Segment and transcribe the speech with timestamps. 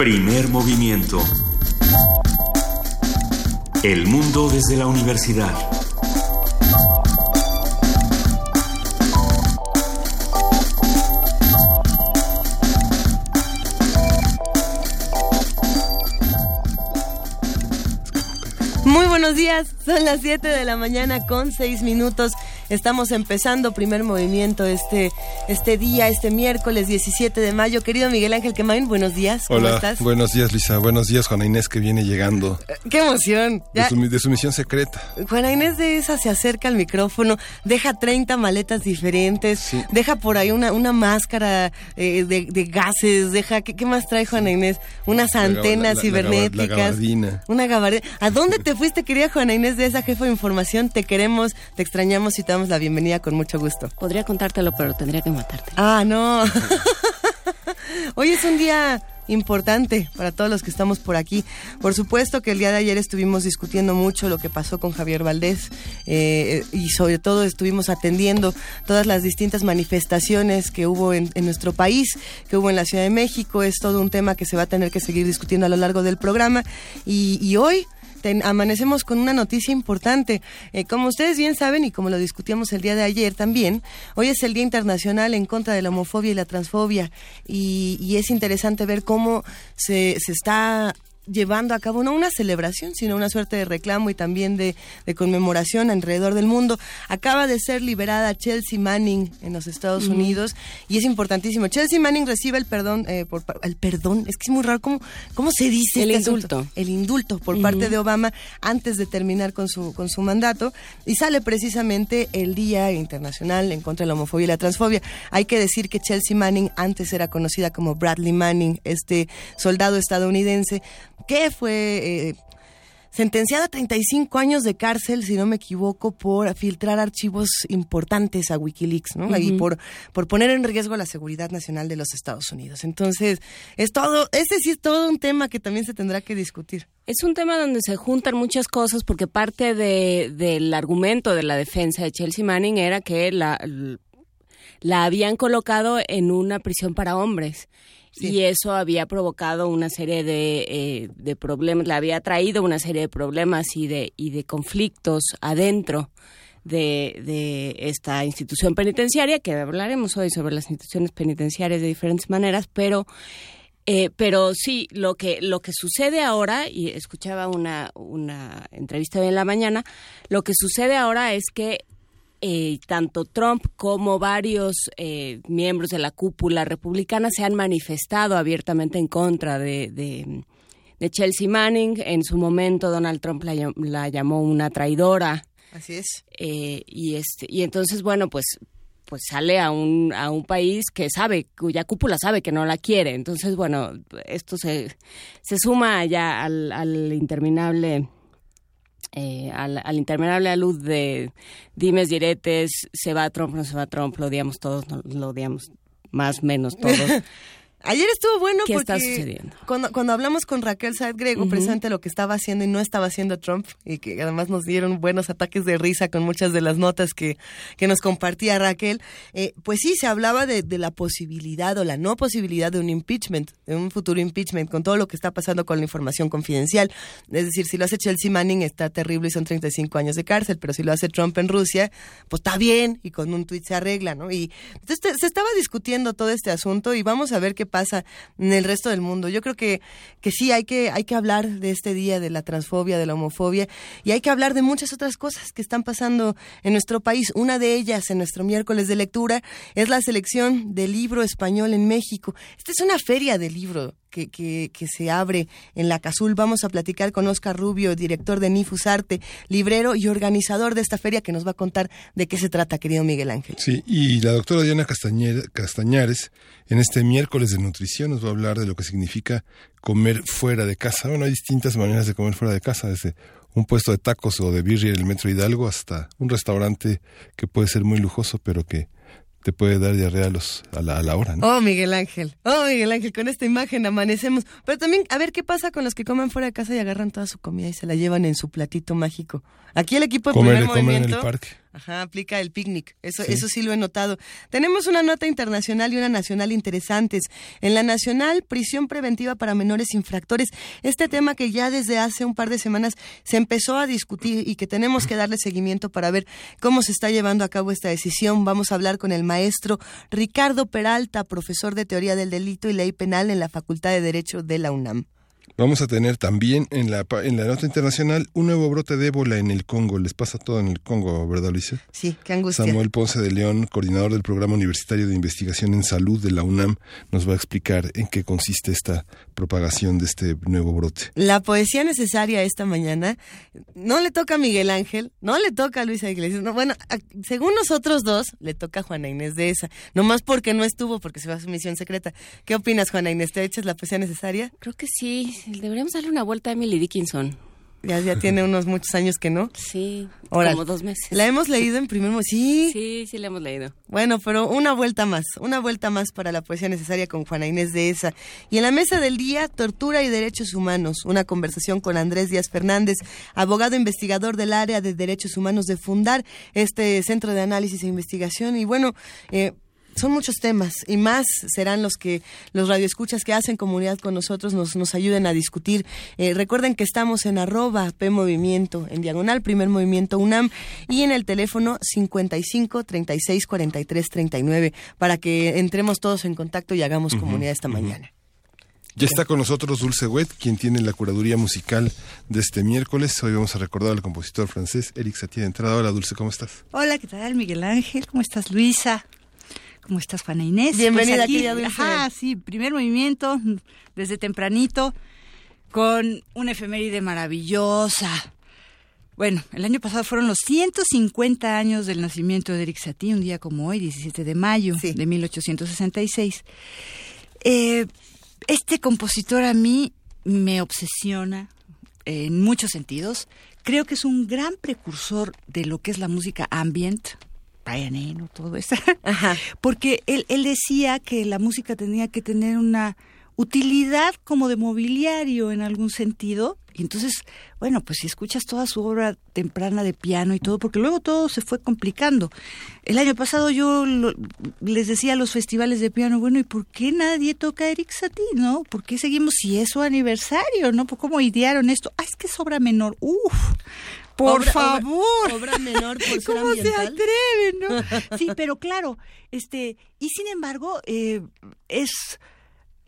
[0.00, 1.22] Primer movimiento.
[3.82, 5.52] El mundo desde la universidad.
[18.86, 22.32] Muy buenos días, son las 7 de la mañana con 6 minutos.
[22.70, 25.10] Estamos empezando primer movimiento este,
[25.48, 27.80] este día, este miércoles 17 de mayo.
[27.82, 29.44] Querido Miguel Ángel Quemain, buenos días.
[29.48, 30.00] ¿Cómo Hola, estás?
[30.00, 32.58] buenos días Lisa, buenos días Juana Inés que viene llegando
[32.88, 33.62] ¡Qué emoción!
[33.74, 35.02] de su, de su misión secreta.
[35.28, 39.82] Juana Inés de esa se acerca al micrófono, deja 30 maletas diferentes, Sí.
[39.90, 44.26] deja por ahí una, una máscara eh, de, de gases, deja, ¿qué, qué más trae
[44.26, 44.78] Juana Inés?
[45.06, 46.68] Unas La antenas la- la- la cibernéticas.
[46.68, 47.42] gabardina.
[47.48, 48.02] Una gabardina.
[48.20, 50.90] ¿A dónde te fuiste, querida Juana Inés, de esa jefa de información?
[50.90, 53.88] Te queremos, te extrañamos y te damos la bienvenida con mucho gusto.
[53.98, 55.72] Podría contártelo, pero tendría que matarte.
[55.76, 56.44] Ah, no.
[58.14, 61.44] Hoy es un día importante para todos los que estamos por aquí.
[61.80, 65.22] Por supuesto que el día de ayer estuvimos discutiendo mucho lo que pasó con Javier
[65.22, 65.70] Valdés
[66.06, 68.54] eh, y sobre todo estuvimos atendiendo
[68.86, 73.10] todas las distintas manifestaciones que hubo en, nuestro país, que hubo en la Ciudad de
[73.10, 73.62] México.
[73.62, 76.02] Es todo un tema que se va a tener que seguir discutiendo a lo largo
[76.02, 76.64] del programa.
[77.06, 77.86] Y hoy
[78.44, 80.42] amanecemos con una noticia importante.
[80.72, 83.82] Eh, como ustedes bien saben y como lo discutíamos el día de ayer también,
[84.14, 87.10] hoy es el Día Internacional en contra de la homofobia y la transfobia
[87.46, 89.44] y, y es interesante ver cómo
[89.76, 90.94] se, se está
[91.30, 94.74] llevando a cabo no una celebración, sino una suerte de reclamo y también de,
[95.06, 96.78] de conmemoración alrededor del mundo.
[97.08, 100.54] Acaba de ser liberada Chelsea Manning en los Estados Unidos
[100.88, 101.68] y es importantísimo.
[101.68, 105.00] Chelsea Manning recibe el perdón, eh, por, el perdón, es que es muy raro, ¿cómo,
[105.34, 106.02] cómo se dice?
[106.02, 106.56] El este asunto?
[106.56, 106.72] indulto.
[106.76, 110.72] el indulto por parte de Obama antes de terminar con su con su mandato
[111.06, 115.02] y sale precisamente el Día Internacional en contra de la homofobia y la transfobia.
[115.30, 120.82] Hay que decir que Chelsea Manning antes era conocida como Bradley Manning, este soldado estadounidense
[121.26, 122.34] que fue eh,
[123.10, 128.58] sentenciada a 35 años de cárcel, si no me equivoco, por filtrar archivos importantes a
[128.58, 129.36] WikiLeaks, ¿no?
[129.36, 129.78] Y por,
[130.12, 132.84] por poner en riesgo la seguridad nacional de los Estados Unidos.
[132.84, 133.40] Entonces,
[133.76, 136.86] es todo, ese sí es todo un tema que también se tendrá que discutir.
[137.06, 141.56] Es un tema donde se juntan muchas cosas porque parte de- del argumento de la
[141.56, 143.58] defensa de Chelsea Manning era que la,
[144.80, 147.68] la habían colocado en una prisión para hombres.
[148.16, 153.02] Y eso había provocado una serie de, eh, de problemas, le había traído una serie
[153.02, 156.10] de problemas y de, y de conflictos adentro
[156.64, 162.68] de, de esta institución penitenciaria, que hablaremos hoy sobre las instituciones penitenciarias de diferentes maneras,
[162.72, 163.06] pero
[163.86, 169.28] eh, pero sí, lo que, lo que sucede ahora, y escuchaba una, una entrevista hoy
[169.28, 169.84] en la mañana,
[170.28, 171.86] lo que sucede ahora es que
[172.40, 178.98] eh, tanto Trump como varios eh, miembros de la cúpula republicana se han manifestado abiertamente
[178.98, 180.44] en contra de, de,
[180.98, 182.00] de Chelsea Manning.
[182.04, 185.44] En su momento Donald Trump la, la llamó una traidora.
[185.72, 186.24] Así es.
[186.38, 188.44] Eh, y este y entonces bueno pues
[189.04, 192.76] pues sale a un a un país que sabe cuya cúpula sabe que no la
[192.76, 193.92] quiere entonces bueno
[194.24, 194.96] esto se
[195.42, 198.08] se suma ya al, al interminable
[199.12, 201.32] eh, al, al interminable luz de
[201.74, 205.72] dimes diretes se va Trump no se va Trump lo odiamos todos no, lo odiamos
[206.10, 206.96] más menos todos
[207.82, 209.56] Ayer estuvo bueno ¿Qué porque está sucediendo?
[209.66, 213.06] Cuando, cuando hablamos con Raquel Saed Grego, precisamente lo que estaba haciendo y no estaba
[213.06, 216.76] haciendo Trump, y que además nos dieron buenos ataques de risa con muchas de las
[216.76, 217.38] notas que,
[217.78, 219.00] que nos compartía Raquel,
[219.32, 222.90] eh, pues sí, se hablaba de, de la posibilidad o la no posibilidad de un
[222.90, 226.92] impeachment, de un futuro impeachment, con todo lo que está pasando con la información confidencial.
[227.32, 230.58] Es decir, si lo hace Chelsea Manning está terrible y son 35 años de cárcel,
[230.58, 231.90] pero si lo hace Trump en Rusia,
[232.28, 234.30] pues está bien y con un tuit se arregla, ¿no?
[234.30, 238.04] Y entonces se estaba discutiendo todo este asunto y vamos a ver qué pasa
[238.38, 239.28] en el resto del mundo.
[239.28, 239.80] Yo creo que,
[240.20, 243.14] que sí hay que, hay que hablar de este día de la transfobia, de la
[243.14, 243.68] homofobia
[244.04, 247.32] y hay que hablar de muchas otras cosas que están pasando en nuestro país.
[247.34, 249.42] Una de ellas en nuestro miércoles de lectura
[249.74, 252.34] es la selección del libro español en México.
[252.58, 256.34] Esta es una feria de libro que, que, que se abre en la Cazul.
[256.34, 260.98] Vamos a platicar con Oscar Rubio, director de Nifus Arte, librero y organizador de esta
[260.98, 263.56] feria que nos va a contar de qué se trata, querido Miguel Ángel.
[263.58, 266.32] Sí, y la doctora Diana Castañares
[266.68, 269.44] en este miércoles de nutrición nos va a hablar de lo que significa
[269.80, 271.08] comer fuera de casa.
[271.08, 273.14] Bueno, hay distintas maneras de comer fuera de casa, desde
[273.54, 277.00] un puesto de tacos o de birria en el Metro Hidalgo hasta un restaurante
[277.36, 278.88] que puede ser muy lujoso, pero que
[279.42, 281.46] te puede dar diarrea a, los, a, la, a la hora, ¿no?
[281.46, 282.36] Oh, Miguel Ángel.
[282.44, 284.44] Oh, Miguel Ángel, con esta imagen amanecemos.
[284.64, 287.10] Pero también, a ver qué pasa con los que comen fuera de casa y agarran
[287.10, 289.42] toda su comida y se la llevan en su platito mágico.
[289.74, 291.20] Aquí el equipo de Comer, primer comer en el movimiento.
[291.22, 291.48] parque.
[291.72, 292.96] Ajá, aplica el picnic.
[293.00, 294.18] Eso, eso sí lo he notado.
[294.50, 297.22] Tenemos una nota internacional y una nacional interesantes.
[297.60, 300.48] En la nacional, prisión preventiva para menores infractores.
[300.82, 304.56] Este tema que ya desde hace un par de semanas se empezó a discutir y
[304.56, 306.26] que tenemos que darle seguimiento para ver
[306.60, 308.44] cómo se está llevando a cabo esta decisión.
[308.44, 309.78] Vamos a hablar con el maestro
[310.10, 314.42] Ricardo Peralta, profesor de teoría del delito y ley penal en la Facultad de Derecho
[314.42, 315.06] de la UNAM.
[315.60, 319.36] Vamos a tener también en la, en la nota internacional un nuevo brote de ébola
[319.36, 319.98] en el Congo.
[319.98, 321.76] Les pasa todo en el Congo, ¿verdad, Luisa?
[321.92, 322.64] Sí, qué angustia.
[322.64, 326.76] Samuel Ponce de León, coordinador del Programa Universitario de Investigación en Salud de la UNAM,
[327.12, 329.04] nos va a explicar en qué consiste esta
[329.34, 331.10] propagación de este nuevo brote.
[331.14, 333.18] La poesía necesaria esta mañana
[333.74, 336.42] no le toca a Miguel Ángel, no le toca a Luisa Iglesias.
[336.42, 336.72] No, bueno,
[337.22, 339.68] según nosotros dos, le toca a Juana Inés de esa.
[339.92, 342.14] Nomás porque no estuvo, porque se va a su misión secreta.
[342.46, 343.32] ¿Qué opinas, Juana Inés?
[343.32, 344.50] ¿Te echas la poesía necesaria?
[344.58, 347.36] Creo que sí deberíamos darle una vuelta a Emily Dickinson.
[347.82, 349.50] Ya, ya tiene unos muchos años que no.
[349.54, 351.06] Sí, como dos meses.
[351.10, 352.28] La hemos leído en primer momento.
[352.28, 352.70] Sí.
[352.74, 353.72] Sí, sí la hemos leído.
[353.88, 357.72] Bueno, pero una vuelta más, una vuelta más para la poesía necesaria con Juana Inés
[357.72, 358.12] de esa.
[358.50, 362.50] Y en la mesa del día, tortura y derechos humanos, una conversación con Andrés Díaz
[362.50, 362.98] Fernández,
[363.34, 368.58] abogado investigador del área de derechos humanos de fundar este centro de análisis e investigación.
[368.58, 368.94] Y bueno,
[369.30, 369.52] eh,
[370.00, 374.54] son muchos temas y más serán los que los radioescuchas que hacen comunidad con nosotros
[374.54, 375.84] nos, nos ayuden a discutir.
[376.16, 380.50] Eh, recuerden que estamos en arroba P Movimiento, en diagonal Primer Movimiento UNAM
[380.88, 386.82] y en el teléfono 55 36 43 39 para que entremos todos en contacto y
[386.82, 388.10] hagamos comunidad esta mañana.
[388.96, 391.92] Ya está con nosotros Dulce Wet, quien tiene la curaduría musical
[392.28, 393.22] de este miércoles.
[393.22, 395.76] Hoy vamos a recordar al compositor francés Eric Satie de entrada.
[395.76, 396.64] Hola Dulce, ¿cómo estás?
[396.72, 398.06] Hola, ¿qué tal Miguel Ángel?
[398.06, 399.04] ¿Cómo estás Luisa?
[399.82, 400.76] ¿Cómo estás, Juana Inés?
[400.76, 403.40] Bienvenida pues aquí, Ajá, sí, primer movimiento
[403.96, 404.94] desde tempranito
[405.70, 408.10] con una efeméride maravillosa.
[409.16, 413.38] Bueno, el año pasado fueron los 150 años del nacimiento de Eric Satie, un día
[413.38, 416.44] como hoy, 17 de mayo de 1866.
[417.44, 417.86] Eh,
[418.46, 419.92] este compositor a mí
[420.24, 421.48] me obsesiona
[422.04, 423.28] en muchos sentidos.
[423.62, 427.08] Creo que es un gran precursor de lo que es la música ambient,
[427.64, 428.76] Brian Eno, todo eso.
[429.60, 432.96] Porque él, él decía que la música tenía que tener una
[433.40, 436.58] utilidad como de mobiliario en algún sentido.
[436.74, 437.24] Y entonces,
[437.58, 441.28] bueno, pues si escuchas toda su obra temprana de piano y todo, porque luego todo
[441.28, 442.30] se fue complicando.
[442.84, 443.84] El año pasado yo
[444.60, 448.24] les decía a los festivales de piano, bueno, ¿y por qué nadie toca Eric Satie,
[448.34, 448.62] no?
[448.64, 450.86] ¿Por qué seguimos si es su aniversario, no?
[450.86, 451.92] ¿Cómo idearon esto?
[451.96, 452.96] Ah, es que es obra menor.
[453.00, 453.54] Uf,
[454.20, 455.32] por favor.
[455.32, 458.18] Obra, menor por ¿Cómo se atreven, no?
[458.18, 458.98] Sí, pero claro,
[459.30, 461.22] este, y sin embargo, eh,
[461.68, 462.18] es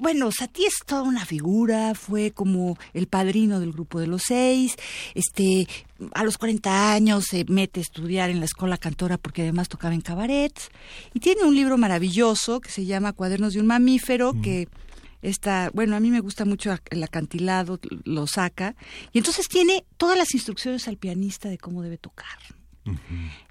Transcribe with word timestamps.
bueno, 0.03 0.33
Satie 0.33 0.67
es 0.67 0.79
toda 0.85 1.03
una 1.03 1.25
figura, 1.25 1.95
fue 1.95 2.33
como 2.33 2.77
el 2.93 3.07
padrino 3.07 3.61
del 3.61 3.71
grupo 3.71 4.01
de 4.01 4.09
los 4.09 4.23
seis, 4.27 4.75
este, 5.15 5.69
a 6.15 6.25
los 6.25 6.39
40 6.39 6.93
años 6.93 7.27
se 7.31 7.45
mete 7.45 7.79
a 7.79 7.83
estudiar 7.83 8.29
en 8.29 8.41
la 8.41 8.47
escuela 8.47 8.79
cantora 8.79 9.17
porque 9.17 9.43
además 9.43 9.69
tocaba 9.69 9.95
en 9.95 10.01
cabarets, 10.01 10.71
y 11.15 11.21
tiene 11.21 11.45
un 11.45 11.55
libro 11.55 11.79
maravilloso 11.79 12.61
que 12.61 12.71
se 12.71 12.85
llama 12.85 13.13
Cuadernos 13.13 13.53
de 13.53 13.61
un 13.61 13.67
mamífero, 13.67 14.35
mm. 14.35 14.43
que 14.43 14.69
está, 15.23 15.71
bueno, 15.73 15.97
a 15.97 16.01
mí 16.01 16.11
me 16.11 16.21
gusta 16.21 16.45
mucho 16.45 16.75
el 16.91 17.03
acantilado, 17.03 17.81
lo 18.05 18.27
saca, 18.27 18.75
y 19.13 19.19
entonces 19.19 19.49
tiene 19.49 19.85
todas 19.97 20.19
las 20.19 20.35
instrucciones 20.35 20.89
al 20.89 20.99
pianista 20.99 21.49
de 21.49 21.59
cómo 21.59 21.83
debe 21.83 21.99
tocar. 21.99 22.39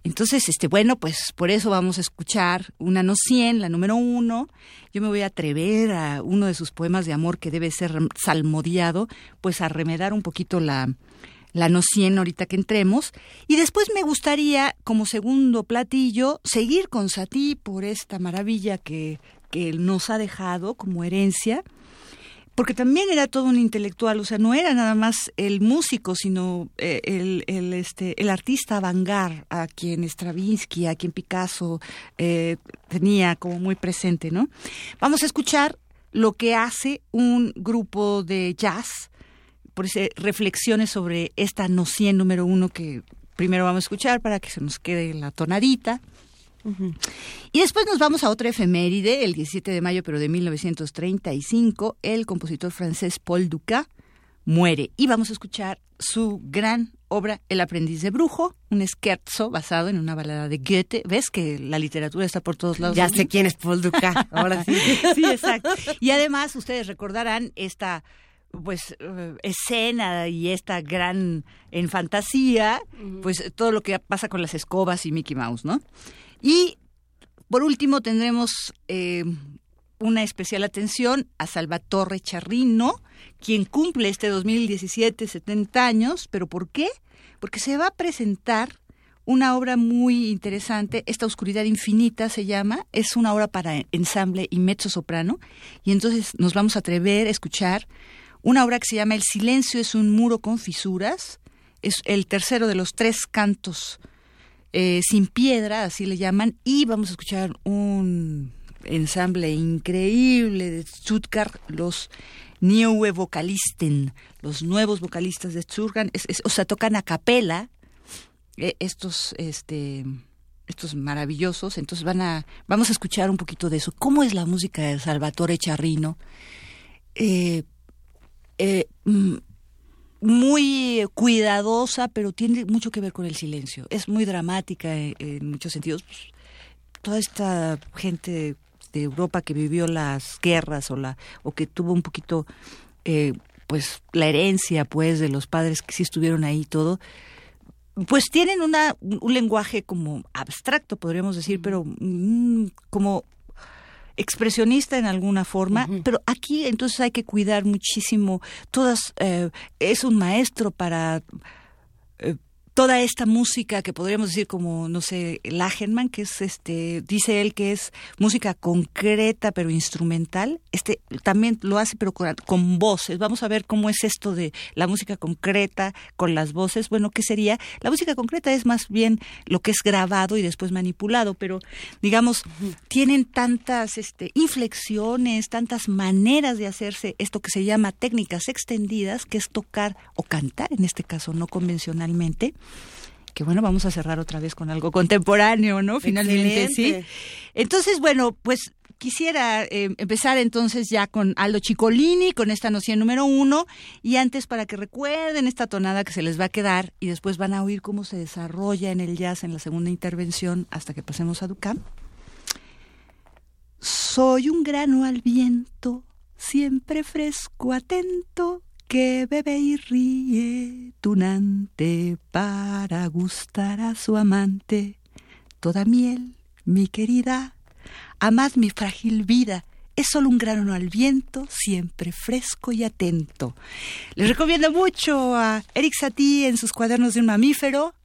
Entonces, 0.03 0.49
este, 0.49 0.67
bueno, 0.67 0.97
pues 0.97 1.31
por 1.35 1.51
eso 1.51 1.69
vamos 1.69 1.97
a 1.97 2.01
escuchar 2.01 2.73
una 2.79 3.01
no 3.01 3.13
100, 3.15 3.61
la 3.61 3.69
número 3.69 3.95
uno. 3.95 4.49
Yo 4.93 5.01
me 5.01 5.07
voy 5.07 5.21
a 5.21 5.27
atrever 5.27 5.93
a 5.93 6.21
uno 6.21 6.47
de 6.47 6.53
sus 6.53 6.71
poemas 6.71 7.05
de 7.05 7.13
amor 7.13 7.37
que 7.37 7.51
debe 7.51 7.71
ser 7.71 7.97
salmodiado, 8.21 9.07
pues 9.39 9.61
a 9.61 9.69
remedar 9.69 10.11
un 10.11 10.21
poquito 10.21 10.59
la, 10.59 10.93
la 11.53 11.69
no 11.69 11.81
100 11.81 12.17
ahorita 12.17 12.45
que 12.45 12.57
entremos. 12.57 13.13
Y 13.47 13.55
después 13.55 13.89
me 13.93 14.03
gustaría, 14.03 14.75
como 14.83 15.05
segundo 15.05 15.63
platillo, 15.63 16.41
seguir 16.43 16.89
con 16.89 17.07
Satí 17.07 17.55
por 17.55 17.85
esta 17.85 18.19
maravilla 18.19 18.77
que 18.77 19.19
que 19.51 19.73
nos 19.73 20.09
ha 20.09 20.17
dejado 20.17 20.73
como 20.73 21.03
herencia, 21.03 21.63
porque 22.55 22.73
también 22.73 23.07
era 23.11 23.27
todo 23.27 23.45
un 23.45 23.57
intelectual, 23.57 24.19
o 24.19 24.25
sea, 24.25 24.37
no 24.37 24.53
era 24.53 24.73
nada 24.73 24.93
más 24.95 25.31
el 25.37 25.61
músico, 25.61 26.15
sino 26.15 26.69
eh, 26.77 27.01
el, 27.05 27.73
este, 27.73 28.19
el 28.21 28.29
artista 28.29 28.79
vanguard 28.79 29.45
a 29.49 29.67
quien 29.67 30.03
Stravinsky, 30.03 30.87
a 30.87 30.95
quien 30.95 31.11
Picasso 31.11 31.79
eh, 32.17 32.57
tenía 32.87 33.35
como 33.35 33.59
muy 33.59 33.75
presente, 33.75 34.31
¿no? 34.31 34.49
Vamos 34.99 35.23
a 35.23 35.25
escuchar 35.25 35.77
lo 36.11 36.33
que 36.33 36.55
hace 36.55 37.01
un 37.11 37.53
grupo 37.55 38.23
de 38.23 38.53
jazz, 38.57 39.11
por 39.73 39.85
ese 39.85 40.09
reflexiones 40.15 40.89
sobre 40.89 41.31
esta 41.37 41.69
no 41.69 41.85
100 41.85 42.17
número 42.17 42.45
uno 42.45 42.67
que 42.67 43.03
primero 43.37 43.63
vamos 43.63 43.77
a 43.77 43.85
escuchar 43.85 44.21
para 44.21 44.39
que 44.39 44.49
se 44.49 44.61
nos 44.61 44.77
quede 44.77 45.13
la 45.13 45.31
tonadita. 45.31 46.01
Y 47.51 47.59
después 47.59 47.85
nos 47.85 47.99
vamos 47.99 48.23
a 48.23 48.29
otra 48.29 48.49
efeméride, 48.49 49.23
el 49.23 49.33
17 49.33 49.71
de 49.71 49.81
mayo, 49.81 50.03
pero 50.03 50.19
de 50.19 50.29
1935, 50.29 51.97
el 52.01 52.25
compositor 52.25 52.71
francés 52.71 53.19
Paul 53.19 53.49
Dukas 53.49 53.87
muere. 54.45 54.91
Y 54.97 55.07
vamos 55.07 55.29
a 55.29 55.33
escuchar 55.33 55.79
su 55.99 56.41
gran 56.43 56.93
obra 57.07 57.41
El 57.49 57.59
aprendiz 57.59 58.01
de 58.01 58.09
brujo, 58.09 58.55
un 58.69 58.85
scherzo 58.87 59.49
basado 59.49 59.89
en 59.89 59.99
una 59.99 60.15
balada 60.15 60.47
de 60.47 60.57
Goethe. 60.57 61.03
¿Ves 61.05 61.29
que 61.29 61.59
la 61.59 61.77
literatura 61.77 62.25
está 62.25 62.39
por 62.39 62.55
todos 62.55 62.79
lados? 62.79 62.95
Ya 62.95 63.09
sé 63.09 63.27
quién 63.27 63.45
es 63.45 63.55
Paul 63.55 63.81
Dukas, 63.81 64.15
ahora 64.31 64.63
sí. 64.63 64.75
sí, 65.13 65.25
exacto. 65.25 65.69
Y 65.99 66.11
además 66.11 66.55
ustedes 66.55 66.87
recordarán 66.87 67.51
esta 67.55 68.03
pues 68.63 68.95
eh, 68.99 69.35
escena 69.43 70.27
y 70.27 70.49
esta 70.49 70.81
gran 70.81 71.45
en 71.71 71.89
fantasía, 71.89 72.81
pues 73.21 73.51
todo 73.55 73.71
lo 73.71 73.81
que 73.81 73.97
pasa 73.99 74.27
con 74.27 74.41
las 74.41 74.53
escobas 74.53 75.05
y 75.05 75.11
Mickey 75.11 75.35
Mouse, 75.35 75.65
¿no? 75.65 75.81
Y 76.41 76.77
por 77.49 77.63
último 77.63 78.01
tendremos 78.01 78.73
eh, 78.87 79.23
una 79.99 80.23
especial 80.23 80.63
atención 80.63 81.27
a 81.37 81.47
Salvatore 81.47 82.19
Charrino, 82.19 83.01
quien 83.39 83.65
cumple 83.65 84.09
este 84.09 84.29
2017 84.29 85.27
70 85.27 85.85
años, 85.85 86.27
pero 86.29 86.47
¿por 86.47 86.69
qué? 86.69 86.87
Porque 87.39 87.59
se 87.59 87.77
va 87.77 87.87
a 87.87 87.95
presentar 87.95 88.79
una 89.23 89.55
obra 89.55 89.77
muy 89.77 90.29
interesante, 90.29 91.03
Esta 91.05 91.27
Oscuridad 91.27 91.63
Infinita 91.63 92.27
se 92.27 92.45
llama, 92.45 92.87
es 92.91 93.15
una 93.15 93.33
obra 93.33 93.47
para 93.47 93.85
ensamble 93.91 94.47
y 94.49 94.59
mezzo 94.59 94.89
soprano, 94.89 95.39
y 95.83 95.91
entonces 95.91 96.31
nos 96.39 96.55
vamos 96.55 96.75
a 96.75 96.79
atrever 96.79 97.27
a 97.27 97.29
escuchar 97.29 97.87
una 98.41 98.65
obra 98.65 98.79
que 98.79 98.87
se 98.89 98.95
llama 98.95 99.13
El 99.13 99.21
silencio 99.21 99.79
es 99.79 99.93
un 99.93 100.09
muro 100.09 100.39
con 100.39 100.57
fisuras, 100.57 101.39
es 101.83 101.95
el 102.05 102.25
tercero 102.25 102.67
de 102.67 102.75
los 102.75 102.93
tres 102.93 103.27
cantos 103.27 103.99
eh, 104.73 105.01
Sin 105.03 105.27
Piedra, 105.27 105.83
así 105.83 106.05
le 106.05 106.17
llaman, 106.17 106.55
y 106.63 106.85
vamos 106.85 107.09
a 107.09 107.11
escuchar 107.11 107.57
un 107.63 108.51
ensamble 108.83 109.51
increíble 109.51 110.71
de 110.71 110.83
Stuttgart, 110.83 111.55
los 111.67 112.09
Neue 112.59 113.11
Vocalisten, 113.11 114.13
los 114.41 114.63
nuevos 114.63 114.99
vocalistas 114.99 115.53
de 115.53 115.63
Stuttgart, 115.63 116.09
o 116.43 116.49
sea, 116.49 116.65
tocan 116.65 116.95
a 116.95 117.01
capela 117.01 117.69
eh, 118.57 118.75
estos, 118.79 119.33
este, 119.37 120.05
estos 120.67 120.95
maravillosos, 120.95 121.77
entonces 121.77 122.05
van 122.05 122.21
a, 122.21 122.45
vamos 122.67 122.89
a 122.89 122.91
escuchar 122.91 123.29
un 123.29 123.37
poquito 123.37 123.69
de 123.69 123.77
eso. 123.77 123.91
¿Cómo 123.97 124.23
es 124.23 124.33
la 124.33 124.45
música 124.45 124.83
de 124.83 124.99
Salvatore 124.99 125.57
Charrino? 125.57 126.17
Eh, 127.15 127.63
eh, 128.57 128.87
mm, 129.05 129.37
muy 130.21 131.05
cuidadosa, 131.13 132.07
pero 132.07 132.31
tiene 132.31 132.65
mucho 132.65 132.91
que 132.91 133.01
ver 133.01 133.11
con 133.11 133.25
el 133.25 133.35
silencio. 133.35 133.87
Es 133.89 134.07
muy 134.07 134.25
dramática 134.25 134.95
en, 134.95 135.49
muchos 135.49 135.73
sentidos. 135.73 136.05
Toda 137.01 137.17
esta 137.17 137.79
gente 137.95 138.55
de 138.93 139.01
Europa 139.01 139.41
que 139.41 139.53
vivió 139.53 139.87
las 139.87 140.39
guerras 140.41 140.91
o 140.91 140.95
la 140.95 141.17
o 141.43 141.51
que 141.51 141.65
tuvo 141.65 141.93
un 141.93 142.01
poquito 142.01 142.45
eh, 143.05 143.33
pues 143.67 144.03
la 144.11 144.27
herencia 144.27 144.85
pues 144.85 145.19
de 145.19 145.29
los 145.29 145.47
padres 145.47 145.81
que 145.81 145.93
sí 145.93 146.03
estuvieron 146.03 146.43
ahí 146.43 146.65
todo 146.65 146.99
pues 148.07 148.25
tienen 148.31 148.61
una, 148.61 148.95
un 149.01 149.33
lenguaje 149.33 149.83
como 149.83 150.23
abstracto, 150.33 150.95
podríamos 150.95 151.35
decir, 151.35 151.61
pero 151.61 151.83
mm, 151.85 152.67
como 152.89 153.25
expresionista 154.17 154.97
en 154.97 155.05
alguna 155.05 155.45
forma, 155.45 155.87
pero 156.03 156.21
aquí 156.25 156.65
entonces 156.65 156.99
hay 156.99 157.11
que 157.11 157.23
cuidar 157.23 157.65
muchísimo 157.65 158.41
todas, 158.69 159.13
eh, 159.17 159.49
es 159.79 160.03
un 160.03 160.17
maestro 160.17 160.71
para 160.71 161.23
eh, 162.19 162.35
toda 162.81 162.99
esta 162.99 163.27
música 163.27 163.83
que 163.83 163.93
podríamos 163.93 164.29
decir 164.29 164.47
como, 164.47 164.89
no 164.89 165.01
sé, 165.01 165.39
Lagenman, 165.43 166.09
que 166.09 166.23
es 166.23 166.41
este, 166.41 167.03
dice 167.07 167.39
él 167.39 167.53
que 167.53 167.73
es 167.73 167.93
música 168.17 168.55
concreta 168.55 169.51
pero 169.51 169.69
instrumental, 169.69 170.59
este 170.71 170.99
también 171.21 171.59
lo 171.61 171.77
hace 171.77 171.95
pero 171.95 172.11
con, 172.11 172.79
voces. 172.79 173.19
Vamos 173.19 173.43
a 173.43 173.47
ver 173.47 173.65
cómo 173.65 173.87
es 173.87 174.03
esto 174.03 174.33
de 174.33 174.51
la 174.73 174.87
música 174.87 175.15
concreta 175.15 175.93
con 176.15 176.33
las 176.33 176.53
voces. 176.53 176.89
Bueno, 176.89 177.11
¿qué 177.11 177.21
sería? 177.21 177.59
La 177.81 177.91
música 177.91 178.15
concreta 178.15 178.51
es 178.51 178.65
más 178.65 178.87
bien 178.89 179.19
lo 179.45 179.59
que 179.59 179.69
es 179.69 179.77
grabado 179.83 180.35
y 180.35 180.41
después 180.41 180.71
manipulado, 180.71 181.35
pero 181.35 181.59
digamos, 182.01 182.41
tienen 182.87 183.25
tantas 183.25 183.99
este, 183.99 184.31
inflexiones, 184.33 185.49
tantas 185.49 185.87
maneras 185.87 186.57
de 186.57 186.65
hacerse 186.65 187.15
esto 187.19 187.41
que 187.41 187.51
se 187.51 187.63
llama 187.63 187.91
técnicas 187.91 188.47
extendidas, 188.47 189.27
que 189.27 189.37
es 189.37 189.49
tocar 189.49 189.95
o 190.15 190.23
cantar, 190.23 190.69
en 190.71 190.83
este 190.83 191.03
caso 191.03 191.31
no 191.31 191.45
convencionalmente, 191.45 192.55
que 193.33 193.43
bueno, 193.43 193.61
vamos 193.61 193.85
a 193.85 193.91
cerrar 193.91 194.19
otra 194.19 194.39
vez 194.39 194.55
con 194.55 194.69
algo 194.69 194.91
contemporáneo, 194.91 195.81
¿no? 195.81 195.99
Finalmente, 195.99 196.67
sí. 196.67 196.95
Entonces, 197.53 197.99
bueno, 197.99 198.33
pues 198.33 198.73
quisiera 198.97 199.63
eh, 199.63 199.95
empezar 199.97 200.37
entonces 200.37 200.89
ya 200.89 201.07
con 201.07 201.33
Aldo 201.37 201.57
Chicolini, 201.59 202.33
con 202.33 202.51
esta 202.51 202.69
noción 202.69 202.99
número 202.99 203.25
uno, 203.25 203.65
y 204.03 204.17
antes 204.17 204.45
para 204.45 204.67
que 204.67 204.77
recuerden 204.77 205.47
esta 205.47 205.65
tonada 205.65 206.03
que 206.03 206.13
se 206.13 206.21
les 206.21 206.39
va 206.39 206.45
a 206.45 206.49
quedar 206.49 206.93
y 206.99 207.07
después 207.07 207.37
van 207.37 207.55
a 207.55 207.63
oír 207.63 207.81
cómo 207.81 208.03
se 208.03 208.17
desarrolla 208.17 208.91
en 208.91 208.99
el 208.99 209.17
jazz 209.17 209.43
en 209.43 209.53
la 209.53 209.59
segunda 209.59 209.89
intervención 209.89 210.67
hasta 210.69 210.93
que 210.93 211.01
pasemos 211.01 211.41
a 211.41 211.47
Ducam. 211.47 211.79
Soy 213.79 214.49
un 214.49 214.61
grano 214.61 215.03
al 215.03 215.21
viento, 215.21 216.03
siempre 216.37 217.03
fresco, 217.03 217.73
atento, 217.73 218.61
que 218.91 219.25
bebe 219.25 219.57
y 219.57 219.77
ríe 219.77 220.91
tunante 220.99 222.17
para 222.29 223.07
gustar 223.07 223.79
a 223.79 223.95
su 223.95 224.17
amante. 224.17 224.99
Toda 225.61 225.85
miel, 225.85 226.35
mi 226.65 226.87
querida, 226.87 227.55
amad 228.19 228.51
mi 228.55 228.69
frágil 228.69 229.23
vida, 229.23 229.63
es 229.95 230.07
solo 230.11 230.27
un 230.27 230.37
grano 230.37 230.73
al 230.73 230.89
viento, 230.89 231.47
siempre 231.49 232.11
fresco 232.11 232.73
y 232.73 232.83
atento. 232.83 233.55
Les 234.15 234.27
recomiendo 234.27 234.73
mucho 234.73 235.37
a 235.37 235.63
Eric 235.73 235.93
Satie 235.97 236.49
en 236.49 236.57
sus 236.57 236.73
cuadernos 236.73 237.13
de 237.13 237.21
un 237.21 237.27
mamífero. 237.27 237.95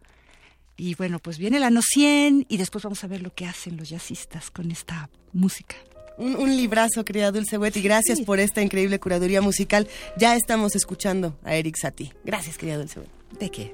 Y 0.77 0.95
bueno, 0.95 1.19
pues 1.19 1.39
viene 1.39 1.59
la 1.59 1.71
no 1.71 1.83
100 1.83 2.47
y 2.49 2.59
después 2.59 2.85
vamos 2.85 3.03
a 3.03 3.09
ver 3.09 3.23
lo 3.23 3.35
que 3.35 3.47
hacen 3.47 3.77
los 3.77 3.89
jazzistas 3.89 4.53
con 4.53 4.71
esta 4.71 5.11
música. 5.33 5.75
Un, 6.19 6.57
librazo, 6.57 7.05
querida 7.05 7.31
Dulce 7.31 7.59
Wet, 7.59 7.77
y 7.77 7.83
gracias 7.83 8.21
por 8.23 8.41
esta 8.41 8.63
increíble 8.63 8.99
curaduría 8.99 9.43
musical. 9.43 9.87
Ya 10.17 10.35
estamos 10.35 10.75
escuchando 10.75 11.37
a 11.45 11.55
Eric 11.55 11.77
Satie. 11.81 12.15
Gracias, 12.25 12.57
querida 12.57 12.79
Dulce 12.79 13.01
Wet. 13.01 13.11
¿De 13.39 13.51
qué? 13.51 13.73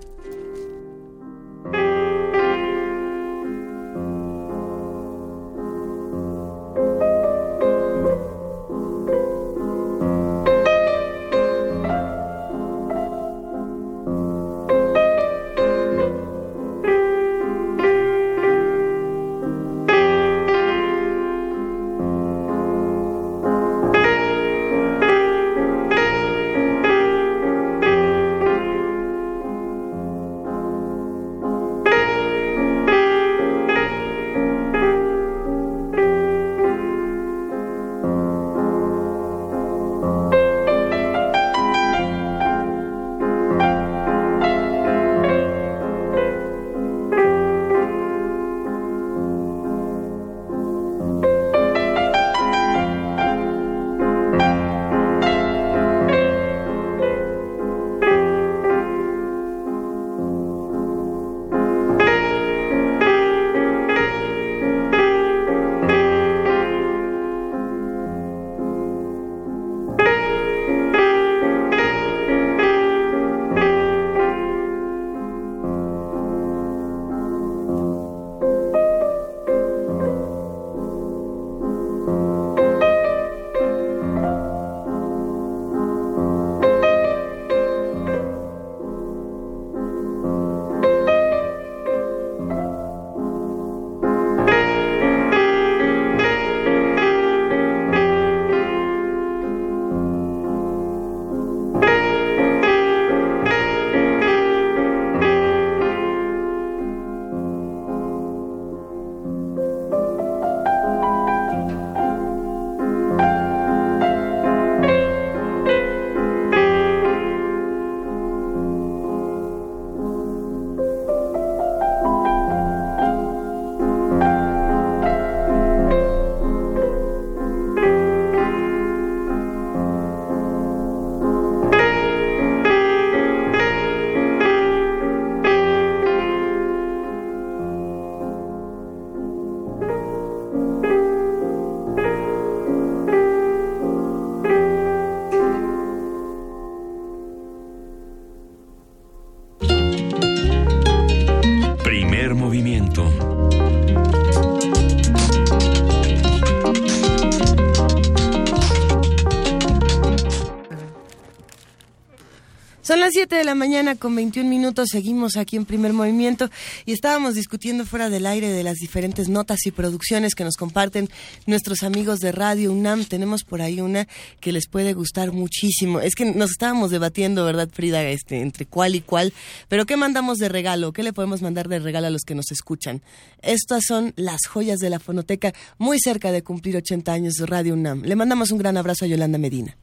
7 163.33 163.39
de 163.39 163.45
la 163.47 163.55
mañana 163.55 163.95
con 163.95 164.15
21 164.15 164.47
minutos, 164.47 164.91
seguimos 164.93 165.39
aquí 165.39 165.57
en 165.57 165.65
primer 165.65 165.95
movimiento 165.95 166.51
y 166.85 166.93
estábamos 166.93 167.35
discutiendo 167.35 167.87
fuera 167.87 168.11
del 168.11 168.27
aire 168.27 168.51
de 168.51 168.63
las 168.63 168.77
diferentes 168.77 169.31
notas 169.31 169.65
y 169.65 169.71
producciones 169.71 170.35
que 170.35 170.45
nos 170.45 170.57
comparten 170.57 171.09
nuestros 171.47 171.83
amigos 171.83 172.19
de 172.19 172.31
Radio 172.31 172.71
UNAM. 172.73 173.07
Tenemos 173.07 173.45
por 173.45 173.63
ahí 173.63 173.81
una 173.81 174.07
que 174.41 174.53
les 174.53 174.69
puede 174.69 174.93
gustar 174.93 175.33
muchísimo. 175.33 176.01
Es 176.01 176.15
que 176.15 176.27
nos 176.27 176.51
estábamos 176.51 176.91
debatiendo, 176.91 177.47
¿verdad, 177.47 177.71
Frida? 177.73 178.03
Este, 178.03 178.43
entre 178.43 178.67
cuál 178.67 178.97
y 178.97 179.01
cuál. 179.01 179.33
Pero 179.69 179.87
¿qué 179.87 179.97
mandamos 179.97 180.37
de 180.37 180.51
regalo? 180.51 180.93
¿Qué 180.93 181.03
le 181.03 181.15
podemos 181.15 181.41
mandar 181.41 181.69
de 181.69 181.79
regalo 181.79 182.09
a 182.09 182.11
los 182.11 182.25
que 182.25 182.35
nos 182.35 182.53
escuchan? 182.53 183.01
Estas 183.41 183.85
son 183.89 184.13
las 184.17 184.47
joyas 184.47 184.79
de 184.79 184.91
la 184.91 184.99
fonoteca, 184.99 185.55
muy 185.79 185.99
cerca 186.01 186.33
de 186.33 186.43
cumplir 186.43 186.77
80 186.77 187.11
años 187.11 187.35
de 187.37 187.47
Radio 187.47 187.73
UNAM. 187.73 188.03
Le 188.03 188.15
mandamos 188.15 188.51
un 188.51 188.59
gran 188.59 188.77
abrazo 188.77 189.07
a 189.07 189.09
Yolanda 189.09 189.39
Medina. 189.39 189.79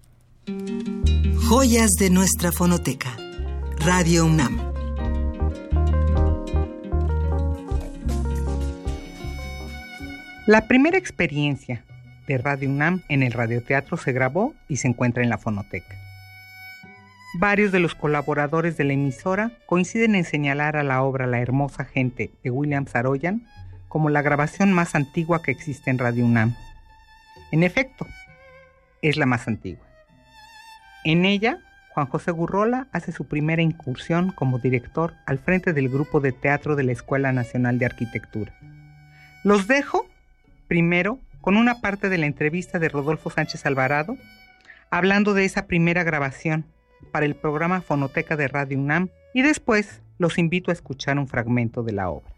Joyas 1.47 1.89
de 1.97 2.11
nuestra 2.11 2.51
fonoteca. 2.51 3.17
Radio 3.79 4.25
UNAM. 4.25 4.59
La 10.45 10.67
primera 10.67 10.97
experiencia 10.97 11.83
de 12.27 12.37
Radio 12.37 12.69
UNAM 12.69 13.03
en 13.07 13.23
el 13.23 13.31
radioteatro 13.31 13.95
se 13.95 14.11
grabó 14.11 14.53
y 14.67 14.77
se 14.77 14.89
encuentra 14.89 15.23
en 15.23 15.29
la 15.29 15.37
fonoteca. 15.37 15.95
Varios 17.35 17.71
de 17.71 17.79
los 17.79 17.95
colaboradores 17.95 18.75
de 18.75 18.83
la 18.83 18.93
emisora 18.93 19.51
coinciden 19.65 20.15
en 20.15 20.25
señalar 20.25 20.75
a 20.75 20.83
la 20.83 21.01
obra 21.01 21.25
La 21.25 21.39
hermosa 21.39 21.85
gente 21.85 22.31
de 22.43 22.51
William 22.51 22.85
Saroyan 22.85 23.47
como 23.87 24.09
la 24.09 24.21
grabación 24.21 24.73
más 24.73 24.93
antigua 24.93 25.41
que 25.41 25.51
existe 25.51 25.89
en 25.89 25.99
Radio 25.99 26.25
UNAM. 26.25 26.55
En 27.51 27.63
efecto, 27.63 28.05
es 29.01 29.15
la 29.15 29.25
más 29.25 29.47
antigua. 29.47 29.85
En 31.05 31.23
ella, 31.23 31.59
Juan 31.89 32.07
José 32.07 32.31
Gurrola 32.31 32.87
hace 32.91 33.11
su 33.11 33.25
primera 33.25 33.61
incursión 33.61 34.31
como 34.31 34.59
director 34.59 35.13
al 35.25 35.39
frente 35.39 35.73
del 35.73 35.89
grupo 35.89 36.19
de 36.19 36.31
teatro 36.31 36.75
de 36.75 36.83
la 36.83 36.91
Escuela 36.91 37.33
Nacional 37.33 37.79
de 37.79 37.85
Arquitectura. 37.85 38.53
Los 39.43 39.67
dejo, 39.67 40.05
primero, 40.67 41.19
con 41.41 41.57
una 41.57 41.81
parte 41.81 42.09
de 42.09 42.17
la 42.17 42.25
entrevista 42.25 42.79
de 42.79 42.89
Rodolfo 42.89 43.29
Sánchez 43.29 43.65
Alvarado, 43.65 44.17
hablando 44.91 45.33
de 45.33 45.45
esa 45.45 45.65
primera 45.65 46.03
grabación 46.03 46.65
para 47.11 47.25
el 47.25 47.35
programa 47.35 47.81
Fonoteca 47.81 48.35
de 48.35 48.47
Radio 48.47 48.77
UNAM, 48.77 49.09
y 49.33 49.41
después 49.41 50.01
los 50.17 50.37
invito 50.37 50.71
a 50.71 50.73
escuchar 50.73 51.17
un 51.17 51.27
fragmento 51.27 51.83
de 51.83 51.93
la 51.93 52.09
obra. 52.09 52.33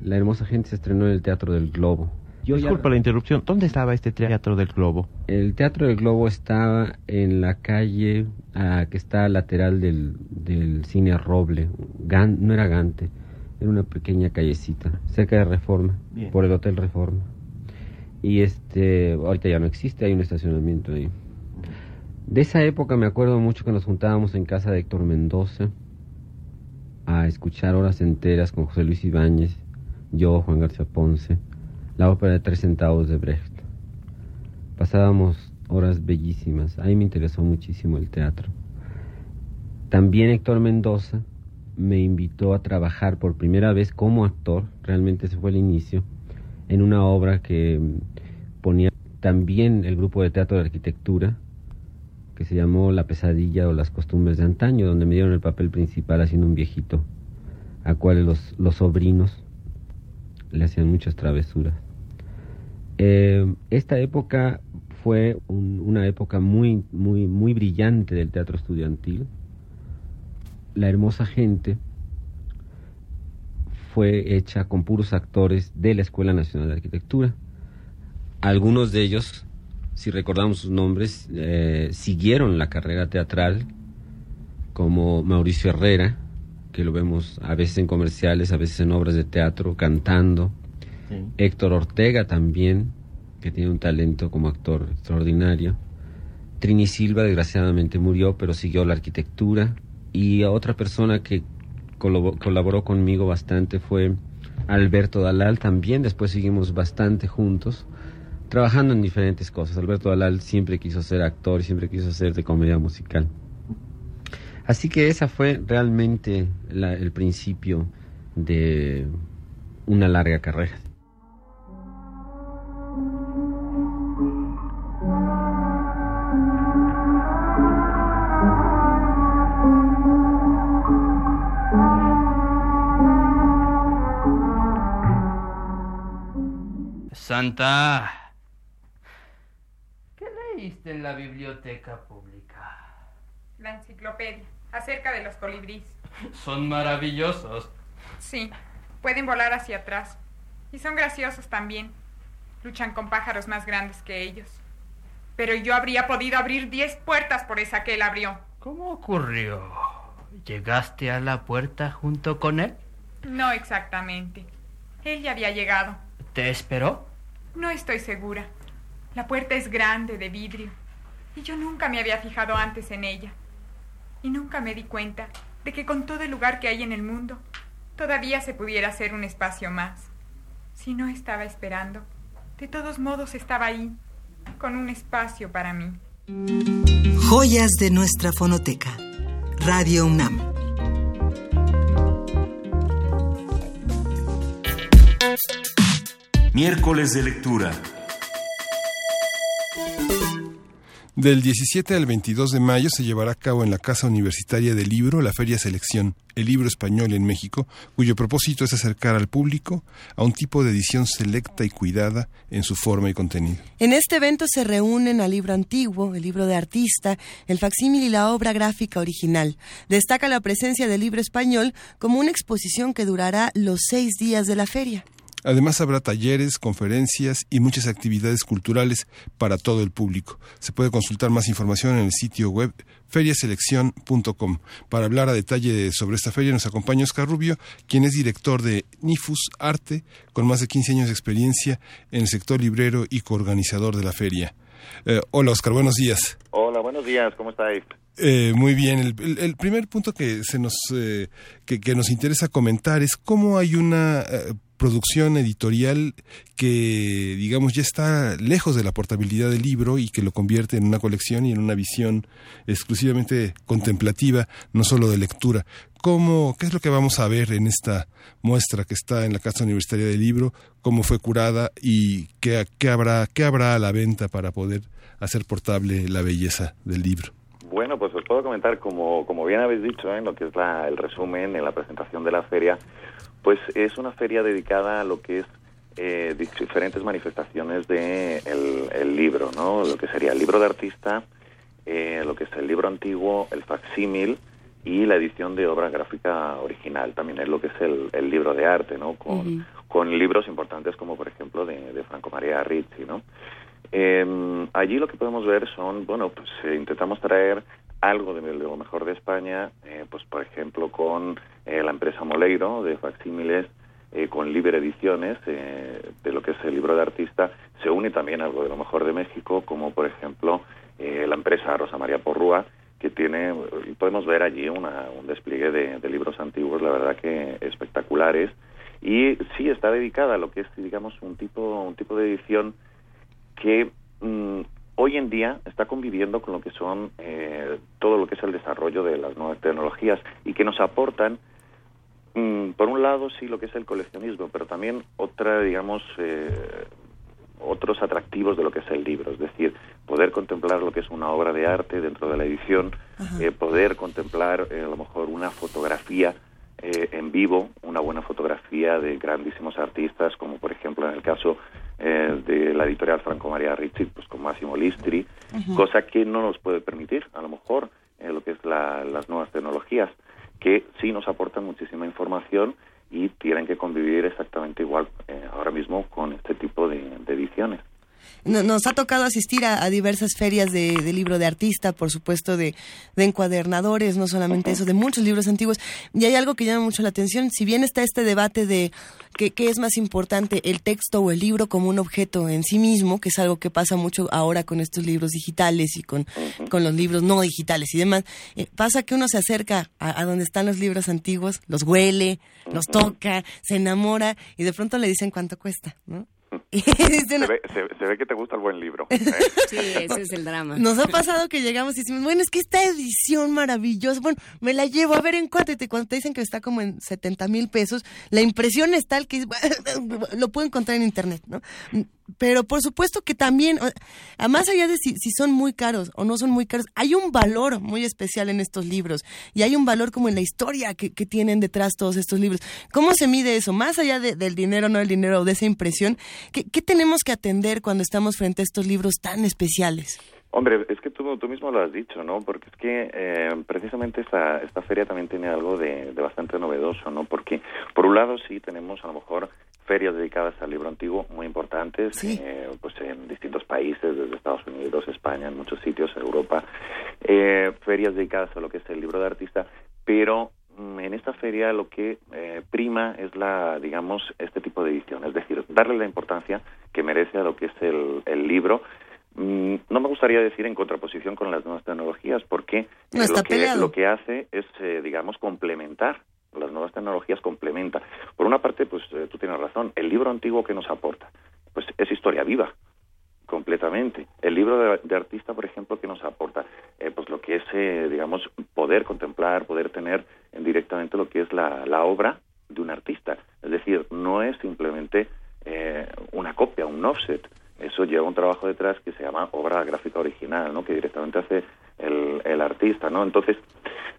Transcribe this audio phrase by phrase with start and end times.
[0.00, 2.10] La hermosa gente se estrenó en el Teatro del Globo,
[2.44, 3.42] yo Disculpa la interrupción.
[3.44, 5.08] ¿Dónde estaba este Teatro del Globo?
[5.26, 11.16] El Teatro del Globo estaba en la calle ah, que está lateral del, del cine
[11.18, 11.68] Roble.
[12.08, 13.10] no era Gante,
[13.60, 15.98] era una pequeña callecita, cerca de Reforma,
[16.32, 17.20] por el Hotel Reforma.
[18.22, 21.10] Y este, ahorita ya no existe, hay un estacionamiento ahí.
[22.26, 25.70] De esa época me acuerdo mucho que nos juntábamos en casa de Héctor Mendoza
[27.06, 29.58] a escuchar horas enteras con José Luis Ibáñez,
[30.12, 31.38] yo, Juan García Ponce
[32.00, 33.52] la ópera de tres centavos de Brecht.
[34.78, 38.48] Pasábamos horas bellísimas, ahí me interesó muchísimo el teatro.
[39.90, 41.20] También Héctor Mendoza
[41.76, 46.02] me invitó a trabajar por primera vez como actor, realmente ese fue el inicio,
[46.70, 47.78] en una obra que
[48.62, 48.88] ponía
[49.20, 51.36] también el grupo de teatro de arquitectura,
[52.34, 55.68] que se llamó La pesadilla o las costumbres de antaño, donde me dieron el papel
[55.68, 57.02] principal haciendo un viejito,
[57.84, 59.44] a cual los, los sobrinos
[60.50, 61.89] le hacían muchas travesuras.
[63.02, 64.60] Eh, esta época
[65.02, 69.26] fue una época muy, muy, muy brillante del teatro estudiantil.
[70.74, 71.78] La hermosa gente
[73.94, 77.34] fue hecha con puros actores de la Escuela Nacional de Arquitectura.
[78.42, 79.46] Algunos de ellos,
[79.94, 83.64] si recordamos sus nombres, eh, siguieron la carrera teatral,
[84.74, 86.18] como Mauricio Herrera,
[86.72, 90.52] que lo vemos a veces en comerciales, a veces en obras de teatro, cantando,
[91.38, 92.92] Héctor Ortega también,
[93.40, 95.76] que tiene un talento como actor extraordinario.
[96.58, 99.76] Trini Silva desgraciadamente murió, pero siguió la arquitectura.
[100.12, 101.42] Y otra persona que
[101.98, 104.14] colaboró conmigo bastante fue
[104.66, 107.86] Alberto Dalal, también después seguimos bastante juntos,
[108.48, 109.78] trabajando en diferentes cosas.
[109.78, 113.26] Alberto Dalal siempre quiso ser actor, siempre quiso ser de comedia musical.
[114.66, 117.86] Así que esa fue realmente el principio
[118.36, 119.06] de
[119.86, 120.76] una larga carrera.
[137.30, 138.32] Santa.
[140.16, 142.76] ¿Qué leíste en la biblioteca pública?
[143.60, 145.84] La enciclopedia, acerca de los colibríes.
[146.32, 147.70] Son maravillosos.
[148.18, 148.50] Sí,
[149.00, 150.18] pueden volar hacia atrás.
[150.72, 151.92] Y son graciosos también.
[152.64, 154.50] Luchan con pájaros más grandes que ellos.
[155.36, 158.40] Pero yo habría podido abrir diez puertas por esa que él abrió.
[158.58, 159.72] ¿Cómo ocurrió?
[160.44, 162.76] ¿Llegaste a la puerta junto con él?
[163.22, 164.46] No exactamente.
[165.04, 165.94] Él ya había llegado.
[166.32, 167.08] ¿Te esperó?
[167.54, 168.46] No estoy segura.
[169.14, 170.70] La puerta es grande, de vidrio,
[171.34, 173.32] y yo nunca me había fijado antes en ella.
[174.22, 175.28] Y nunca me di cuenta
[175.64, 177.38] de que con todo el lugar que hay en el mundo,
[177.96, 180.00] todavía se pudiera hacer un espacio más.
[180.74, 182.02] Si no estaba esperando,
[182.58, 183.92] de todos modos estaba ahí,
[184.58, 185.92] con un espacio para mí.
[187.28, 188.96] Joyas de nuestra fonoteca.
[189.58, 190.50] Radio UNAM.
[196.52, 197.70] Miércoles de lectura.
[201.14, 204.88] Del 17 al 22 de mayo se llevará a cabo en la Casa Universitaria del
[204.88, 209.84] Libro la Feria Selección, el libro español en México, cuyo propósito es acercar al público
[210.16, 213.58] a un tipo de edición selecta y cuidada en su forma y contenido.
[213.78, 218.08] En este evento se reúnen al libro antiguo, el libro de artista, el facsímil y
[218.08, 219.56] la obra gráfica original.
[219.88, 224.56] Destaca la presencia del libro español como una exposición que durará los seis días de
[224.56, 225.04] la feria.
[225.44, 229.06] Además habrá talleres, conferencias y muchas actividades culturales
[229.38, 230.38] para todo el público.
[230.58, 232.72] Se puede consultar más información en el sitio web
[233.08, 234.58] feriaselección.com.
[234.88, 238.84] Para hablar a detalle sobre esta feria nos acompaña Oscar Rubio, quien es director de
[239.00, 243.96] Nifus Arte, con más de 15 años de experiencia en el sector librero y coorganizador
[243.96, 244.54] de la feria.
[245.04, 246.38] Eh, hola Oscar, buenos días.
[246.50, 247.82] Hola, buenos días, ¿cómo estáis?
[248.16, 251.28] Eh, muy bien, el, el, primer punto que se nos eh,
[251.64, 256.14] que, que, nos interesa comentar es cómo hay una eh, producción editorial
[256.56, 260.86] que, digamos, ya está lejos de la portabilidad del libro y que lo convierte en
[260.86, 262.26] una colección y en una visión
[262.66, 265.66] exclusivamente contemplativa, no solo de lectura.
[266.02, 268.06] ¿Cómo, ¿Qué es lo que vamos a ver en esta
[268.40, 270.54] muestra que está en la Casa Universitaria del Libro?
[270.80, 274.80] ¿Cómo fue curada y qué, qué, habrá, qué habrá a la venta para poder
[275.20, 277.32] hacer portable la belleza del libro?
[277.70, 280.22] Bueno, pues os puedo comentar, como, como bien habéis dicho, en ¿eh?
[280.22, 282.78] lo que es la, el resumen, en la presentación de la feria,
[283.42, 285.46] pues es una feria dedicada a lo que es
[285.96, 289.84] eh, diferentes manifestaciones de el, libro, ¿no?
[289.84, 291.24] Lo que sería el libro de artista,
[291.84, 294.38] eh, lo que es el libro antiguo, el facsímil
[294.84, 297.12] y la edición de obra gráfica original.
[297.12, 299.14] También es lo que es el, libro de arte, ¿no?
[299.14, 303.22] Con, con libros importantes como, por ejemplo, de, de Franco María Rizzi, ¿no?
[303.92, 307.62] Eh, allí lo que podemos ver son, bueno, pues eh, intentamos traer
[308.00, 312.82] algo de, lo mejor de España, eh, pues por ejemplo con eh, la empresa Moleiro
[312.82, 313.66] de facsímiles,
[314.12, 318.40] eh, con Libre Ediciones, de lo que es el libro de artista, se une también
[318.40, 320.62] algo de lo mejor de México, como por ejemplo
[320.98, 322.66] la empresa Rosa María Porrúa,
[322.98, 323.54] que tiene,
[323.98, 328.50] podemos ver allí una, un despliegue de, libros antiguos, la verdad que espectaculares,
[329.00, 332.74] y sí está dedicada a lo que es, digamos, un tipo, un tipo de edición
[333.56, 334.60] que mm,
[335.00, 338.52] hoy en día está conviviendo con lo que son eh, todo lo que es el
[338.52, 341.38] desarrollo de las nuevas tecnologías y que nos aportan,
[342.34, 346.50] mm, por un lado, sí, lo que es el coleccionismo, pero también otra, digamos, eh,
[347.60, 351.08] otros atractivos de lo que es el libro, es decir, poder contemplar lo que es
[351.08, 352.92] una obra de arte dentro de la edición,
[353.40, 356.34] eh, poder contemplar a lo mejor una fotografía
[356.82, 361.58] eh, en vivo una buena fotografía de grandísimos artistas, como por ejemplo en el caso
[362.00, 365.26] eh, de la editorial Franco María Ricci, pues con Massimo Listri,
[365.76, 369.50] cosa que no nos puede permitir, a lo mejor, eh, lo que es las nuevas
[369.50, 370.10] tecnologías,
[370.58, 372.74] que sí nos aportan muchísima información
[373.10, 375.08] y tienen que convivir exactamente igual
[375.52, 377.80] ahora mismo con este tipo de ediciones.
[378.44, 382.74] Nos ha tocado asistir a, diversas ferias de, libro de artista, por supuesto, de,
[383.16, 385.78] encuadernadores, no solamente eso, de muchos libros antiguos.
[386.14, 387.50] Y hay algo que llama mucho la atención.
[387.50, 388.92] Si bien está este debate de
[389.34, 393.20] qué es más importante, el texto o el libro como un objeto en sí mismo,
[393.20, 396.26] que es algo que pasa mucho ahora con estos libros digitales y con,
[396.68, 398.24] con los libros no digitales y demás,
[398.56, 402.40] eh, pasa que uno se acerca a, a donde están los libros antiguos, los huele,
[402.72, 406.26] los toca, se enamora y de pronto le dicen cuánto cuesta, ¿no?
[406.72, 409.06] se, ve, que te gusta el buen libro.
[409.10, 409.18] ¿eh?
[409.68, 410.76] Sí, ese es el drama.
[410.78, 414.74] Nos ha pasado que llegamos y decimos, bueno, es que esta edición maravillosa, bueno, me
[414.74, 417.00] la llevo a ver en cuánto, y te, cuando te dicen que está como en
[417.00, 419.44] 70 mil pesos, la impresión es tal que
[420.36, 421.60] lo puedo encontrar en internet, ¿no?
[422.38, 423.78] Pero por supuesto que también,
[424.48, 427.80] más allá de si, son muy caros o no son muy caros, hay un valor
[427.80, 429.22] muy especial en estos libros
[429.54, 432.60] y hay un valor como en la historia que, tienen detrás todos estos libros.
[432.92, 433.72] ¿Cómo se mide eso?
[433.72, 436.16] Más allá del dinero, no del dinero, o de esa impresión,
[436.52, 440.18] ¿qué, tenemos que atender cuando estamos frente a estos libros tan especiales?
[440.52, 442.40] Hombre, es que tú, tú mismo lo has dicho, ¿no?
[442.40, 447.08] Porque es que eh, precisamente esta, esta feria también tiene algo de, de, bastante novedoso,
[447.10, 447.24] ¿no?
[447.24, 447.60] Porque
[447.94, 449.48] por un lado sí tenemos a lo mejor
[449.86, 455.06] ferias dedicadas al libro antiguo muy importantes, eh, pues en distintos países, desde Estados Unidos,
[455.08, 456.64] España, en muchos sitios, Europa,
[457.22, 459.66] eh, ferias dedicadas a lo que es el libro de artista,
[460.04, 464.92] pero mm, en esta feria lo que eh, prima es la, digamos, este tipo de
[464.92, 466.60] edición, es decir, darle la importancia
[466.92, 468.82] que merece a lo que es el, el libro.
[469.34, 473.92] Mm, no me gustaría decir en contraposición con las nuevas tecnologías, porque lo, que, lo
[473.92, 474.66] que hace es,
[475.02, 476.20] digamos, complementar
[476.58, 478.02] las nuevas tecnologías complementan.
[478.36, 481.30] Por una parte, pues eh, tú tienes razón, el libro antiguo que nos aporta,
[481.72, 482.72] pues es historia viva,
[483.46, 484.26] completamente.
[484.42, 486.64] El libro de, artista, por ejemplo, que nos aporta,
[486.98, 488.42] eh, pues lo que es, eh, digamos,
[488.74, 493.38] poder contemplar, poder tener directamente lo que es la, la, obra de un artista.
[493.62, 495.28] Es decir, no es simplemente
[496.32, 497.46] una copia, un offset,
[497.80, 500.84] eso lleva un trabajo detrás que se llama obra gráfica original, ¿no?
[500.84, 501.64] Que directamente hace
[502.02, 503.22] el, el artista, ¿no?
[503.22, 503.56] Entonces,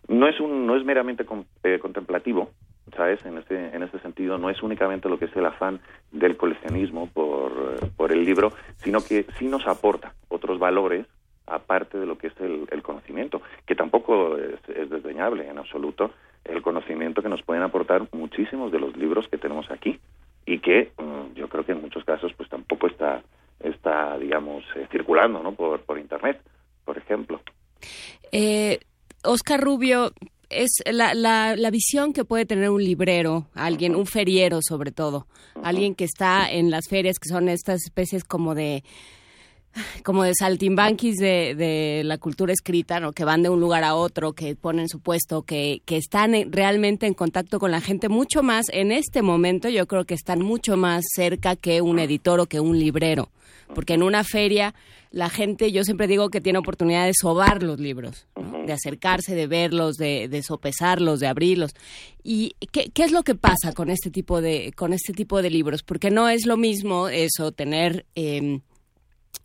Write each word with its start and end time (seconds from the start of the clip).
no 0.07 0.27
es 0.27 0.39
un, 0.39 0.65
no 0.65 0.75
es 0.75 0.83
meramente 0.85 1.25
con- 1.25 1.45
eh, 1.63 1.79
contemplativo, 1.79 2.51
¿sabes? 2.95 3.23
En 3.25 3.37
este, 3.37 3.55
en 3.75 3.83
este 3.83 3.99
sentido, 3.99 4.37
no 4.37 4.49
es 4.49 4.61
únicamente 4.63 5.09
lo 5.09 5.17
que 5.19 5.25
es 5.25 5.35
el 5.35 5.45
afán 5.45 5.79
del 6.11 6.37
coleccionismo 6.37 7.07
por, 7.07 7.51
por 7.95 8.11
el 8.11 8.25
libro, 8.25 8.53
sino 8.83 9.03
que 9.03 9.25
sí 9.39 9.45
nos 9.47 9.65
aporta 9.67 10.13
otros 10.29 10.59
valores 10.59 11.05
aparte 11.47 11.97
de 11.97 12.05
lo 12.05 12.17
que 12.17 12.27
es 12.27 12.33
el, 12.39 12.67
el 12.71 12.81
conocimiento, 12.81 13.41
que 13.65 13.75
tampoco 13.75 14.37
es, 14.37 14.59
es 14.75 14.89
desdeñable 14.89 15.47
en 15.47 15.57
absoluto 15.57 16.11
el 16.45 16.61
conocimiento 16.61 17.21
que 17.21 17.29
nos 17.29 17.41
pueden 17.43 17.63
aportar 17.63 18.07
muchísimos 18.13 18.71
de 18.71 18.79
los 18.79 18.95
libros 18.95 19.27
que 19.27 19.37
tenemos 19.37 19.69
aquí 19.69 19.99
y 20.45 20.59
que 20.59 20.91
mm, 20.97 21.33
yo 21.35 21.47
creo 21.49 21.65
que 21.65 21.73
en 21.73 21.81
muchos 21.81 22.03
casos 22.03 22.33
pues 22.35 22.49
tampoco 22.49 22.87
está 22.87 23.21
está 23.59 24.17
digamos 24.17 24.63
eh, 24.75 24.87
circulando 24.91 25.43
no 25.43 25.51
por 25.53 25.81
por 25.81 25.99
internet 25.99 26.41
por 26.83 26.97
ejemplo 26.97 27.41
Eh, 28.31 28.79
Oscar 29.23 29.61
Rubio, 29.61 30.13
es 30.49 30.69
la, 30.91 31.13
la, 31.13 31.55
la 31.55 31.69
visión 31.71 32.11
que 32.13 32.25
puede 32.25 32.45
tener 32.45 32.69
un 32.69 32.83
librero, 32.83 33.47
alguien, 33.53 33.95
un 33.95 34.05
feriero 34.05 34.59
sobre 34.61 34.91
todo, 34.91 35.27
alguien 35.63 35.95
que 35.95 36.03
está 36.03 36.51
en 36.51 36.71
las 36.71 36.87
ferias, 36.89 37.19
que 37.19 37.29
son 37.29 37.47
estas 37.47 37.83
especies 37.83 38.23
como 38.25 38.53
de 38.55 38.83
como 40.03 40.23
de 40.23 40.33
saltimbanquis 40.37 41.15
de, 41.15 41.55
de 41.55 42.01
la 42.03 42.17
cultura 42.17 42.51
escrita, 42.51 42.99
¿no? 42.99 43.13
que 43.13 43.23
van 43.23 43.41
de 43.41 43.47
un 43.47 43.61
lugar 43.61 43.85
a 43.85 43.95
otro, 43.95 44.33
que 44.33 44.53
ponen 44.57 44.89
su 44.89 44.99
puesto, 44.99 45.43
que, 45.43 45.81
que 45.85 45.95
están 45.95 46.35
en- 46.35 46.51
realmente 46.51 47.05
en 47.07 47.13
contacto 47.13 47.57
con 47.57 47.71
la 47.71 47.79
gente 47.79 48.09
mucho 48.09 48.43
más, 48.43 48.65
en 48.73 48.91
este 48.91 49.21
momento 49.21 49.69
yo 49.69 49.87
creo 49.87 50.03
que 50.03 50.13
están 50.13 50.39
mucho 50.41 50.75
más 50.75 51.05
cerca 51.15 51.55
que 51.55 51.79
un 51.81 51.99
editor 51.99 52.41
o 52.41 52.47
que 52.47 52.59
un 52.59 52.77
librero, 52.77 53.29
porque 53.73 53.93
en 53.93 54.03
una 54.03 54.23
feria 54.23 54.73
la 55.11 55.29
gente, 55.29 55.71
yo 55.71 55.83
siempre 55.83 56.07
digo 56.07 56.29
que 56.29 56.39
tiene 56.39 56.59
oportunidad 56.59 57.05
de 57.05 57.13
sobar 57.19 57.63
los 57.63 57.79
libros, 57.79 58.27
¿no? 58.35 58.65
de 58.65 58.71
acercarse, 58.71 59.35
de 59.35 59.47
verlos, 59.47 59.97
de, 59.97 60.27
de 60.29 60.41
sopesarlos, 60.41 61.19
de 61.19 61.27
abrirlos. 61.27 61.73
¿Y 62.23 62.55
qué, 62.71 62.91
qué 62.91 63.03
es 63.03 63.11
lo 63.11 63.23
que 63.23 63.35
pasa 63.35 63.73
con 63.73 63.89
este 63.89 64.09
tipo 64.09 64.41
de, 64.41 64.71
con 64.75 64.93
este 64.93 65.13
tipo 65.13 65.41
de 65.41 65.49
libros? 65.49 65.83
Porque 65.83 66.11
no 66.11 66.29
es 66.29 66.45
lo 66.45 66.57
mismo 66.57 67.09
eso, 67.09 67.51
tener... 67.51 68.05
em, 68.15 68.61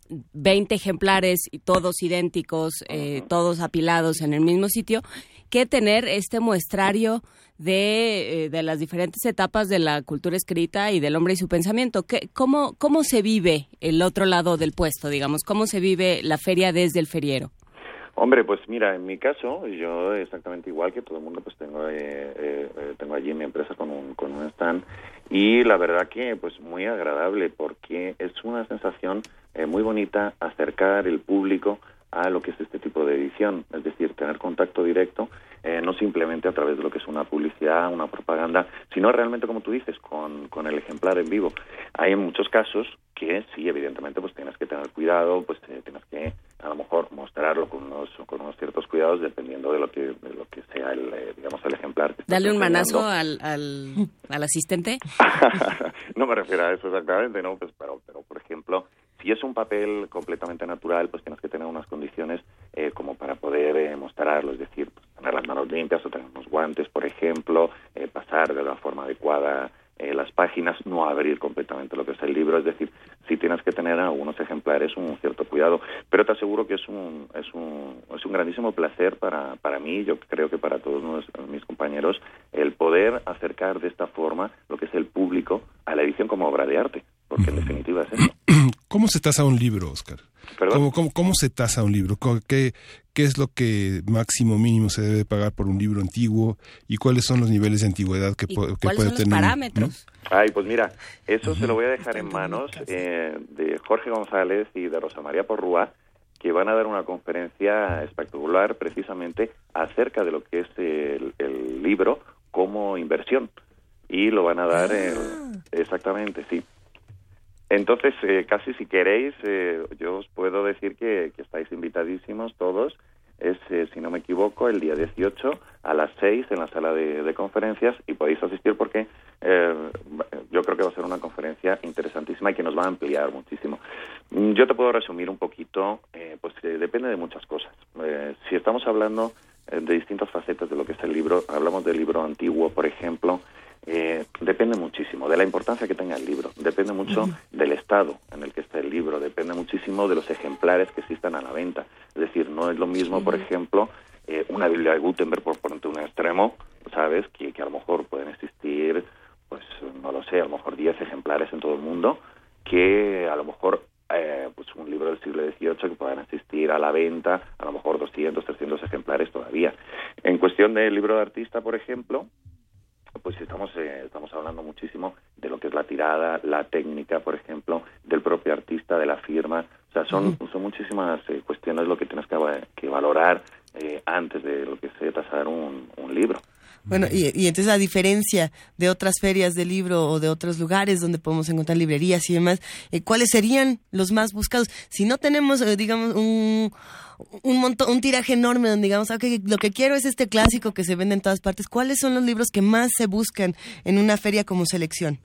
20 0.09 0.73
ejemplares 0.75 1.41
y 1.51 1.59
todos 1.59 2.01
idénticos, 2.01 2.75
eh, 2.87 3.23
todos 3.27 3.59
apilados 3.59 4.21
en 4.21 4.33
el 4.33 4.41
mismo 4.41 4.69
sitio, 4.69 5.01
que 5.49 5.65
tener 5.65 6.07
este 6.07 6.39
muestrario 6.39 7.23
de, 7.57 8.45
eh, 8.45 8.49
de 8.49 8.63
las 8.63 8.79
diferentes 8.79 9.25
etapas 9.25 9.69
de 9.69 9.79
la 9.79 10.01
cultura 10.01 10.35
escrita 10.35 10.91
y 10.91 10.99
del 10.99 11.15
hombre 11.15 11.33
y 11.33 11.37
su 11.37 11.47
pensamiento. 11.47 12.03
¿Qué, 12.03 12.29
cómo, 12.33 12.75
¿Cómo 12.77 13.03
se 13.03 13.21
vive 13.21 13.67
el 13.81 14.01
otro 14.01 14.25
lado 14.25 14.57
del 14.57 14.73
puesto, 14.73 15.09
digamos? 15.09 15.43
¿Cómo 15.43 15.67
se 15.67 15.79
vive 15.79 16.21
la 16.23 16.37
feria 16.37 16.71
desde 16.71 16.99
el 16.99 17.07
feriero? 17.07 17.51
Hombre, 18.19 18.43
pues 18.43 18.59
mira, 18.67 18.95
en 18.95 19.05
mi 19.05 19.19
caso, 19.19 19.67
yo 19.67 20.15
exactamente 20.15 20.71
igual 20.71 20.91
que 20.91 21.03
todo 21.03 21.19
el 21.19 21.23
mundo, 21.23 21.41
pues 21.41 21.55
tengo 21.55 21.87
eh, 21.87 22.33
eh, 22.35 22.93
tengo 22.97 23.13
allí 23.13 23.31
mi 23.35 23.43
empresa 23.43 23.75
con 23.75 23.91
un, 23.91 24.15
con 24.15 24.31
un 24.31 24.47
stand 24.47 24.83
y 25.29 25.63
la 25.63 25.77
verdad 25.77 26.09
que 26.09 26.35
pues 26.35 26.59
muy 26.59 26.85
agradable 26.85 27.49
porque 27.49 28.15
es 28.17 28.31
una 28.43 28.65
sensación 28.65 29.21
eh, 29.53 29.67
muy 29.67 29.83
bonita 29.83 30.33
acercar 30.39 31.07
el 31.07 31.19
público 31.19 31.77
a 32.09 32.31
lo 32.31 32.41
que 32.41 32.51
es 32.51 32.59
este 32.59 32.79
tipo 32.79 33.05
de 33.05 33.15
edición, 33.15 33.65
es 33.71 33.83
decir, 33.83 34.15
tener 34.15 34.39
contacto 34.39 34.83
directo, 34.83 35.29
eh, 35.63 35.81
no 35.83 35.93
simplemente 35.93 36.47
a 36.47 36.53
través 36.53 36.77
de 36.77 36.83
lo 36.83 36.89
que 36.89 36.99
es 36.99 37.07
una 37.07 37.23
publicidad, 37.23 37.91
una 37.91 38.07
propaganda, 38.07 38.67
sino 38.93 39.11
realmente, 39.11 39.47
como 39.47 39.61
tú 39.61 39.71
dices, 39.71 39.97
con, 39.99 40.47
con 40.47 40.67
el 40.67 40.77
ejemplar 40.77 41.17
en 41.17 41.29
vivo. 41.29 41.51
Hay 41.93 42.13
en 42.13 42.19
muchos 42.19 42.49
casos 42.49 42.87
que 43.15 43.43
sí, 43.55 43.67
evidentemente, 43.67 44.21
pues 44.21 44.33
tienes 44.35 44.55
que 44.57 44.67
tener 44.67 44.89
cuidado, 44.89 45.41
pues 45.41 45.59
eh, 45.69 45.81
tienes 45.83 46.05
que 46.05 46.33
a 46.59 46.69
lo 46.69 46.75
mejor 46.75 47.11
mostrarlo 47.11 47.67
con 47.67 47.83
unos, 47.83 48.09
con 48.25 48.41
unos 48.41 48.55
ciertos 48.57 48.85
cuidados 48.87 49.21
dependiendo 49.21 49.71
de 49.71 49.79
lo 49.79 49.89
que, 49.91 50.01
de 50.01 50.33
lo 50.33 50.45
que 50.49 50.61
sea 50.73 50.91
el, 50.91 51.13
eh, 51.13 51.33
digamos, 51.35 51.63
el 51.65 51.73
ejemplar. 51.73 52.15
que 52.15 52.23
¿Darle 52.27 52.51
un 52.51 52.57
manazo 52.57 53.05
al, 53.05 53.39
al 53.41 54.43
asistente? 54.43 54.97
no 56.15 56.27
me 56.27 56.35
refiero 56.35 56.65
a 56.65 56.73
eso 56.73 56.87
exactamente, 56.87 57.41
no, 57.41 57.57
pues, 57.57 57.71
pero, 57.77 58.01
pero 58.05 58.21
por 58.21 58.37
ejemplo, 58.37 58.87
si 59.21 59.31
es 59.31 59.43
un 59.43 59.53
papel 59.53 60.07
completamente 60.09 60.65
natural, 60.65 61.09
pues 61.09 61.23
tienes 61.23 61.41
que 61.41 61.49
tener 61.49 61.67
unas 61.67 61.87
condiciones 61.87 62.41
eh, 62.73 62.91
como 62.91 63.15
para 63.15 63.35
poder 63.35 63.75
eh, 63.77 63.95
mostrarlo, 63.95 64.53
es 64.53 64.59
decir, 64.59 64.89
pues, 64.91 65.06
tener 65.17 65.33
las 65.33 65.47
manos 65.47 65.69
limpias 65.71 66.05
o 66.05 66.09
tener 66.09 66.27
unos 66.33 66.47
guantes, 66.47 66.87
por 66.89 67.05
ejemplo, 67.05 67.69
eh, 67.95 68.07
pasar 68.07 68.53
de 68.53 68.63
la 68.63 68.75
forma 68.75 69.03
adecuada 69.03 69.71
eh, 69.99 70.13
las 70.13 70.31
páginas, 70.31 70.77
no 70.85 71.09
abrir 71.09 71.39
completamente 71.39 71.95
lo 71.95 72.05
que 72.05 72.11
es 72.11 72.21
el 72.21 72.31
libro, 72.31 72.59
es 72.59 72.65
decir, 72.65 72.91
sí 73.27 73.35
tienes 73.35 73.63
que 73.63 73.71
tener 73.71 73.99
algunos 73.99 74.39
ejemplares 74.39 74.95
un 74.95 75.17
cierto 75.21 75.43
cuidado, 75.45 75.81
pero 76.11 76.23
te 76.23 76.33
aseguro 76.33 76.67
que 76.67 76.75
es 76.75 76.87
un, 76.87 77.27
es 77.33 77.51
un, 77.53 78.03
es 78.15 78.23
un 78.23 78.31
grandísimo 78.31 78.73
placer 78.73 79.17
para, 79.17 79.55
para 79.55 79.79
mí, 79.79 80.03
yo 80.03 80.19
creo 80.19 80.51
que 80.51 80.59
para 80.59 80.77
todos 80.77 81.25
mis 81.49 81.65
compañeros, 81.65 82.21
el 82.51 82.73
poder 82.73 83.23
acercar 83.25 83.79
de 83.79 83.87
esta 83.87 84.05
forma 84.05 84.51
lo 84.69 84.77
que 84.77 84.85
es 84.85 84.93
el 84.93 85.07
público 85.07 85.63
a 85.85 85.95
la 85.95 86.03
edición 86.03 86.27
como 86.27 86.47
obra 86.47 86.67
de 86.67 86.77
arte, 86.77 87.03
porque 87.27 87.49
en 87.49 87.55
definitiva 87.55 88.03
es 88.03 88.13
eso. 88.13 88.29
¿Cómo 88.87 89.07
se 89.07 89.19
tasa 89.19 89.45
un 89.45 89.57
libro, 89.57 89.89
Oscar? 89.89 90.19
¿Cómo, 90.57 90.91
cómo, 90.91 91.11
cómo 91.11 91.31
se 91.33 91.49
tasa 91.49 91.83
un 91.83 91.91
libro? 91.91 92.17
¿Qué, 92.47 92.73
¿Qué 93.17 93.23
es 93.23 93.39
lo 93.39 93.47
que 93.47 94.03
máximo 94.07 94.59
mínimo 94.59 94.91
se 94.91 95.01
debe 95.01 95.25
pagar 95.25 95.51
por 95.51 95.65
un 95.65 95.79
libro 95.79 96.01
antiguo? 96.01 96.55
¿Y 96.87 96.97
cuáles 96.97 97.25
son 97.25 97.39
los 97.39 97.49
niveles 97.49 97.81
de 97.81 97.87
antigüedad 97.87 98.35
que, 98.35 98.45
¿Y 98.47 98.55
pu- 98.55 98.67
que 98.67 98.75
cuáles 98.85 98.95
puede 98.95 98.95
son 98.97 99.05
los 99.09 99.17
tener? 99.17 99.27
un- 99.33 99.41
parámetros? 99.41 100.05
Ay, 100.29 100.49
pues 100.53 100.67
mira, 100.67 100.93
eso 101.25 101.55
se 101.55 101.65
lo 101.65 101.73
voy 101.73 101.85
a 101.85 101.87
dejar 101.87 102.15
en 102.17 102.31
manos 102.31 102.69
eh, 102.85 103.35
de 103.49 103.79
Jorge 103.79 104.11
González 104.11 104.67
y 104.75 104.81
de 104.85 104.99
Rosa 104.99 105.21
María 105.21 105.47
Porrúa, 105.47 105.93
que 106.37 106.51
van 106.51 106.69
a 106.69 106.75
dar 106.75 106.85
una 106.85 107.01
conferencia 107.05 108.03
espectacular 108.03 108.75
precisamente 108.75 109.49
acerca 109.73 110.23
de 110.23 110.29
lo 110.31 110.43
que 110.43 110.59
es 110.59 110.67
el, 110.77 111.33
el 111.39 111.81
libro 111.81 112.19
como 112.51 112.99
inversión. 112.99 113.49
Y 114.09 114.29
lo 114.29 114.43
van 114.43 114.59
a 114.59 114.67
dar 114.67 114.91
el- 114.91 115.59
exactamente, 115.71 116.45
sí. 116.51 116.61
Entonces, 117.69 118.13
eh, 118.23 118.45
casi 118.47 118.73
si 118.75 118.85
queréis, 118.85 119.33
eh, 119.43 119.83
yo 119.99 120.17
os 120.17 120.27
puedo 120.29 120.63
decir 120.63 120.95
que, 120.95 121.31
que 121.35 121.41
estáis 121.41 121.71
invitadísimos 121.71 122.53
todos. 122.55 122.97
Es, 123.39 123.57
eh, 123.69 123.87
si 123.93 124.01
no 124.01 124.09
me 124.09 124.19
equivoco, 124.19 124.67
el 124.67 124.79
día 124.79 124.95
18 124.95 125.51
a 125.83 125.93
las 125.93 126.09
6 126.19 126.47
en 126.49 126.59
la 126.59 126.67
sala 126.69 126.91
de, 126.93 127.21
de 127.21 127.33
conferencias 127.35 127.95
y 128.07 128.13
podéis 128.13 128.41
asistir 128.41 128.75
porque 128.75 129.05
eh, 129.41 129.75
yo 130.49 130.63
creo 130.63 130.75
que 130.75 130.83
va 130.83 130.89
a 130.89 130.95
ser 130.95 131.05
una 131.05 131.19
conferencia 131.19 131.77
interesantísima 131.83 132.49
y 132.49 132.55
que 132.55 132.63
nos 132.63 132.75
va 132.75 132.83
a 132.83 132.87
ampliar 132.87 133.31
muchísimo. 133.31 133.79
Mm, 134.31 134.53
Yo 134.53 134.65
te 134.65 134.73
puedo 134.73 134.91
resumir 134.91 135.29
un 135.29 135.37
poquito, 135.37 135.99
eh, 136.13 136.37
pues 136.41 136.55
depende 136.61 137.09
de 137.09 137.15
muchas 137.15 137.45
cosas. 137.45 137.71
Si 138.49 138.55
estamos 138.55 138.85
hablando 138.87 139.33
de 139.71 139.93
distintas 139.93 140.29
facetas 140.31 140.69
de 140.69 140.75
lo 140.75 140.85
que 140.85 140.93
es 140.93 141.03
el 141.03 141.13
libro, 141.13 141.43
hablamos 141.49 141.83
del 141.83 141.97
libro 141.97 142.23
antiguo, 142.23 142.69
por 142.69 142.85
ejemplo, 142.85 143.41
eh, 143.89 144.25
depende 144.41 144.77
muchísimo 144.77 145.29
de 145.29 145.37
la 145.37 145.45
importancia 145.45 145.87
que 145.87 145.95
tenga 145.95 146.17
el 146.17 146.25
libro, 146.25 146.51
depende 146.57 146.91
mucho 146.91 147.29
del 147.51 147.71
estado 147.71 148.19
en 148.33 148.43
el 148.43 148.51
que 148.51 148.59
está 148.59 148.79
el 148.79 148.89
libro, 148.89 149.17
depende 149.17 149.53
muchísimo 149.53 150.09
de 150.09 150.15
los 150.15 150.29
ejemplares 150.29 150.91
que 150.91 150.99
existan 150.99 151.35
a 151.35 151.41
la 151.41 151.53
venta. 151.53 151.85
Es 152.09 152.21
decir, 152.21 152.49
no 152.49 152.69
es 152.69 152.77
lo 152.77 152.85
mismo, 152.85 153.23
por 153.23 153.35
ejemplo, 153.35 153.87
eh, 154.27 154.45
una 154.49 154.67
Biblia 154.67 154.91
de 154.91 154.99
Gutenberg, 154.99 155.41
por 155.41 155.57
ponerte 155.59 155.87
un 155.87 155.99
extremo, 155.99 156.55
¿sabes? 156.93 157.25
Que, 157.29 157.53
que 157.53 157.61
a 157.61 157.65
lo 157.65 157.71
mejor 157.71 158.05
pueden 158.07 158.27
existir, 158.27 159.05
pues 159.47 159.63
no 160.01 160.11
lo 160.11 160.21
sé, 160.23 160.41
a 160.41 160.43
lo 160.43 160.57
mejor 160.57 160.75
10 160.75 160.99
ejemplares 160.99 161.51
en 161.53 161.61
todo 161.61 161.75
el 161.75 161.81
mundo, 161.81 162.19
que 162.65 163.29
a 163.31 163.37
lo 163.37 163.45
mejor 163.45 163.85
eh, 164.13 164.49
pues 164.53 164.67
un 164.75 164.89
libro 164.89 165.07
del 165.07 165.21
siglo 165.21 165.43
XVIII 165.43 165.89
que 165.89 165.95
puedan 165.95 166.19
asistir 166.19 166.71
a 166.71 166.79
la 166.79 166.91
venta, 166.91 167.41
a 167.57 167.65
lo 167.65 167.71
mejor 167.71 167.99
200, 167.99 168.43
300 168.43 168.83
ejemplares 168.83 169.31
todavía. 169.31 169.73
En 170.23 170.37
cuestión 170.39 170.73
del 170.73 170.93
libro 170.93 171.15
de 171.15 171.21
artista, 171.21 171.61
por 171.61 171.75
ejemplo, 171.75 172.27
pues 173.19 173.39
estamos 173.41 173.69
eh, 173.75 174.03
estamos 174.05 174.31
hablando 174.33 174.63
muchísimo 174.63 175.15
de 175.35 175.49
lo 175.49 175.59
que 175.59 175.67
es 175.67 175.73
la 175.73 175.83
tirada, 175.83 176.39
la 176.43 176.63
técnica, 176.65 177.19
por 177.19 177.35
ejemplo, 177.35 177.83
del 178.03 178.21
propio 178.21 178.53
artista, 178.53 178.97
de 178.97 179.05
la 179.05 179.17
firma. 179.17 179.65
O 179.89 179.93
sea, 179.93 180.05
son, 180.05 180.37
son 180.51 180.61
muchísimas 180.61 181.19
eh, 181.29 181.41
cuestiones 181.45 181.87
lo 181.87 181.97
que 181.97 182.05
tienes 182.05 182.27
que, 182.27 182.35
va- 182.35 182.59
que 182.75 182.87
valorar 182.89 183.41
eh, 183.73 184.01
antes 184.05 184.43
de 184.43 184.65
lo 184.65 184.77
que 184.79 184.89
sea 184.99 185.11
tasar 185.11 185.47
un, 185.47 185.89
un 185.97 186.13
libro. 186.13 186.39
Bueno, 186.87 187.07
y, 187.11 187.31
y 187.33 187.47
entonces 187.47 187.71
a 187.71 187.77
diferencia 187.77 188.51
de 188.77 188.89
otras 188.89 189.15
ferias 189.19 189.55
de 189.55 189.65
libro 189.65 190.07
o 190.09 190.19
de 190.19 190.29
otros 190.29 190.57
lugares 190.59 190.99
donde 190.99 191.19
podemos 191.19 191.49
encontrar 191.49 191.77
librerías 191.77 192.29
y 192.29 192.33
demás, 192.33 192.61
eh, 192.91 193.01
¿cuáles 193.01 193.29
serían 193.31 193.79
los 193.91 194.11
más 194.11 194.33
buscados? 194.33 194.69
Si 194.89 195.05
no 195.05 195.17
tenemos, 195.17 195.61
eh, 195.61 195.75
digamos, 195.75 196.15
un, 196.15 196.71
un 197.43 197.59
montón, 197.59 197.91
un 197.91 198.01
tiraje 198.01 198.33
enorme 198.33 198.69
donde 198.69 198.85
digamos, 198.85 199.11
ok, 199.11 199.23
lo 199.45 199.57
que 199.57 199.71
quiero 199.71 199.95
es 199.95 200.05
este 200.05 200.27
clásico 200.27 200.73
que 200.73 200.83
se 200.83 200.95
vende 200.95 201.15
en 201.15 201.21
todas 201.21 201.41
partes, 201.41 201.67
¿cuáles 201.67 201.99
son 201.99 202.13
los 202.13 202.23
libros 202.23 202.47
que 202.51 202.61
más 202.61 202.89
se 202.97 203.07
buscan 203.07 203.53
en 203.83 203.97
una 203.97 204.17
feria 204.17 204.43
como 204.43 204.65
selección? 204.65 205.19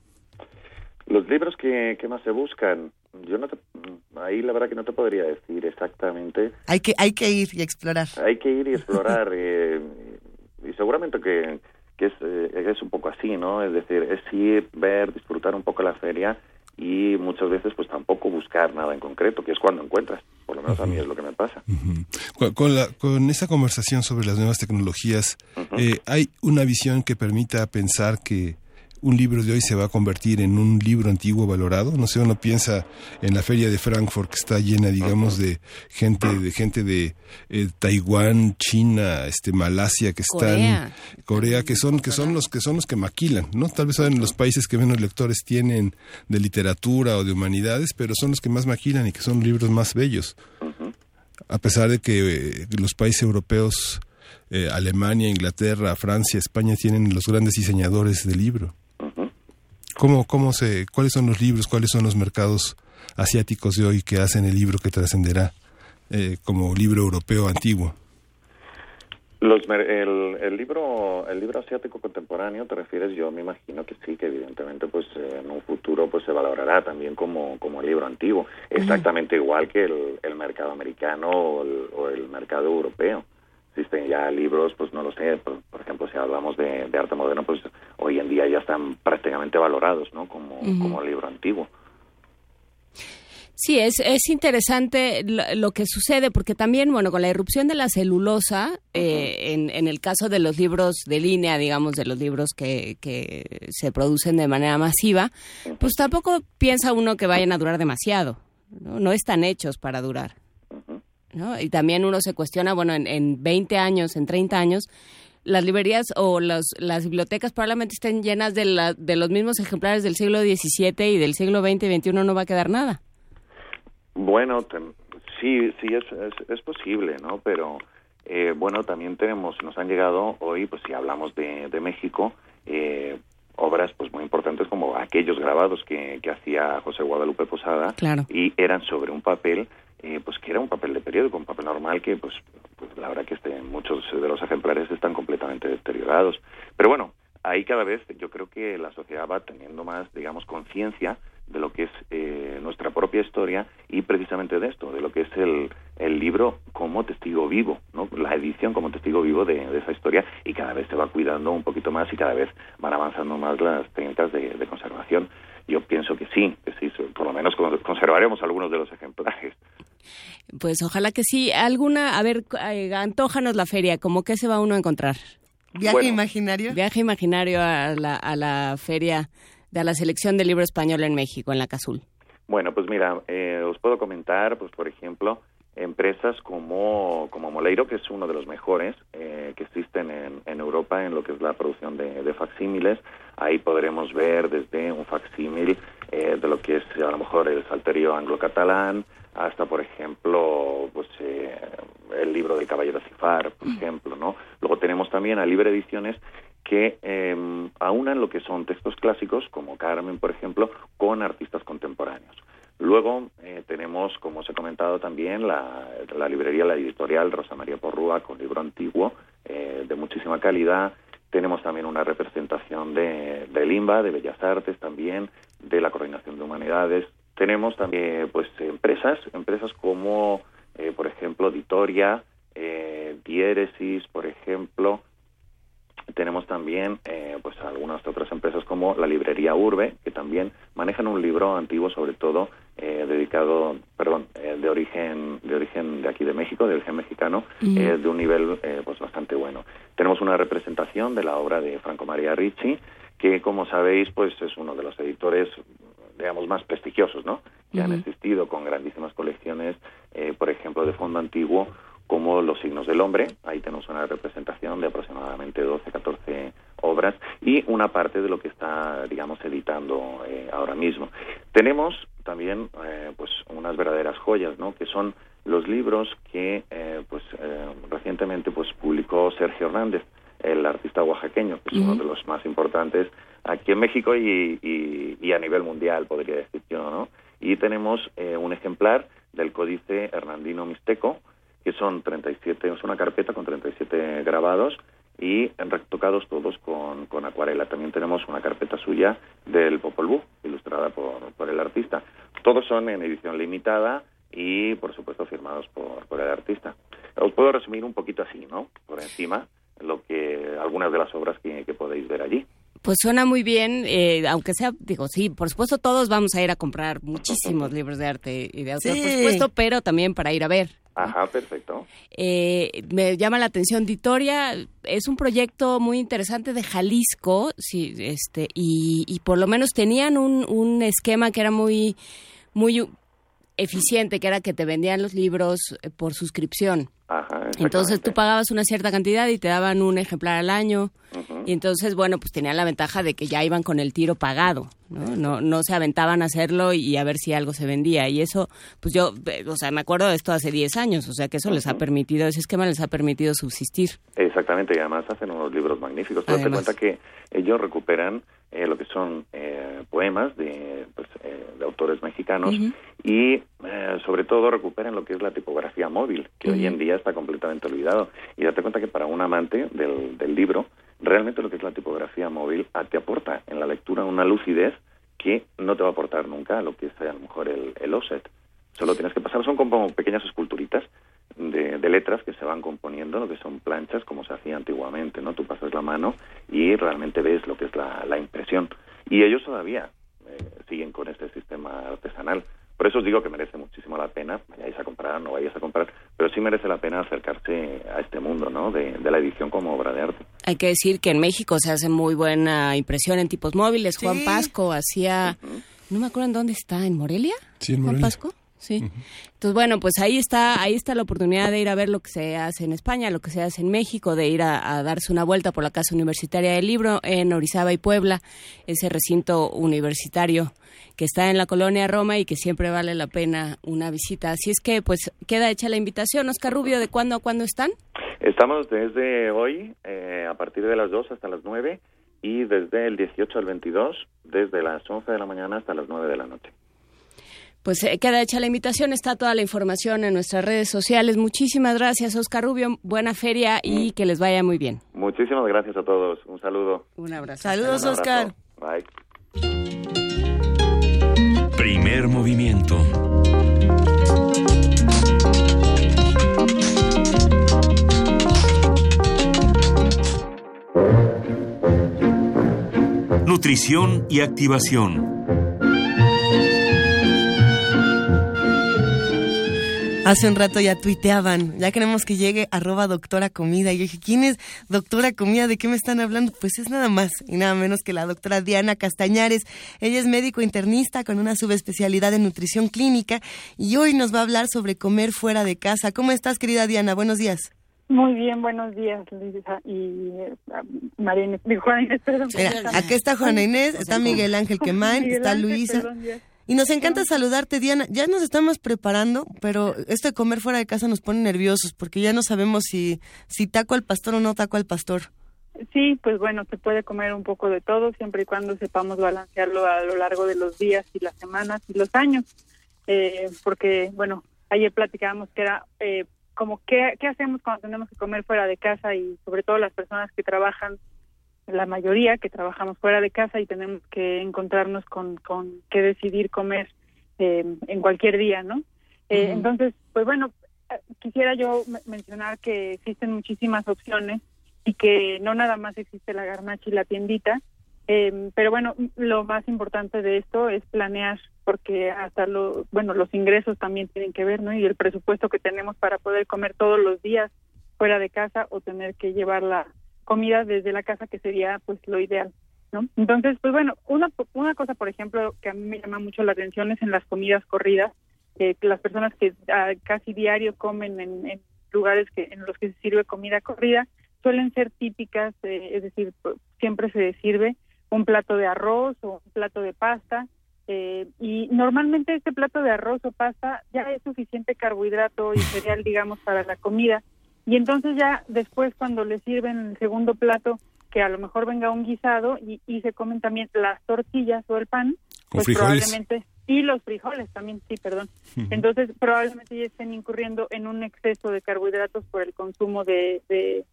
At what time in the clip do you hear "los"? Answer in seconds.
1.05-1.27, 42.33-42.47, 42.77-42.85, 44.19-44.31, 48.31-48.39, 52.79-52.93, 57.13-57.25, 61.27-61.41, 62.03-62.15, 69.39-69.61, 100.39-100.57, 102.03-102.17, 116.39-116.65, 119.15-119.29, 144.27-144.41, 168.79-168.91, 188.33-188.45, 254.83-254.99, 262.41-262.59, 275.45-275.67, 282.03-282.25, 335.01-335.13, 510.35-510.57, 511.77-511.93, 542.93-543.13, 546.79-547.01, 562.45-562.57, 586.61-586.83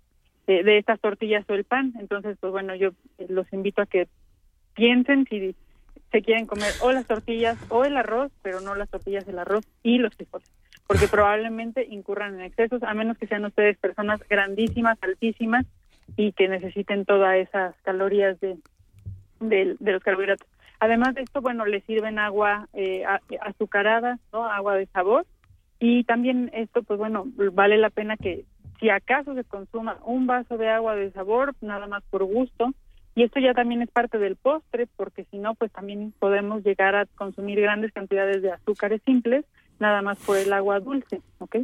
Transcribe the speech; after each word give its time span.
de, 0.46 0.62
de 0.62 0.78
estas 0.78 1.00
tortillas 1.00 1.44
o 1.48 1.54
el 1.54 1.64
pan. 1.64 1.94
Entonces, 1.98 2.36
pues 2.40 2.52
bueno, 2.52 2.74
yo 2.76 2.90
los 3.28 3.52
invito 3.52 3.82
a 3.82 3.86
que 3.86 4.06
piensen 4.74 5.26
si 5.28 5.54
se 6.12 6.22
quieren 6.22 6.46
comer 6.46 6.72
o 6.82 6.92
las 6.92 7.06
tortillas 7.06 7.58
o 7.68 7.84
el 7.84 7.96
arroz, 7.96 8.30
pero 8.42 8.60
no 8.60 8.74
las 8.74 8.88
tortillas, 8.88 9.26
el 9.28 9.38
arroz 9.38 9.64
y 9.82 9.98
los 9.98 10.14
frijoles, 10.14 10.48
porque 10.86 11.06
probablemente 11.10 11.86
incurran 11.88 12.34
en 12.34 12.42
excesos, 12.42 12.82
a 12.82 12.94
menos 12.94 13.18
que 13.18 13.26
sean 13.26 13.44
ustedes 13.44 13.78
personas 13.78 14.20
grandísimas, 14.28 14.98
altísimas 15.02 15.66
y 16.16 16.32
que 16.32 16.48
necesiten 16.48 17.04
todas 17.04 17.36
esas 17.36 17.74
calorías 17.82 18.38
de, 18.40 18.58
de, 19.40 19.76
de 19.78 19.92
los 19.92 20.02
carbohidratos. 20.02 20.48
Además 20.80 21.14
de 21.14 21.22
esto, 21.22 21.42
bueno, 21.42 21.66
le 21.66 21.82
sirven 21.82 22.18
agua 22.18 22.66
eh, 22.72 23.04
azucarada, 23.42 24.18
¿no? 24.32 24.46
Agua 24.46 24.76
de 24.76 24.86
sabor. 24.86 25.26
Y 25.78 26.04
también 26.04 26.50
esto, 26.54 26.82
pues 26.82 26.98
bueno, 26.98 27.26
vale 27.52 27.76
la 27.76 27.90
pena 27.90 28.16
que 28.16 28.44
si 28.80 28.88
acaso 28.88 29.34
se 29.34 29.44
consuma 29.44 29.98
un 30.04 30.26
vaso 30.26 30.56
de 30.56 30.70
agua 30.70 30.96
de 30.96 31.12
sabor, 31.12 31.54
nada 31.60 31.86
más 31.86 32.02
por 32.10 32.24
gusto. 32.24 32.72
Y 33.14 33.24
esto 33.24 33.40
ya 33.40 33.52
también 33.52 33.82
es 33.82 33.90
parte 33.90 34.18
del 34.18 34.36
postre, 34.36 34.86
porque 34.96 35.24
si 35.30 35.38
no, 35.38 35.54
pues 35.54 35.70
también 35.70 36.14
podemos 36.18 36.64
llegar 36.64 36.94
a 36.94 37.04
consumir 37.04 37.60
grandes 37.60 37.92
cantidades 37.92 38.40
de 38.40 38.52
azúcares 38.52 39.02
simples, 39.04 39.44
nada 39.80 40.02
más 40.02 40.18
por 40.18 40.36
el 40.36 40.52
agua 40.52 40.80
dulce, 40.80 41.20
¿ok? 41.38 41.56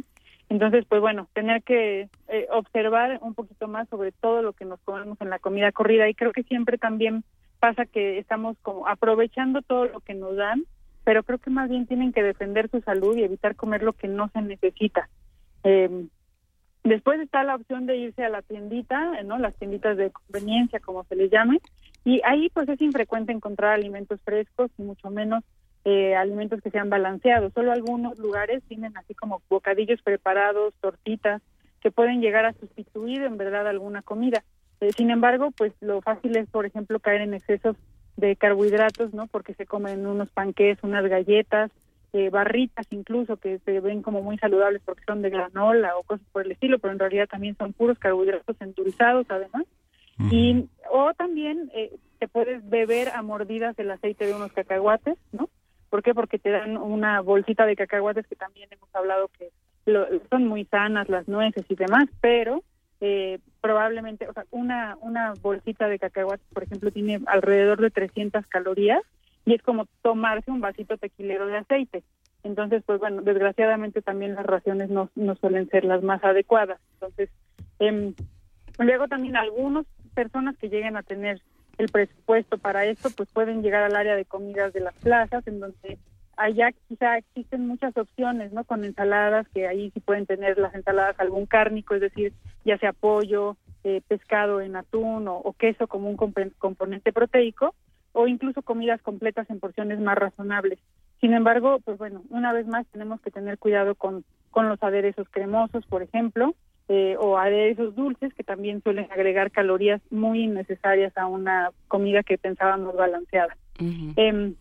Entonces, 0.49 0.85
pues 0.87 1.01
bueno, 1.01 1.27
tener 1.33 1.61
que 1.63 2.09
eh, 2.29 2.47
observar 2.51 3.19
un 3.21 3.33
poquito 3.33 3.67
más 3.67 3.87
sobre 3.89 4.11
todo 4.11 4.41
lo 4.41 4.53
que 4.53 4.65
nos 4.65 4.79
comemos 4.81 5.19
en 5.21 5.29
la 5.29 5.39
comida 5.39 5.71
corrida 5.71 6.07
y 6.09 6.15
creo 6.15 6.31
que 6.31 6.43
siempre 6.43 6.77
también 6.77 7.23
pasa 7.59 7.85
que 7.85 8.17
estamos 8.17 8.57
como 8.61 8.87
aprovechando 8.87 9.61
todo 9.61 9.85
lo 9.85 9.99
que 9.99 10.13
nos 10.13 10.35
dan, 10.35 10.63
pero 11.03 11.23
creo 11.23 11.37
que 11.39 11.49
más 11.49 11.69
bien 11.69 11.85
tienen 11.85 12.13
que 12.13 12.23
defender 12.23 12.69
su 12.69 12.81
salud 12.81 13.17
y 13.17 13.23
evitar 13.23 13.55
comer 13.55 13.83
lo 13.83 13.93
que 13.93 14.07
no 14.07 14.29
se 14.29 14.41
necesita. 14.41 15.09
Eh, 15.63 16.07
después 16.83 17.19
está 17.19 17.43
la 17.43 17.55
opción 17.55 17.85
de 17.85 17.97
irse 17.97 18.23
a 18.23 18.29
la 18.29 18.41
tiendita, 18.41 19.21
¿no? 19.23 19.37
Las 19.37 19.55
tienditas 19.55 19.97
de 19.97 20.11
conveniencia, 20.11 20.79
como 20.79 21.03
se 21.05 21.15
les 21.15 21.29
llame, 21.29 21.59
y 22.05 22.21
ahí 22.23 22.49
pues 22.53 22.69
es 22.69 22.79
infrecuente 22.81 23.33
encontrar 23.33 23.73
alimentos 23.73 24.21
frescos 24.21 24.71
y 24.77 24.83
mucho 24.83 25.09
menos 25.09 25.43
eh, 25.89 26.17
alimentos 26.17 26.61
que 26.61 26.69
sean 26.69 26.89
balanceados. 26.89 27.53
Solo 27.53 27.71
algunos 27.71 28.19
lugares 28.19 28.61
tienen 28.67 28.97
así 28.97 29.13
como 29.13 29.41
bocadillos 29.47 30.01
preparados, 30.01 30.73
tortitas, 30.81 31.41
que 31.79 31.91
pueden 31.91 32.19
llegar 32.19 32.43
a 32.43 32.51
sustituir 32.51 33.21
en 33.21 33.37
verdad 33.37 33.65
alguna 33.65 34.01
comida. 34.01 34.43
Eh, 34.81 34.91
sin 34.91 35.11
embargo, 35.11 35.51
pues 35.51 35.71
lo 35.79 36.01
fácil 36.01 36.35
es, 36.35 36.49
por 36.49 36.65
ejemplo, 36.65 36.99
caer 36.99 37.21
en 37.21 37.33
excesos 37.33 37.77
de 38.17 38.35
carbohidratos, 38.35 39.13
¿no? 39.13 39.27
Porque 39.27 39.53
se 39.53 39.65
comen 39.65 40.05
unos 40.05 40.29
panqués, 40.29 40.77
unas 40.83 41.05
galletas, 41.05 41.71
eh, 42.11 42.29
barritas 42.31 42.85
incluso 42.91 43.37
que 43.37 43.59
se 43.59 43.79
ven 43.79 44.01
como 44.01 44.21
muy 44.21 44.37
saludables 44.39 44.81
porque 44.83 45.05
son 45.07 45.21
de 45.21 45.29
granola 45.29 45.95
o 45.95 46.03
cosas 46.03 46.27
por 46.33 46.45
el 46.45 46.51
estilo, 46.51 46.79
pero 46.79 46.91
en 46.91 46.99
realidad 46.99 47.29
también 47.29 47.55
son 47.55 47.71
puros 47.71 47.97
carbohidratos 47.97 48.57
endulzados 48.59 49.25
además. 49.29 49.63
Y 50.31 50.67
o 50.91 51.13
también 51.13 51.71
eh, 51.73 51.95
te 52.19 52.27
puedes 52.27 52.67
beber 52.69 53.07
a 53.09 53.21
mordidas 53.21 53.79
el 53.79 53.91
aceite 53.91 54.25
de 54.25 54.33
unos 54.33 54.51
cacahuates, 54.51 55.15
¿no? 55.31 55.47
¿Por 55.89 56.03
qué? 56.03 56.13
Porque 56.13 56.39
te 56.39 56.49
dan 56.51 56.77
una 56.77 57.21
bolsita 57.21 57.65
de 57.65 57.75
cacahuates 57.75 58.27
que 58.27 58.35
también 58.35 58.69
hemos 58.71 58.93
hablado 58.93 59.29
que 59.37 59.49
lo- 59.85 60.07
son 60.29 60.45
muy 60.47 60.65
sanas 60.65 61.07
las 61.09 61.27
nueces 61.27 61.65
y 61.69 61.75
demás, 61.75 62.07
pero 62.21 62.63
eh, 62.99 63.39
probablemente, 63.61 64.27
o 64.27 64.33
sea, 64.33 64.45
una 64.51 64.97
una 65.01 65.33
bolsita 65.41 65.87
de 65.87 65.99
cacahuates, 65.99 66.45
por 66.53 66.63
ejemplo, 66.63 66.91
tiene 66.91 67.19
alrededor 67.27 67.79
de 67.79 67.91
300 67.91 68.45
calorías 68.47 69.01
y 69.45 69.53
es 69.53 69.61
como 69.61 69.85
tomarse 70.01 70.51
un 70.51 70.61
vasito 70.61 70.97
tequilero 70.97 71.45
de 71.47 71.57
aceite. 71.57 72.03
Entonces, 72.43 72.83
pues 72.85 72.99
bueno, 72.99 73.21
desgraciadamente 73.21 74.01
también 74.01 74.35
las 74.35 74.45
raciones 74.45 74.89
no, 74.89 75.09
no 75.15 75.35
suelen 75.35 75.69
ser 75.69 75.85
las 75.85 76.01
más 76.03 76.23
adecuadas. 76.23 76.79
Entonces, 76.93 77.29
em, 77.79 78.13
luego 78.79 79.07
también 79.07 79.35
algunas 79.35 79.85
personas 80.13 80.57
que 80.57 80.69
lleguen 80.69 80.97
a 80.97 81.03
tener 81.03 81.41
el 81.77 81.89
presupuesto 81.89 82.57
para 82.57 82.85
esto, 82.85 83.09
pues 83.15 83.29
pueden 83.31 83.61
llegar 83.61 83.83
al 83.83 83.95
área 83.95 84.15
de 84.15 84.25
comidas 84.25 84.73
de 84.73 84.79
las 84.79 84.95
plazas, 84.95 85.47
en 85.47 85.59
donde 85.59 85.97
allá 86.35 86.71
quizá 86.87 87.17
existen 87.17 87.67
muchas 87.67 87.95
opciones, 87.97 88.51
¿no? 88.51 88.63
Con 88.63 88.83
ensaladas, 88.83 89.47
que 89.49 89.67
ahí 89.67 89.91
sí 89.91 89.99
pueden 89.99 90.25
tener 90.25 90.57
las 90.57 90.73
ensaladas 90.75 91.19
algún 91.19 91.45
cárnico, 91.45 91.95
es 91.95 92.01
decir, 92.01 92.33
ya 92.65 92.77
sea 92.77 92.93
pollo, 92.93 93.57
eh, 93.83 94.01
pescado 94.07 94.61
en 94.61 94.75
atún 94.75 95.27
o, 95.27 95.55
queso 95.57 95.87
como 95.87 96.09
un 96.09 96.17
compen- 96.17 96.53
componente 96.57 97.13
proteico, 97.13 97.73
o 98.11 98.27
incluso 98.27 98.61
comidas 98.61 99.01
completas 99.01 99.49
en 99.49 99.59
porciones 99.59 99.99
más 99.99 100.17
razonables. 100.17 100.79
Sin 101.21 101.33
embargo, 101.33 101.79
pues 101.83 101.97
bueno, 101.97 102.23
una 102.29 102.53
vez 102.53 102.67
más 102.67 102.85
tenemos 102.87 103.21
que 103.21 103.31
tener 103.31 103.57
cuidado 103.57 103.95
con, 103.95 104.23
con 104.51 104.69
los 104.69 104.81
aderezos 104.81 105.27
cremosos, 105.29 105.85
por 105.85 106.03
ejemplo, 106.03 106.53
eh, 106.89 107.15
o 107.19 107.37
aderezos 107.37 107.95
dulces 107.95 108.33
que 108.33 108.43
también 108.43 108.81
suelen 108.81 109.07
agregar 109.11 109.51
calorías 109.51 110.01
muy 110.09 110.43
innecesarias 110.43 111.15
a 111.17 111.25
una 111.27 111.71
comida 111.87 112.23
que 112.23 112.37
pensábamos 112.37 112.95
balanceada. 112.95 113.57
Em, 113.79 114.55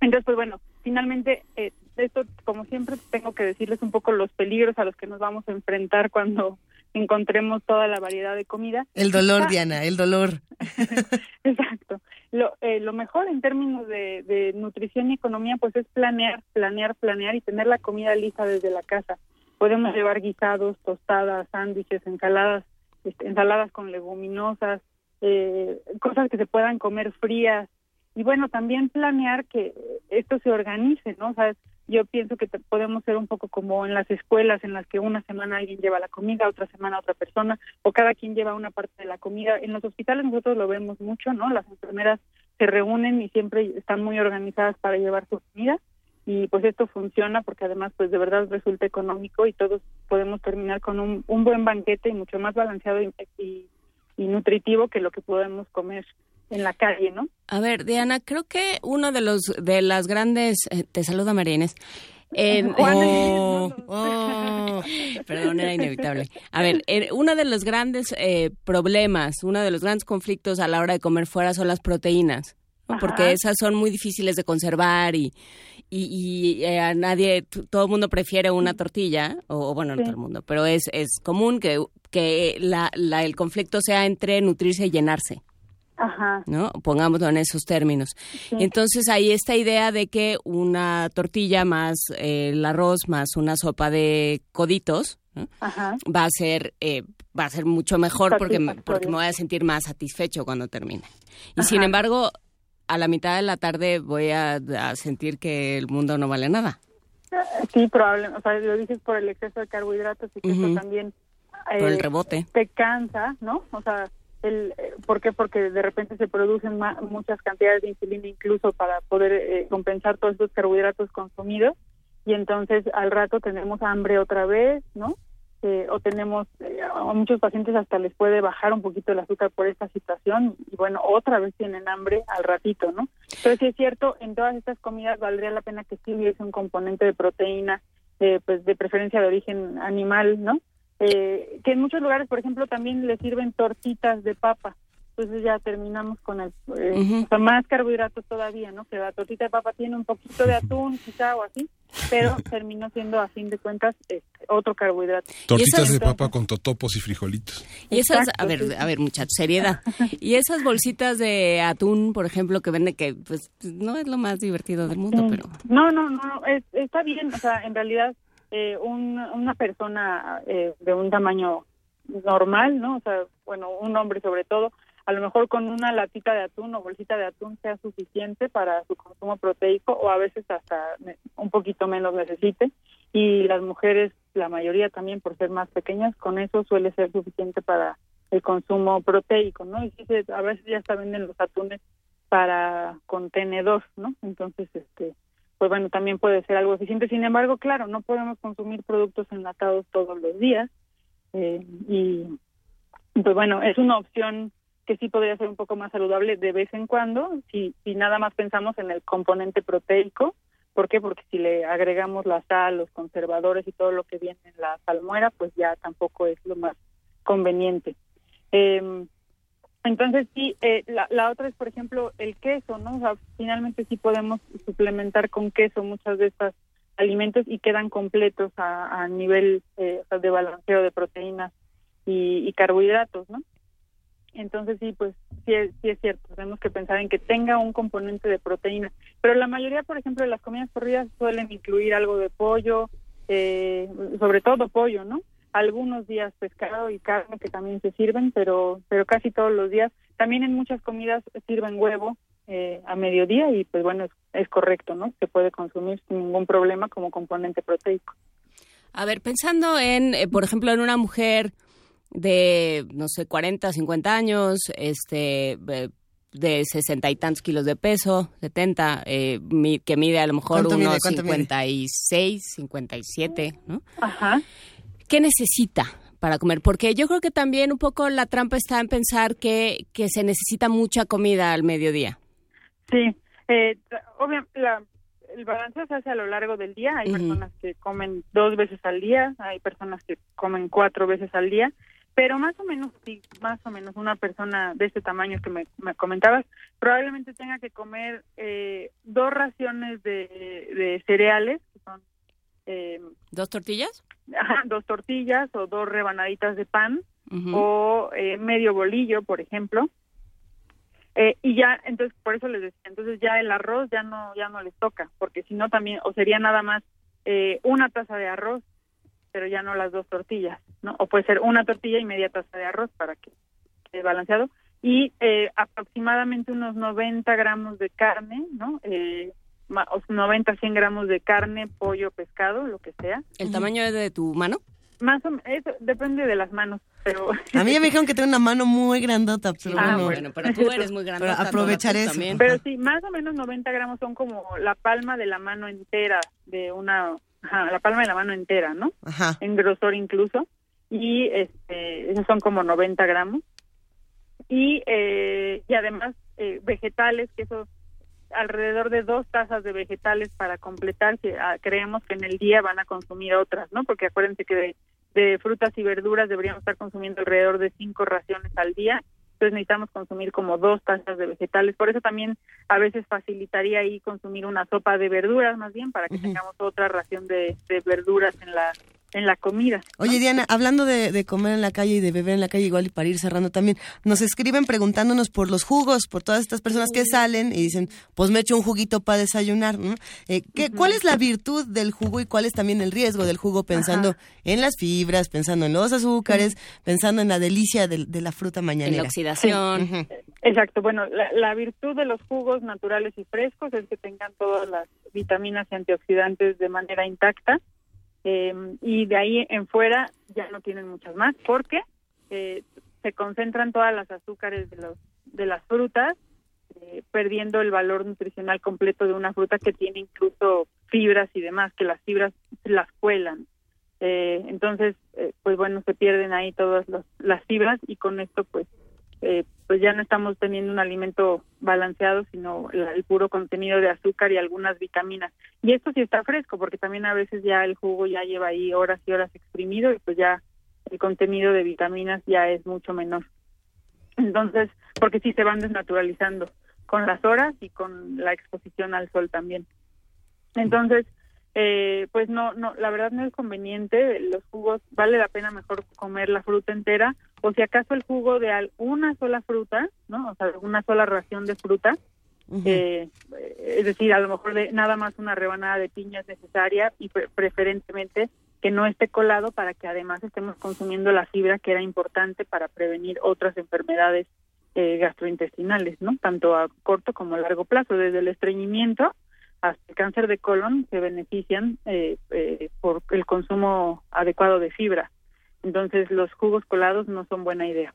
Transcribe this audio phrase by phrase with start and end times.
[0.00, 4.78] entonces, pues bueno, finalmente, eh, esto, como siempre, tengo que decirles un poco los peligros
[4.78, 6.58] a los que nos vamos a enfrentar cuando
[6.94, 8.86] encontremos toda la variedad de comida.
[8.94, 10.40] El dolor, Quizá- Diana, el dolor.
[11.44, 12.00] Exacto.
[12.32, 16.94] Lo, eh, lo mejor en términos de, de nutrición y economía, pues es planear, planear,
[16.96, 19.16] planear y tener la comida lista desde la casa.
[19.58, 22.64] Podemos llevar guisados, tostadas, sándwiches, ensaladas,
[23.04, 24.82] este, ensaladas con leguminosas,
[25.20, 27.68] eh, cosas que se puedan comer frías.
[28.14, 29.74] Y bueno, también planear que
[30.10, 31.30] esto se organice, ¿no?
[31.30, 31.54] O sea,
[31.88, 35.22] yo pienso que podemos ser un poco como en las escuelas en las que una
[35.22, 38.94] semana alguien lleva la comida, otra semana otra persona, o cada quien lleva una parte
[38.98, 39.58] de la comida.
[39.58, 41.48] En los hospitales nosotros lo vemos mucho, ¿no?
[41.50, 42.20] Las enfermeras
[42.58, 45.78] se reúnen y siempre están muy organizadas para llevar su comida
[46.26, 50.80] y pues esto funciona porque además pues de verdad resulta económico y todos podemos terminar
[50.80, 53.66] con un, un buen banquete y mucho más balanceado y, y,
[54.16, 56.04] y nutritivo que lo que podemos comer
[56.50, 57.28] en la calle, ¿no?
[57.48, 61.54] A ver, Diana, creo que uno de los de las grandes eh, te saluda María
[61.54, 61.74] Inés.
[62.32, 64.82] Eh, oh, oh,
[65.26, 66.28] perdón, era inevitable.
[66.50, 70.68] A ver, eh, uno de los grandes eh, problemas, uno de los grandes conflictos a
[70.68, 72.56] la hora de comer fuera son las proteínas,
[73.00, 75.32] porque esas son muy difíciles de conservar y,
[75.90, 80.00] y, y, eh, a nadie, todo el mundo prefiere una tortilla, o o bueno, no
[80.00, 80.04] Sí.
[80.04, 84.40] todo el mundo, pero es, es común que, que la, la- el conflicto sea entre
[84.40, 85.42] nutrirse y llenarse.
[85.98, 86.42] Ajá.
[86.46, 86.70] ¿no?
[86.82, 88.10] Pongámoslo en esos términos.
[88.50, 88.56] Sí.
[88.60, 93.88] Entonces hay esta idea de que una tortilla más eh, el arroz más una sopa
[93.88, 95.48] de coditos ¿no?
[95.60, 95.96] Ajá.
[96.14, 97.02] va a ser eh,
[97.38, 100.68] va a ser mucho mejor porque me, porque me voy a sentir más satisfecho cuando
[100.68, 101.04] termine.
[101.56, 102.30] Y sin embargo,
[102.88, 106.48] a la mitad de la tarde voy a, a sentir que el mundo no vale
[106.48, 106.78] nada.
[107.72, 108.38] Sí, probablemente.
[108.38, 111.12] O sea, lo dices por el exceso de carbohidratos y que eso también
[111.66, 112.46] Por el eh, rebote.
[112.52, 113.64] te cansa, ¿no?
[113.72, 114.08] O sea,
[114.42, 115.32] el, eh, ¿por qué?
[115.32, 120.18] Porque de repente se producen ma- muchas cantidades de insulina incluso para poder eh, compensar
[120.18, 121.74] todos estos carbohidratos consumidos
[122.24, 125.16] y entonces al rato tenemos hambre otra vez, ¿no?
[125.68, 129.50] Eh, o tenemos, eh, a muchos pacientes hasta les puede bajar un poquito el azúcar
[129.50, 133.08] por esta situación y bueno, otra vez tienen hambre al ratito, ¿no?
[133.42, 136.52] Pero sí es cierto, en todas estas comidas valdría la pena que sí hubiese un
[136.52, 137.82] componente de proteína,
[138.20, 140.60] eh, pues de preferencia de origen animal, ¿no?
[141.00, 144.76] Eh, que en muchos lugares, por ejemplo, también le sirven tortitas de papa.
[145.16, 147.24] Entonces ya terminamos con el, eh, Ujú.
[147.24, 148.84] o sea, más carbohidratos todavía, ¿no?
[148.84, 151.68] Que la tortita de papa tiene un poquito de atún, quizá o así.
[152.10, 155.32] pero terminó siendo a fin de cuentas este, otro carbohidrato.
[155.46, 157.64] Tortitas de papa con totopos y frijolitos.
[157.88, 159.80] Y esas, a ver, a ver, muchachos, seriedad.
[160.20, 164.38] Y esas bolsitas de atún, por ejemplo, que vende que pues no es lo más
[164.40, 168.14] divertido del mundo, pero No, no, no, es- está bien, o sea, en realidad
[168.50, 171.64] eh, un- una persona eh, de un tamaño
[172.24, 172.96] normal, ¿no?
[172.96, 174.72] O sea, bueno, un hombre sobre todo,
[175.06, 178.84] a lo mejor con una latita de atún o bolsita de atún sea suficiente para
[178.84, 180.96] su consumo proteico o a veces hasta
[181.36, 182.72] un poquito menos necesite.
[183.12, 187.62] Y las mujeres, la mayoría también por ser más pequeñas, con eso suele ser suficiente
[187.62, 187.96] para
[188.32, 189.84] el consumo proteico, ¿no?
[189.84, 189.92] Y
[190.32, 191.80] a veces ya se venden los atunes
[192.28, 194.12] para contenedor, ¿no?
[194.22, 195.14] Entonces, este,
[195.58, 197.08] pues bueno, también puede ser algo eficiente.
[197.08, 200.68] Sin embargo, claro, no podemos consumir productos enlatados todos los días
[201.32, 202.26] eh, y
[203.22, 204.52] pues bueno, es una opción
[204.86, 208.34] que sí podría ser un poco más saludable de vez en cuando, si, nada más
[208.34, 210.34] pensamos en el componente proteico.
[210.72, 211.00] ¿Por qué?
[211.00, 214.78] Porque si le agregamos la sal, los conservadores y todo lo que viene en la
[214.84, 216.76] salmuera, pues ya tampoco es lo más
[217.24, 217.96] conveniente.
[218.52, 219.06] Eh,
[219.84, 222.96] entonces sí, eh, la, la otra es, por ejemplo, el queso, ¿no?
[222.96, 226.54] O sea, finalmente sí podemos suplementar con queso muchas de estas
[226.96, 231.52] alimentos y quedan completos a, nivel eh, de balanceo de proteínas
[232.04, 233.42] y, y carbohidratos, ¿no?
[234.36, 235.14] Entonces sí, pues
[235.44, 238.92] sí es, sí es cierto, tenemos que pensar en que tenga un componente de proteína.
[239.20, 242.90] Pero la mayoría, por ejemplo, de las comidas corridas suelen incluir algo de pollo,
[243.28, 245.20] eh, sobre todo pollo, ¿no?
[245.52, 249.90] Algunos días pescado y carne que también se sirven, pero pero casi todos los días.
[250.16, 252.16] También en muchas comidas sirven huevo
[252.46, 255.12] eh, a mediodía y pues bueno, es, es correcto, ¿no?
[255.18, 258.14] Se puede consumir sin ningún problema como componente proteico.
[258.92, 261.52] A ver, pensando en, eh, por ejemplo, en una mujer
[262.10, 265.88] de, no sé, 40, 50 años, este, eh,
[266.32, 270.66] de sesenta y tantos kilos de peso, 70, eh, mi- que mide a lo mejor
[270.66, 271.00] unos ¿Cuánto mide?
[271.00, 273.82] 56, 57, ¿no?
[274.00, 274.40] Ajá.
[275.08, 275.84] ¿Qué necesita
[276.20, 276.60] para comer?
[276.60, 280.24] Porque yo creo que también un poco la trampa está en pensar que, que se
[280.24, 282.18] necesita mucha comida al mediodía.
[282.90, 283.16] Sí,
[283.48, 283.78] eh,
[284.18, 284.82] obviamente la,
[285.36, 286.92] el balanceo se hace a lo largo del día.
[286.98, 291.48] Hay personas que comen dos veces al día, hay personas que comen cuatro veces al
[291.50, 291.72] día,
[292.16, 295.66] pero más o menos, sí, más o menos una persona de este tamaño que me,
[295.76, 296.46] me comentabas,
[296.78, 300.26] probablemente tenga que comer eh, dos raciones de,
[300.74, 302.00] de cereales, que son
[302.64, 304.02] eh, ¿Dos tortillas?
[304.34, 307.02] ajá, dos tortillas o dos rebanaditas de pan
[307.52, 309.90] o eh, medio bolillo, por ejemplo.
[311.16, 314.48] Eh, y ya, entonces, por eso les decía, entonces ya el arroz ya no ya
[314.48, 316.82] no les toca, porque si no también, o sería nada más
[317.26, 318.62] eh, una taza de arroz,
[319.32, 320.96] pero ya no las dos tortillas, ¿no?
[320.98, 323.30] O puede ser una tortilla y media taza de arroz para que
[323.90, 324.48] quede balanceado.
[324.82, 328.80] Y eh, aproximadamente unos 90 gramos de carne, ¿no?
[328.84, 329.32] Eh,
[329.68, 333.20] ma- o 90, 100 gramos de carne, pollo, pescado, lo que sea.
[333.38, 334.58] ¿El tamaño es de tu mano?
[335.00, 337.30] Más o menos, eso depende de las manos, pero...
[337.52, 340.04] A mí ya me dijeron que tengo una mano muy grandota, pero Ah, bueno.
[340.04, 342.12] bueno, pero tú eres muy grandota, Pero aprovechar eso.
[342.12, 342.38] también.
[342.38, 346.20] Pero sí, más o menos 90 gramos son como la palma de la mano entera
[346.46, 348.92] de una, ajá, la palma de la mano entera, ¿no?
[349.04, 349.36] Ajá.
[349.40, 350.46] En grosor incluso.
[350.90, 353.42] Y este, esos son como 90 gramos.
[354.48, 357.66] Y, eh, y además eh, vegetales, que eso
[358.30, 362.60] alrededor de dos tazas de vegetales para completar, que ah, creemos que en el día
[362.60, 363.84] van a consumir otras, ¿no?
[363.84, 364.76] Porque acuérdense que de,
[365.14, 369.90] de frutas y verduras deberíamos estar consumiendo alrededor de cinco raciones al día, entonces necesitamos
[369.90, 372.36] consumir como dos tazas de vegetales, por eso también
[372.68, 376.88] a veces facilitaría ahí consumir una sopa de verduras más bien, para que tengamos otra
[376.88, 378.72] ración de, de verduras en la
[379.16, 379.80] en la comida.
[379.96, 382.66] Oye, Diana, hablando de, de comer en la calle y de beber en la calle,
[382.66, 386.60] igual y para ir cerrando también, nos escriben preguntándonos por los jugos, por todas estas
[386.60, 389.78] personas que salen y dicen, pues me echo un juguito para desayunar.
[389.78, 389.94] ¿no?
[390.28, 393.38] Eh, ¿qué, ¿Cuál es la virtud del jugo y cuál es también el riesgo del
[393.38, 398.20] jugo pensando en las fibras, pensando en los azúcares, pensando en la delicia de, de
[398.20, 398.96] la fruta mañanera?
[398.98, 400.08] En la oxidación.
[400.42, 404.68] Exacto, bueno, la, la virtud de los jugos naturales y frescos es que tengan todas
[404.68, 407.62] las vitaminas y antioxidantes de manera intacta
[408.28, 408.52] eh,
[408.82, 411.80] y de ahí en fuera ya no tienen muchas más porque
[412.30, 412.64] eh,
[413.02, 416.16] se concentran todas las azúcares de, los, de las frutas,
[416.80, 421.72] eh, perdiendo el valor nutricional completo de una fruta que tiene incluso fibras y demás,
[421.74, 422.32] que las fibras
[422.64, 423.46] las cuelan.
[424.00, 424.96] Eh, entonces,
[425.44, 428.66] pues bueno, se pierden ahí todas los- las fibras y con esto pues
[429.22, 433.90] eh, pues ya no estamos teniendo un alimento balanceado, sino el, el puro contenido de
[433.90, 435.32] azúcar y algunas vitaminas.
[435.62, 438.72] Y esto sí está fresco, porque también a veces ya el jugo ya lleva ahí
[438.72, 440.42] horas y horas exprimido y pues ya
[440.90, 443.26] el contenido de vitaminas ya es mucho menor.
[444.16, 446.48] Entonces, porque sí se van desnaturalizando
[446.86, 449.66] con las horas y con la exposición al sol también.
[450.54, 451.06] Entonces,
[451.54, 454.20] eh, pues no, no, la verdad no es conveniente.
[454.20, 458.38] Los jugos vale la pena mejor comer la fruta entera o si acaso el jugo
[458.38, 460.30] de una sola fruta, ¿no?
[460.30, 461.94] O sea, una sola ración de fruta.
[462.64, 463.08] eh,
[463.58, 467.08] es decir, a lo mejor de nada más una rebanada de piña es necesaria y
[467.08, 468.28] pre- preferentemente
[468.62, 472.68] que no esté colado para que además estemos consumiendo la fibra que era importante para
[472.68, 474.26] prevenir otras enfermedades
[474.76, 476.16] eh, gastrointestinales, ¿no?
[476.20, 479.12] Tanto a corto como a largo plazo, desde el estreñimiento
[479.60, 485.10] hasta el cáncer de colon se benefician eh, eh, por el consumo adecuado de fibra.
[485.66, 487.92] Entonces los jugos colados no son buena idea.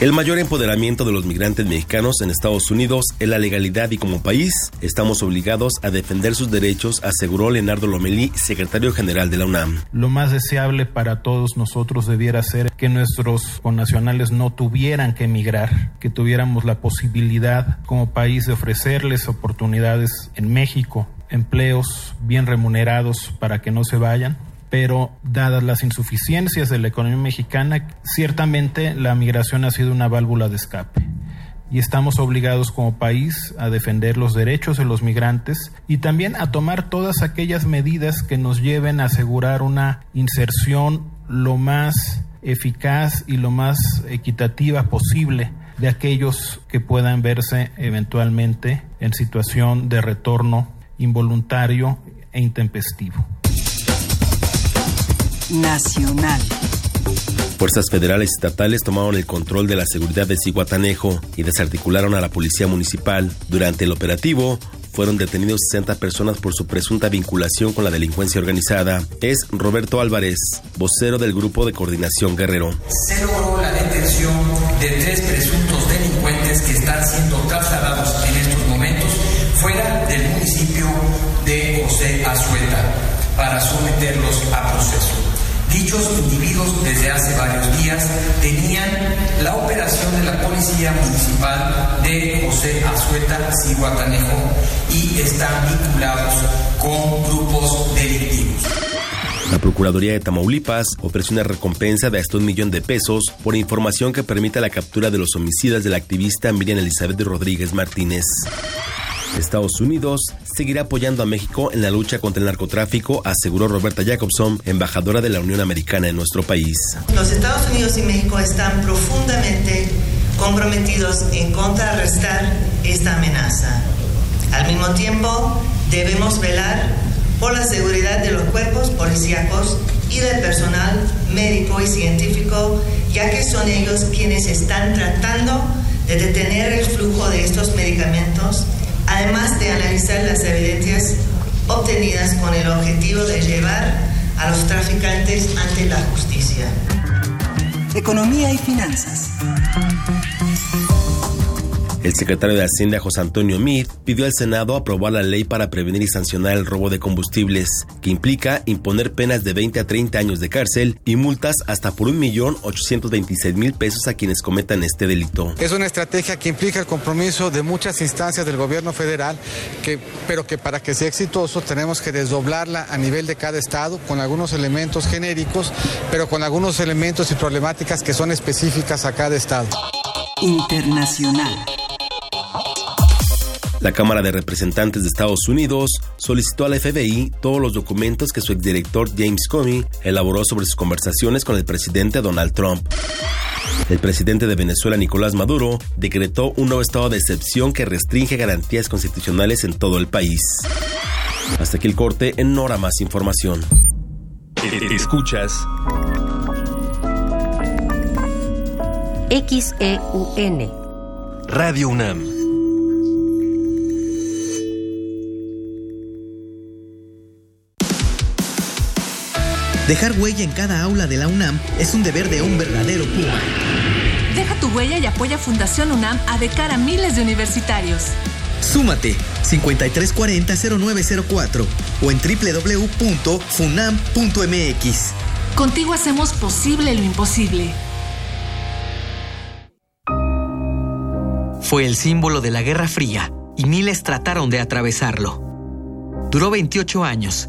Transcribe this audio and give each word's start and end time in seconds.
El 0.00 0.12
mayor 0.12 0.38
empoderamiento 0.38 1.04
de 1.04 1.10
los 1.10 1.26
migrantes 1.26 1.66
mexicanos 1.66 2.20
en 2.22 2.30
Estados 2.30 2.70
Unidos 2.70 3.06
es 3.18 3.28
la 3.28 3.40
legalidad 3.40 3.90
y 3.90 3.98
como 3.98 4.22
país 4.22 4.70
estamos 4.80 5.24
obligados 5.24 5.72
a 5.82 5.90
defender 5.90 6.36
sus 6.36 6.52
derechos, 6.52 7.02
aseguró 7.02 7.50
Leonardo 7.50 7.88
Lomelí, 7.88 8.30
secretario 8.36 8.92
general 8.92 9.28
de 9.28 9.38
la 9.38 9.46
UNAM. 9.46 9.80
Lo 9.90 10.08
más 10.08 10.30
deseable 10.30 10.86
para 10.86 11.22
todos 11.22 11.56
nosotros 11.56 12.06
debiera 12.06 12.44
ser 12.44 12.70
que 12.76 12.88
nuestros 12.88 13.58
connacionales 13.60 14.30
no 14.30 14.52
tuvieran 14.52 15.14
que 15.14 15.24
emigrar, 15.24 15.90
que 15.98 16.10
tuviéramos 16.10 16.64
la 16.64 16.76
posibilidad 16.76 17.84
como 17.84 18.10
país 18.10 18.46
de 18.46 18.52
ofrecerles 18.52 19.26
oportunidades 19.26 20.30
en 20.36 20.52
México, 20.52 21.08
empleos 21.28 22.14
bien 22.20 22.46
remunerados 22.46 23.34
para 23.40 23.62
que 23.62 23.72
no 23.72 23.82
se 23.82 23.96
vayan 23.96 24.38
pero 24.70 25.10
dadas 25.22 25.62
las 25.62 25.82
insuficiencias 25.82 26.68
de 26.68 26.78
la 26.78 26.88
economía 26.88 27.18
mexicana, 27.18 27.88
ciertamente 28.02 28.94
la 28.94 29.14
migración 29.14 29.64
ha 29.64 29.70
sido 29.70 29.92
una 29.92 30.08
válvula 30.08 30.48
de 30.48 30.56
escape. 30.56 31.06
Y 31.70 31.78
estamos 31.78 32.18
obligados 32.18 32.72
como 32.72 32.98
país 32.98 33.54
a 33.58 33.68
defender 33.68 34.16
los 34.16 34.32
derechos 34.32 34.78
de 34.78 34.86
los 34.86 35.02
migrantes 35.02 35.72
y 35.86 35.98
también 35.98 36.34
a 36.36 36.50
tomar 36.50 36.88
todas 36.88 37.22
aquellas 37.22 37.66
medidas 37.66 38.22
que 38.22 38.38
nos 38.38 38.62
lleven 38.62 39.00
a 39.00 39.04
asegurar 39.04 39.60
una 39.62 40.00
inserción 40.14 41.10
lo 41.28 41.58
más 41.58 42.24
eficaz 42.42 43.24
y 43.26 43.36
lo 43.36 43.50
más 43.50 44.02
equitativa 44.08 44.84
posible 44.84 45.52
de 45.76 45.88
aquellos 45.88 46.60
que 46.68 46.80
puedan 46.80 47.22
verse 47.22 47.70
eventualmente 47.76 48.82
en 49.00 49.12
situación 49.12 49.88
de 49.88 50.00
retorno 50.00 50.68
involuntario 50.98 51.98
e 52.32 52.40
intempestivo. 52.40 53.24
Nacional. 55.50 56.40
Fuerzas 57.58 57.86
federales 57.90 58.28
y 58.30 58.34
estatales 58.36 58.82
tomaron 58.82 59.16
el 59.16 59.26
control 59.26 59.66
de 59.66 59.76
la 59.76 59.84
seguridad 59.86 60.26
de 60.26 60.36
Ciguatanejo 60.36 61.20
y 61.36 61.42
desarticularon 61.42 62.14
a 62.14 62.20
la 62.20 62.28
policía 62.28 62.66
municipal. 62.66 63.30
Durante 63.48 63.84
el 63.84 63.92
operativo, 63.92 64.58
fueron 64.92 65.16
detenidos 65.16 65.60
60 65.70 65.94
personas 65.96 66.38
por 66.38 66.54
su 66.54 66.66
presunta 66.66 67.08
vinculación 67.08 67.72
con 67.72 67.84
la 67.84 67.90
delincuencia 67.90 68.40
organizada. 68.40 69.02
Es 69.22 69.46
Roberto 69.50 70.00
Álvarez, 70.00 70.38
vocero 70.76 71.18
del 71.18 71.32
Grupo 71.32 71.64
de 71.66 71.72
Coordinación 71.72 72.36
Guerrero. 72.36 72.70
Se 73.06 73.20
logró 73.22 73.60
la 73.60 73.72
detención 73.72 74.34
de 74.80 74.88
tres 74.88 75.20
presuntos 75.20 75.88
delincuentes 75.88 76.62
que 76.62 76.72
están 76.72 77.06
siendo 77.06 77.36
trasladados 77.48 78.24
en 78.28 78.36
estos 78.36 78.66
momentos 78.68 79.10
fuera 79.56 80.06
del 80.06 80.28
municipio 80.30 80.86
de 81.44 81.84
José 81.84 82.24
Azueta 82.24 82.94
para 83.36 83.60
someterlos 83.60 84.42
a 84.52 84.72
proceso. 84.72 85.14
Dichos 85.88 86.18
individuos 86.18 86.84
desde 86.84 87.10
hace 87.10 87.34
varios 87.38 87.82
días 87.82 88.10
tenían 88.42 88.90
la 89.42 89.56
operación 89.56 90.20
de 90.20 90.24
la 90.24 90.38
Policía 90.42 90.92
Municipal 90.92 91.98
de 92.02 92.42
José 92.44 92.84
Azueta, 92.84 93.50
Ciguatanejo, 93.64 94.36
y 94.92 95.18
están 95.18 95.48
vinculados 95.66 96.34
con 96.78 97.22
grupos 97.24 97.94
delictivos. 97.94 98.64
La 99.50 99.58
Procuraduría 99.58 100.12
de 100.12 100.20
Tamaulipas 100.20 100.88
ofreció 101.00 101.32
una 101.32 101.44
recompensa 101.44 102.10
de 102.10 102.18
hasta 102.18 102.36
un 102.36 102.44
millón 102.44 102.70
de 102.70 102.82
pesos 102.82 103.32
por 103.42 103.56
información 103.56 104.12
que 104.12 104.22
permita 104.22 104.60
la 104.60 104.68
captura 104.68 105.10
de 105.10 105.16
los 105.16 105.34
homicidas 105.36 105.84
de 105.84 105.88
la 105.88 105.96
activista 105.96 106.52
Miriam 106.52 106.80
Elizabeth 106.80 107.18
Rodríguez 107.22 107.72
Martínez. 107.72 108.24
Estados 109.38 109.80
Unidos 109.80 110.20
seguirá 110.58 110.82
apoyando 110.82 111.22
a 111.22 111.26
México 111.26 111.70
en 111.72 111.82
la 111.82 111.90
lucha 111.90 112.18
contra 112.18 112.40
el 112.40 112.46
narcotráfico, 112.46 113.22
aseguró 113.24 113.68
Roberta 113.68 114.02
Jacobson, 114.04 114.60
embajadora 114.64 115.20
de 115.20 115.28
la 115.28 115.38
Unión 115.38 115.60
Americana 115.60 116.08
en 116.08 116.16
nuestro 116.16 116.42
país. 116.42 116.76
Los 117.14 117.30
Estados 117.30 117.70
Unidos 117.70 117.96
y 117.96 118.02
México 118.02 118.40
están 118.40 118.80
profundamente 118.80 119.88
comprometidos 120.36 121.26
en 121.32 121.52
contrarrestar 121.52 122.52
esta 122.82 123.18
amenaza. 123.18 123.84
Al 124.50 124.66
mismo 124.66 124.88
tiempo, 124.94 125.62
debemos 125.92 126.40
velar 126.40 126.92
por 127.38 127.52
la 127.52 127.64
seguridad 127.64 128.18
de 128.24 128.32
los 128.32 128.42
cuerpos 128.50 128.90
policíacos 128.90 129.76
y 130.10 130.18
del 130.18 130.40
personal 130.40 130.98
médico 131.32 131.80
y 131.80 131.86
científico, 131.86 132.82
ya 133.12 133.30
que 133.30 133.44
son 133.44 133.68
ellos 133.68 134.06
quienes 134.06 134.46
están 134.46 134.92
tratando 134.94 135.62
de 136.08 136.16
detener 136.16 136.72
el 136.72 136.84
flujo 136.84 137.28
de 137.28 137.44
estos 137.44 137.76
medicamentos 137.76 138.66
además 139.08 139.58
de 139.58 139.70
analizar 139.70 140.24
las 140.24 140.44
evidencias 140.44 141.14
obtenidas 141.66 142.34
con 142.34 142.54
el 142.54 142.68
objetivo 142.70 143.22
de 143.22 143.40
llevar 143.40 143.94
a 144.38 144.50
los 144.50 144.66
traficantes 144.66 145.56
ante 145.56 145.86
la 145.86 146.00
justicia. 146.12 146.66
Economía 147.94 148.52
y 148.52 148.58
finanzas. 148.58 149.30
El 152.04 152.14
secretario 152.14 152.56
de 152.56 152.64
Hacienda, 152.64 153.00
José 153.00 153.20
Antonio 153.20 153.58
Meade, 153.58 153.88
pidió 154.04 154.24
al 154.24 154.32
Senado 154.32 154.76
aprobar 154.76 155.12
la 155.12 155.22
ley 155.22 155.42
para 155.42 155.68
prevenir 155.68 156.02
y 156.02 156.06
sancionar 156.06 156.56
el 156.56 156.64
robo 156.64 156.90
de 156.90 157.00
combustibles, 157.00 157.68
que 158.00 158.10
implica 158.10 158.62
imponer 158.66 159.12
penas 159.12 159.42
de 159.42 159.52
20 159.52 159.80
a 159.80 159.86
30 159.86 160.16
años 160.16 160.38
de 160.38 160.48
cárcel 160.48 161.00
y 161.04 161.16
multas 161.16 161.56
hasta 161.66 161.90
por 161.90 162.08
1.826.000 162.08 163.76
pesos 163.76 164.06
a 164.06 164.14
quienes 164.14 164.42
cometan 164.42 164.84
este 164.84 165.08
delito. 165.08 165.54
Es 165.58 165.72
una 165.72 165.86
estrategia 165.86 166.38
que 166.38 166.48
implica 166.48 166.78
el 166.78 166.86
compromiso 166.86 167.50
de 167.50 167.62
muchas 167.62 168.00
instancias 168.00 168.46
del 168.46 168.56
gobierno 168.56 168.92
federal, 168.92 169.36
que, 169.82 169.98
pero 170.28 170.46
que 170.46 170.56
para 170.56 170.80
que 170.80 170.94
sea 170.94 171.08
exitoso 171.08 171.62
tenemos 171.62 172.00
que 172.00 172.12
desdoblarla 172.12 172.86
a 172.90 172.96
nivel 172.96 173.26
de 173.26 173.34
cada 173.34 173.58
estado 173.58 173.98
con 174.06 174.20
algunos 174.20 174.52
elementos 174.52 175.08
genéricos, 175.08 175.72
pero 176.12 176.28
con 176.28 176.44
algunos 176.44 176.78
elementos 176.78 177.32
y 177.32 177.34
problemáticas 177.34 178.04
que 178.04 178.14
son 178.14 178.30
específicas 178.30 179.04
a 179.04 179.12
cada 179.12 179.34
estado. 179.34 179.66
Internacional. 180.40 181.56
La 183.80 183.92
Cámara 183.92 184.22
de 184.22 184.32
Representantes 184.32 185.02
de 185.02 185.08
Estados 185.08 185.46
Unidos 185.48 185.90
solicitó 186.16 186.64
a 186.64 186.68
la 186.68 186.80
FBI 186.80 187.32
todos 187.40 187.60
los 187.60 187.72
documentos 187.72 188.32
que 188.32 188.40
su 188.40 188.52
exdirector 188.52 189.08
James 189.16 189.46
Comey 189.48 189.84
elaboró 190.02 190.44
sobre 190.44 190.66
sus 190.66 190.74
conversaciones 190.74 191.44
con 191.44 191.56
el 191.56 191.64
presidente 191.64 192.20
Donald 192.20 192.52
Trump. 192.52 192.82
El 193.88 193.98
presidente 194.00 194.46
de 194.46 194.54
Venezuela, 194.56 194.96
Nicolás 194.96 195.34
Maduro, 195.34 195.78
decretó 195.96 196.52
un 196.56 196.66
nuevo 196.66 196.82
estado 196.82 197.08
de 197.08 197.18
excepción 197.18 197.72
que 197.72 197.84
restringe 197.84 198.36
garantías 198.36 198.88
constitucionales 198.88 199.64
en 199.64 199.72
todo 199.74 199.98
el 199.98 200.08
país. 200.08 200.40
Hasta 201.58 201.76
aquí 201.76 201.86
el 201.86 201.94
corte, 201.94 202.34
en 202.36 202.54
Nora 202.54 202.76
más 202.78 203.00
información. 203.00 203.64
Escuchas 204.90 205.52
XEUN 209.30 210.70
Radio 211.48 211.88
UNAM. 211.88 212.37
Dejar 219.88 220.12
huella 220.18 220.44
en 220.44 220.52
cada 220.52 220.82
aula 220.82 221.06
de 221.06 221.16
la 221.16 221.28
UNAM 221.28 221.58
es 221.78 221.94
un 221.94 222.02
deber 222.02 222.28
de 222.28 222.42
un 222.42 222.58
verdadero 222.58 223.06
Puma. 223.06 223.40
Deja 224.34 224.54
tu 224.60 224.68
huella 224.68 224.98
y 224.98 225.06
apoya 225.06 225.38
Fundación 225.38 225.92
UNAM 225.92 226.20
a 226.26 226.36
de 226.36 226.50
cara 226.50 226.74
a 226.74 226.76
miles 226.76 227.16
de 227.16 227.22
universitarios. 227.22 228.08
Súmate 228.60 229.16
5340-0904 229.44 231.66
o 232.02 232.10
en 232.10 232.18
www.funam.mx. 232.18 235.12
Contigo 235.54 235.94
hacemos 235.94 236.34
posible 236.34 236.94
lo 236.94 237.02
imposible. 237.02 237.72
Fue 241.62 241.86
el 241.86 241.96
símbolo 241.96 242.42
de 242.42 242.50
la 242.50 242.60
Guerra 242.60 242.88
Fría 242.88 243.32
y 243.56 243.64
miles 243.64 244.02
trataron 244.02 244.50
de 244.50 244.60
atravesarlo. 244.60 245.42
Duró 246.30 246.50
28 246.50 247.04
años 247.04 247.48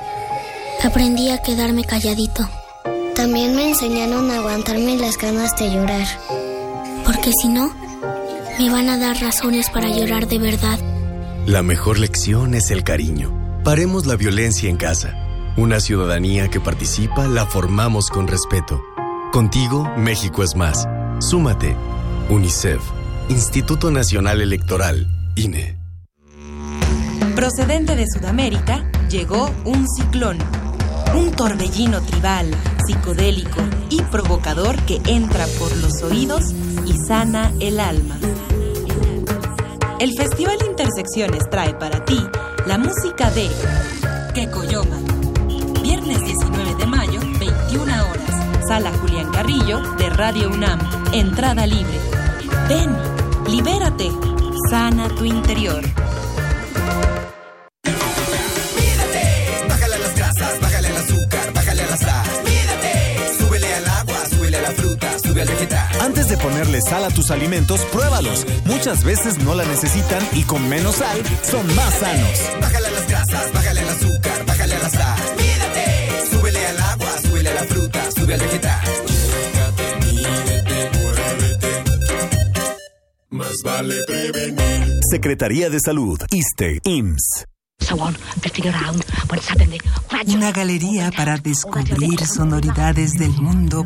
Aprendí 0.83 1.29
a 1.29 1.37
quedarme 1.37 1.83
calladito. 1.83 2.49
También 3.15 3.55
me 3.55 3.69
enseñaron 3.69 4.31
a 4.31 4.37
aguantarme 4.37 4.97
las 4.97 5.15
ganas 5.15 5.55
de 5.57 5.71
llorar. 5.71 6.07
Porque 7.05 7.31
si 7.39 7.49
no, 7.49 7.71
me 8.57 8.69
van 8.71 8.89
a 8.89 8.97
dar 8.97 9.15
razones 9.21 9.69
para 9.69 9.89
llorar 9.89 10.27
de 10.27 10.39
verdad. 10.39 10.79
La 11.45 11.61
mejor 11.61 11.99
lección 11.99 12.55
es 12.55 12.71
el 12.71 12.83
cariño. 12.83 13.61
Paremos 13.63 14.07
la 14.07 14.15
violencia 14.15 14.69
en 14.69 14.77
casa. 14.77 15.15
Una 15.55 15.79
ciudadanía 15.79 16.47
que 16.47 16.59
participa 16.59 17.27
la 17.27 17.45
formamos 17.45 18.09
con 18.09 18.27
respeto. 18.27 18.81
Contigo, 19.31 19.87
México 19.97 20.41
es 20.43 20.55
más. 20.55 20.87
Súmate. 21.19 21.75
UNICEF. 22.29 22.81
Instituto 23.29 23.91
Nacional 23.91 24.41
Electoral. 24.41 25.07
INE. 25.35 25.77
Procedente 27.35 27.95
de 27.95 28.05
Sudamérica, 28.07 28.83
llegó 29.09 29.51
un 29.63 29.87
ciclón. 29.87 30.39
Un 31.13 31.31
torbellino 31.31 32.01
tribal, 32.01 32.49
psicodélico 32.85 33.61
y 33.89 34.01
provocador 34.03 34.77
que 34.83 35.01
entra 35.05 35.45
por 35.59 35.75
los 35.77 36.01
oídos 36.03 36.51
y 36.85 36.93
sana 37.07 37.51
el 37.59 37.79
alma. 37.79 38.17
El 39.99 40.13
Festival 40.17 40.57
Intersecciones 40.67 41.49
trae 41.49 41.73
para 41.73 42.03
ti 42.05 42.19
la 42.65 42.77
música 42.77 43.29
de 43.31 43.49
Kekoyoma. 44.33 44.97
Viernes 45.83 46.23
19 46.23 46.75
de 46.75 46.85
mayo, 46.85 47.19
21 47.39 47.83
horas. 47.83 48.67
Sala 48.67 48.91
Julián 48.99 49.31
Carrillo 49.31 49.81
de 49.97 50.09
Radio 50.09 50.49
UNAM. 50.49 50.79
Entrada 51.13 51.67
libre. 51.67 51.99
Ven, 52.69 52.95
libérate. 53.47 54.09
Sana 54.69 55.09
tu 55.09 55.25
interior. 55.25 55.83
Al 65.39 65.47
vegetal. 65.47 66.01
Antes 66.01 66.27
de 66.27 66.37
ponerle 66.37 66.81
sal 66.81 67.05
a 67.05 67.09
tus 67.09 67.31
alimentos, 67.31 67.81
pruébalos. 67.91 68.45
Muchas 68.65 69.03
veces 69.03 69.37
no 69.39 69.55
la 69.55 69.63
necesitan 69.65 70.21
y 70.33 70.43
con 70.43 70.67
menos 70.67 70.95
sal 70.95 71.17
son 71.43 71.65
más 71.75 71.93
sanos. 71.93 72.39
Bájale 72.59 72.87
a 72.87 72.91
las 72.91 73.07
grasas, 73.07 73.53
bájale 73.53 73.79
al 73.81 73.89
azúcar, 73.89 74.45
bájale 74.45 74.75
a 74.75 74.79
la 74.79 74.89
sal. 74.89 75.19
Mídate. 75.37 76.31
Súbele 76.31 76.67
al 76.67 76.79
agua, 76.79 77.17
súbele 77.23 77.49
a 77.49 77.53
la 77.53 77.63
fruta, 77.63 78.11
sube 78.11 78.33
al 78.33 78.39
vegetal. 78.39 78.81
Más 83.29 83.55
vale 83.63 83.95
prevenir. 84.05 84.99
Secretaría 85.09 85.69
de 85.69 85.79
Salud. 85.79 86.19
ISTE. 86.31 86.79
IMSS. 86.83 87.45
Una 90.27 90.51
galería 90.51 91.11
para 91.15 91.37
descubrir 91.37 92.25
sonoridades 92.25 93.13
del 93.13 93.31
mundo 93.31 93.85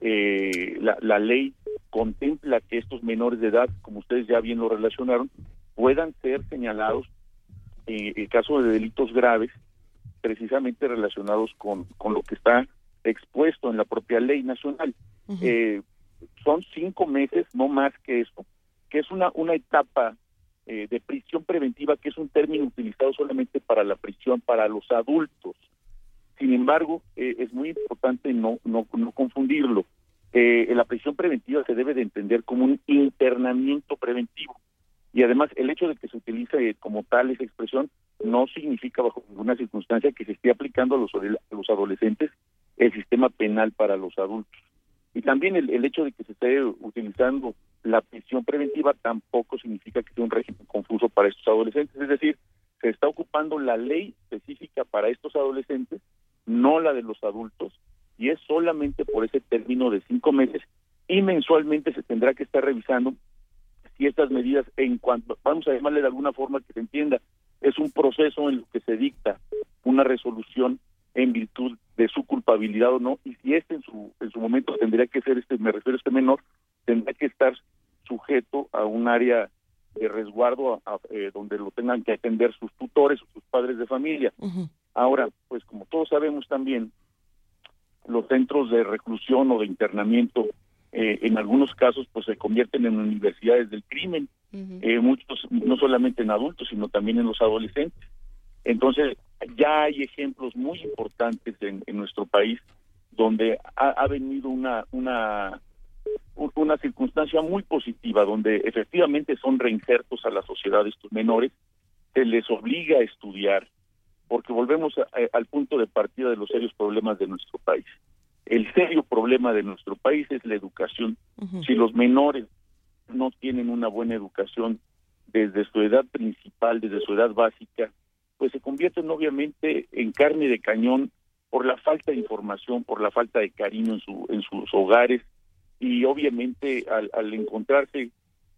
eh, 0.00 0.76
la, 0.80 0.96
la 1.00 1.18
ley 1.18 1.54
contempla 1.90 2.60
que 2.60 2.78
estos 2.78 3.02
menores 3.02 3.40
de 3.40 3.48
edad 3.48 3.68
como 3.82 4.00
ustedes 4.00 4.26
ya 4.26 4.40
bien 4.40 4.58
lo 4.58 4.68
relacionaron 4.68 5.30
puedan 5.74 6.14
ser 6.22 6.42
señalados 6.48 7.06
en 7.86 8.12
el 8.16 8.28
caso 8.28 8.62
de 8.62 8.72
delitos 8.72 9.12
graves 9.12 9.50
precisamente 10.20 10.88
relacionados 10.88 11.52
con, 11.56 11.84
con 11.96 12.14
lo 12.14 12.22
que 12.22 12.34
está 12.34 12.66
expuesto 13.04 13.70
en 13.70 13.76
la 13.76 13.84
propia 13.84 14.20
ley 14.20 14.42
nacional 14.42 14.94
Eh, 15.42 15.82
son 16.44 16.62
cinco 16.72 17.04
meses 17.06 17.46
no 17.52 17.66
más 17.68 17.92
que 18.04 18.20
eso 18.20 18.46
que 18.90 19.00
es 19.00 19.10
una 19.10 19.30
una 19.34 19.54
etapa 19.54 20.16
eh, 20.68 20.88
de 20.90 21.00
prisión 21.00 21.44
preventiva, 21.44 21.96
que 21.96 22.08
es 22.08 22.18
un 22.18 22.28
término 22.28 22.64
utilizado 22.64 23.12
solamente 23.12 23.60
para 23.60 23.84
la 23.84 23.94
prisión 23.94 24.40
para 24.40 24.66
los 24.66 24.84
adultos. 24.90 25.54
Sin 26.38 26.52
embargo, 26.52 27.02
eh, 27.16 27.36
es 27.38 27.52
muy 27.52 27.70
importante 27.70 28.32
no, 28.32 28.58
no, 28.64 28.86
no 28.92 29.12
confundirlo. 29.12 29.84
Eh, 30.32 30.70
la 30.74 30.84
prisión 30.84 31.16
preventiva 31.16 31.64
se 31.64 31.74
debe 31.74 31.94
de 31.94 32.02
entender 32.02 32.44
como 32.44 32.64
un 32.64 32.80
internamiento 32.86 33.96
preventivo. 33.96 34.56
Y 35.14 35.22
además, 35.22 35.50
el 35.56 35.70
hecho 35.70 35.88
de 35.88 35.96
que 35.96 36.08
se 36.08 36.16
utilice 36.18 36.74
como 36.74 37.02
tal 37.04 37.30
esa 37.30 37.42
expresión 37.44 37.88
no 38.22 38.46
significa 38.48 39.00
bajo 39.00 39.24
ninguna 39.30 39.56
circunstancia 39.56 40.12
que 40.12 40.26
se 40.26 40.32
esté 40.32 40.50
aplicando 40.50 40.96
a 40.96 40.98
los, 40.98 41.10
a 41.14 41.54
los 41.54 41.70
adolescentes 41.70 42.30
el 42.76 42.92
sistema 42.92 43.30
penal 43.30 43.72
para 43.72 43.96
los 43.96 44.18
adultos. 44.18 44.60
Y 45.14 45.22
también 45.22 45.56
el, 45.56 45.70
el 45.70 45.86
hecho 45.86 46.04
de 46.04 46.12
que 46.12 46.24
se 46.24 46.32
esté 46.32 46.62
utilizando 46.62 47.54
la 47.82 48.02
prisión 48.02 48.44
preventiva 48.44 48.92
tampoco 48.92 49.56
significa 49.56 50.02
que 50.02 50.12
sea 50.12 50.24
un 50.24 50.30
régimen 50.30 50.66
confuso 50.66 51.08
para 51.08 51.28
estos 51.28 51.48
adolescentes. 51.48 51.98
Es 51.98 52.08
decir, 52.08 52.36
se 52.82 52.90
está 52.90 53.08
ocupando 53.08 53.58
la 53.58 53.76
ley 53.76 54.14
específica 54.24 54.84
para 54.84 55.08
estos 55.08 55.34
adolescentes, 55.34 56.00
no 56.46 56.80
la 56.80 56.92
de 56.92 57.02
los 57.02 57.22
adultos, 57.22 57.72
y 58.18 58.30
es 58.30 58.40
solamente 58.46 59.04
por 59.04 59.24
ese 59.24 59.40
término 59.40 59.90
de 59.90 60.00
cinco 60.08 60.32
meses 60.32 60.62
y 61.08 61.22
mensualmente 61.22 61.92
se 61.92 62.02
tendrá 62.02 62.34
que 62.34 62.44
estar 62.44 62.64
revisando 62.64 63.14
si 63.96 64.06
estas 64.06 64.30
medidas 64.30 64.66
en 64.76 64.98
cuanto, 64.98 65.38
vamos 65.42 65.66
a 65.68 65.72
llamarle 65.72 66.00
de 66.00 66.06
alguna 66.06 66.32
forma 66.32 66.60
que 66.60 66.72
se 66.72 66.80
entienda, 66.80 67.20
es 67.60 67.78
un 67.78 67.90
proceso 67.90 68.48
en 68.48 68.56
el 68.56 68.64
que 68.72 68.80
se 68.80 68.96
dicta 68.96 69.38
una 69.84 70.04
resolución 70.04 70.78
en 71.14 71.32
virtud 71.32 71.78
de 71.96 72.08
su 72.08 72.24
culpabilidad 72.24 72.92
o 72.92 72.98
no, 72.98 73.18
y 73.24 73.34
si 73.36 73.54
este 73.54 73.76
en 73.76 73.82
su, 73.82 74.12
en 74.20 74.30
su 74.30 74.38
momento 74.38 74.76
tendría 74.78 75.06
que 75.06 75.22
ser, 75.22 75.38
este 75.38 75.56
me 75.56 75.72
refiero 75.72 75.96
a 75.96 75.98
este 75.98 76.10
menor, 76.10 76.40
tendría 76.84 77.14
que 77.14 77.26
estar 77.26 77.54
sujeto 78.06 78.68
a 78.72 78.84
un 78.84 79.08
área 79.08 79.48
de 79.94 80.08
resguardo 80.08 80.82
a, 80.84 80.98
eh, 81.08 81.30
donde 81.32 81.56
lo 81.56 81.70
tengan 81.70 82.02
que 82.02 82.12
atender 82.12 82.52
sus 82.58 82.70
tutores 82.74 83.22
o 83.22 83.26
sus 83.32 83.42
padres 83.44 83.78
de 83.78 83.86
familia. 83.86 84.32
Ahora, 84.96 85.28
pues 85.48 85.62
como 85.66 85.84
todos 85.84 86.08
sabemos 86.08 86.48
también, 86.48 86.90
los 88.08 88.26
centros 88.28 88.70
de 88.70 88.82
reclusión 88.82 89.50
o 89.50 89.58
de 89.58 89.66
internamiento 89.66 90.46
eh, 90.90 91.18
en 91.22 91.36
algunos 91.36 91.74
casos 91.74 92.06
pues 92.10 92.24
se 92.24 92.36
convierten 92.36 92.86
en 92.86 92.98
universidades 92.98 93.68
del 93.68 93.84
crimen, 93.84 94.28
eh, 94.52 94.98
muchos 95.00 95.46
no 95.50 95.76
solamente 95.76 96.22
en 96.22 96.30
adultos 96.30 96.68
sino 96.70 96.88
también 96.88 97.18
en 97.18 97.26
los 97.26 97.42
adolescentes. 97.42 98.08
Entonces 98.64 99.18
ya 99.54 99.82
hay 99.82 100.02
ejemplos 100.02 100.56
muy 100.56 100.80
importantes 100.80 101.56
en, 101.60 101.82
en 101.86 101.96
nuestro 101.98 102.24
país 102.24 102.58
donde 103.10 103.58
ha, 103.76 103.90
ha 103.90 104.06
venido 104.06 104.48
una 104.48 104.84
una 104.92 105.60
una 106.54 106.78
circunstancia 106.78 107.42
muy 107.42 107.64
positiva 107.64 108.24
donde 108.24 108.56
efectivamente 108.64 109.36
son 109.36 109.58
reinsertos 109.58 110.24
a 110.24 110.30
la 110.30 110.40
sociedad 110.42 110.86
estos 110.86 111.12
menores, 111.12 111.52
se 112.14 112.24
les 112.24 112.48
obliga 112.50 112.98
a 112.98 113.02
estudiar, 113.02 113.68
porque 114.28 114.52
volvemos 114.52 114.96
a- 114.98 115.02
a- 115.02 115.28
al 115.32 115.46
punto 115.46 115.78
de 115.78 115.86
partida 115.86 116.30
de 116.30 116.36
los 116.36 116.48
serios 116.48 116.72
problemas 116.74 117.18
de 117.18 117.26
nuestro 117.26 117.58
país. 117.58 117.84
El 118.44 118.72
serio 118.74 119.02
problema 119.02 119.52
de 119.52 119.62
nuestro 119.62 119.96
país 119.96 120.26
es 120.30 120.44
la 120.44 120.54
educación. 120.54 121.16
Si 121.66 121.74
los 121.74 121.94
menores 121.94 122.46
no 123.12 123.30
tienen 123.30 123.70
una 123.70 123.88
buena 123.88 124.14
educación 124.14 124.78
desde 125.28 125.64
su 125.64 125.80
edad 125.82 126.04
principal, 126.10 126.80
desde 126.80 127.00
su 127.00 127.14
edad 127.14 127.30
básica, 127.30 127.90
pues 128.38 128.52
se 128.52 128.60
convierten 128.60 129.10
obviamente 129.10 129.86
en 129.92 130.12
carne 130.12 130.48
de 130.48 130.60
cañón 130.60 131.10
por 131.50 131.64
la 131.66 131.76
falta 131.78 132.12
de 132.12 132.18
información, 132.18 132.84
por 132.84 133.00
la 133.00 133.10
falta 133.10 133.40
de 133.40 133.50
cariño 133.50 133.94
en, 133.94 134.00
su, 134.00 134.26
en 134.28 134.42
sus 134.42 134.72
hogares 134.74 135.22
y 135.80 136.04
obviamente 136.04 136.86
al, 136.90 137.10
al 137.12 137.32
encontrarse 137.34 138.10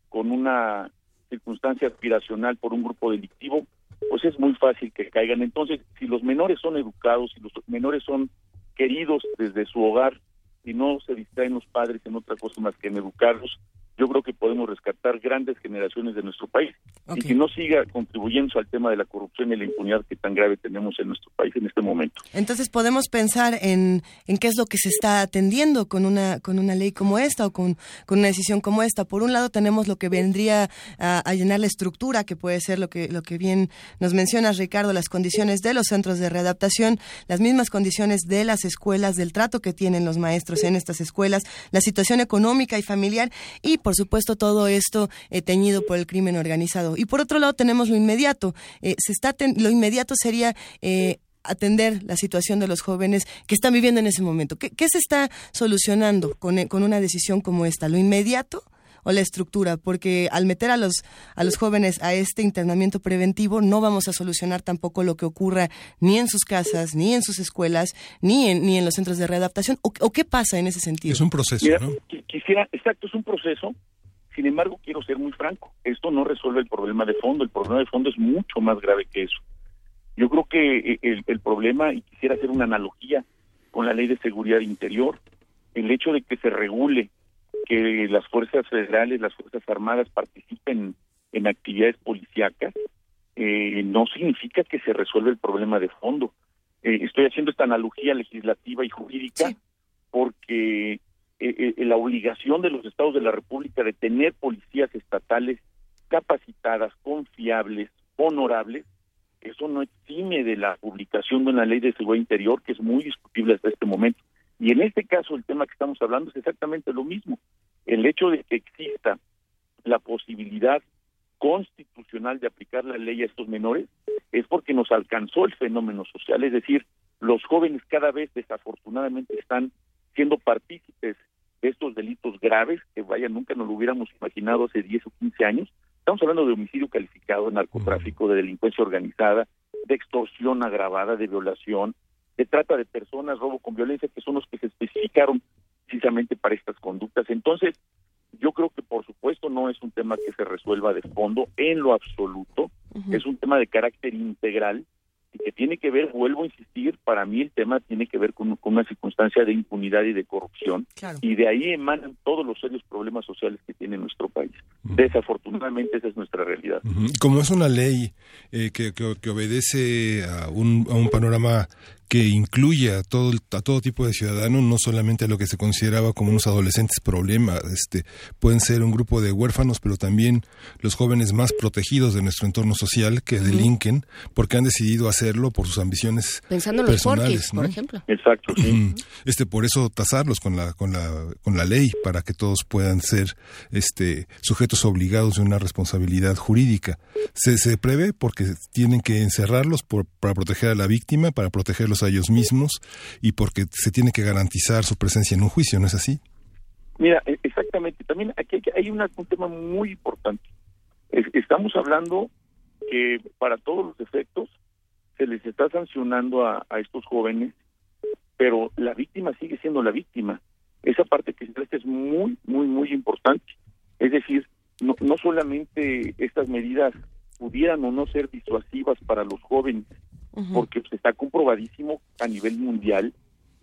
con 0.08 0.30
una 0.30 0.90
circunstancia 1.28 1.88
aspiracional 1.88 2.56
por 2.56 2.72
un 2.72 2.82
grupo 2.82 3.10
delictivo, 3.10 3.66
pues 4.08 4.24
es 4.24 4.38
muy 4.38 4.54
fácil 4.54 4.92
que 4.92 5.10
caigan. 5.10 5.42
Entonces, 5.42 5.80
si 5.98 6.06
los 6.06 6.22
menores 6.22 6.60
son 6.60 6.76
educados, 6.76 7.32
si 7.34 7.40
los 7.40 7.52
menores 7.66 8.02
son 8.04 8.30
queridos 8.76 9.22
desde 9.38 9.66
su 9.66 9.82
hogar 9.82 10.20
y 10.64 10.74
no 10.74 10.98
se 11.00 11.14
distraen 11.14 11.54
los 11.54 11.66
padres 11.66 12.00
en 12.04 12.16
otra 12.16 12.36
cosa 12.36 12.60
más 12.60 12.76
que 12.76 12.88
en 12.88 12.96
educarlos, 12.96 13.58
yo 13.98 14.06
creo 14.08 14.22
que 14.22 14.32
podemos 14.32 14.68
rescatar 14.68 15.18
grandes 15.18 15.58
generaciones 15.58 16.14
de 16.14 16.22
nuestro 16.22 16.46
país 16.46 16.74
y 17.14 17.20
que 17.20 17.34
no 17.34 17.48
siga 17.48 17.84
contribuyendo 17.86 18.58
al 18.58 18.66
tema 18.68 18.90
de 18.90 18.96
la 18.96 19.04
corrupción 19.04 19.52
y 19.52 19.56
la 19.56 19.64
impunidad 19.64 20.04
que 20.06 20.14
tan 20.14 20.34
grave 20.34 20.56
tenemos 20.56 20.94
en 20.98 21.08
nuestro 21.08 21.32
país 21.36 21.54
en 21.56 21.66
este 21.66 21.80
momento. 21.80 22.22
Entonces 22.32 22.68
podemos 22.68 23.08
pensar 23.08 23.58
en, 23.60 24.02
en 24.26 24.38
qué 24.38 24.48
es 24.48 24.56
lo 24.56 24.66
que 24.66 24.78
se 24.78 24.88
está 24.88 25.20
atendiendo 25.20 25.88
con 25.88 26.06
una, 26.06 26.38
con 26.40 26.58
una 26.58 26.74
ley 26.74 26.92
como 26.92 27.18
esta 27.18 27.46
o 27.46 27.50
con, 27.50 27.76
con 28.06 28.20
una 28.20 28.28
decisión 28.28 28.60
como 28.60 28.82
esta. 28.82 29.04
Por 29.04 29.22
un 29.22 29.32
lado 29.32 29.48
tenemos 29.50 29.88
lo 29.88 29.96
que 29.96 30.08
vendría 30.08 30.70
a, 30.98 31.18
a 31.20 31.34
llenar 31.34 31.60
la 31.60 31.66
estructura, 31.66 32.24
que 32.24 32.36
puede 32.36 32.60
ser 32.60 32.78
lo 32.78 32.88
que, 32.88 33.08
lo 33.08 33.22
que 33.22 33.38
bien 33.38 33.68
nos 34.00 34.14
mencionas, 34.14 34.58
Ricardo, 34.58 34.92
las 34.92 35.08
condiciones 35.08 35.60
de 35.60 35.74
los 35.74 35.86
centros 35.86 36.18
de 36.18 36.28
readaptación, 36.28 36.98
las 37.26 37.40
mismas 37.40 37.70
condiciones 37.70 38.20
de 38.26 38.44
las 38.44 38.64
escuelas, 38.64 39.16
del 39.16 39.32
trato 39.32 39.60
que 39.60 39.72
tienen 39.72 40.04
los 40.04 40.18
maestros 40.18 40.62
en 40.62 40.76
estas 40.76 41.00
escuelas, 41.00 41.42
la 41.72 41.80
situación 41.80 42.20
económica 42.20 42.78
y 42.78 42.82
familiar 42.82 43.30
y, 43.62 43.78
por 43.78 43.87
supuesto, 43.94 44.36
todo 44.36 44.68
esto 44.68 45.08
eh, 45.30 45.42
teñido 45.42 45.84
por 45.84 45.98
el 45.98 46.06
crimen 46.06 46.36
organizado. 46.36 46.96
Y 46.96 47.04
por 47.04 47.20
otro 47.20 47.38
lado 47.38 47.52
tenemos 47.54 47.88
lo 47.88 47.96
inmediato. 47.96 48.54
Eh, 48.82 48.96
se 48.98 49.12
está 49.12 49.34
lo 49.56 49.70
inmediato 49.70 50.14
sería 50.20 50.56
eh, 50.82 51.18
atender 51.42 52.02
la 52.02 52.16
situación 52.16 52.58
de 52.60 52.68
los 52.68 52.80
jóvenes 52.80 53.26
que 53.46 53.54
están 53.54 53.72
viviendo 53.72 54.00
en 54.00 54.06
ese 54.06 54.22
momento. 54.22 54.56
¿Qué, 54.56 54.70
qué 54.70 54.86
se 54.90 54.98
está 54.98 55.30
solucionando 55.52 56.34
con, 56.38 56.66
con 56.68 56.82
una 56.82 57.00
decisión 57.00 57.40
como 57.40 57.66
esta? 57.66 57.88
¿Lo 57.88 57.98
inmediato 57.98 58.64
o 59.08 59.12
la 59.12 59.20
estructura? 59.20 59.76
Porque 59.78 60.28
al 60.30 60.44
meter 60.44 60.70
a 60.70 60.76
los, 60.76 61.02
a 61.34 61.44
los 61.44 61.56
jóvenes 61.56 62.02
a 62.02 62.12
este 62.14 62.42
internamiento 62.42 63.00
preventivo 63.00 63.60
no 63.60 63.80
vamos 63.80 64.06
a 64.08 64.12
solucionar 64.12 64.60
tampoco 64.62 65.02
lo 65.02 65.16
que 65.16 65.24
ocurra 65.24 65.68
ni 66.00 66.18
en 66.18 66.28
sus 66.28 66.44
casas, 66.44 66.94
ni 66.94 67.14
en 67.14 67.22
sus 67.22 67.38
escuelas, 67.38 67.94
ni 68.20 68.48
en, 68.50 68.64
ni 68.66 68.76
en 68.78 68.84
los 68.84 68.94
centros 68.94 69.18
de 69.18 69.26
readaptación. 69.26 69.78
¿O, 69.82 69.92
o 70.00 70.10
qué 70.10 70.24
pasa 70.24 70.58
en 70.58 70.66
ese 70.66 70.80
sentido? 70.80 71.12
Es 71.14 71.20
un 71.20 71.30
proceso, 71.30 71.64
Mira, 71.64 71.78
¿no? 71.78 71.90
qui- 72.08 72.24
quisiera, 72.26 72.68
exacto, 72.72 73.06
es 73.06 73.14
un 73.14 73.22
proceso. 73.22 73.74
Sin 74.36 74.46
embargo, 74.46 74.78
quiero 74.84 75.02
ser 75.02 75.18
muy 75.18 75.32
franco. 75.32 75.72
Esto 75.82 76.10
no 76.10 76.22
resuelve 76.24 76.60
el 76.60 76.66
problema 76.68 77.04
de 77.04 77.14
fondo. 77.14 77.42
El 77.42 77.50
problema 77.50 77.78
de 77.80 77.86
fondo 77.86 78.08
es 78.10 78.18
mucho 78.18 78.60
más 78.60 78.78
grave 78.80 79.06
que 79.12 79.24
eso. 79.24 79.38
Yo 80.16 80.28
creo 80.28 80.44
que 80.44 80.78
eh, 80.92 80.98
el, 81.02 81.24
el 81.26 81.40
problema, 81.40 81.92
y 81.92 82.02
quisiera 82.02 82.34
hacer 82.36 82.50
una 82.50 82.64
analogía 82.64 83.24
con 83.70 83.86
la 83.86 83.94
ley 83.94 84.06
de 84.06 84.18
seguridad 84.18 84.60
interior, 84.60 85.18
el 85.74 85.90
hecho 85.90 86.12
de 86.12 86.22
que 86.22 86.36
se 86.36 86.50
regule 86.50 87.10
que 87.68 88.08
las 88.08 88.26
fuerzas 88.28 88.66
federales, 88.68 89.20
las 89.20 89.34
fuerzas 89.34 89.62
armadas 89.68 90.08
participen 90.08 90.94
en 91.32 91.46
actividades 91.46 91.98
policíacas, 91.98 92.72
eh, 93.36 93.82
no 93.84 94.06
significa 94.06 94.64
que 94.64 94.80
se 94.80 94.94
resuelva 94.94 95.30
el 95.30 95.36
problema 95.36 95.78
de 95.78 95.90
fondo. 95.90 96.32
Eh, 96.82 97.00
estoy 97.02 97.26
haciendo 97.26 97.50
esta 97.50 97.64
analogía 97.64 98.14
legislativa 98.14 98.84
y 98.84 98.88
jurídica 98.88 99.52
porque 100.10 100.94
eh, 100.94 101.00
eh, 101.40 101.84
la 101.84 101.96
obligación 101.96 102.62
de 102.62 102.70
los 102.70 102.84
estados 102.84 103.14
de 103.14 103.20
la 103.20 103.30
República 103.30 103.84
de 103.84 103.92
tener 103.92 104.34
policías 104.34 104.92
estatales 104.94 105.60
capacitadas, 106.08 106.92
confiables, 107.02 107.90
honorables, 108.16 108.86
eso 109.40 109.68
no 109.68 109.82
exime 109.82 110.42
de 110.42 110.56
la 110.56 110.76
publicación 110.76 111.44
de 111.44 111.52
una 111.52 111.64
ley 111.64 111.80
de 111.80 111.92
seguridad 111.92 112.22
interior 112.22 112.62
que 112.62 112.72
es 112.72 112.80
muy 112.80 113.04
discutible 113.04 113.54
hasta 113.54 113.68
este 113.68 113.86
momento. 113.86 114.20
Y 114.58 114.72
en 114.72 114.82
este 114.82 115.04
caso 115.04 115.36
el 115.36 115.44
tema 115.44 115.66
que 115.66 115.72
estamos 115.72 116.00
hablando 116.02 116.30
es 116.30 116.36
exactamente 116.36 116.92
lo 116.92 117.04
mismo. 117.04 117.38
El 117.86 118.04
hecho 118.06 118.30
de 118.30 118.42
que 118.44 118.56
exista 118.56 119.18
la 119.84 119.98
posibilidad 119.98 120.82
constitucional 121.38 122.40
de 122.40 122.48
aplicar 122.48 122.84
la 122.84 122.98
ley 122.98 123.22
a 123.22 123.26
estos 123.26 123.48
menores 123.48 123.86
es 124.32 124.46
porque 124.46 124.74
nos 124.74 124.90
alcanzó 124.90 125.46
el 125.46 125.54
fenómeno 125.54 126.04
social, 126.04 126.42
es 126.42 126.52
decir, 126.52 126.84
los 127.20 127.42
jóvenes 127.44 127.82
cada 127.88 128.10
vez 128.10 128.30
desafortunadamente 128.34 129.38
están 129.38 129.72
siendo 130.14 130.38
partícipes 130.38 131.16
de 131.62 131.68
estos 131.68 131.94
delitos 131.94 132.38
graves 132.40 132.80
que 132.94 133.02
vaya 133.02 133.28
nunca 133.28 133.54
nos 133.54 133.66
lo 133.66 133.74
hubiéramos 133.74 134.08
imaginado 134.20 134.64
hace 134.64 134.82
10 134.82 135.06
o 135.06 135.12
15 135.18 135.44
años. 135.44 135.72
Estamos 135.98 136.22
hablando 136.22 136.46
de 136.46 136.52
homicidio 136.52 136.88
calificado, 136.88 137.46
de 137.46 137.54
narcotráfico, 137.54 138.28
de 138.28 138.36
delincuencia 138.36 138.82
organizada, 138.82 139.48
de 139.86 139.94
extorsión 139.94 140.62
agravada, 140.62 141.16
de 141.16 141.26
violación, 141.26 141.94
de 142.38 142.46
trata 142.46 142.76
de 142.78 142.86
personas, 142.86 143.38
robo 143.38 143.58
con 143.58 143.74
violencia, 143.74 144.08
que 144.08 144.20
son 144.22 144.36
los 144.36 144.46
que 144.46 144.56
se 144.58 144.66
especificaron 144.68 145.42
precisamente 145.86 146.36
para 146.36 146.54
estas 146.54 146.76
conductas. 146.76 147.26
Entonces, 147.28 147.74
yo 148.40 148.52
creo 148.52 148.70
que 148.70 148.82
por 148.82 149.04
supuesto 149.04 149.48
no 149.50 149.68
es 149.68 149.82
un 149.82 149.90
tema 149.90 150.16
que 150.16 150.32
se 150.32 150.44
resuelva 150.44 150.92
de 150.94 151.02
fondo 151.02 151.48
en 151.56 151.80
lo 151.80 151.92
absoluto, 151.92 152.70
es 153.10 153.26
un 153.26 153.36
tema 153.36 153.58
de 153.58 153.66
carácter 153.66 154.14
integral 154.14 154.84
y 155.32 155.38
que 155.38 155.52
tiene 155.52 155.76
que 155.76 155.90
ver, 155.90 156.10
vuelvo 156.12 156.42
a 156.42 156.46
insistir, 156.46 156.98
para 157.04 157.26
mí 157.26 157.42
el 157.42 157.50
tema 157.50 157.80
tiene 157.80 158.06
que 158.06 158.16
ver 158.18 158.32
con, 158.32 158.56
con 158.56 158.72
una 158.74 158.84
circunstancia 158.84 159.44
de 159.44 159.52
impunidad 159.52 160.02
y 160.04 160.12
de 160.14 160.24
corrupción 160.24 160.86
y 161.20 161.34
de 161.36 161.48
ahí 161.48 161.64
emanan 161.72 162.16
todos 162.24 162.46
los 162.46 162.58
serios 162.60 162.82
problemas 162.88 163.24
sociales 163.26 163.60
que 163.66 163.74
tiene 163.74 163.98
nuestro 163.98 164.28
país. 164.28 164.52
Desafortunadamente 165.12 165.96
esa 165.98 166.08
es 166.08 166.16
nuestra 166.16 166.44
realidad. 166.44 166.82
Como 167.20 167.40
es 167.40 167.50
una 167.50 167.68
ley 167.68 168.12
eh, 168.52 168.70
que, 168.72 168.92
que- 168.92 169.14
que 169.20 169.30
obedece 169.30 170.24
a 170.24 170.48
un, 170.48 170.86
a 170.90 170.94
un 170.94 171.08
panorama 171.08 171.68
que 172.08 172.26
incluye 172.26 172.92
a 172.94 173.02
todo, 173.02 173.30
el- 173.32 173.40
a 173.52 173.60
todo 173.60 173.80
tipo 173.80 174.06
de 174.06 174.12
ciudadanos, 174.12 174.62
no 174.62 174.76
solamente 174.78 175.26
a 175.26 175.28
lo 175.28 175.36
que 175.38 175.46
se 175.46 175.56
consideraba 175.56 176.12
como 176.14 176.30
unos 176.30 176.46
adolescentes 176.46 177.00
problemas, 177.02 177.60
este, 177.72 178.04
pueden 178.38 178.60
ser 178.60 178.82
un 178.82 178.90
grupo 178.90 179.20
de 179.20 179.30
huérfanos, 179.32 179.78
pero 179.80 179.96
también 179.96 180.42
los 180.80 180.94
jóvenes 180.94 181.32
más 181.32 181.52
protegidos 181.52 182.14
de 182.14 182.22
nuestro 182.22 182.46
entorno 182.46 182.74
social 182.74 183.22
que 183.22 183.40
delinquen 183.40 184.06
porque 184.34 184.56
han 184.56 184.64
decidido 184.64 185.08
hacerlo 185.08 185.50
por 185.50 185.66
sus 185.66 185.78
ambiciones 185.78 186.42
Pensando 186.48 186.82
en 186.82 186.86
los 186.86 186.96
personales, 187.02 187.24
porquis, 187.30 187.50
por 187.50 187.62
¿no? 187.64 187.68
ejemplo. 187.68 188.02
Exacto. 188.08 188.54
Este, 189.24 189.46
por 189.46 189.64
eso 189.64 189.90
tasarlos 189.90 190.40
con 190.40 190.56
la, 190.56 190.72
con 190.72 190.92
la, 190.92 191.12
con 191.42 191.56
la 191.56 191.64
ley, 191.64 191.90
para 192.02 192.22
que 192.22 192.32
todos 192.32 192.60
puedan 192.66 193.00
ser, 193.02 193.36
este, 193.70 194.28
sujetos 194.40 194.84
obligados 194.84 195.34
de 195.36 195.42
una 195.42 195.58
responsabilidad 195.58 196.36
jurídica. 196.36 196.98
Se, 197.34 197.58
se 197.58 197.76
prevé 197.76 198.12
porque 198.12 198.54
tienen 198.72 199.00
que 199.00 199.22
encerrarlos 199.22 199.82
por, 199.82 200.06
para 200.20 200.34
proteger 200.34 200.70
a 200.70 200.74
la 200.74 200.86
víctima, 200.86 201.30
para 201.32 201.50
a 202.02 202.08
ellos 202.08 202.30
mismos 202.30 202.80
y 203.20 203.32
porque 203.32 203.64
se 203.70 203.90
tiene 203.90 204.10
que 204.12 204.22
garantizar 204.22 204.84
su 204.84 204.96
presencia 204.96 205.34
en 205.36 205.42
un 205.42 205.48
juicio, 205.48 205.78
¿no 205.80 205.86
es 205.86 205.94
así? 205.94 206.20
Mira, 206.98 207.22
e- 207.26 207.38
exactamente. 207.42 208.04
También 208.04 208.32
aquí 208.36 208.60
hay, 208.76 208.90
una- 208.90 209.08
un 209.16 209.26
tema 209.26 209.48
muy 209.48 209.92
importante. 209.92 210.48
Es- 211.10 211.26
estamos 211.34 211.72
hablando 211.76 212.30
que 212.90 213.18
para 213.38 213.56
todos 213.58 213.86
los 213.86 214.00
efectos 214.00 214.48
se 215.16 215.26
les 215.26 215.44
está 215.44 215.68
sancionando 215.68 216.46
a, 216.46 216.64
estos 216.80 217.04
jóvenes, 217.04 217.52
pero 218.36 218.70
la 218.76 218.94
víctima 218.94 219.32
sigue 219.40 219.58
siendo 219.58 219.82
la 219.82 219.90
víctima. 219.90 220.40
Esa 220.82 221.04
parte 221.04 221.34
que 221.34 221.46
se 221.46 221.52
es 221.76 221.84
muy, 221.84 222.38
muy, 222.44 222.66
muy 222.66 222.92
importante. 222.92 223.44
Es 223.98 224.12
decir, 224.12 224.46
no, 224.80 224.94
no 225.00 225.16
solamente 225.18 226.14
estas 226.18 226.48
medidas 226.48 226.94
pudieran 227.38 227.84
o 227.84 227.92
no 227.92 228.06
ser 228.06 228.28
disuasivas 228.30 228.98
para 229.06 229.24
los 229.24 229.40
jóvenes, 229.42 229.84
porque 230.52 230.80
pues, 230.80 230.92
está 230.92 231.12
comprobadísimo 231.12 232.00
a 232.20 232.28
nivel 232.28 232.58
mundial 232.58 233.12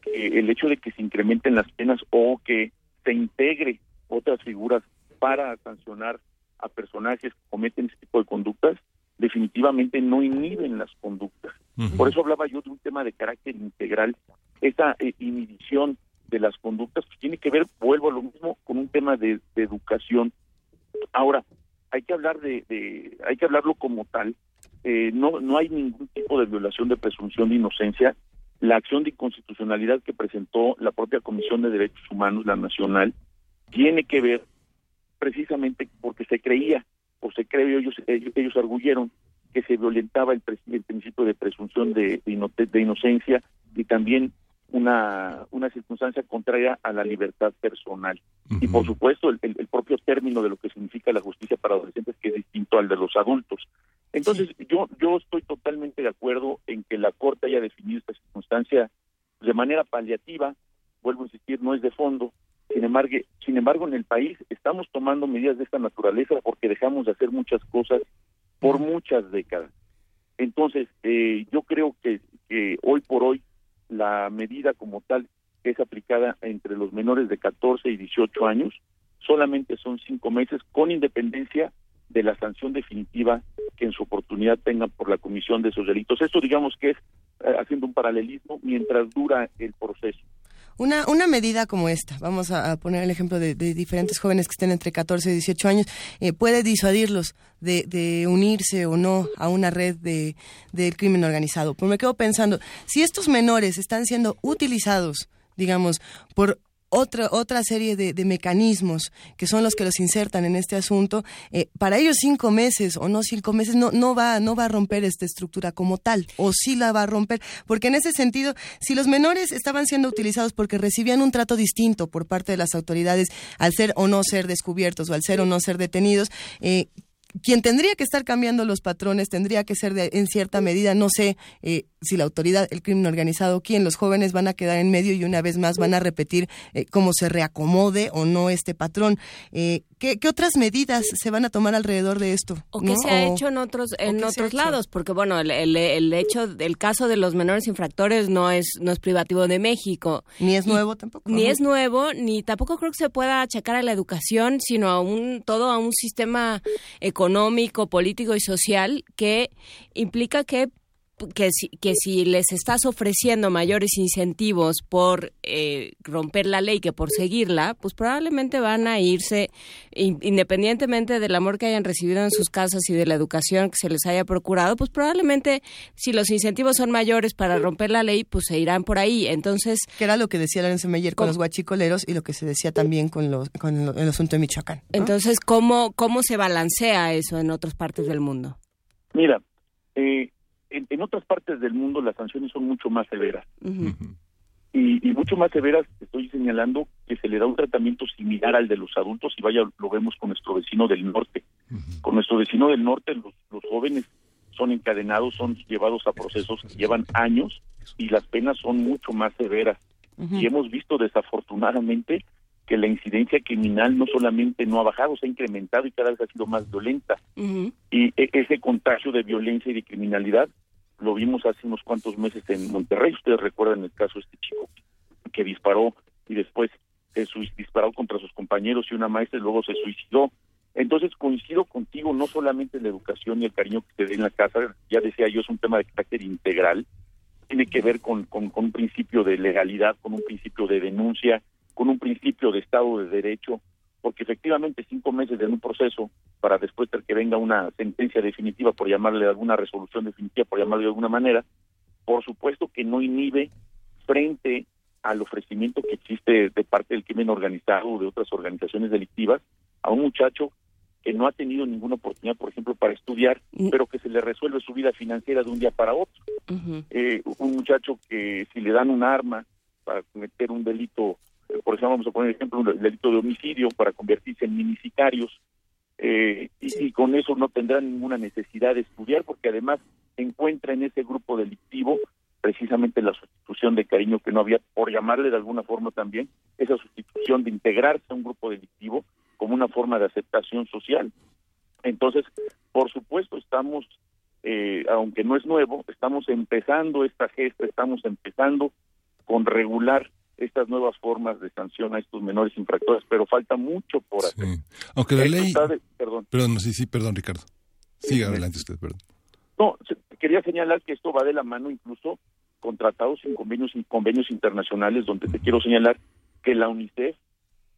que 0.02 0.40
el 0.40 0.50
hecho 0.50 0.68
de 0.68 0.78
que 0.78 0.92
se 0.92 1.02
incrementen 1.02 1.56
las 1.56 1.72
penas 1.72 2.00
o 2.10 2.42
que 2.44 2.72
se 3.04 3.14
integre 3.14 3.80
otras 4.08 4.42
figuras 4.42 4.84
para 5.20 5.56
sancionar 5.58 6.20
a 6.60 6.68
personajes 6.70 7.34
que 7.34 7.40
cometen 7.50 7.86
este 7.86 8.00
tipo 8.02 8.20
de 8.20 8.26
conductas, 8.26 8.78
definitivamente 9.18 10.02
no 10.02 10.22
inhiben 10.22 10.78
las 10.78 10.92
conductas. 11.00 11.54
Por 11.98 12.10
eso 12.10 12.22
hablaba 12.22 12.48
yo 12.48 12.62
de 12.62 12.70
un 12.70 12.78
tema 12.80 13.04
de 13.04 13.14
carácter 13.14 13.56
integral. 13.56 14.16
Esa 14.62 14.96
eh, 15.00 15.14
inhibición 15.20 15.98
de 16.28 16.40
las 16.40 16.58
conductas 16.58 17.06
pues, 17.06 17.20
tiene 17.20 17.38
que 17.38 17.50
ver, 17.50 17.68
vuelvo 17.80 18.10
a 18.10 18.14
lo 18.14 18.22
mismo, 18.22 18.58
con 18.64 18.78
un 18.78 18.88
tema 18.88 19.18
de, 19.18 19.40
de 19.56 19.64
educación. 19.64 20.32
Ahora, 21.12 21.44
hay 21.96 22.02
que 22.02 22.14
hablar 22.14 22.40
de, 22.40 22.66
de 22.68 23.18
hay 23.26 23.38
que 23.38 23.46
hablarlo 23.46 23.74
como 23.74 24.06
tal. 24.06 24.36
Eh, 24.84 25.12
no, 25.14 25.40
no 25.40 25.58
hay 25.58 25.70
ningún 25.70 26.08
tipo 26.10 26.40
de 26.40 26.46
violación 26.46 26.90
de 26.90 26.98
presunción 26.98 27.50
de 27.50 27.56
inocencia. 27.56 28.16
La 28.60 28.76
acción 28.76 29.04
de 29.04 29.12
inconstitucionalidad 29.12 30.02
que 30.04 30.14
presentó 30.14 30.76
la 30.80 30.92
propia 30.92 31.22
Comisión 31.22 31.62
de 31.62 31.70
Derechos 31.70 32.04
Humanos, 32.12 32.46
la 32.46 32.56
nacional, 32.56 33.14
tiene 33.72 34.04
que 34.04 34.22
ver 34.22 34.44
precisamente 35.20 35.88
porque 36.02 36.26
se 36.26 36.40
creía 36.40 36.86
o 37.22 37.32
se 37.32 37.46
cree 37.46 37.78
ellos 37.78 37.96
ellos, 38.08 38.34
ellos 38.36 38.56
arguyeron 38.58 39.12
que 39.54 39.64
se 39.64 39.78
violentaba 39.78 40.34
el, 40.34 40.42
principio 40.42 41.24
de 41.24 41.34
presunción 41.34 41.94
de, 41.94 42.22
de 42.26 42.82
inocencia 42.82 43.42
y 43.74 43.86
también 43.86 44.34
una, 44.76 45.46
una 45.52 45.70
circunstancia 45.70 46.24
contraria 46.24 46.78
a 46.84 46.92
la 46.92 47.04
libertad 47.04 47.54
personal. 47.62 48.20
Y 48.62 48.68
por 48.68 48.86
supuesto, 48.86 49.30
el, 49.30 49.40
el- 49.42 49.56
el 49.58 49.68
propio 49.68 49.98
término 49.98 50.42
de 50.42 50.50
lo 50.50 50.58
que 50.58 50.70
significa 50.70 51.12
la 51.14 51.22
justicia 51.22 51.58
para 51.58 51.76
adolescentes, 51.76 52.16
que 52.22 52.30
es 52.30 52.36
distinto 52.36 52.78
al 52.78 52.88
de 52.88 52.96
los 52.96 53.16
adultos. 53.16 53.68
Entonces, 54.14 54.50
yo, 54.70 54.88
yo 55.00 55.18
estoy 55.18 55.42
totalmente 55.42 56.02
de 56.02 56.10
acuerdo 56.10 56.60
en 56.68 56.84
que 56.84 56.98
la 56.98 57.12
Corte 57.12 57.48
haya 57.48 57.60
definido 57.62 58.00
esta 58.00 58.14
circunstancia 58.14 58.90
de 59.42 59.54
manera 59.54 59.84
paliativa, 59.84 60.54
vuelvo 61.02 61.24
a 61.24 61.26
insistir, 61.26 61.62
no 61.62 61.74
es 61.74 61.82
de 61.82 61.92
fondo. 61.92 62.32
Sin 62.74 62.84
embargo, 62.84 63.16
sin 63.46 63.58
embargo, 63.58 63.88
en 63.88 63.94
el 63.94 64.04
país 64.06 64.38
estamos 64.50 64.88
tomando 64.92 65.28
medidas 65.28 65.58
de 65.58 65.64
esta 65.66 65.80
naturaleza 65.80 66.36
porque 66.44 66.68
dejamos 66.70 67.06
de 67.06 67.12
hacer 67.14 67.32
muchas 67.32 67.64
cosas 67.66 68.02
por 68.60 68.80
muchas 68.80 69.30
décadas. 69.32 69.72
Entonces, 70.38 70.88
eh, 71.04 71.46
yo 71.52 71.62
creo 71.62 71.96
que, 72.02 72.20
que 72.50 72.78
hoy 72.84 73.02
por 73.02 73.24
hoy 73.24 73.42
la 73.90 74.30
medida 74.30 74.74
como 74.74 75.02
tal 75.02 75.28
es 75.64 75.80
aplicada 75.80 76.38
entre 76.42 76.78
los 76.78 76.94
menores 76.94 77.30
de 77.30 77.38
14 77.38 77.90
y 77.90 77.98
18 77.98 78.48
años 78.48 78.74
solamente 79.20 79.78
son 79.78 80.00
cinco 80.00 80.30
meses 80.32 80.62
con 80.72 80.92
independencia 80.92 81.72
de 82.10 82.24
la 82.24 82.36
sanción 82.36 82.74
definitiva 82.74 83.42
que 83.76 83.86
en 83.86 83.92
su 83.92 84.04
oportunidad 84.04 84.60
tengan 84.60 84.90
por 84.92 85.10
la 85.10 85.18
comisión 85.18 85.62
de 85.62 85.70
esos 85.70 85.88
delitos. 85.88 86.22
Esto 86.22 86.40
digamos 86.40 86.76
que 86.80 86.92
es 86.92 86.98
eh, 87.44 87.56
haciendo 87.60 87.88
un 87.88 87.94
paralelismo 87.94 88.60
mientras 88.62 89.10
dura 89.10 89.50
el 89.60 89.74
proceso. 89.74 90.20
Una, 90.78 91.06
una 91.08 91.26
medida 91.26 91.66
como 91.68 91.88
esta, 91.88 92.18
vamos 92.20 92.52
a, 92.52 92.76
poner 92.76 93.04
el 93.04 93.10
ejemplo 93.10 93.40
de, 93.40 93.56
de 93.56 93.74
diferentes 93.74 94.20
jóvenes 94.20 94.48
que 94.48 94.54
estén 94.54 94.72
entre 94.72 94.92
14 94.92 95.30
y 95.30 95.34
18 95.34 95.70
años, 95.70 95.88
eh, 96.20 96.34
puede 96.34 96.64
disuadirlos 96.64 97.34
de, 97.62 97.86
de 97.88 98.28
unirse 98.28 98.86
o 98.86 98.98
no 98.98 99.30
a 99.38 99.48
una 99.48 99.70
red 99.70 99.96
de, 99.96 100.36
del 100.74 100.98
crimen 100.98 101.24
organizado. 101.24 101.76
Pero 101.76 101.88
me 101.88 101.98
quedo 101.98 102.14
pensando, 102.16 102.60
si 102.86 103.04
estos 103.04 103.30
menores 103.30 103.78
están 103.78 104.06
siendo 104.06 104.38
utilizados, 104.42 105.30
digamos, 105.56 106.02
por 106.34 106.60
otra, 106.96 107.30
otra 107.32 107.62
serie 107.64 107.96
de, 107.96 108.14
de 108.14 108.26
mecanismos 108.26 109.12
que 109.38 109.48
son 109.48 109.64
los 109.64 109.76
que 109.76 109.84
los 109.84 110.00
insertan 110.00 110.46
en 110.46 110.56
este 110.56 110.76
asunto, 110.76 111.24
eh, 111.52 111.68
para 111.78 111.98
ellos 111.98 112.18
cinco 112.20 112.52
meses 112.52 112.98
o 112.98 113.10
no 113.10 113.22
cinco 113.24 113.54
meses 113.54 113.76
no, 113.76 113.92
no, 113.92 114.16
va, 114.16 114.40
no 114.40 114.56
va 114.56 114.66
a 114.66 114.68
romper 114.68 115.04
esta 115.04 115.26
estructura 115.26 115.72
como 115.72 115.98
tal, 115.98 116.28
o 116.38 116.52
sí 116.54 116.76
la 116.76 116.92
va 116.92 117.04
a 117.04 117.06
romper, 117.06 117.42
porque 117.66 117.88
en 117.88 117.96
ese 117.96 118.12
sentido, 118.12 118.56
si 118.80 118.96
los 118.96 119.08
menores 119.08 119.52
estaban 119.52 119.86
siendo 119.86 120.10
utilizados 120.10 120.54
porque 120.54 120.78
recibían 120.78 121.22
un 121.22 121.32
trato 121.32 121.56
distinto 121.56 122.08
por 122.08 122.26
parte 122.26 122.54
de 122.54 122.58
las 122.58 122.74
autoridades 122.76 123.28
al 123.58 123.74
ser 123.74 123.94
o 123.96 124.08
no 124.08 124.22
ser 124.24 124.48
descubiertos 124.48 125.10
o 125.10 125.14
al 125.14 125.22
ser 125.24 125.42
o 125.42 125.46
no 125.46 125.60
ser 125.60 125.78
detenidos, 125.78 126.30
eh, 126.62 126.88
quien 127.42 127.62
tendría 127.62 127.96
que 127.96 128.04
estar 128.04 128.24
cambiando 128.24 128.66
los 128.66 128.82
patrones 128.82 129.30
tendría 129.30 129.64
que 129.64 129.76
ser 129.76 129.94
de, 129.94 130.10
en 130.14 130.28
cierta 130.28 130.62
medida, 130.62 130.96
no 130.96 131.08
sé 131.10 131.38
eh, 131.62 131.86
si 132.02 132.18
la 132.18 132.24
autoridad, 132.24 132.68
el 132.72 132.82
crimen 132.82 133.06
organizado, 133.06 133.62
quién, 133.62 133.84
los 133.84 133.96
jóvenes 133.96 134.32
van 134.32 134.48
a 134.48 134.54
quedar 134.54 134.78
en 134.78 134.92
medio 134.92 135.14
y 135.14 135.24
una 135.24 135.42
vez 135.42 135.58
más 135.58 135.78
van 135.78 135.94
a 135.94 136.00
repetir 136.00 136.48
eh, 136.74 136.86
cómo 136.86 137.12
se 137.14 137.30
reacomode 137.30 138.10
o 138.14 138.26
no 138.26 138.50
este 138.50 138.74
patrón. 138.74 139.18
Eh, 139.52 139.84
¿qué, 140.06 140.20
qué 140.20 140.28
otras 140.28 140.56
medidas 140.58 141.06
se 141.16 141.32
van 141.32 141.46
a 141.46 141.50
tomar 141.50 141.74
alrededor 141.74 142.20
de 142.20 142.34
esto? 142.34 142.56
O 142.70 142.80
qué 142.80 142.94
¿no? 142.94 142.96
se 142.98 143.10
ha 143.10 143.28
O- 143.28 143.34
hecho 143.34 143.48
en 143.48 143.58
otros 143.58 143.90
en 143.98 144.18
qué 144.20 144.26
otros 144.26 144.48
hecho? 144.50 144.58
lados, 144.58 144.88
porque 144.88 145.12
bueno, 145.14 145.40
el, 145.40 145.50
el, 145.50 145.76
el 145.76 146.14
hecho, 146.14 146.44
el 146.60 146.78
caso 146.78 147.08
de 147.08 147.18
los 147.18 147.34
menores 147.34 147.68
infractores 147.68 148.30
no 148.30 148.52
es 148.52 148.68
no 148.80 148.92
es 148.92 149.00
privativo 149.00 149.48
de 149.48 149.58
México. 149.60 150.24
Ni 150.40 150.56
es 150.56 150.66
Y- 150.68 150.70
nuevo 150.70 150.96
tampoco. 150.96 151.30
Ni 151.30 151.48
es 151.48 151.60
nuevo, 151.60 152.14
ni 152.14 152.44
tampoco 152.44 152.78
creo 152.78 152.92
que 152.92 152.98
se 152.98 153.10
pueda 153.10 153.42
achacar 153.42 153.76
a 153.76 153.82
la 153.84 153.92
educación, 153.92 154.60
sino 154.62 154.90
a 154.90 155.00
un 155.02 155.42
todo 155.44 155.72
a 155.72 155.78
un 155.80 155.92
sistema 155.94 156.62
económico, 157.00 157.88
político 157.88 158.36
y 158.36 158.42
social 158.42 159.04
que 159.16 159.50
implica 159.94 160.44
que 160.44 160.70
que 161.34 161.50
si, 161.52 161.70
que 161.70 161.94
si 161.96 162.26
les 162.26 162.46
estás 162.52 162.86
ofreciendo 162.86 163.50
mayores 163.50 163.98
incentivos 163.98 164.78
por 164.88 165.32
eh, 165.44 165.94
romper 166.02 166.46
la 166.46 166.60
ley 166.62 166.80
que 166.82 166.92
por 166.92 167.10
seguirla, 167.10 167.74
pues 167.80 167.94
probablemente 167.94 168.60
van 168.60 168.86
a 168.88 169.00
irse, 169.00 169.50
in- 169.94 170.20
independientemente 170.22 171.20
del 171.20 171.34
amor 171.36 171.58
que 171.58 171.68
hayan 171.68 171.84
recibido 171.86 172.22
en 172.24 172.32
sus 172.32 172.50
casas 172.50 172.82
y 172.90 172.94
de 172.94 173.06
la 173.06 173.14
educación 173.16 173.70
que 173.70 173.78
se 173.80 173.90
les 173.90 174.06
haya 174.06 174.26
procurado, 174.26 174.76
pues 174.76 174.90
probablemente 174.90 175.62
si 175.96 176.12
los 176.12 176.30
incentivos 176.30 176.76
son 176.78 176.92
mayores 176.92 177.34
para 177.34 177.58
romper 177.60 177.92
la 177.92 178.04
ley, 178.04 178.24
pues 178.26 178.46
se 178.48 178.60
irán 178.60 178.84
por 178.84 178.98
ahí. 179.00 179.28
Entonces... 179.28 179.80
Que 179.98 180.04
era 180.04 180.18
lo 180.18 180.28
que 180.28 180.38
decía 180.38 180.62
Lorenzo 180.64 180.90
Meyer 180.90 181.16
con 181.16 181.28
los 181.28 181.38
guachicoleros 181.38 182.04
y 182.08 182.14
lo 182.14 182.24
que 182.24 182.34
se 182.34 182.46
decía 182.46 182.72
también 182.74 183.08
con, 183.10 183.32
los, 183.32 183.50
con 183.52 183.86
lo- 183.86 183.94
el 183.94 184.10
asunto 184.10 184.36
de 184.36 184.40
Michoacán. 184.40 184.80
¿no? 184.92 185.00
Entonces, 185.00 185.40
¿cómo, 185.40 185.94
¿cómo 185.94 186.22
se 186.24 186.36
balancea 186.36 187.14
eso 187.14 187.40
en 187.40 187.52
otras 187.52 187.74
partes 187.74 188.06
del 188.08 188.20
mundo? 188.20 188.58
Mira, 189.14 189.42
eh, 189.96 190.30
en, 190.70 190.88
en 190.90 191.02
otras 191.02 191.26
partes 191.26 191.60
del 191.60 191.74
mundo 191.74 192.02
las 192.02 192.16
sanciones 192.16 192.52
son 192.52 192.66
mucho 192.66 192.90
más 192.90 193.08
severas. 193.08 193.46
Y, 194.74 195.08
y 195.08 195.14
mucho 195.14 195.38
más 195.38 195.52
severas, 195.52 195.86
estoy 196.02 196.28
señalando 196.30 196.88
que 197.08 197.16
se 197.16 197.30
le 197.30 197.40
da 197.40 197.46
un 197.46 197.56
tratamiento 197.56 198.06
similar 198.08 198.56
al 198.56 198.68
de 198.68 198.76
los 198.76 198.92
adultos 198.98 199.34
y 199.38 199.42
vaya, 199.42 199.62
lo 199.78 199.90
vemos 199.90 200.16
con 200.20 200.30
nuestro 200.30 200.56
vecino 200.56 200.88
del 200.88 201.10
norte. 201.12 201.44
Con 202.02 202.16
nuestro 202.16 202.38
vecino 202.38 202.68
del 202.68 202.84
norte, 202.84 203.16
los, 203.16 203.34
los 203.52 203.64
jóvenes 203.70 204.06
son 204.52 204.72
encadenados, 204.72 205.36
son 205.36 205.56
llevados 205.68 206.06
a 206.08 206.14
procesos 206.14 206.62
que 206.62 206.76
llevan 206.76 207.06
años 207.14 207.62
y 207.98 208.10
las 208.10 208.26
penas 208.28 208.58
son 208.58 208.78
mucho 208.78 209.12
más 209.14 209.34
severas. 209.36 209.78
Y 210.18 210.46
hemos 210.46 210.70
visto 210.72 210.98
desafortunadamente 210.98 212.24
que 212.66 212.78
la 212.78 212.88
incidencia 212.88 213.40
criminal 213.40 213.98
no 213.98 214.06
solamente 214.08 214.66
no 214.66 214.80
ha 214.80 214.84
bajado, 214.84 215.16
se 215.16 215.26
ha 215.26 215.30
incrementado 215.30 215.86
y 215.86 215.92
cada 215.92 216.12
vez 216.12 216.22
ha 216.22 216.28
sido 216.28 216.48
más 216.48 216.70
violenta. 216.70 217.16
Y 217.92 218.08
e- 218.18 218.30
ese 218.34 218.60
contagio 218.60 219.12
de 219.12 219.24
violencia 219.24 219.72
y 219.72 219.76
de 219.76 219.84
criminalidad 219.84 220.50
lo 221.00 221.14
vimos 221.14 221.46
hace 221.46 221.68
unos 221.68 221.82
cuantos 221.84 222.18
meses 222.18 222.44
en 222.50 222.72
Monterrey. 222.72 223.14
Ustedes 223.14 223.40
recuerdan 223.40 223.84
el 223.84 223.92
caso 223.92 224.16
de 224.16 224.22
este 224.22 224.38
chico 224.38 224.70
que 225.32 225.44
disparó 225.44 225.94
y 226.28 226.36
después 226.36 226.72
se 227.14 227.26
disparó 227.58 227.92
contra 227.94 228.20
sus 228.20 228.32
compañeros 228.34 228.88
y 228.90 228.96
una 228.96 229.08
maestra 229.08 229.40
y 229.40 229.42
luego 229.42 229.64
se 229.64 229.74
suicidó. 229.74 230.32
Entonces 230.74 231.16
coincido 231.16 231.66
contigo, 231.66 232.14
no 232.14 232.28
solamente 232.28 232.82
la 232.82 232.90
educación 232.90 233.42
y 233.42 233.46
el 233.46 233.54
cariño 233.54 233.82
que 233.82 233.94
te 233.96 234.06
dé 234.06 234.16
en 234.16 234.24
la 234.24 234.30
casa, 234.30 234.76
ya 234.90 235.00
decía 235.00 235.28
yo, 235.30 235.42
es 235.42 235.50
un 235.50 235.58
tema 235.58 235.78
de 235.78 235.86
carácter 235.86 236.22
integral, 236.22 236.86
tiene 237.48 237.66
que 237.68 237.82
ver 237.82 238.02
con, 238.02 238.24
con, 238.24 238.50
con 238.50 238.66
un 238.66 238.72
principio 238.72 239.24
de 239.24 239.38
legalidad, 239.38 239.96
con 240.02 240.14
un 240.14 240.24
principio 240.26 240.68
de 240.68 240.80
denuncia, 240.80 241.42
con 241.76 241.90
un 241.90 242.00
principio 242.00 242.52
de 242.52 242.60
Estado 242.60 242.98
de 242.98 243.10
Derecho, 243.10 243.62
porque 244.02 244.24
efectivamente 244.24 244.86
cinco 244.90 245.12
meses 245.12 245.40
en 245.40 245.54
un 245.54 245.60
proceso 245.60 246.10
para 246.40 246.58
después 246.58 246.90
de 246.90 247.04
que 247.04 247.14
venga 247.14 247.38
una 247.38 247.70
sentencia 247.78 248.22
definitiva, 248.22 248.72
por 248.72 248.90
llamarle 248.90 249.28
alguna 249.28 249.56
resolución 249.56 250.06
definitiva, 250.06 250.46
por 250.46 250.58
llamarle 250.58 250.86
de 250.86 250.90
alguna 250.90 251.10
manera, 251.10 251.46
por 252.06 252.24
supuesto 252.24 252.68
que 252.74 252.84
no 252.84 253.02
inhibe 253.02 253.52
frente 254.08 254.66
al 255.04 255.22
ofrecimiento 255.22 255.82
que 255.82 255.96
existe 255.96 256.50
de 256.50 256.64
parte 256.64 256.96
del 256.96 257.04
crimen 257.04 257.30
organizado 257.30 257.90
o 257.90 258.00
de 258.00 258.08
otras 258.08 258.32
organizaciones 258.32 258.90
delictivas 258.90 259.42
a 259.84 259.92
un 259.92 260.02
muchacho 260.02 260.52
que 261.04 261.14
no 261.14 261.28
ha 261.28 261.32
tenido 261.32 261.68
ninguna 261.68 261.96
oportunidad, 261.96 262.36
por 262.36 262.50
ejemplo, 262.50 262.74
para 262.74 262.94
estudiar, 262.94 263.40
pero 263.70 263.86
que 263.86 264.00
se 264.00 264.10
le 264.10 264.22
resuelve 264.22 264.60
su 264.60 264.74
vida 264.74 264.92
financiera 264.92 265.44
de 265.44 265.52
un 265.52 265.60
día 265.60 265.70
para 265.70 265.94
otro. 265.94 266.24
Eh, 266.90 267.22
un 267.38 267.52
muchacho 267.52 268.00
que 268.10 268.48
si 268.52 268.60
le 268.60 268.72
dan 268.72 268.90
un 268.90 269.04
arma 269.04 269.46
para 269.84 270.02
cometer 270.02 270.52
un 270.52 270.64
delito, 270.64 271.20
por 271.64 271.76
ejemplo, 271.76 271.90
vamos 271.90 272.08
a 272.08 272.12
poner 272.12 272.32
ejemplo, 272.32 272.60
un 272.60 272.82
delito 272.82 273.12
de 273.12 273.18
homicidio 273.18 273.70
para 273.70 273.92
convertirse 273.92 274.46
en 274.46 274.58
minisicarios, 274.58 275.40
eh, 275.98 276.50
y, 276.60 276.92
con 276.92 277.16
eso 277.16 277.36
no 277.36 277.48
tendrá 277.48 277.80
ninguna 277.80 278.18
necesidad 278.18 278.76
de 278.76 278.82
estudiar, 278.82 279.24
porque 279.24 279.50
además 279.50 279.80
encuentra 280.18 280.74
en 280.74 280.84
ese 280.84 281.04
grupo 281.04 281.38
delictivo 281.38 282.00
precisamente 282.42 283.02
la 283.02 283.14
sustitución 283.14 283.76
de 283.76 283.86
cariño 283.86 284.20
que 284.20 284.32
no 284.32 284.42
había, 284.42 284.60
por 284.74 284.92
llamarle 284.92 285.30
de 285.30 285.38
alguna 285.38 285.64
forma 285.64 285.92
también, 285.92 286.30
esa 286.58 286.78
sustitución 286.78 287.44
de 287.44 287.50
integrarse 287.50 288.04
a 288.10 288.14
un 288.14 288.24
grupo 288.24 288.52
delictivo 288.52 289.04
como 289.38 289.56
una 289.56 289.68
forma 289.68 289.98
de 289.98 290.06
aceptación 290.06 290.68
social. 290.68 291.12
Entonces, 291.82 292.26
por 292.72 292.92
supuesto, 292.92 293.38
estamos, 293.38 293.88
eh, 294.44 294.86
aunque 294.90 295.24
no 295.24 295.36
es 295.36 295.46
nuevo, 295.46 295.84
estamos 295.88 296.30
empezando 296.30 297.04
esta 297.04 297.30
gesta, 297.30 297.66
estamos 297.66 298.04
empezando 298.06 298.72
con 299.26 299.46
regular 299.46 300.12
estas 300.38 300.68
nuevas 300.68 300.98
formas 300.98 301.40
de 301.40 301.50
sanción 301.52 301.96
a 301.96 302.00
estos 302.00 302.22
menores 302.22 302.58
infractores, 302.58 303.04
pero 303.10 303.26
falta 303.26 303.56
mucho 303.56 304.02
por 304.02 304.26
hacer. 304.26 304.46
Aunque 304.96 305.16
la 305.16 305.24
Esto 305.26 305.68
ley... 305.68 305.78
de- 305.78 305.82
perdón. 305.98 306.28
Perdón, 306.30 306.60
sí, 306.60 306.74
sí, 306.74 306.86
perdón, 306.86 307.16
Ricardo. 307.16 307.42
Siga 308.00 308.28
adelante 308.28 308.58
usted, 308.58 308.78
perdón. 308.80 309.00
No, 309.58 309.78
quería 310.20 310.42
señalar 310.42 310.82
que 310.82 310.94
esto 310.94 311.14
va 311.14 311.24
de 311.24 311.34
la 311.34 311.44
mano 311.44 311.72
incluso 311.72 312.20
con 312.60 312.78
tratados 312.78 313.20
y 313.24 313.34
convenios 313.34 313.72
y 313.76 313.84
convenios 313.84 314.30
internacionales, 314.30 315.06
donde 315.06 315.28
te 315.28 315.40
quiero 315.40 315.62
señalar 315.62 315.98
que 316.44 316.56
la 316.56 316.68
UNICEF 316.68 317.16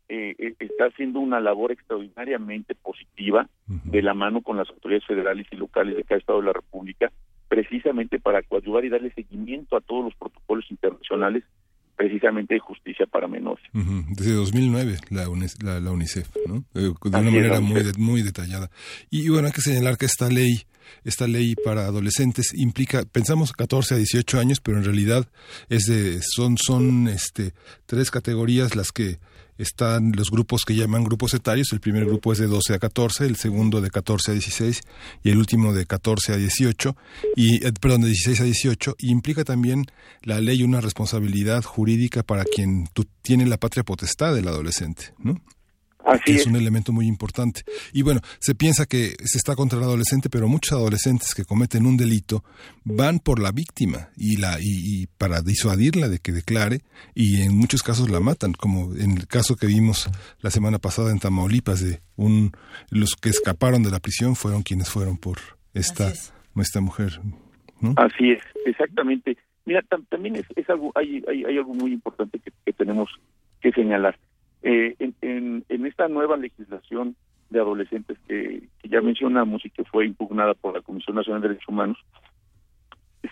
eh, 0.09 0.35
eh, 0.39 0.55
está 0.59 0.85
haciendo 0.85 1.19
una 1.19 1.39
labor 1.39 1.71
extraordinariamente 1.71 2.73
positiva 2.75 3.49
de 3.67 4.01
la 4.01 4.13
mano 4.13 4.41
con 4.41 4.55
las 4.57 4.69
autoridades 4.69 5.05
federales 5.05 5.45
y 5.51 5.57
locales 5.57 5.97
de 5.97 6.03
cada 6.03 6.19
estado 6.19 6.39
de 6.39 6.45
la 6.45 6.53
República, 6.53 7.11
precisamente 7.49 8.19
para 8.19 8.41
coadyuvar 8.43 8.85
y 8.85 8.89
darle 8.89 9.11
seguimiento 9.13 9.75
a 9.75 9.81
todos 9.81 10.05
los 10.05 10.15
protocolos 10.15 10.65
internacionales, 10.71 11.43
precisamente 11.97 12.53
de 12.53 12.59
justicia 12.59 13.05
para 13.07 13.27
menores. 13.27 13.63
Ujú, 13.73 14.05
Desde 14.09 14.33
2009 14.33 14.97
la, 15.09 15.27
UNICEF, 15.27 15.63
la, 15.63 15.79
la 15.79 15.91
UNICEF, 15.91 16.29
¿no? 16.47 16.63
Eh, 16.75 16.93
de 17.03 17.09
una 17.09 17.17
Así 17.17 17.31
manera 17.31 17.59
muy, 17.59 17.81
muy 17.97 18.21
detallada. 18.21 18.69
Y 19.09 19.27
bueno, 19.29 19.47
hay 19.47 19.53
que 19.53 19.61
señalar 19.61 19.97
que 19.97 20.05
esta 20.05 20.29
ley, 20.29 20.63
esta 21.03 21.27
ley 21.27 21.55
para 21.55 21.85
adolescentes 21.85 22.53
implica, 22.53 23.03
pensamos 23.03 23.51
14 23.51 23.95
a 23.95 23.97
18 23.97 24.39
años, 24.39 24.61
pero 24.61 24.77
en 24.77 24.85
realidad 24.85 25.27
es 25.69 25.85
de, 25.85 26.21
son, 26.21 26.57
son 26.57 27.07
este, 27.07 27.53
tres 27.87 28.11
categorías 28.11 28.75
las 28.75 28.91
que 28.91 29.17
están 29.57 30.11
los 30.15 30.29
grupos 30.29 30.63
que 30.65 30.75
llaman 30.75 31.03
grupos 31.03 31.33
etarios. 31.33 31.71
El 31.71 31.79
primer 31.79 32.05
grupo 32.05 32.33
es 32.33 32.39
de 32.39 32.47
12 32.47 32.75
a 32.75 32.79
14, 32.79 33.25
el 33.25 33.35
segundo 33.35 33.81
de 33.81 33.89
14 33.89 34.31
a 34.31 34.33
16 34.33 34.81
y 35.23 35.29
el 35.29 35.37
último 35.37 35.73
de 35.73 35.85
14 35.85 36.33
a 36.33 36.37
18, 36.37 36.95
y, 37.35 37.65
eh, 37.65 37.73
perdón, 37.79 38.01
de 38.01 38.07
16 38.07 38.41
a 38.41 38.43
18. 38.43 38.95
Y 38.99 39.11
implica 39.11 39.43
también 39.43 39.85
la 40.23 40.41
ley 40.41 40.63
una 40.63 40.81
responsabilidad 40.81 41.63
jurídica 41.63 42.23
para 42.23 42.43
quien 42.45 42.87
tiene 43.21 43.45
la 43.45 43.57
patria 43.57 43.83
potestad 43.83 44.33
del 44.33 44.47
adolescente, 44.47 45.13
¿no? 45.17 45.41
Así 46.07 46.23
que 46.25 46.31
es, 46.35 46.41
es. 46.41 46.47
un 46.47 46.55
elemento 46.55 46.91
muy 46.91 47.05
importante. 47.07 47.61
Y 47.93 48.01
bueno, 48.01 48.21
se 48.39 48.55
piensa 48.55 48.85
que 48.85 49.15
se 49.23 49.37
está 49.37 49.55
contra 49.55 49.77
el 49.77 49.83
adolescente, 49.83 50.29
pero 50.29 50.47
muchos 50.47 50.71
adolescentes 50.73 51.35
que 51.35 51.43
cometen 51.45 51.85
un 51.85 51.97
delito 51.97 52.43
van 52.83 53.19
por 53.19 53.39
la 53.39 53.51
víctima 53.51 54.09
y 54.15 54.37
la 54.37 54.57
y, 54.59 55.01
y 55.03 55.07
para 55.17 55.41
disuadirla 55.41 56.07
de 56.09 56.19
que 56.19 56.31
declare 56.31 56.81
y 57.13 57.41
en 57.41 57.55
muchos 57.57 57.83
casos 57.83 58.09
la 58.09 58.19
matan, 58.19 58.53
como 58.53 58.95
en 58.95 59.11
el 59.17 59.27
caso 59.27 59.55
que 59.55 59.67
vimos 59.67 60.09
la 60.41 60.49
semana 60.51 60.79
pasada 60.79 61.11
en 61.11 61.19
Tamaulipas 61.19 61.81
de 61.81 62.01
un 62.15 62.51
los 62.89 63.15
que 63.15 63.29
escaparon 63.29 63.83
de 63.83 63.91
la 63.91 63.99
prisión 63.99 64.35
fueron 64.35 64.63
quienes 64.63 64.89
fueron 64.89 65.17
por 65.17 65.39
esta 65.73 66.13
esta 66.59 66.81
mujer, 66.81 67.19
¿no? 67.81 67.93
Así 67.97 68.31
es, 68.31 68.41
exactamente. 68.65 69.37
Mira, 69.65 69.81
tam- 69.83 70.07
también 70.09 70.37
es, 70.37 70.45
es 70.55 70.67
algo, 70.69 70.91
hay, 70.95 71.21
hay, 71.27 71.43
hay 71.43 71.57
algo 71.57 71.73
muy 71.75 71.91
importante 71.91 72.39
que, 72.39 72.51
que 72.65 72.73
tenemos 72.73 73.09
que 73.61 73.71
señalar. 73.73 74.17
Eh, 74.63 74.95
en, 74.99 75.15
en, 75.21 75.65
en 75.69 75.85
esta 75.85 76.07
nueva 76.07 76.37
legislación 76.37 77.15
de 77.49 77.59
adolescentes 77.59 78.17
que, 78.27 78.67
que 78.81 78.89
ya 78.89 79.01
mencionamos 79.01 79.65
y 79.65 79.69
que 79.69 79.83
fue 79.85 80.05
impugnada 80.05 80.53
por 80.53 80.73
la 80.73 80.81
Comisión 80.81 81.15
Nacional 81.15 81.41
de 81.41 81.49
Derechos 81.49 81.69
Humanos, 81.69 81.97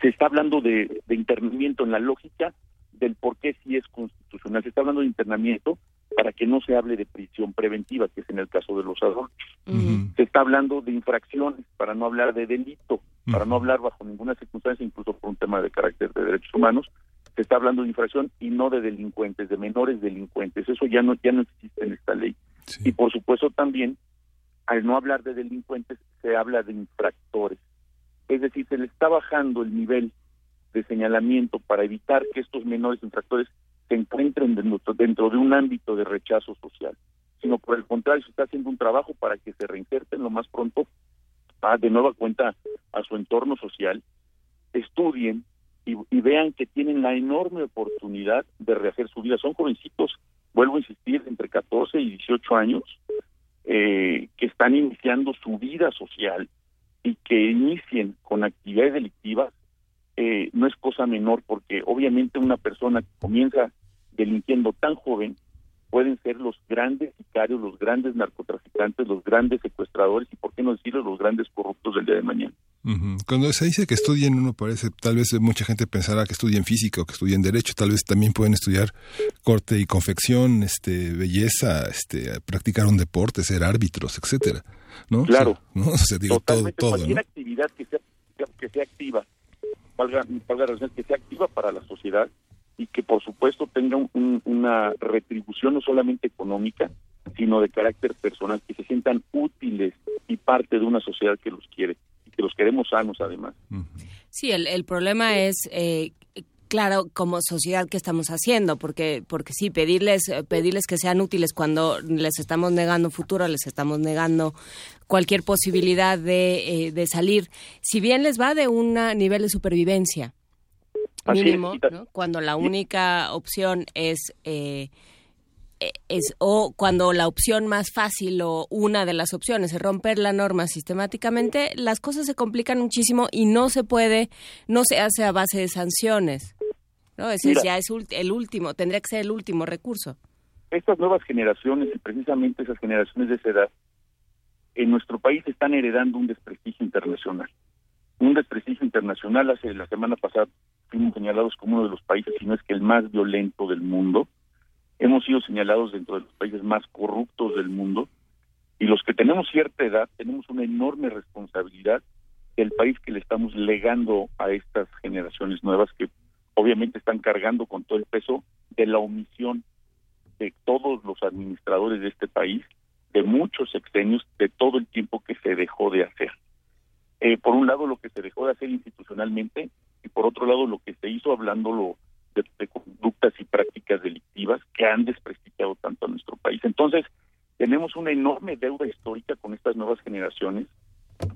se 0.01 0.07
está 0.07 0.27
hablando 0.27 0.61
de, 0.61 1.01
de 1.05 1.15
internamiento 1.15 1.83
en 1.83 1.91
la 1.91 1.99
lógica 1.99 2.53
del 2.93 3.15
por 3.15 3.37
qué 3.37 3.55
sí 3.63 3.75
es 3.75 3.85
constitucional. 3.87 4.63
Se 4.63 4.69
está 4.69 4.81
hablando 4.81 5.01
de 5.01 5.07
internamiento 5.07 5.77
para 6.15 6.31
que 6.31 6.47
no 6.47 6.61
se 6.61 6.75
hable 6.75 6.95
de 6.95 7.05
prisión 7.05 7.53
preventiva, 7.53 8.07
que 8.07 8.21
es 8.21 8.29
en 8.29 8.39
el 8.39 8.47
caso 8.47 8.77
de 8.77 8.83
los 8.83 9.01
adultos. 9.03 9.35
Se 10.15 10.23
está 10.23 10.39
hablando 10.39 10.81
de 10.81 10.91
infracciones 10.93 11.65
para 11.75 11.93
no 11.93 12.05
hablar 12.05 12.33
de 12.33 12.47
delito, 12.47 13.01
para 13.29 13.45
no 13.45 13.55
hablar 13.55 13.79
bajo 13.81 14.05
ninguna 14.05 14.35
circunstancia, 14.35 14.85
incluso 14.85 15.13
por 15.13 15.29
un 15.31 15.35
tema 15.35 15.61
de 15.61 15.71
carácter 15.71 16.13
de 16.13 16.23
derechos 16.23 16.53
humanos. 16.53 16.89
Se 17.35 17.41
está 17.41 17.57
hablando 17.57 17.81
de 17.81 17.89
infracción 17.89 18.31
y 18.39 18.49
no 18.49 18.69
de 18.69 18.81
delincuentes, 18.81 19.49
de 19.49 19.57
menores 19.57 19.99
delincuentes. 20.01 20.67
Eso 20.69 20.85
ya 20.85 21.01
no 21.01 21.15
ya 21.15 21.31
no 21.31 21.41
existe 21.41 21.85
en 21.85 21.93
esta 21.93 22.15
ley. 22.15 22.35
Y 22.83 22.91
por 22.93 23.11
supuesto 23.11 23.49
también, 23.49 23.97
al 24.65 24.85
no 24.85 24.95
hablar 24.95 25.23
de 25.23 25.33
delincuentes, 25.33 25.99
se 26.21 26.35
habla 26.35 26.63
de 26.63 26.73
infractores. 26.73 27.59
Es 28.27 28.41
decir, 28.41 28.65
se 28.67 28.77
le 28.77 28.85
está 28.85 29.07
bajando 29.07 29.61
el 29.63 29.75
nivel 29.75 30.11
de 30.73 30.83
señalamiento 30.83 31.59
para 31.59 31.83
evitar 31.83 32.23
que 32.33 32.39
estos 32.41 32.65
menores 32.65 33.01
infractores 33.03 33.47
se 33.87 33.95
encuentren 33.95 34.55
dentro, 34.55 34.93
dentro 34.93 35.29
de 35.29 35.37
un 35.37 35.53
ámbito 35.53 35.95
de 35.95 36.03
rechazo 36.03 36.55
social, 36.55 36.97
sino 37.41 37.59
por 37.59 37.77
el 37.77 37.85
contrario, 37.85 38.23
se 38.23 38.31
está 38.31 38.43
haciendo 38.43 38.69
un 38.69 38.77
trabajo 38.77 39.13
para 39.13 39.37
que 39.37 39.53
se 39.53 39.67
reinserten 39.67 40.23
lo 40.23 40.29
más 40.29 40.47
pronto 40.47 40.87
a, 41.61 41.77
de 41.77 41.89
nueva 41.89 42.13
cuenta 42.13 42.55
a 42.91 43.03
su 43.03 43.15
entorno 43.15 43.55
social, 43.55 44.01
estudien 44.73 45.43
y, 45.85 46.21
vean 46.21 46.53
que 46.53 46.65
tienen 46.65 47.01
la 47.01 47.13
enorme 47.13 47.63
oportunidad 47.63 48.45
de 48.59 48.75
rehacer 48.75 49.07
su 49.09 49.21
vida. 49.21 49.37
Son 49.37 49.53
jovencitos, 49.53 50.15
vuelvo 50.53 50.75
a 50.75 50.79
insistir, 50.79 51.23
entre 51.27 51.49
14 51.49 51.99
y 52.01 52.11
18 52.11 52.55
años, 52.55 52.83
eh, 53.65 54.29
que 54.37 54.47
están 54.47 54.75
iniciando 54.75 55.33
su 55.43 55.57
vida 55.57 55.91
social 55.91 56.49
y 57.03 57.15
que 57.23 57.51
inicien 57.51 58.15
con 58.23 58.43
actividades 58.43 58.93
delictivas 58.93 59.53
eh, 60.17 60.49
no 60.53 60.65
es 60.65 60.75
cosa 60.75 61.05
menor 61.05 61.43
porque 61.45 61.83
obviamente 61.85 62.39
una 62.39 62.57
persona 62.57 63.01
que 63.01 63.07
comienza 63.19 63.71
delinquiendo 64.13 64.73
tan 64.73 64.95
joven 64.95 65.35
pueden 65.95 66.19
ser 66.23 66.35
los 66.35 66.57
grandes 66.67 67.13
sicarios, 67.15 67.61
los 67.61 67.79
grandes 67.79 68.17
narcotraficantes, 68.17 69.07
los 69.07 69.23
grandes 69.23 69.61
secuestradores 69.61 70.27
y 70.29 70.35
por 70.35 70.51
qué 70.53 70.61
no 70.61 70.75
decirlo 70.75 71.01
los 71.01 71.17
grandes 71.17 71.47
corruptos 71.53 71.95
del 71.95 72.05
día 72.05 72.15
de 72.15 72.21
mañana. 72.21 72.53
Cuando 73.25 73.53
se 73.53 73.63
dice 73.63 73.87
que 73.87 73.93
estudien, 73.93 74.35
uno 74.35 74.51
parece, 74.51 74.89
tal 74.89 75.15
vez 75.15 75.31
mucha 75.39 75.63
gente 75.63 75.87
pensará 75.87 76.25
que 76.25 76.33
estudien 76.33 76.65
física 76.65 76.99
o 76.99 77.05
que 77.05 77.13
estudien 77.13 77.41
derecho, 77.41 77.73
tal 77.77 77.91
vez 77.91 78.03
también 78.03 78.33
pueden 78.33 78.55
estudiar 78.55 78.89
corte 79.41 79.79
y 79.79 79.85
confección, 79.85 80.63
este, 80.63 81.13
belleza, 81.13 81.87
este, 81.87 82.41
practicar 82.41 82.87
un 82.87 82.97
deporte, 82.97 83.43
ser 83.43 83.63
árbitros, 83.63 84.19
etcétera, 84.21 84.65
¿no? 85.09 85.23
Claro. 85.23 85.51
O 85.51 85.55
sea, 85.55 85.63
¿no? 85.75 85.91
O 85.93 85.97
sea, 85.97 86.17
digo, 86.17 86.41
todo, 86.41 86.57
Totalmente 86.57 86.77
todo, 86.77 86.89
cualquier 86.89 87.15
¿no? 87.15 87.21
actividad 87.21 87.71
que 87.71 87.85
sea 87.85 87.99
que 88.59 88.67
sea 88.67 88.83
activa, 88.83 89.25
valga, 89.95 90.25
valga 90.45 90.65
la 90.65 90.73
redundancia, 90.73 90.95
que 90.97 91.07
sea 91.07 91.15
activa 91.15 91.47
para 91.47 91.71
la 91.71 91.81
sociedad 91.87 92.29
y 92.77 92.87
que 92.87 93.03
por 93.03 93.23
supuesto 93.23 93.67
tenga 93.73 93.95
un- 93.97 94.09
un- 94.13 94.41
una 94.45 94.93
retribución 94.99 95.73
no 95.75 95.81
solamente 95.81 96.27
económica, 96.27 96.91
sino 97.37 97.61
de 97.61 97.69
carácter 97.69 98.13
personal, 98.15 98.61
que 98.67 98.73
se 98.73 98.83
sientan 98.83 99.23
útiles 99.31 99.93
y 100.27 100.37
parte 100.37 100.79
de 100.79 100.85
una 100.85 100.99
sociedad 100.99 101.37
que 101.43 101.51
los 101.51 101.65
quiere 101.73 101.95
y 102.25 102.31
que 102.31 102.41
los 102.41 102.53
queremos 102.55 102.87
sanos 102.89 103.17
además. 103.21 103.53
Sí, 104.29 104.51
el, 104.51 104.67
el 104.67 104.83
problema 104.83 105.37
es, 105.39 105.55
eh, 105.71 106.11
claro, 106.67 107.05
como 107.13 107.37
sociedad, 107.41 107.87
¿qué 107.89 107.95
estamos 107.97 108.27
haciendo? 108.27 108.77
Porque, 108.77 109.23
porque 109.25 109.53
sí, 109.53 109.69
pedirles, 109.69 110.27
eh, 110.29 110.43
pedirles 110.43 110.85
que 110.87 110.97
sean 110.97 111.21
útiles 111.21 111.53
cuando 111.53 111.99
les 112.01 112.39
estamos 112.39 112.71
negando 112.73 113.09
futuro, 113.11 113.47
les 113.47 113.65
estamos 113.65 113.99
negando 113.99 114.53
cualquier 115.07 115.43
posibilidad 115.43 116.17
de, 116.19 116.87
eh, 116.87 116.91
de 116.91 117.07
salir, 117.07 117.49
si 117.81 117.99
bien 118.01 118.23
les 118.23 118.39
va 118.39 118.55
de 118.55 118.67
un 118.67 118.95
nivel 119.17 119.43
de 119.43 119.49
supervivencia 119.49 120.33
Es, 121.25 121.43
mínimo, 121.43 121.73
cuando 122.11 122.41
la 122.41 122.55
única 122.55 123.33
opción 123.33 123.85
es... 123.93 124.33
eh, 124.43 124.89
eh, 125.81 125.91
es 126.07 126.33
o 126.37 126.73
cuando 126.73 127.11
la 127.11 127.27
opción 127.27 127.67
más 127.67 127.91
fácil 127.93 128.41
o 128.41 128.65
una 128.69 129.05
de 129.05 129.13
las 129.13 129.33
opciones 129.33 129.73
es 129.73 129.81
romper 129.81 130.17
la 130.17 130.31
norma 130.31 130.67
sistemáticamente, 130.67 131.71
las 131.75 131.99
cosas 131.99 132.25
se 132.25 132.33
complican 132.33 132.79
muchísimo 132.79 133.27
y 133.29 133.45
no 133.45 133.67
se 133.67 133.83
puede, 133.83 134.29
no 134.69 134.83
se 134.85 134.99
hace 134.99 135.25
a 135.25 135.33
base 135.33 135.59
de 135.59 135.67
sanciones. 135.67 136.55
¿no? 137.17 137.29
Ese 137.29 137.49
Mira. 137.49 137.61
ya 137.63 137.77
es 137.77 137.87
el 138.11 138.31
último, 138.31 138.73
tendría 138.73 139.01
que 139.01 139.09
ser 139.09 139.21
el 139.21 139.31
último 139.31 139.65
recurso. 139.65 140.15
Estas 140.71 140.97
nuevas 140.97 141.21
generaciones 141.23 141.89
y 141.93 141.99
precisamente 141.99 142.63
esas 142.63 142.77
generaciones 142.79 143.29
de 143.29 143.35
esa 143.35 143.49
edad 143.49 143.69
en 144.75 144.91
nuestro 144.91 145.19
país 145.19 145.43
están 145.45 145.73
heredando 145.73 146.17
un 146.17 146.27
desprestigio 146.27 146.85
internacional. 146.85 147.49
Un 148.19 148.33
desprestigio 148.33 148.85
internacional, 148.85 149.49
hace 149.49 149.73
la 149.73 149.87
semana 149.87 150.15
pasada 150.15 150.47
fuimos 150.95 151.13
señalados 151.13 151.55
como 151.57 151.75
uno 151.75 151.83
de 151.83 151.89
los 151.89 152.01
países, 152.03 152.33
si 152.39 152.45
no 152.45 152.53
es 152.53 152.63
que 152.63 152.73
el 152.73 152.81
más 152.81 153.11
violento 153.11 153.67
del 153.67 153.81
mundo. 153.81 154.29
Hemos 154.97 155.25
sido 155.25 155.41
señalados 155.41 155.91
dentro 155.91 156.15
de 156.15 156.21
los 156.21 156.33
países 156.35 156.63
más 156.63 156.85
corruptos 156.93 157.53
del 157.55 157.67
mundo. 157.67 158.07
Y 158.79 158.85
los 158.85 159.03
que 159.03 159.13
tenemos 159.13 159.49
cierta 159.51 159.83
edad 159.83 160.09
tenemos 160.15 160.49
una 160.49 160.63
enorme 160.63 161.09
responsabilidad 161.09 162.01
del 162.55 162.71
país 162.71 162.97
que 162.99 163.11
le 163.11 163.19
estamos 163.19 163.53
legando 163.55 164.29
a 164.37 164.51
estas 164.51 164.87
generaciones 165.01 165.61
nuevas 165.65 165.89
que 165.97 166.07
obviamente 166.53 166.99
están 166.99 167.19
cargando 167.19 167.65
con 167.65 167.83
todo 167.83 167.99
el 167.99 168.05
peso 168.05 168.45
de 168.69 168.85
la 168.85 168.99
omisión 168.99 169.63
de 170.39 170.53
todos 170.63 171.03
los 171.03 171.21
administradores 171.23 171.99
de 171.99 172.07
este 172.07 172.29
país, 172.29 172.63
de 173.13 173.23
muchos 173.23 173.69
sexenios, 173.71 174.25
de 174.39 174.47
todo 174.47 174.77
el 174.77 174.87
tiempo 174.87 175.21
que 175.21 175.35
se 175.35 175.55
dejó 175.55 175.89
de 175.89 176.03
hacer. 176.03 176.31
Eh, 177.19 177.37
por 177.37 177.53
un 177.53 177.67
lado, 177.67 177.85
lo 177.85 177.97
que 177.97 178.09
se 178.09 178.21
dejó 178.21 178.45
de 178.45 178.53
hacer 178.53 178.69
institucionalmente 178.69 179.69
y 180.05 180.09
por 180.09 180.25
otro 180.25 180.45
lado, 180.45 180.65
lo 180.67 180.79
que 180.79 180.93
se 180.93 181.09
hizo 181.09 181.31
hablándolo 181.33 181.97
de, 182.35 182.43
de 182.59 182.67
conductas 182.67 183.33
y 183.39 183.43
prácticas 183.43 184.01
delictivas 184.01 184.61
que 184.73 184.85
han 184.85 185.05
desprestigiado 185.05 185.75
tanto 185.75 186.05
a 186.05 186.09
nuestro 186.09 186.37
país. 186.37 186.61
Entonces, 186.63 187.05
Tenemos 187.57 187.95
una 187.95 188.11
enorme 188.11 188.57
deuda 188.57 188.85
histórica 188.85 189.35
con 189.37 189.53
estas 189.53 189.75
nuevas 189.75 189.99
generaciones, 190.01 190.67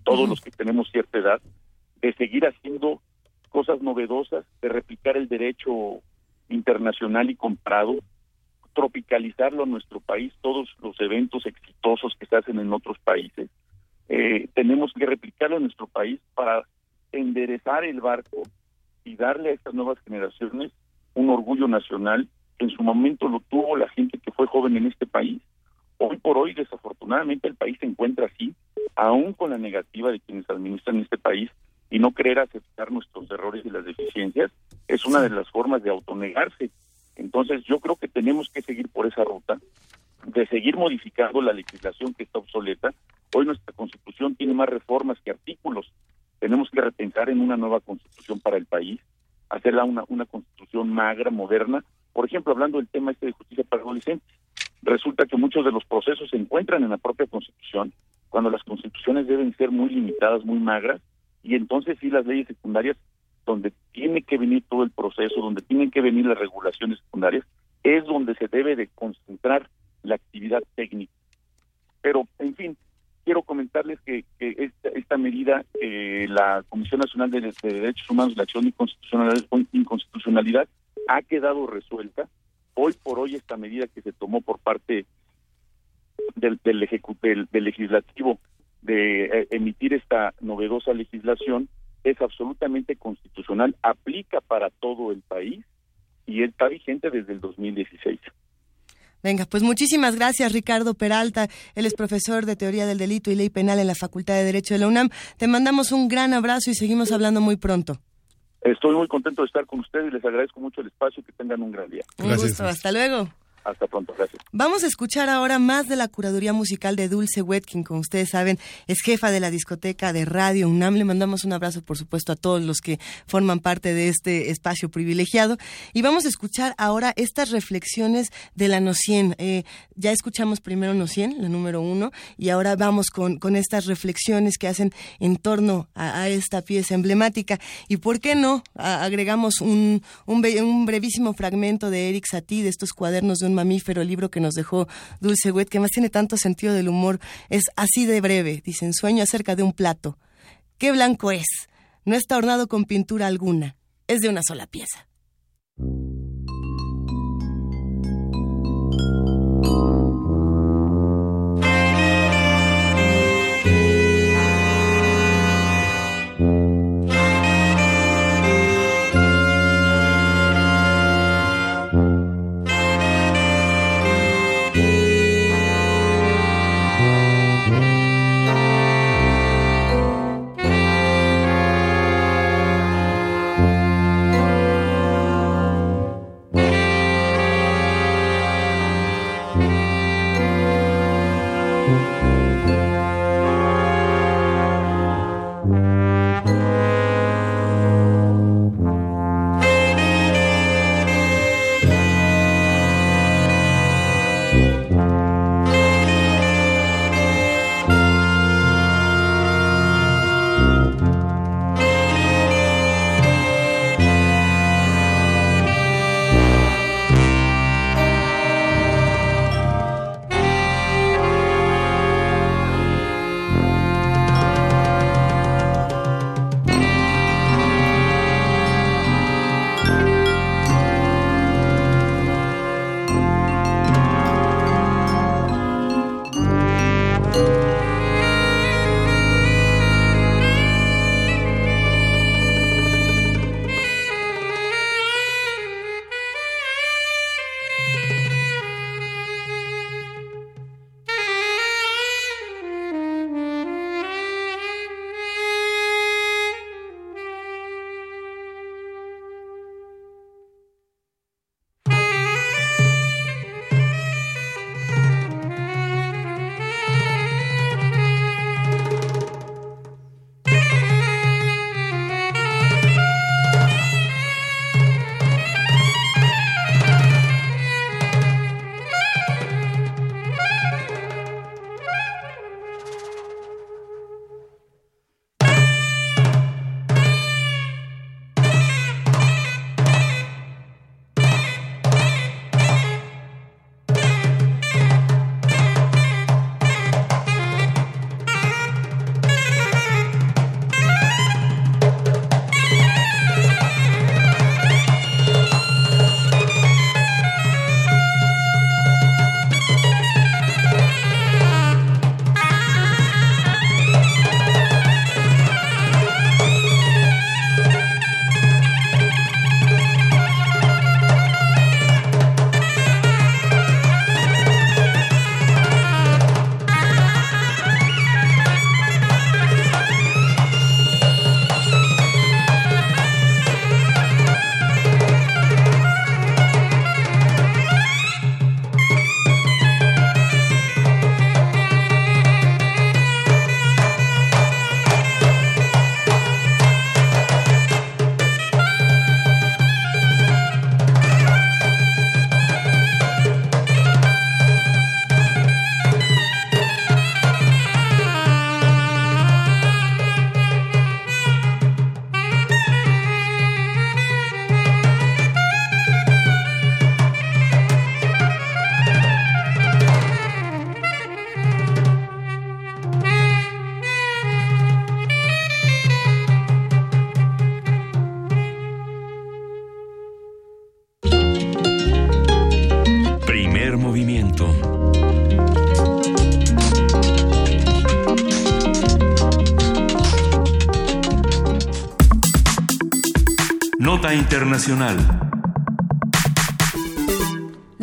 todos 0.04 0.28
los 0.28 0.42
que 0.42 0.52
tenemos 0.52 0.92
cierta 0.92 1.18
edad, 1.18 1.42
de 2.02 2.14
seguir 2.14 2.46
haciendo 2.46 3.02
cosas 3.50 3.82
novedosas, 3.82 4.46
de 4.62 4.70
replicar 4.70 5.16
el 5.16 5.30
derecho 5.30 6.02
internacional 6.50 7.30
y 7.30 7.36
comparado, 7.36 7.96
tropicalizarlo 8.74 9.64
a 9.64 9.68
nuestro 9.68 10.02
país, 10.02 10.34
todos 10.42 10.70
los 10.82 11.00
eventos 11.00 11.46
exitosos 11.46 12.16
que 12.20 12.26
se 12.26 12.36
hacen 12.36 12.60
en 12.60 12.74
otros 12.74 12.98
países. 13.00 13.50
Eh, 14.10 14.50
tenemos 14.54 14.92
que 14.94 15.06
replicarlo 15.06 15.58
en 15.58 15.64
nuestro 15.64 15.88
país 15.88 16.20
para 16.36 16.64
enderezar 17.12 17.86
el 17.86 18.02
barco 18.02 18.44
y 19.04 19.16
darle 19.16 19.50
a 19.50 19.54
estas 19.54 19.74
nuevas 19.74 20.00
generaciones 20.06 20.72
un 21.14 21.30
orgullo 21.30 21.68
nacional 21.68 22.28
que 22.58 22.66
en 22.66 22.72
su 22.72 22.84
momento 22.84 23.28
lo 23.28 23.40
tuvo 23.50 23.78
la 23.78 23.90
gente 23.90 24.18
que 24.18 24.32
fue 24.32 24.48
joven 24.48 24.78
en 24.78 24.88
este 24.88 25.06
país. 25.06 25.42
Hoy 25.98 26.18
por 26.18 26.38
hoy, 26.38 26.54
desafortunadamente, 26.54 27.48
el 27.48 27.56
país 27.56 27.78
se 27.80 27.86
encuentra 27.86 28.28
así, 28.28 28.54
aún 28.96 29.34
con 29.34 29.50
la 29.50 29.58
negativa 29.58 30.12
de 30.12 30.20
quienes 30.20 30.50
administran 30.50 31.00
este 31.00 31.18
país 31.18 31.50
y 31.90 32.00
no 32.00 32.14
querer 32.14 32.40
aceptar 32.40 32.92
nuestros 32.92 33.30
errores 33.32 33.66
y 33.66 33.70
las 33.70 33.86
deficiencias, 33.86 34.52
es 34.88 35.06
una 35.06 35.22
de 35.22 35.30
las 35.30 35.50
formas 35.50 35.84
de 35.84 35.90
autonegarse. 35.90 36.70
Entonces, 37.16 37.64
yo 37.66 37.80
creo 37.80 37.96
que 37.96 38.08
tenemos 38.08 38.50
que 38.50 38.62
seguir 38.62 38.88
por 38.90 39.08
esa 39.08 39.24
ruta, 39.24 39.60
de 40.26 40.48
seguir 40.48 40.78
modificando 40.78 41.42
la 41.42 41.54
legislación 41.54 42.14
que 42.14 42.24
está 42.24 42.40
obsoleta. 42.40 42.94
Hoy 43.34 43.46
nuestra 43.46 43.74
constitución 43.74 44.36
tiene 44.36 44.54
más 44.54 44.70
reformas 44.70 45.20
que 45.22 45.32
artículos. 45.32 45.92
Tenemos 46.40 46.70
que 46.70 46.82
repensar 46.82 47.30
en 47.30 47.42
una 47.42 47.58
nueva 47.58 47.80
constitución 47.80 48.40
para 48.40 48.58
el 48.58 48.66
país, 48.66 49.00
hacerla 49.50 49.84
una, 49.84 50.04
una 50.08 50.26
constitución 50.26 50.90
magra, 50.90 51.32
moderna. 51.32 51.84
Por 52.14 52.26
ejemplo, 52.26 52.54
hablando 52.54 52.78
del 52.78 52.88
tema 52.88 53.12
este 53.12 53.28
de 53.28 53.32
justicia 53.34 53.64
para 53.64 53.84
adolescentes, 53.84 54.28
resulta 54.82 55.26
que 55.26 55.38
muchos 55.38 55.66
de 55.66 55.72
los 55.72 55.86
procesos 55.86 56.30
se 56.30 56.38
encuentran 56.38 56.84
en 56.84 56.90
la 56.90 56.98
propia 56.98 57.28
constitución, 57.28 57.94
cuando 58.30 58.50
las 58.50 58.64
constituciones 58.64 59.28
deben 59.28 59.56
ser 59.56 59.72
muy 59.72 59.90
limitadas, 59.90 60.46
muy 60.46 60.60
magras, 60.60 61.02
y 61.44 61.56
entonces 61.56 61.98
sí 62.00 62.10
las 62.10 62.26
leyes 62.26 62.48
secundarias, 62.48 62.98
donde 63.46 63.74
tiene 63.92 64.22
que 64.22 64.38
venir 64.38 64.64
todo 64.70 64.84
el 64.84 64.92
proceso, 64.92 65.42
donde 65.42 65.62
tienen 65.62 65.90
que 65.90 66.02
venir 66.02 66.26
las 66.26 66.38
regulaciones 66.38 67.00
secundarias, 67.00 67.44
es 67.84 68.06
donde 68.06 68.36
se 68.36 68.48
debe 68.48 68.76
de 68.76 68.88
concentrar 68.94 69.70
la 70.04 70.16
actividad 70.16 70.62
técnica. 70.76 71.12
Pero, 72.02 72.28
en 72.38 72.56
fin, 72.56 72.78
quiero 73.30 73.44
comentarles 73.44 74.00
que, 74.02 74.26
esta, 74.40 74.90
esta, 74.90 75.16
medida, 75.16 75.64
eh, 75.80 76.26
la 76.28 76.64
Comisión 76.68 77.00
Nacional 77.00 77.30
de, 77.30 77.42
de, 77.42 77.54
Derechos 77.62 78.10
Humanos, 78.10 78.36
la 78.36 78.42
acción 78.42 78.74
inconstitucionalidad, 79.72 80.68
ha 81.08 81.22
quedado 81.22 81.68
resuelta. 81.68 82.28
Hoy 82.74 82.96
por 83.04 83.20
hoy 83.20 83.36
esta 83.36 83.56
medida 83.56 83.86
que 83.86 84.02
se 84.02 84.14
tomó 84.14 84.42
por 84.42 84.58
parte 84.58 85.06
del, 86.34 86.60
del, 86.64 86.90
del, 87.22 87.48
del 87.52 87.64
legislativo 87.64 88.40
de 88.82 89.26
eh, 89.26 89.48
emitir 89.52 89.94
esta 89.94 90.34
novedosa 90.42 90.94
legislación 90.94 91.70
es 92.04 92.20
absolutamente 92.22 92.96
constitucional, 92.96 93.76
aplica 93.84 94.42
para 94.42 94.72
todo 94.72 95.12
el 95.12 95.22
país 95.22 95.64
y 96.26 96.42
está 96.42 96.68
vigente 96.68 97.12
desde 97.12 97.34
el 97.34 97.42
2016. 97.42 98.20
Venga, 99.24 99.46
pues 99.46 99.64
muchísimas 99.64 100.16
gracias 100.16 100.54
Ricardo 100.54 100.94
Peralta. 100.94 101.48
Él 101.76 101.86
es 101.86 101.94
profesor 101.94 102.46
de 102.46 102.56
Teoría 102.56 102.86
del 102.86 102.98
Delito 102.98 103.32
y 103.32 103.36
Ley 103.36 103.50
Penal 103.50 103.80
en 103.80 103.88
la 103.88 103.96
Facultad 103.96 104.36
de 104.36 104.44
Derecho 104.44 104.74
de 104.74 104.80
la 104.80 104.88
UNAM. 104.88 105.10
Te 105.38 105.48
mandamos 105.48 105.92
un 105.92 106.08
gran 106.08 106.34
abrazo 106.34 106.72
y 106.72 106.76
seguimos 106.76 107.12
hablando 107.12 107.42
muy 107.42 107.58
pronto. 107.58 108.00
Estoy 108.62 108.96
muy 108.96 109.08
contento 109.08 109.42
de 109.42 109.48
estar 109.48 109.66
con 109.66 109.80
ustedes 109.80 110.12
y 110.12 110.16
les 110.16 110.24
agradezco 110.24 110.60
mucho 110.60 110.82
el 110.82 110.88
espacio 110.88 111.22
y 111.22 111.24
que 111.24 111.32
tengan 111.32 111.62
un 111.62 111.72
gran 111.72 111.90
día. 111.90 112.04
Un 112.18 112.36
gusto, 112.36 112.66
hasta 112.66 112.92
luego. 112.92 113.30
Hasta 113.70 113.88
pronto, 113.88 114.14
gracias. 114.18 114.42
Vamos 114.52 114.84
a 114.84 114.88
escuchar 114.88 115.30
ahora 115.30 115.60
más 115.60 115.88
de 115.88 115.96
la 115.96 116.08
curaduría 116.08 116.54
musical 116.54 116.96
de 116.96 117.08
Dulce 117.08 117.42
Wetkin, 117.42 117.84
como 117.84 118.00
ustedes 118.00 118.30
saben, 118.30 118.58
es 118.88 119.02
jefa 119.02 119.30
de 119.30 119.40
la 119.40 119.52
discoteca 119.52 120.12
de 120.12 120.26
Radio 120.26 120.68
UNAM. 120.68 120.96
Le 120.96 121.06
mandamos 121.06 121.44
un 121.44 121.54
abrazo, 121.54 121.82
por 121.84 121.98
supuesto, 121.98 122.32
a 122.32 122.36
todos 122.36 122.64
los 122.64 122.80
que 122.80 123.00
forman 123.28 123.60
parte 123.60 123.94
de 123.94 124.08
este 124.08 124.50
espacio 124.50 124.90
privilegiado. 124.90 125.58
Y 125.94 126.02
vamos 126.02 126.26
a 126.26 126.30
escuchar 126.30 126.74
ahora 126.78 127.14
estas 127.16 127.52
reflexiones 127.52 128.30
de 128.56 128.68
la 128.70 128.80
Nocien. 128.80 129.36
Eh, 129.38 129.64
ya 129.96 130.12
escuchamos 130.12 130.62
primero 130.62 130.94
Nocien, 130.94 131.42
la 131.42 131.50
número 131.50 131.82
uno, 131.82 132.12
y 132.38 132.50
ahora 132.50 132.76
vamos 132.76 133.08
con, 133.12 133.38
con 133.38 133.56
estas 133.56 133.86
reflexiones 133.86 134.58
que 134.58 134.68
hacen 134.68 134.92
en 135.20 135.38
torno 135.38 135.90
a, 135.94 136.28
esta 136.30 136.62
pieza 136.62 136.96
emblemática. 136.96 137.60
Y 137.88 137.98
por 137.98 138.20
qué 138.20 138.36
no, 138.36 138.64
agregamos 138.74 139.62
un, 139.62 140.02
un, 140.26 140.46
un 140.46 140.86
brevísimo 140.86 141.34
fragmento 141.34 141.90
de 141.90 142.10
Eric 142.10 142.26
Satie, 142.30 142.64
de 142.64 142.70
estos 142.70 142.94
cuadernos 142.94 143.40
de 143.40 143.48
un 143.48 143.59
mamífero, 143.60 144.04
libro 144.04 144.32
que 144.32 144.40
nos 144.40 144.54
dejó 144.54 144.88
Dulce 145.20 145.52
Wet, 145.52 145.70
que 145.70 145.80
más 145.80 145.92
tiene 145.92 146.10
tanto 146.10 146.38
sentido 146.38 146.74
del 146.74 146.90
humor, 146.90 147.20
es 147.50 147.64
así 147.76 148.06
de 148.06 148.22
breve. 148.22 148.62
Dicen, 148.66 148.94
sueño 148.94 149.24
acerca 149.24 149.56
de 149.56 149.64
un 149.64 149.74
plato. 149.74 150.18
¿Qué 150.78 150.92
blanco 150.92 151.32
es? 151.32 151.48
No 152.06 152.16
está 152.16 152.38
ornado 152.38 152.68
con 152.68 152.86
pintura 152.86 153.28
alguna. 153.28 153.76
Es 154.08 154.22
de 154.22 154.30
una 154.30 154.42
sola 154.48 154.66
pieza. 154.66 155.08
Internacional. 394.50 395.09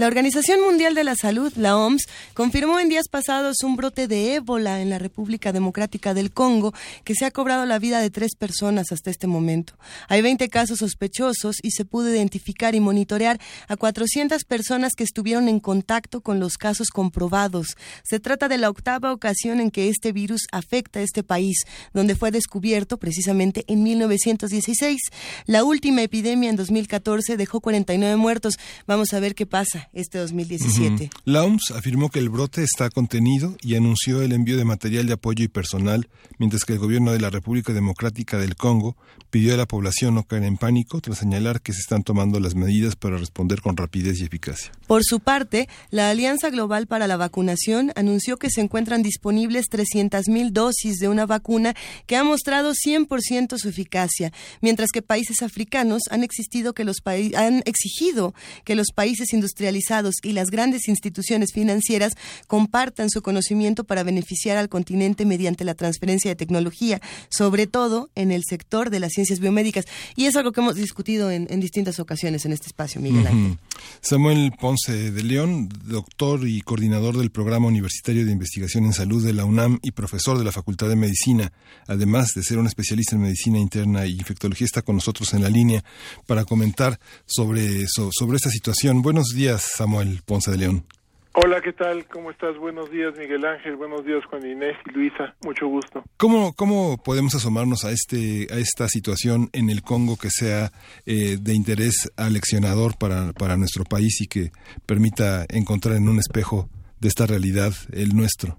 La 0.07 0.11
Organización 0.11 0.61
Mundial 0.61 0.95
de 0.95 1.03
la 1.03 1.17
Salud, 1.17 1.53
la 1.57 1.77
OMS, 1.77 2.07
confirmó 2.33 2.79
en 2.79 2.89
días 2.89 3.09
pasados 3.09 3.65
un 3.65 3.75
brote 3.75 4.07
de 4.07 4.37
ébola 4.37 4.81
en 4.81 4.89
la 4.89 5.01
República 5.01 5.51
Democrática 5.51 6.15
del 6.15 6.31
Congo 6.31 6.73
que 7.03 7.17
se 7.17 7.25
ha 7.25 7.33
cobrado 7.33 7.67
la 7.67 7.81
vida 7.81 7.99
de 7.99 8.09
tres 8.09 8.37
personas 8.37 8.93
hasta 8.93 9.11
este 9.11 9.27
momento. 9.27 9.73
Hay 10.07 10.23
20 10.23 10.49
casos 10.49 10.79
sospechosos 10.79 11.57
y 11.61 11.73
se 11.73 11.85
pudo 11.85 12.09
identificar 12.09 12.77
y 12.77 12.81
monitorear 12.81 13.41
a 13.67 13.77
400 13.77 14.45
personas 14.45 14.93
que 14.97 15.03
estuvieron 15.03 15.49
en 15.49 15.59
contacto 15.59 16.21
con 16.21 16.39
los 16.39 16.57
casos 16.57 16.91
comprobados. 16.91 17.77
Se 18.05 18.21
trata 18.21 18.47
de 18.47 18.59
la 18.59 18.71
octava 18.71 19.13
ocasión 19.13 19.59
en 19.59 19.73
que 19.73 19.89
este 19.89 20.13
virus 20.13 20.43
afecta 20.53 21.01
a 21.01 21.03
este 21.03 21.25
país, 21.25 21.65
donde 21.93 22.15
fue 22.15 22.31
descubierto 22.31 22.99
precisamente 22.99 23.65
en 23.67 23.83
1916. 23.83 25.01
La 25.47 25.65
última 25.65 26.03
epidemia 26.03 26.49
en 26.49 26.55
2014 26.55 27.37
dejó 27.37 27.61
49 27.61 28.15
muertos. 28.15 28.55
Vamos 28.87 29.13
a 29.13 29.19
ver 29.19 29.35
qué 29.35 29.47
pasa 29.47 29.91
este 29.97 30.19
2017. 30.19 31.11
La 31.25 31.43
OMS 31.43 31.73
afirmó 31.75 32.11
que 32.11 32.19
el 32.19 32.29
brote 32.29 32.63
está 32.63 32.91
contenido 32.91 33.57
y 33.63 33.77
anunció 33.77 34.21
el 34.21 34.33
envío 34.33 34.59
de 34.59 34.65
material 34.67 35.07
de 35.07 35.15
apoyo 35.15 35.43
y 35.43 35.49
personal, 35.49 36.09
mientras 36.39 36.65
que 36.65 36.75
el 36.75 36.79
gobierno 36.79 37.13
de 37.13 37.21
la 37.21 37.31
República 37.31 37.73
Democrática 37.73 38.39
del 38.39 38.57
Congo 38.57 38.97
pidió 39.37 39.53
a 39.53 39.59
la 39.59 39.67
población 39.67 40.15
no 40.15 40.23
caer 40.23 40.45
en 40.45 40.57
pánico 40.57 41.03
tras 41.03 41.19
señalar 41.19 41.61
que 41.61 41.75
se 41.75 41.81
están 41.81 42.03
tomando 42.03 42.41
las 42.41 42.55
medidas 42.55 42.97
para 42.97 43.19
responder 43.19 43.61
con 43.61 43.77
rapidez 43.77 44.19
y 44.19 44.25
eficacia. 44.25 44.73
Por 44.87 45.05
su 45.05 45.21
parte, 45.21 45.69
la 45.91 46.09
Alianza 46.09 46.49
Global 46.49 46.87
para 46.87 47.07
la 47.07 47.19
Vacunación 47.19 47.93
anunció 47.97 48.39
que 48.39 48.49
se 48.49 48.63
encuentran 48.63 49.03
disponibles 49.03 49.67
300.000 49.71 50.53
dosis 50.53 51.01
de 51.01 51.11
una 51.11 51.27
vacuna 51.27 51.77
que 52.07 52.17
ha 52.17 52.25
mostrado 52.25 52.73
100% 52.73 53.59
su 53.59 53.69
eficacia, 53.69 54.33
mientras 54.63 54.89
que 54.91 55.03
países 55.03 55.43
africanos 55.43 56.05
han, 56.11 56.21
han 56.23 57.63
exigido 57.67 58.33
que 58.65 58.75
los 58.75 58.87
países 58.95 59.35
industrializados 59.35 60.15
y 60.23 60.33
las 60.33 60.49
grandes 60.49 60.89
instituciones 60.89 61.53
financieras 61.53 62.15
compartan 62.47 63.11
su 63.11 63.21
conocimiento 63.21 63.85
para 63.85 64.03
beneficiar 64.03 64.57
al 64.57 64.71
continente 64.71 65.27
mediante 65.27 65.65
la 65.65 65.75
transferencia 65.75 66.31
de 66.31 66.37
tecnología, 66.37 67.03
sobre 67.29 67.67
todo 67.67 68.09
en 68.15 68.33
el 68.33 68.43
sector 68.49 68.89
de 68.89 69.01
las 69.01 69.19
ciencias 69.27 69.41
biomédicas. 69.41 69.87
Y 70.15 70.27
es 70.27 70.37
algo 70.37 70.53
que 70.53 70.61
hemos 70.61 70.77
discutido 70.77 71.31
en, 71.31 71.47
distintas 71.61 71.99
ocasiones 71.99 72.45
en 72.45 72.53
este 72.53 72.69
espacio, 72.69 73.01
Miguel 73.01 73.27
Ángel. 73.27 73.59
Samuel 74.01 74.53
Ponce 74.59 75.11
de 75.11 75.23
León, 75.23 75.69
doctor 75.85 76.47
y 76.47 76.61
coordinador 76.61 77.17
del 77.17 77.31
Programa 77.31 77.67
Universitario 77.67 78.25
de 78.25 78.33
Investigación 78.33 78.85
en 78.85 78.93
Salud 78.93 79.25
de 79.25 79.33
la 79.33 79.45
UNAM 79.45 79.79
y 79.83 79.93
profesor 79.93 80.39
de 80.39 80.45
la 80.45 80.53
Facultad 80.53 80.89
de 80.89 80.97
Medicina, 80.97 81.53
además 81.87 82.33
de 82.35 82.43
ser 82.43 82.59
un 82.59 82.67
especialista 82.67 83.17
en 83.17 83.23
medicina 83.23 83.59
interna 83.59 84.07
y 84.07 84.13
infectología, 84.13 84.65
está 84.65 84.83
con 84.83 84.97
nosotros 84.97 85.33
en 85.35 85.43
la 85.43 85.51
línea 85.51 85.85
para 86.27 86.45
comentar 86.45 86.99
sobre, 87.27 87.87
sobre 87.89 88.37
esta 88.37 88.51
situación. 88.51 89.03
Buenos 89.03 89.29
días, 89.35 89.73
Samuel 89.77 90.23
Ponce 90.25 90.51
de 90.51 90.59
León. 90.59 90.96
Hola, 91.39 91.61
¿qué 91.61 91.75
tal? 91.75 92.07
¿Cómo 92.07 92.31
estás? 92.31 92.57
Buenos 92.57 92.91
días, 92.91 93.13
Miguel 93.19 93.45
Ángel. 93.45 93.77
Buenos 93.77 94.07
días, 94.07 94.25
Juan 94.25 94.47
Inés 94.47 94.75
y 94.87 94.91
Luisa. 94.93 95.35
Mucho 95.45 95.67
gusto. 95.67 96.03
¿Cómo, 96.17 96.55
cómo 96.57 96.97
podemos 96.97 97.35
asomarnos 97.35 97.85
a, 97.85 97.91
este, 97.91 98.47
a 98.51 98.57
esta 98.57 98.89
situación 98.89 99.51
en 99.53 99.69
el 99.69 99.83
Congo 99.83 100.17
que 100.17 100.31
sea 100.31 100.71
eh, 101.05 101.37
de 101.39 101.55
interés 101.55 102.11
aleccionador 102.17 102.97
para, 102.99 103.35
para 103.35 103.59
nuestro 103.59 103.85
país 103.85 104.19
y 104.23 104.29
que 104.29 104.51
permita 104.87 105.45
encontrar 105.51 105.97
en 105.97 106.09
un 106.09 106.19
espejo 106.19 106.71
de 107.01 107.09
esta 107.09 107.27
realidad 107.27 107.73
el 107.93 108.17
nuestro? 108.17 108.57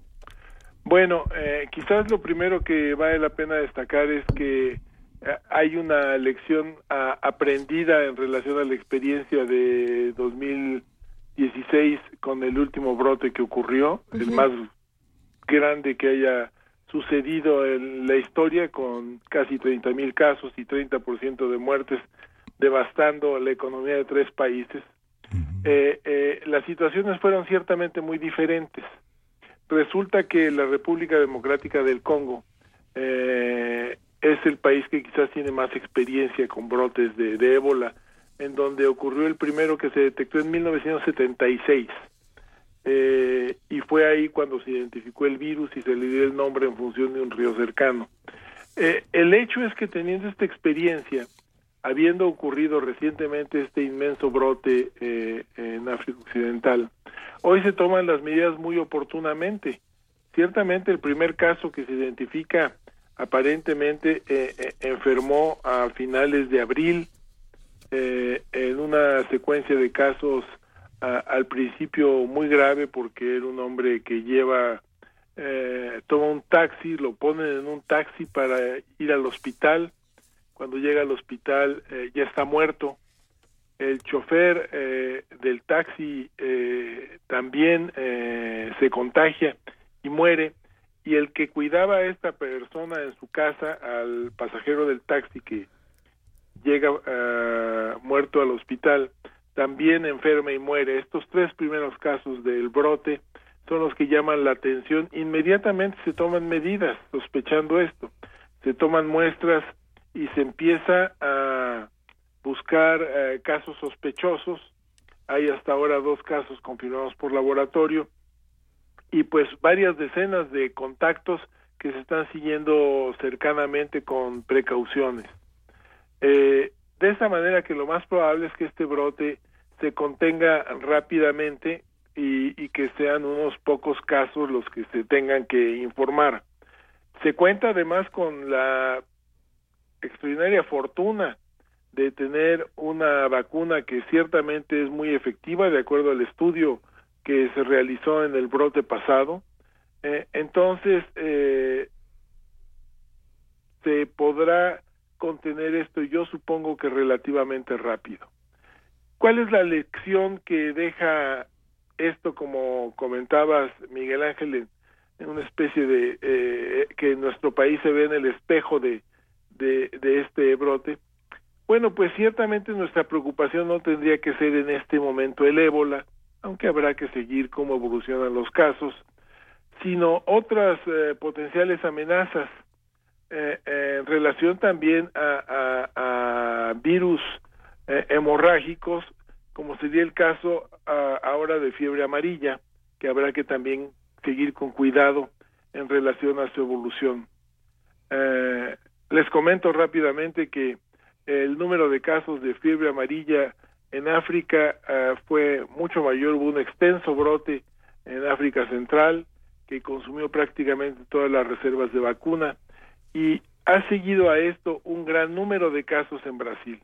Bueno, 0.84 1.24
eh, 1.36 1.66
quizás 1.72 2.08
lo 2.12 2.22
primero 2.22 2.60
que 2.60 2.94
vale 2.94 3.18
la 3.18 3.30
pena 3.30 3.56
destacar 3.56 4.08
es 4.08 4.24
que 4.36 4.80
hay 5.50 5.74
una 5.74 6.16
lección 6.16 6.76
aprendida 6.88 8.04
en 8.04 8.16
relación 8.16 8.56
a 8.60 8.64
la 8.64 8.74
experiencia 8.74 9.44
de 9.44 10.12
2016 11.38 12.00
con 12.20 12.42
el 12.42 12.58
último 12.58 12.96
brote 12.96 13.32
que 13.32 13.42
ocurrió, 13.42 14.02
el 14.12 14.30
más 14.32 14.50
grande 15.46 15.96
que 15.96 16.08
haya 16.08 16.50
sucedido 16.90 17.64
en 17.64 18.06
la 18.06 18.16
historia 18.16 18.68
con 18.68 19.20
casi 19.28 19.58
30 19.58 19.90
mil 19.90 20.14
casos 20.14 20.52
y 20.56 20.64
30% 20.64 21.50
de 21.50 21.58
muertes 21.58 22.00
devastando 22.58 23.38
la 23.38 23.52
economía 23.52 23.94
de 23.94 24.04
tres 24.04 24.30
países. 24.32 24.82
Eh, 25.64 26.00
eh, 26.04 26.40
las 26.46 26.64
situaciones 26.64 27.20
fueron 27.20 27.46
ciertamente 27.46 28.00
muy 28.00 28.18
diferentes. 28.18 28.84
Resulta 29.68 30.24
que 30.24 30.50
la 30.50 30.66
República 30.66 31.18
Democrática 31.18 31.82
del 31.82 32.02
Congo 32.02 32.42
eh, 32.94 33.98
es 34.20 34.38
el 34.44 34.56
país 34.56 34.84
que 34.90 35.02
quizás 35.02 35.30
tiene 35.30 35.52
más 35.52 35.74
experiencia 35.76 36.48
con 36.48 36.68
brotes 36.68 37.16
de, 37.16 37.54
ébola, 37.54 37.94
en 38.38 38.54
donde 38.54 38.86
ocurrió 38.86 39.26
el 39.26 39.36
primero 39.36 39.76
que 39.78 39.90
se 39.90 40.00
detectó 40.00 40.38
en 40.38 40.50
1976. 40.50 41.88
Eh, 42.84 43.56
y 43.68 43.80
fue 43.80 44.06
ahí 44.06 44.28
cuando 44.28 44.60
se 44.60 44.70
identificó 44.70 45.26
el 45.26 45.36
virus 45.36 45.70
y 45.76 45.82
se 45.82 45.94
le 45.94 46.06
dio 46.06 46.24
el 46.24 46.34
nombre 46.34 46.66
en 46.66 46.76
función 46.76 47.12
de 47.12 47.20
un 47.20 47.30
río 47.30 47.54
cercano. 47.56 48.08
Eh, 48.76 49.04
el 49.12 49.34
hecho 49.34 49.64
es 49.64 49.74
que 49.74 49.88
teniendo 49.88 50.28
esta 50.28 50.44
experiencia, 50.44 51.26
habiendo 51.82 52.26
ocurrido 52.26 52.80
recientemente 52.80 53.62
este 53.62 53.82
inmenso 53.82 54.30
brote 54.30 54.90
eh, 55.00 55.44
en 55.56 55.88
África 55.88 56.18
Occidental, 56.20 56.90
hoy 57.42 57.62
se 57.62 57.72
toman 57.72 58.06
las 58.06 58.22
medidas 58.22 58.58
muy 58.58 58.78
oportunamente. 58.78 59.80
Ciertamente 60.34 60.90
el 60.90 61.00
primer 61.00 61.34
caso 61.34 61.72
que 61.72 61.84
se 61.84 61.92
identifica 61.92 62.76
aparentemente 63.16 64.22
eh, 64.28 64.54
eh, 64.56 64.72
enfermó 64.80 65.58
a 65.64 65.90
finales 65.90 66.48
de 66.50 66.60
abril 66.60 67.08
eh, 67.90 68.42
en 68.52 68.78
una 68.78 69.28
secuencia 69.28 69.76
de 69.76 69.90
casos 69.92 70.44
al 71.00 71.46
principio 71.46 72.26
muy 72.26 72.48
grave 72.48 72.88
porque 72.88 73.36
era 73.36 73.46
un 73.46 73.60
hombre 73.60 74.02
que 74.02 74.22
lleva 74.22 74.82
toma 76.08 76.26
un 76.26 76.42
taxi 76.42 76.96
lo 76.96 77.14
ponen 77.14 77.58
en 77.58 77.66
un 77.68 77.82
taxi 77.82 78.26
para 78.26 78.58
ir 78.98 79.12
al 79.12 79.24
hospital. 79.24 79.92
Cuando 80.54 80.76
llega 80.76 81.02
al 81.02 81.12
hospital 81.12 81.84
ya 82.14 82.24
está 82.24 82.44
muerto. 82.44 82.98
El 83.78 84.02
chofer 84.02 84.68
del 85.40 85.62
taxi 85.62 86.28
también 87.28 87.92
se 87.94 88.90
contagia 88.90 89.56
y 90.02 90.08
muere. 90.08 90.54
Y 91.04 91.14
el 91.14 91.32
que 91.32 91.48
cuidaba 91.48 91.98
a 91.98 92.06
esta 92.06 92.32
persona 92.32 93.00
en 93.02 93.14
su 93.20 93.28
casa, 93.28 93.78
al 93.80 94.32
pasajero 94.36 94.86
del 94.88 95.00
taxi 95.00 95.40
que 95.40 95.68
llega 96.64 96.90
uh, 96.90 98.00
muerto 98.02 98.40
al 98.40 98.50
hospital, 98.50 99.10
también 99.54 100.06
enferma 100.06 100.52
y 100.52 100.58
muere. 100.58 100.98
Estos 100.98 101.26
tres 101.30 101.52
primeros 101.54 101.96
casos 101.98 102.44
del 102.44 102.68
brote 102.68 103.20
son 103.68 103.80
los 103.80 103.94
que 103.94 104.06
llaman 104.06 104.44
la 104.44 104.52
atención. 104.52 105.08
Inmediatamente 105.12 105.98
se 106.04 106.12
toman 106.12 106.48
medidas 106.48 106.96
sospechando 107.10 107.80
esto. 107.80 108.10
Se 108.62 108.74
toman 108.74 109.06
muestras 109.06 109.64
y 110.14 110.26
se 110.28 110.40
empieza 110.40 111.12
a 111.20 111.88
buscar 112.42 113.00
uh, 113.00 113.42
casos 113.42 113.76
sospechosos. 113.78 114.60
Hay 115.26 115.48
hasta 115.48 115.72
ahora 115.72 115.96
dos 115.96 116.22
casos 116.22 116.60
confirmados 116.62 117.14
por 117.16 117.32
laboratorio 117.32 118.08
y 119.10 119.22
pues 119.24 119.48
varias 119.60 119.96
decenas 119.96 120.50
de 120.50 120.72
contactos 120.72 121.40
que 121.78 121.92
se 121.92 122.00
están 122.00 122.30
siguiendo 122.32 123.14
cercanamente 123.20 124.02
con 124.02 124.42
precauciones. 124.42 125.26
Eh, 126.20 126.72
de 127.00 127.10
esa 127.10 127.28
manera 127.28 127.62
que 127.62 127.74
lo 127.74 127.86
más 127.86 128.06
probable 128.06 128.46
es 128.46 128.52
que 128.54 128.64
este 128.64 128.84
brote 128.84 129.38
se 129.80 129.92
contenga 129.92 130.64
rápidamente 130.80 131.84
y, 132.14 132.68
que 132.70 132.90
sean 132.96 133.24
unos 133.24 133.56
pocos 133.58 134.00
casos 134.02 134.50
los 134.50 134.64
que 134.70 134.84
se 134.86 135.04
tengan 135.04 135.46
que 135.46 135.76
informar. 135.76 136.42
Se 137.22 137.34
cuenta 137.34 137.70
además 137.70 138.10
con 138.10 138.50
la 138.50 139.00
extraordinaria 140.02 140.64
fortuna 140.64 141.38
de 141.92 142.10
tener 142.10 142.66
una 142.76 143.28
vacuna 143.28 143.82
que 143.82 144.02
ciertamente 144.10 144.82
es 144.82 144.90
muy 144.90 145.14
efectiva 145.14 145.70
de 145.70 145.78
acuerdo 145.78 146.10
al 146.10 146.20
estudio 146.20 146.80
que 147.24 147.50
se 147.54 147.62
realizó 147.62 148.24
en 148.24 148.34
el 148.34 148.48
brote 148.48 148.82
pasado. 148.82 149.42
Eh, 150.02 150.26
entonces, 150.32 151.04
eh, 151.14 151.88
se 153.84 154.06
podrá 154.06 154.82
contener 155.18 155.74
esto, 155.74 156.02
yo 156.02 156.24
supongo 156.26 156.76
que 156.76 156.88
relativamente 156.88 157.76
rápido. 157.76 158.26
¿Cuál 159.18 159.40
es 159.40 159.50
la 159.50 159.62
lección 159.62 160.40
que 160.44 160.72
deja 160.72 161.46
esto, 161.98 162.34
como 162.34 162.94
comentabas, 162.96 163.72
Miguel 163.90 164.22
Ángel, 164.22 164.54
en, 165.18 165.28
una 165.28 165.42
especie 165.44 165.86
de 165.86 166.18
eh, 166.22 166.86
que 166.96 167.16
nuestro 167.16 167.52
país 167.52 167.80
se 167.82 167.90
ve 167.90 168.04
en 168.04 168.12
el 168.12 168.26
espejo 168.26 168.78
de, 168.78 169.02
de, 169.50 169.88
de 170.00 170.20
este 170.20 170.54
brote? 170.54 170.98
Bueno, 171.66 171.94
pues 171.94 172.12
ciertamente 172.16 172.72
nuestra 172.72 173.04
preocupación 173.04 173.68
no 173.68 173.80
tendría 173.80 174.18
que 174.18 174.32
ser 174.34 174.54
en 174.54 174.70
este 174.70 174.98
momento 174.98 175.44
el 175.44 175.58
ébola, 175.58 176.06
aunque 176.42 176.68
habrá 176.68 176.94
que 176.94 177.08
seguir 177.08 177.50
cómo 177.50 177.74
evolucionan 177.74 178.32
los 178.32 178.48
casos, 178.50 178.94
sino 179.82 180.22
otras 180.26 180.80
eh, 180.86 181.14
potenciales 181.18 181.84
amenazas 181.84 182.48
eh, 183.30 183.58
en 183.66 184.06
relación 184.06 184.58
también 184.58 185.10
a, 185.14 186.72
virus 186.82 187.20
eh, 187.86 188.06
hemorrágicos, 188.08 189.04
como 189.52 189.76
sería 189.78 190.02
el 190.02 190.12
caso 190.14 190.68
ah, 190.86 191.18
ahora 191.22 191.58
de 191.58 191.72
fiebre 191.72 192.02
amarilla, 192.02 192.60
que 192.98 193.08
habrá 193.08 193.32
que 193.32 193.44
también 193.44 193.90
seguir 194.24 194.52
con 194.54 194.70
cuidado 194.70 195.30
en 195.72 195.88
relación 195.88 196.38
a 196.38 196.52
su 196.54 196.62
evolución. 196.62 197.26
Eh, 198.10 198.76
les 199.10 199.28
comento 199.30 199.72
rápidamente 199.72 200.48
que 200.48 200.78
el 201.26 201.58
número 201.58 201.90
de 201.90 202.00
casos 202.00 202.40
de 202.40 202.54
fiebre 202.54 202.88
amarilla 202.88 203.54
en 203.92 204.08
África 204.08 204.76
fue 205.26 205.64
mucho 205.76 206.02
mayor, 206.02 206.34
hubo 206.34 206.44
un 206.44 206.60
extenso 206.60 207.14
brote 207.14 207.62
en 208.04 208.26
África 208.26 208.66
Central 208.68 209.26
que 209.66 209.82
consumió 209.82 210.30
prácticamente 210.30 211.02
todas 211.10 211.30
las 211.30 211.46
reservas 211.46 211.92
de 211.92 212.00
vacuna 212.00 212.56
y 213.18 213.42
ha 213.66 213.86
seguido 213.88 214.30
a 214.30 214.38
esto 214.38 214.80
un 214.84 215.04
gran 215.04 215.34
número 215.34 215.70
de 215.70 215.82
casos 215.82 216.24
en 216.24 216.38
Brasil. 216.38 216.78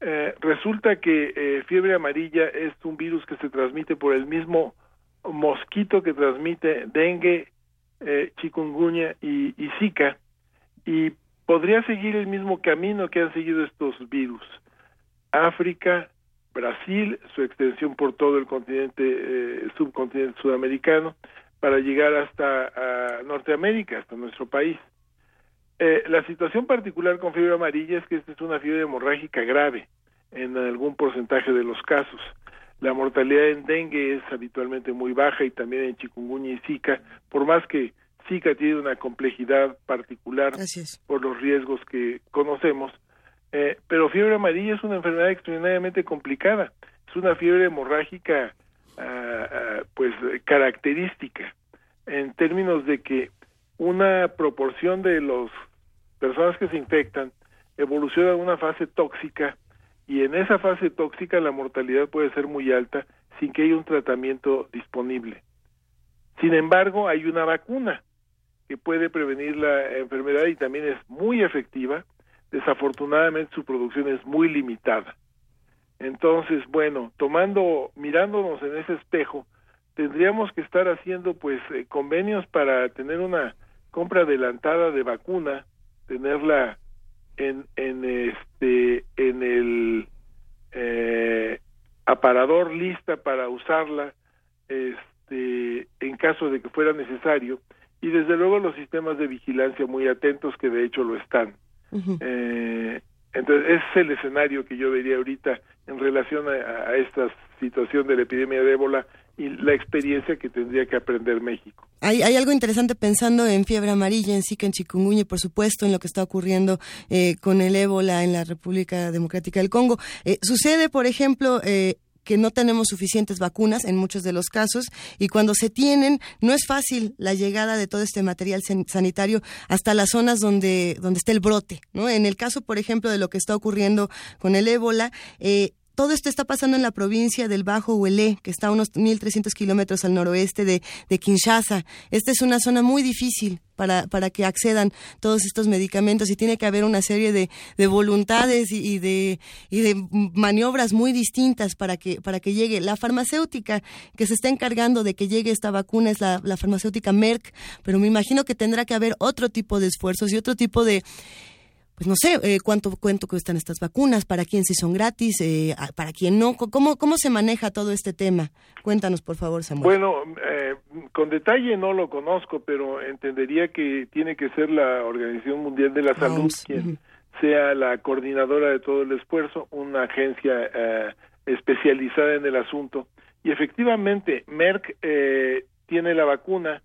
Eh, 0.00 0.34
resulta 0.40 0.96
que 0.96 1.32
eh, 1.36 1.62
fiebre 1.66 1.94
amarilla 1.94 2.46
es 2.48 2.72
un 2.82 2.96
virus 2.96 3.24
que 3.26 3.36
se 3.36 3.50
transmite 3.50 3.94
por 3.94 4.14
el 4.14 4.26
mismo 4.26 4.74
mosquito 5.22 6.02
que 6.02 6.14
transmite 6.14 6.86
dengue, 6.86 7.48
eh, 8.00 8.32
chikungunya 8.40 9.16
y, 9.20 9.54
y 9.62 9.70
Zika 9.78 10.18
y 10.84 11.12
podría 11.46 11.82
seguir 11.84 12.16
el 12.16 12.26
mismo 12.26 12.60
camino 12.60 13.08
que 13.08 13.20
han 13.20 13.32
seguido 13.32 13.64
estos 13.64 13.96
virus. 14.08 14.42
África, 15.32 16.08
Brasil, 16.54 17.18
su 17.34 17.42
extensión 17.42 17.96
por 17.96 18.14
todo 18.14 18.38
el 18.38 18.46
continente, 18.46 19.02
eh, 19.02 19.68
subcontinente 19.76 20.40
sudamericano, 20.40 21.14
para 21.60 21.78
llegar 21.78 22.14
hasta 22.14 22.66
a 23.18 23.22
Norteamérica, 23.22 23.98
hasta 23.98 24.16
nuestro 24.16 24.46
país. 24.46 24.78
Eh, 25.78 26.04
la 26.08 26.24
situación 26.26 26.66
particular 26.66 27.18
con 27.18 27.32
fiebre 27.32 27.54
amarilla 27.54 27.98
es 27.98 28.06
que 28.06 28.16
esta 28.16 28.32
es 28.32 28.40
una 28.40 28.60
fiebre 28.60 28.82
hemorrágica 28.82 29.40
grave 29.42 29.88
en 30.32 30.56
algún 30.56 30.94
porcentaje 30.94 31.52
de 31.52 31.64
los 31.64 31.80
casos. 31.82 32.20
La 32.80 32.92
mortalidad 32.92 33.48
en 33.48 33.64
dengue 33.64 34.16
es 34.16 34.22
habitualmente 34.30 34.92
muy 34.92 35.12
baja 35.12 35.44
y 35.44 35.50
también 35.50 35.84
en 35.84 35.96
chikungunya 35.96 36.52
y 36.52 36.58
zika, 36.66 37.00
por 37.28 37.46
más 37.46 37.66
que 37.66 37.92
zika 38.28 38.54
tiene 38.54 38.76
una 38.76 38.96
complejidad 38.96 39.76
particular 39.86 40.52
por 41.06 41.22
los 41.22 41.40
riesgos 41.40 41.80
que 41.86 42.20
conocemos, 42.30 42.92
eh, 43.52 43.78
pero 43.88 44.08
fiebre 44.08 44.34
amarilla 44.34 44.74
es 44.74 44.82
una 44.82 44.96
enfermedad 44.96 45.30
extraordinariamente 45.30 46.04
complicada. 46.04 46.72
Es 47.08 47.16
una 47.16 47.36
fiebre 47.36 47.66
hemorrágica, 47.66 48.54
ah, 48.98 49.48
ah, 49.50 49.82
pues, 49.94 50.12
característica, 50.44 51.54
en 52.06 52.34
términos 52.34 52.84
de 52.86 53.00
que 53.00 53.30
una 53.78 54.28
proporción 54.36 55.02
de 55.02 55.20
las 55.20 55.50
personas 56.18 56.56
que 56.58 56.68
se 56.68 56.76
infectan 56.76 57.32
evoluciona 57.76 58.32
a 58.32 58.36
una 58.36 58.56
fase 58.56 58.86
tóxica 58.86 59.56
y 60.06 60.22
en 60.22 60.34
esa 60.34 60.58
fase 60.58 60.90
tóxica 60.90 61.40
la 61.40 61.50
mortalidad 61.50 62.08
puede 62.08 62.30
ser 62.30 62.46
muy 62.46 62.72
alta 62.72 63.06
sin 63.40 63.52
que 63.52 63.62
haya 63.62 63.76
un 63.76 63.84
tratamiento 63.84 64.68
disponible. 64.72 65.42
Sin 66.40 66.54
embargo, 66.54 67.08
hay 67.08 67.24
una 67.24 67.44
vacuna 67.44 68.02
que 68.68 68.76
puede 68.76 69.10
prevenir 69.10 69.56
la 69.56 69.98
enfermedad 69.98 70.46
y 70.46 70.56
también 70.56 70.86
es 70.86 70.98
muy 71.08 71.42
efectiva. 71.42 72.04
Desafortunadamente 72.50 73.54
su 73.54 73.64
producción 73.64 74.08
es 74.08 74.24
muy 74.24 74.48
limitada. 74.48 75.16
Entonces, 75.98 76.62
bueno, 76.68 77.12
tomando, 77.16 77.90
mirándonos 77.96 78.62
en 78.62 78.76
ese 78.76 78.94
espejo, 78.94 79.46
tendríamos 79.94 80.52
que 80.52 80.60
estar 80.60 80.88
haciendo 80.88 81.34
pues 81.34 81.60
eh, 81.72 81.86
convenios 81.88 82.46
para 82.48 82.88
tener 82.90 83.20
una 83.20 83.54
compra 83.94 84.22
adelantada 84.22 84.90
de 84.90 85.04
vacuna, 85.04 85.64
tenerla 86.08 86.78
en, 87.36 87.64
en 87.76 88.04
este, 88.04 89.04
en 89.16 89.42
el 89.44 90.08
eh, 90.72 91.60
aparador 92.04 92.74
lista 92.74 93.16
para 93.16 93.48
usarla, 93.48 94.12
este, 94.68 95.86
en 96.00 96.16
caso 96.16 96.50
de 96.50 96.60
que 96.60 96.68
fuera 96.70 96.92
necesario 96.92 97.60
y 98.00 98.08
desde 98.08 98.36
luego 98.36 98.58
los 98.58 98.74
sistemas 98.74 99.16
de 99.16 99.28
vigilancia 99.28 99.86
muy 99.86 100.08
atentos 100.08 100.56
que 100.56 100.70
de 100.70 100.84
hecho 100.84 101.04
lo 101.04 101.14
están. 101.16 101.54
eh, 102.20 103.00
entonces 103.32 103.64
ese 103.64 103.76
es 103.76 103.96
el 103.96 104.10
escenario 104.10 104.64
que 104.64 104.76
yo 104.76 104.90
vería 104.90 105.18
ahorita 105.18 105.60
en 105.86 106.00
relación 106.00 106.48
a, 106.48 106.50
a, 106.50 106.96
esta 106.96 107.28
situación 107.60 108.08
de 108.08 108.16
la 108.16 108.22
epidemia 108.22 108.60
de 108.60 108.72
ébola 108.72 109.06
y 109.36 109.48
la 109.48 109.74
experiencia 109.74 110.36
que 110.36 110.48
tendría 110.48 110.86
que 110.86 110.96
aprender 110.96 111.40
México. 111.40 111.88
Hay, 112.00 112.22
hay 112.22 112.36
algo 112.36 112.52
interesante 112.52 112.94
pensando 112.94 113.46
en 113.46 113.64
fiebre 113.64 113.90
amarilla, 113.90 114.34
en 114.34 114.42
Zika, 114.42 114.66
en 114.66 114.72
chikungunya 114.72 115.22
y 115.22 115.24
por 115.24 115.40
supuesto 115.40 115.86
en 115.86 115.92
lo 115.92 115.98
que 115.98 116.06
está 116.06 116.22
ocurriendo 116.22 116.78
eh, 117.10 117.36
con 117.40 117.60
el 117.60 117.74
ébola 117.74 118.22
en 118.22 118.32
la 118.32 118.44
República 118.44 119.10
Democrática 119.10 119.60
del 119.60 119.70
Congo. 119.70 119.98
Eh, 120.24 120.38
sucede, 120.42 120.88
por 120.88 121.06
ejemplo, 121.06 121.60
eh, 121.64 121.96
que 122.24 122.38
no 122.38 122.50
tenemos 122.50 122.88
suficientes 122.88 123.38
vacunas 123.38 123.84
en 123.84 123.96
muchos 123.96 124.22
de 124.22 124.32
los 124.32 124.46
casos 124.46 124.86
y 125.18 125.28
cuando 125.28 125.54
se 125.54 125.70
tienen 125.70 126.20
no 126.40 126.52
es 126.52 126.66
fácil 126.66 127.14
la 127.18 127.34
llegada 127.34 127.76
de 127.76 127.86
todo 127.86 128.02
este 128.02 128.22
material 128.22 128.62
sanitario 128.86 129.42
hasta 129.68 129.94
las 129.94 130.10
zonas 130.10 130.40
donde 130.40 130.96
donde 131.00 131.18
está 131.18 131.32
el 131.32 131.40
brote, 131.40 131.80
¿no? 131.92 132.08
En 132.08 132.26
el 132.26 132.36
caso, 132.36 132.62
por 132.62 132.78
ejemplo, 132.78 133.10
de 133.10 133.18
lo 133.18 133.28
que 133.28 133.38
está 133.38 133.54
ocurriendo 133.54 134.10
con 134.38 134.56
el 134.56 134.66
ébola, 134.66 135.12
eh, 135.38 135.74
todo 135.94 136.12
esto 136.12 136.28
está 136.28 136.44
pasando 136.44 136.76
en 136.76 136.82
la 136.82 136.90
provincia 136.90 137.48
del 137.48 137.64
Bajo 137.64 137.94
Huelé, 137.94 138.38
que 138.42 138.50
está 138.50 138.68
a 138.68 138.70
unos 138.70 138.92
1.300 138.92 139.52
kilómetros 139.52 140.04
al 140.04 140.14
noroeste 140.14 140.64
de, 140.64 140.82
Kinshasa. 141.18 141.84
Esta 142.10 142.32
es 142.32 142.42
una 142.42 142.58
zona 142.58 142.82
muy 142.82 143.02
difícil 143.02 143.60
para, 143.76 144.06
para 144.08 144.30
que 144.30 144.44
accedan 144.44 144.92
todos 145.20 145.44
estos 145.44 145.68
medicamentos 145.68 146.28
y 146.30 146.36
tiene 146.36 146.56
que 146.58 146.66
haber 146.66 146.84
una 146.84 147.02
serie 147.02 147.32
de, 147.32 147.50
de 147.76 147.86
voluntades 147.86 148.72
y, 148.72 148.98
de, 148.98 149.38
y 149.70 149.80
de 149.80 149.94
maniobras 150.10 150.92
muy 150.92 151.12
distintas 151.12 151.76
para 151.76 151.96
que, 151.96 152.20
para 152.20 152.40
que 152.40 152.54
llegue. 152.54 152.80
La 152.80 152.96
farmacéutica 152.96 153.82
que 154.16 154.26
se 154.26 154.34
está 154.34 154.48
encargando 154.48 155.04
de 155.04 155.14
que 155.14 155.28
llegue 155.28 155.52
esta 155.52 155.70
vacuna 155.70 156.10
es 156.10 156.20
la 156.20 156.56
farmacéutica 156.56 157.12
Merck, 157.12 157.54
pero 157.82 157.98
me 157.98 158.08
imagino 158.08 158.44
que 158.44 158.54
tendrá 158.54 158.84
que 158.84 158.94
haber 158.94 159.14
otro 159.18 159.48
tipo 159.48 159.78
de 159.78 159.86
esfuerzos 159.86 160.32
y 160.32 160.36
otro 160.36 160.56
tipo 160.56 160.84
de 160.84 161.04
pues 161.96 162.08
no 162.08 162.14
sé, 162.16 162.40
eh, 162.42 162.58
cuánto 162.62 162.90
cuánto 163.00 163.28
cuestan 163.28 163.56
estas 163.56 163.78
vacunas, 163.80 164.24
para 164.24 164.44
quién 164.44 164.64
si 164.64 164.74
son 164.74 164.92
gratis, 164.92 165.40
eh, 165.40 165.74
para 165.94 166.10
quién 166.10 166.38
no, 166.40 166.54
¿cómo, 166.54 166.96
cómo 166.96 167.16
se 167.16 167.30
maneja 167.30 167.70
todo 167.70 167.92
este 167.92 168.12
tema? 168.12 168.50
Cuéntanos, 168.82 169.22
por 169.22 169.36
favor, 169.36 169.62
Samuel. 169.62 169.84
Bueno, 169.84 170.14
eh, 170.44 170.74
con 171.12 171.30
detalle 171.30 171.76
no 171.76 171.92
lo 171.92 172.10
conozco, 172.10 172.60
pero 172.60 173.00
entendería 173.00 173.68
que 173.68 174.08
tiene 174.10 174.34
que 174.34 174.48
ser 174.50 174.70
la 174.70 175.04
Organización 175.04 175.60
Mundial 175.60 175.94
de 175.94 176.02
la 176.02 176.14
Salud 176.14 176.44
OMS. 176.44 176.64
quien 176.64 176.80
uh 176.80 176.92
-huh. 176.92 177.40
sea 177.40 177.74
la 177.74 177.98
coordinadora 177.98 178.70
de 178.70 178.80
todo 178.80 179.02
el 179.02 179.12
esfuerzo, 179.12 179.68
una 179.70 180.02
agencia 180.02 180.52
eh, 180.74 181.14
especializada 181.46 182.34
en 182.34 182.44
el 182.44 182.56
asunto. 182.56 183.06
Y 183.44 183.52
efectivamente, 183.52 184.42
Merck 184.48 184.96
tiene 185.86 186.14
la 186.14 186.24
vacuna 186.24 186.82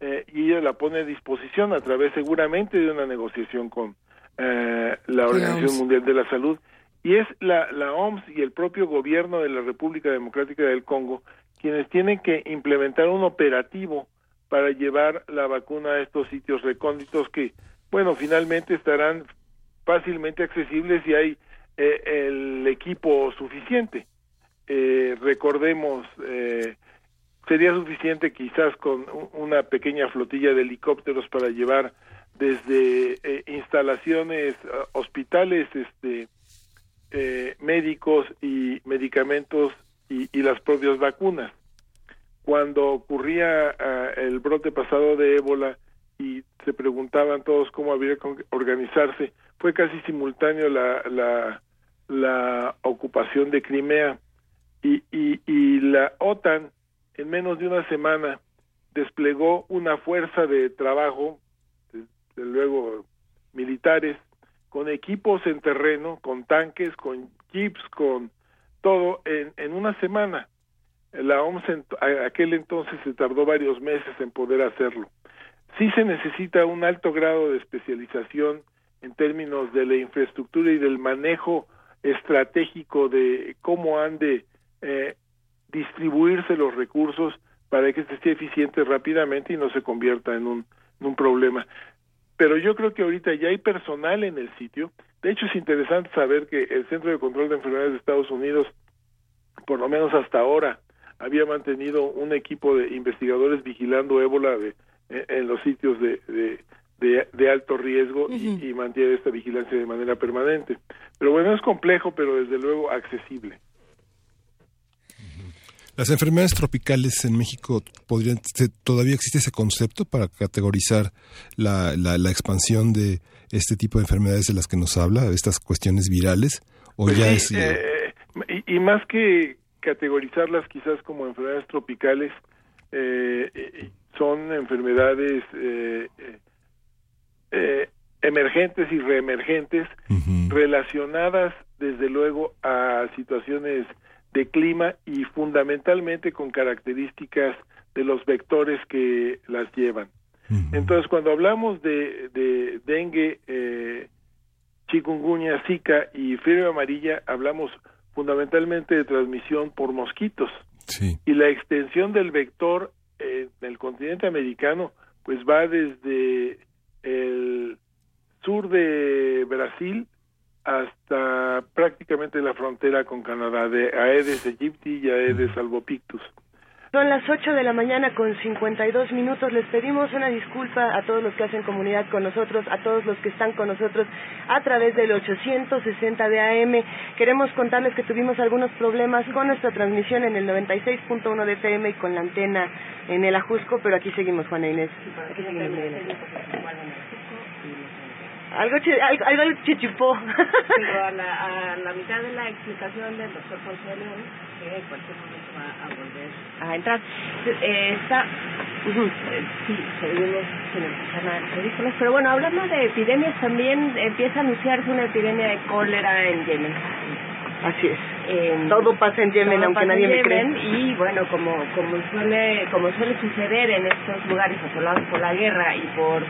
y 0.00 0.50
ella 0.50 0.62
la 0.62 0.72
pone 0.72 1.00
a 1.00 1.04
disposición 1.04 1.74
a 1.74 1.80
través 1.80 2.14
seguramente 2.14 2.78
de 2.78 2.90
una 2.90 3.04
negociación 3.04 3.68
con 3.68 3.94
eh, 4.38 4.96
la 5.06 5.26
Organización 5.26 5.76
Mundial 5.78 6.04
de 6.04 6.14
la 6.14 6.28
Salud 6.30 6.58
y 7.02 7.16
es 7.16 7.26
la, 7.40 7.70
la 7.72 7.92
OMS 7.92 8.22
y 8.28 8.42
el 8.42 8.52
propio 8.52 8.86
gobierno 8.86 9.40
de 9.40 9.48
la 9.48 9.60
República 9.60 10.10
Democrática 10.10 10.62
del 10.62 10.84
Congo 10.84 11.22
quienes 11.60 11.88
tienen 11.88 12.20
que 12.20 12.42
implementar 12.46 13.08
un 13.08 13.24
operativo 13.24 14.08
para 14.48 14.70
llevar 14.70 15.24
la 15.28 15.46
vacuna 15.46 15.90
a 15.90 16.00
estos 16.00 16.28
sitios 16.28 16.62
recónditos 16.62 17.28
que, 17.30 17.52
bueno, 17.90 18.14
finalmente 18.14 18.74
estarán 18.74 19.24
fácilmente 19.84 20.42
accesibles 20.42 21.02
si 21.04 21.14
hay 21.14 21.36
eh, 21.76 22.26
el 22.26 22.66
equipo 22.66 23.32
suficiente. 23.32 24.06
Eh, 24.66 25.16
recordemos, 25.20 26.06
eh, 26.26 26.76
sería 27.46 27.72
suficiente 27.72 28.32
quizás 28.32 28.76
con 28.76 29.06
una 29.32 29.62
pequeña 29.64 30.08
flotilla 30.08 30.52
de 30.52 30.62
helicópteros 30.62 31.28
para 31.28 31.48
llevar 31.48 31.92
desde 32.38 33.18
eh, 33.22 33.42
instalaciones, 33.46 34.54
uh, 34.64 34.98
hospitales, 34.98 35.68
este, 35.74 36.28
eh, 37.10 37.56
médicos 37.60 38.26
y 38.40 38.80
medicamentos 38.84 39.72
y, 40.08 40.28
las 40.42 40.60
propias 40.60 40.98
vacunas. 40.98 41.52
Cuando 42.44 42.88
ocurría 42.88 43.76
uh, 43.78 44.20
el 44.20 44.38
brote 44.38 44.72
pasado 44.72 45.16
de 45.16 45.36
ébola 45.36 45.76
y 46.18 46.42
se 46.64 46.72
preguntaban 46.72 47.42
todos 47.42 47.70
cómo 47.72 47.92
había 47.92 48.16
que 48.16 48.44
organizarse, 48.50 49.32
fue 49.58 49.74
casi 49.74 50.00
simultáneo 50.02 50.68
la, 50.68 51.02
la, 51.10 51.62
la 52.08 52.76
ocupación 52.82 53.50
de 53.50 53.62
Crimea 53.62 54.18
y, 54.82 55.02
y, 55.10 55.40
y 55.46 55.80
la 55.80 56.12
OTAN 56.18 56.70
en 57.14 57.28
menos 57.28 57.58
de 57.58 57.66
una 57.66 57.86
semana 57.88 58.40
desplegó 58.94 59.66
una 59.68 59.98
fuerza 59.98 60.46
de 60.46 60.70
trabajo 60.70 61.38
desde 62.38 62.50
luego 62.50 63.04
militares, 63.52 64.16
con 64.68 64.88
equipos 64.88 65.44
en 65.46 65.60
terreno, 65.60 66.18
con 66.22 66.44
tanques, 66.44 66.94
con 66.96 67.28
jeeps, 67.52 67.82
con 67.90 68.30
todo, 68.80 69.22
en, 69.24 69.52
en 69.56 69.72
una 69.72 69.98
semana. 70.00 70.48
La 71.12 71.42
OMS 71.42 71.68
en 71.68 71.84
aquel 72.24 72.52
entonces 72.54 72.94
se 73.02 73.14
tardó 73.14 73.44
varios 73.44 73.80
meses 73.80 74.14
en 74.20 74.30
poder 74.30 74.62
hacerlo. 74.62 75.08
Sí 75.78 75.90
se 75.92 76.04
necesita 76.04 76.64
un 76.64 76.84
alto 76.84 77.12
grado 77.12 77.50
de 77.50 77.58
especialización 77.58 78.62
en 79.02 79.14
términos 79.14 79.72
de 79.72 79.86
la 79.86 79.96
infraestructura 79.96 80.70
y 80.70 80.78
del 80.78 80.98
manejo 80.98 81.66
estratégico 82.02 83.08
de 83.08 83.56
cómo 83.62 83.98
han 83.98 84.18
de 84.18 84.44
eh, 84.82 85.16
distribuirse 85.72 86.56
los 86.56 86.74
recursos 86.74 87.34
para 87.68 87.92
que 87.92 88.02
este 88.02 88.18
sea 88.18 88.32
eficiente 88.32 88.84
rápidamente 88.84 89.52
y 89.52 89.56
no 89.56 89.70
se 89.70 89.82
convierta 89.82 90.34
en 90.34 90.46
un, 90.46 90.64
en 91.00 91.06
un 91.06 91.16
problema. 91.16 91.66
Pero 92.38 92.56
yo 92.56 92.74
creo 92.76 92.94
que 92.94 93.02
ahorita 93.02 93.34
ya 93.34 93.48
hay 93.48 93.58
personal 93.58 94.24
en 94.24 94.38
el 94.38 94.48
sitio. 94.56 94.92
De 95.22 95.32
hecho, 95.32 95.44
es 95.46 95.56
interesante 95.56 96.08
saber 96.14 96.46
que 96.46 96.62
el 96.62 96.88
Centro 96.88 97.10
de 97.10 97.18
Control 97.18 97.48
de 97.48 97.56
Enfermedades 97.56 97.90
de 97.90 97.98
Estados 97.98 98.30
Unidos, 98.30 98.66
por 99.66 99.80
lo 99.80 99.88
menos 99.88 100.14
hasta 100.14 100.38
ahora, 100.38 100.78
había 101.18 101.44
mantenido 101.44 102.04
un 102.04 102.32
equipo 102.32 102.76
de 102.76 102.94
investigadores 102.94 103.64
vigilando 103.64 104.22
ébola 104.22 104.56
de, 104.56 104.74
eh, 105.10 105.24
en 105.28 105.48
los 105.48 105.60
sitios 105.62 106.00
de, 106.00 106.20
de, 106.28 106.60
de, 107.00 107.28
de 107.32 107.50
alto 107.50 107.76
riesgo 107.76 108.28
y, 108.30 108.68
y 108.68 108.72
mantiene 108.72 109.14
esta 109.14 109.30
vigilancia 109.30 109.76
de 109.76 109.84
manera 109.84 110.14
permanente. 110.14 110.78
Pero 111.18 111.32
bueno, 111.32 111.52
es 111.52 111.60
complejo, 111.60 112.12
pero 112.14 112.36
desde 112.36 112.58
luego 112.58 112.88
accesible. 112.92 113.58
Las 115.98 116.10
enfermedades 116.10 116.54
tropicales 116.54 117.24
en 117.24 117.36
México 117.36 117.82
podrían 118.06 118.38
todavía 118.84 119.14
existe 119.14 119.38
ese 119.38 119.50
concepto 119.50 120.04
para 120.04 120.28
categorizar 120.28 121.10
la, 121.56 121.96
la, 121.96 122.16
la 122.18 122.30
expansión 122.30 122.92
de 122.92 123.18
este 123.50 123.74
tipo 123.74 123.98
de 123.98 124.04
enfermedades 124.04 124.46
de 124.46 124.54
las 124.54 124.68
que 124.68 124.76
nos 124.76 124.96
habla, 124.96 125.22
de 125.24 125.34
estas 125.34 125.58
cuestiones 125.58 126.08
virales, 126.08 126.62
o 126.94 127.06
Pues 127.06 127.18
ya 127.18 127.24
sí, 127.40 127.56
es 127.56 127.60
eh, 127.60 128.12
eh, 128.46 128.62
y, 128.68 128.76
y 128.76 128.78
más 128.78 129.04
que 129.06 129.56
categorizarlas 129.80 130.68
quizás 130.68 131.02
como 131.02 131.26
enfermedades 131.26 131.66
tropicales, 131.66 132.30
eh, 132.92 133.90
son 134.16 134.52
enfermedades 134.52 135.42
eh, 135.56 136.08
emergentes 138.22 138.86
y 138.92 139.00
reemergentes 139.00 139.88
relacionadas 140.46 141.52
desde 141.80 142.08
luego 142.08 142.54
a 142.62 143.08
situaciones 143.16 143.84
de 144.32 144.46
clima 144.46 144.94
y 145.06 145.24
fundamentalmente 145.24 146.32
con 146.32 146.50
características 146.50 147.56
de 147.94 148.04
los 148.04 148.24
vectores 148.26 148.80
que 148.86 149.40
las 149.48 149.70
llevan. 149.74 150.08
Entonces, 150.72 151.06
cuando 151.08 151.30
hablamos 151.30 151.82
de, 151.82 152.30
de 152.32 152.80
dengue, 152.86 153.38
eh, 153.46 154.08
chikungunya, 154.90 155.62
zika 155.66 156.06
y 156.14 156.38
fiebre 156.38 156.66
amarilla, 156.66 157.22
hablamos 157.26 157.70
fundamentalmente 158.14 158.94
de 158.94 159.04
transmisión 159.04 159.70
por 159.70 159.92
mosquitos. 159.92 160.50
Y 161.26 161.34
la 161.34 161.50
extensión 161.50 162.14
del 162.14 162.30
vector 162.30 162.92
en 163.18 163.50
el 163.60 163.76
continente 163.76 164.26
americano, 164.26 164.92
pues 165.22 165.38
va 165.46 165.66
desde 165.66 166.58
el 167.02 167.76
sur 168.42 168.70
de 168.70 169.44
Brasil 169.46 170.06
hasta 170.64 171.62
prácticamente 171.74 172.40
la 172.40 172.54
frontera 172.54 173.04
con 173.04 173.22
Canadá, 173.22 173.68
de 173.68 173.90
Aedes 173.96 174.44
aegypti 174.46 175.00
y 175.02 175.10
Aedes 175.10 175.56
albopictus. 175.56 176.22
Son 176.90 177.06
las 177.06 177.22
8 177.28 177.52
de 177.52 177.62
la 177.64 177.74
mañana 177.74 178.14
con 178.14 178.34
52 178.34 179.12
minutos. 179.12 179.52
Les 179.52 179.66
pedimos 179.66 180.10
una 180.14 180.28
disculpa 180.28 180.96
a 180.96 181.02
todos 181.02 181.22
los 181.22 181.34
que 181.34 181.44
hacen 181.44 181.62
comunidad 181.62 182.08
con 182.08 182.22
nosotros, 182.22 182.64
a 182.70 182.78
todos 182.78 183.04
los 183.04 183.18
que 183.18 183.28
están 183.28 183.52
con 183.52 183.68
nosotros 183.68 184.06
a 184.48 184.62
través 184.62 184.96
del 184.96 185.12
860 185.12 186.28
de 186.30 186.40
AM. 186.40 186.82
Queremos 187.18 187.50
contarles 187.52 187.94
que 187.94 188.04
tuvimos 188.04 188.38
algunos 188.38 188.70
problemas 188.78 189.26
con 189.34 189.48
nuestra 189.48 189.70
transmisión 189.70 190.24
en 190.24 190.36
el 190.36 190.48
96.1 190.48 191.44
de 191.44 191.52
FM 191.52 191.90
y 191.90 191.92
con 191.94 192.14
la 192.14 192.22
antena 192.22 192.66
en 193.08 193.22
el 193.22 193.36
Ajusco, 193.36 193.80
pero 193.82 193.96
aquí 193.96 194.10
seguimos, 194.12 194.46
Juana 194.48 194.68
Inés. 194.68 194.90
Aquí 195.30 195.42
seguimos. 195.42 195.68
Algo, 198.56 198.78
chi- 198.78 198.98
algo, 199.00 199.24
algo 199.26 199.58
chichipó. 199.64 200.16
Pero 200.76 201.04
a 201.04 201.10
la, 201.10 201.72
a 201.72 201.76
la 201.76 201.92
mitad 201.92 202.20
de 202.22 202.32
la 202.32 202.48
explicación 202.48 203.18
del 203.18 203.32
doctor 203.34 203.58
León, 203.98 204.22
que 204.58 204.76
en 204.76 204.82
cualquier 204.88 205.16
momento 205.18 205.50
va 205.54 205.84
a 205.84 205.88
volver 205.88 206.30
a 206.60 206.74
entrar, 206.74 207.00
eh, 207.60 207.96
está... 208.02 208.24
eh, 208.24 209.44
sí, 209.66 209.76
seguimos 210.00 210.44
sin 210.72 210.82
empezar 210.84 211.24
nada 211.24 211.40
de 211.40 211.62
ridículos, 211.62 211.92
pero 211.98 212.12
bueno, 212.12 212.30
hablando 212.30 212.62
de 212.68 212.84
epidemias, 212.86 213.34
también 213.40 213.92
empieza 213.96 214.40
a 214.40 214.42
anunciarse 214.42 214.90
una 214.90 215.04
epidemia 215.04 215.48
de 215.48 215.56
cólera 215.68 216.28
en 216.28 216.46
Yemen. 216.46 216.74
Así 217.64 217.86
es. 217.88 217.98
Todo 218.68 218.94
pasa 218.96 219.22
en 219.22 219.32
Yemen, 219.32 219.62
aunque 219.64 219.84
nadie 219.86 220.04
en 220.04 220.10
me 220.10 220.22
cree. 220.22 220.38
Yemen, 220.44 220.56
Y 220.90 220.94
bueno, 220.94 221.26
como, 221.28 221.54
como, 221.74 221.96
suele, 222.12 222.66
como 222.70 222.90
suele 222.92 223.14
suceder 223.20 223.70
en 223.70 223.86
estos 223.86 224.24
lugares 224.26 224.56
asolados 224.70 225.02
por 225.10 225.20
la 225.20 225.34
guerra 225.34 225.74
y 225.76 225.80
por 225.96 226.22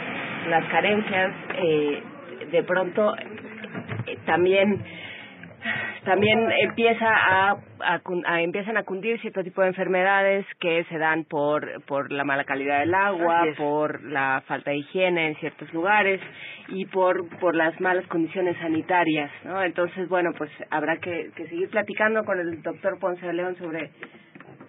las 0.50 0.64
carencias, 0.68 1.32
eh, 1.56 2.02
de 2.50 2.62
pronto 2.64 3.14
eh, 3.16 4.18
también 4.26 4.82
también 6.04 6.50
empieza 6.60 7.06
a, 7.08 7.50
a 7.80 8.00
a- 8.26 8.40
empiezan 8.40 8.76
a 8.76 8.84
cundir 8.84 9.20
cierto 9.20 9.42
tipo 9.42 9.60
de 9.60 9.68
enfermedades 9.68 10.46
que 10.60 10.84
se 10.84 10.98
dan 10.98 11.24
por 11.24 11.84
por 11.84 12.10
la 12.12 12.24
mala 12.24 12.44
calidad 12.44 12.80
del 12.80 12.94
agua, 12.94 13.44
por 13.58 14.02
la 14.04 14.42
falta 14.46 14.70
de 14.70 14.78
higiene 14.78 15.26
en 15.28 15.34
ciertos 15.36 15.70
lugares 15.74 16.20
y 16.68 16.86
por 16.86 17.28
por 17.40 17.54
las 17.54 17.78
malas 17.80 18.06
condiciones 18.06 18.56
sanitarias, 18.58 19.30
¿no? 19.44 19.62
Entonces, 19.62 20.08
bueno, 20.08 20.30
pues 20.38 20.50
habrá 20.70 20.96
que, 20.98 21.30
que 21.36 21.46
seguir 21.48 21.68
platicando 21.70 22.24
con 22.24 22.38
el 22.38 22.62
doctor 22.62 22.98
Ponce 23.00 23.26
de 23.26 23.32
León 23.32 23.56
sobre 23.56 23.90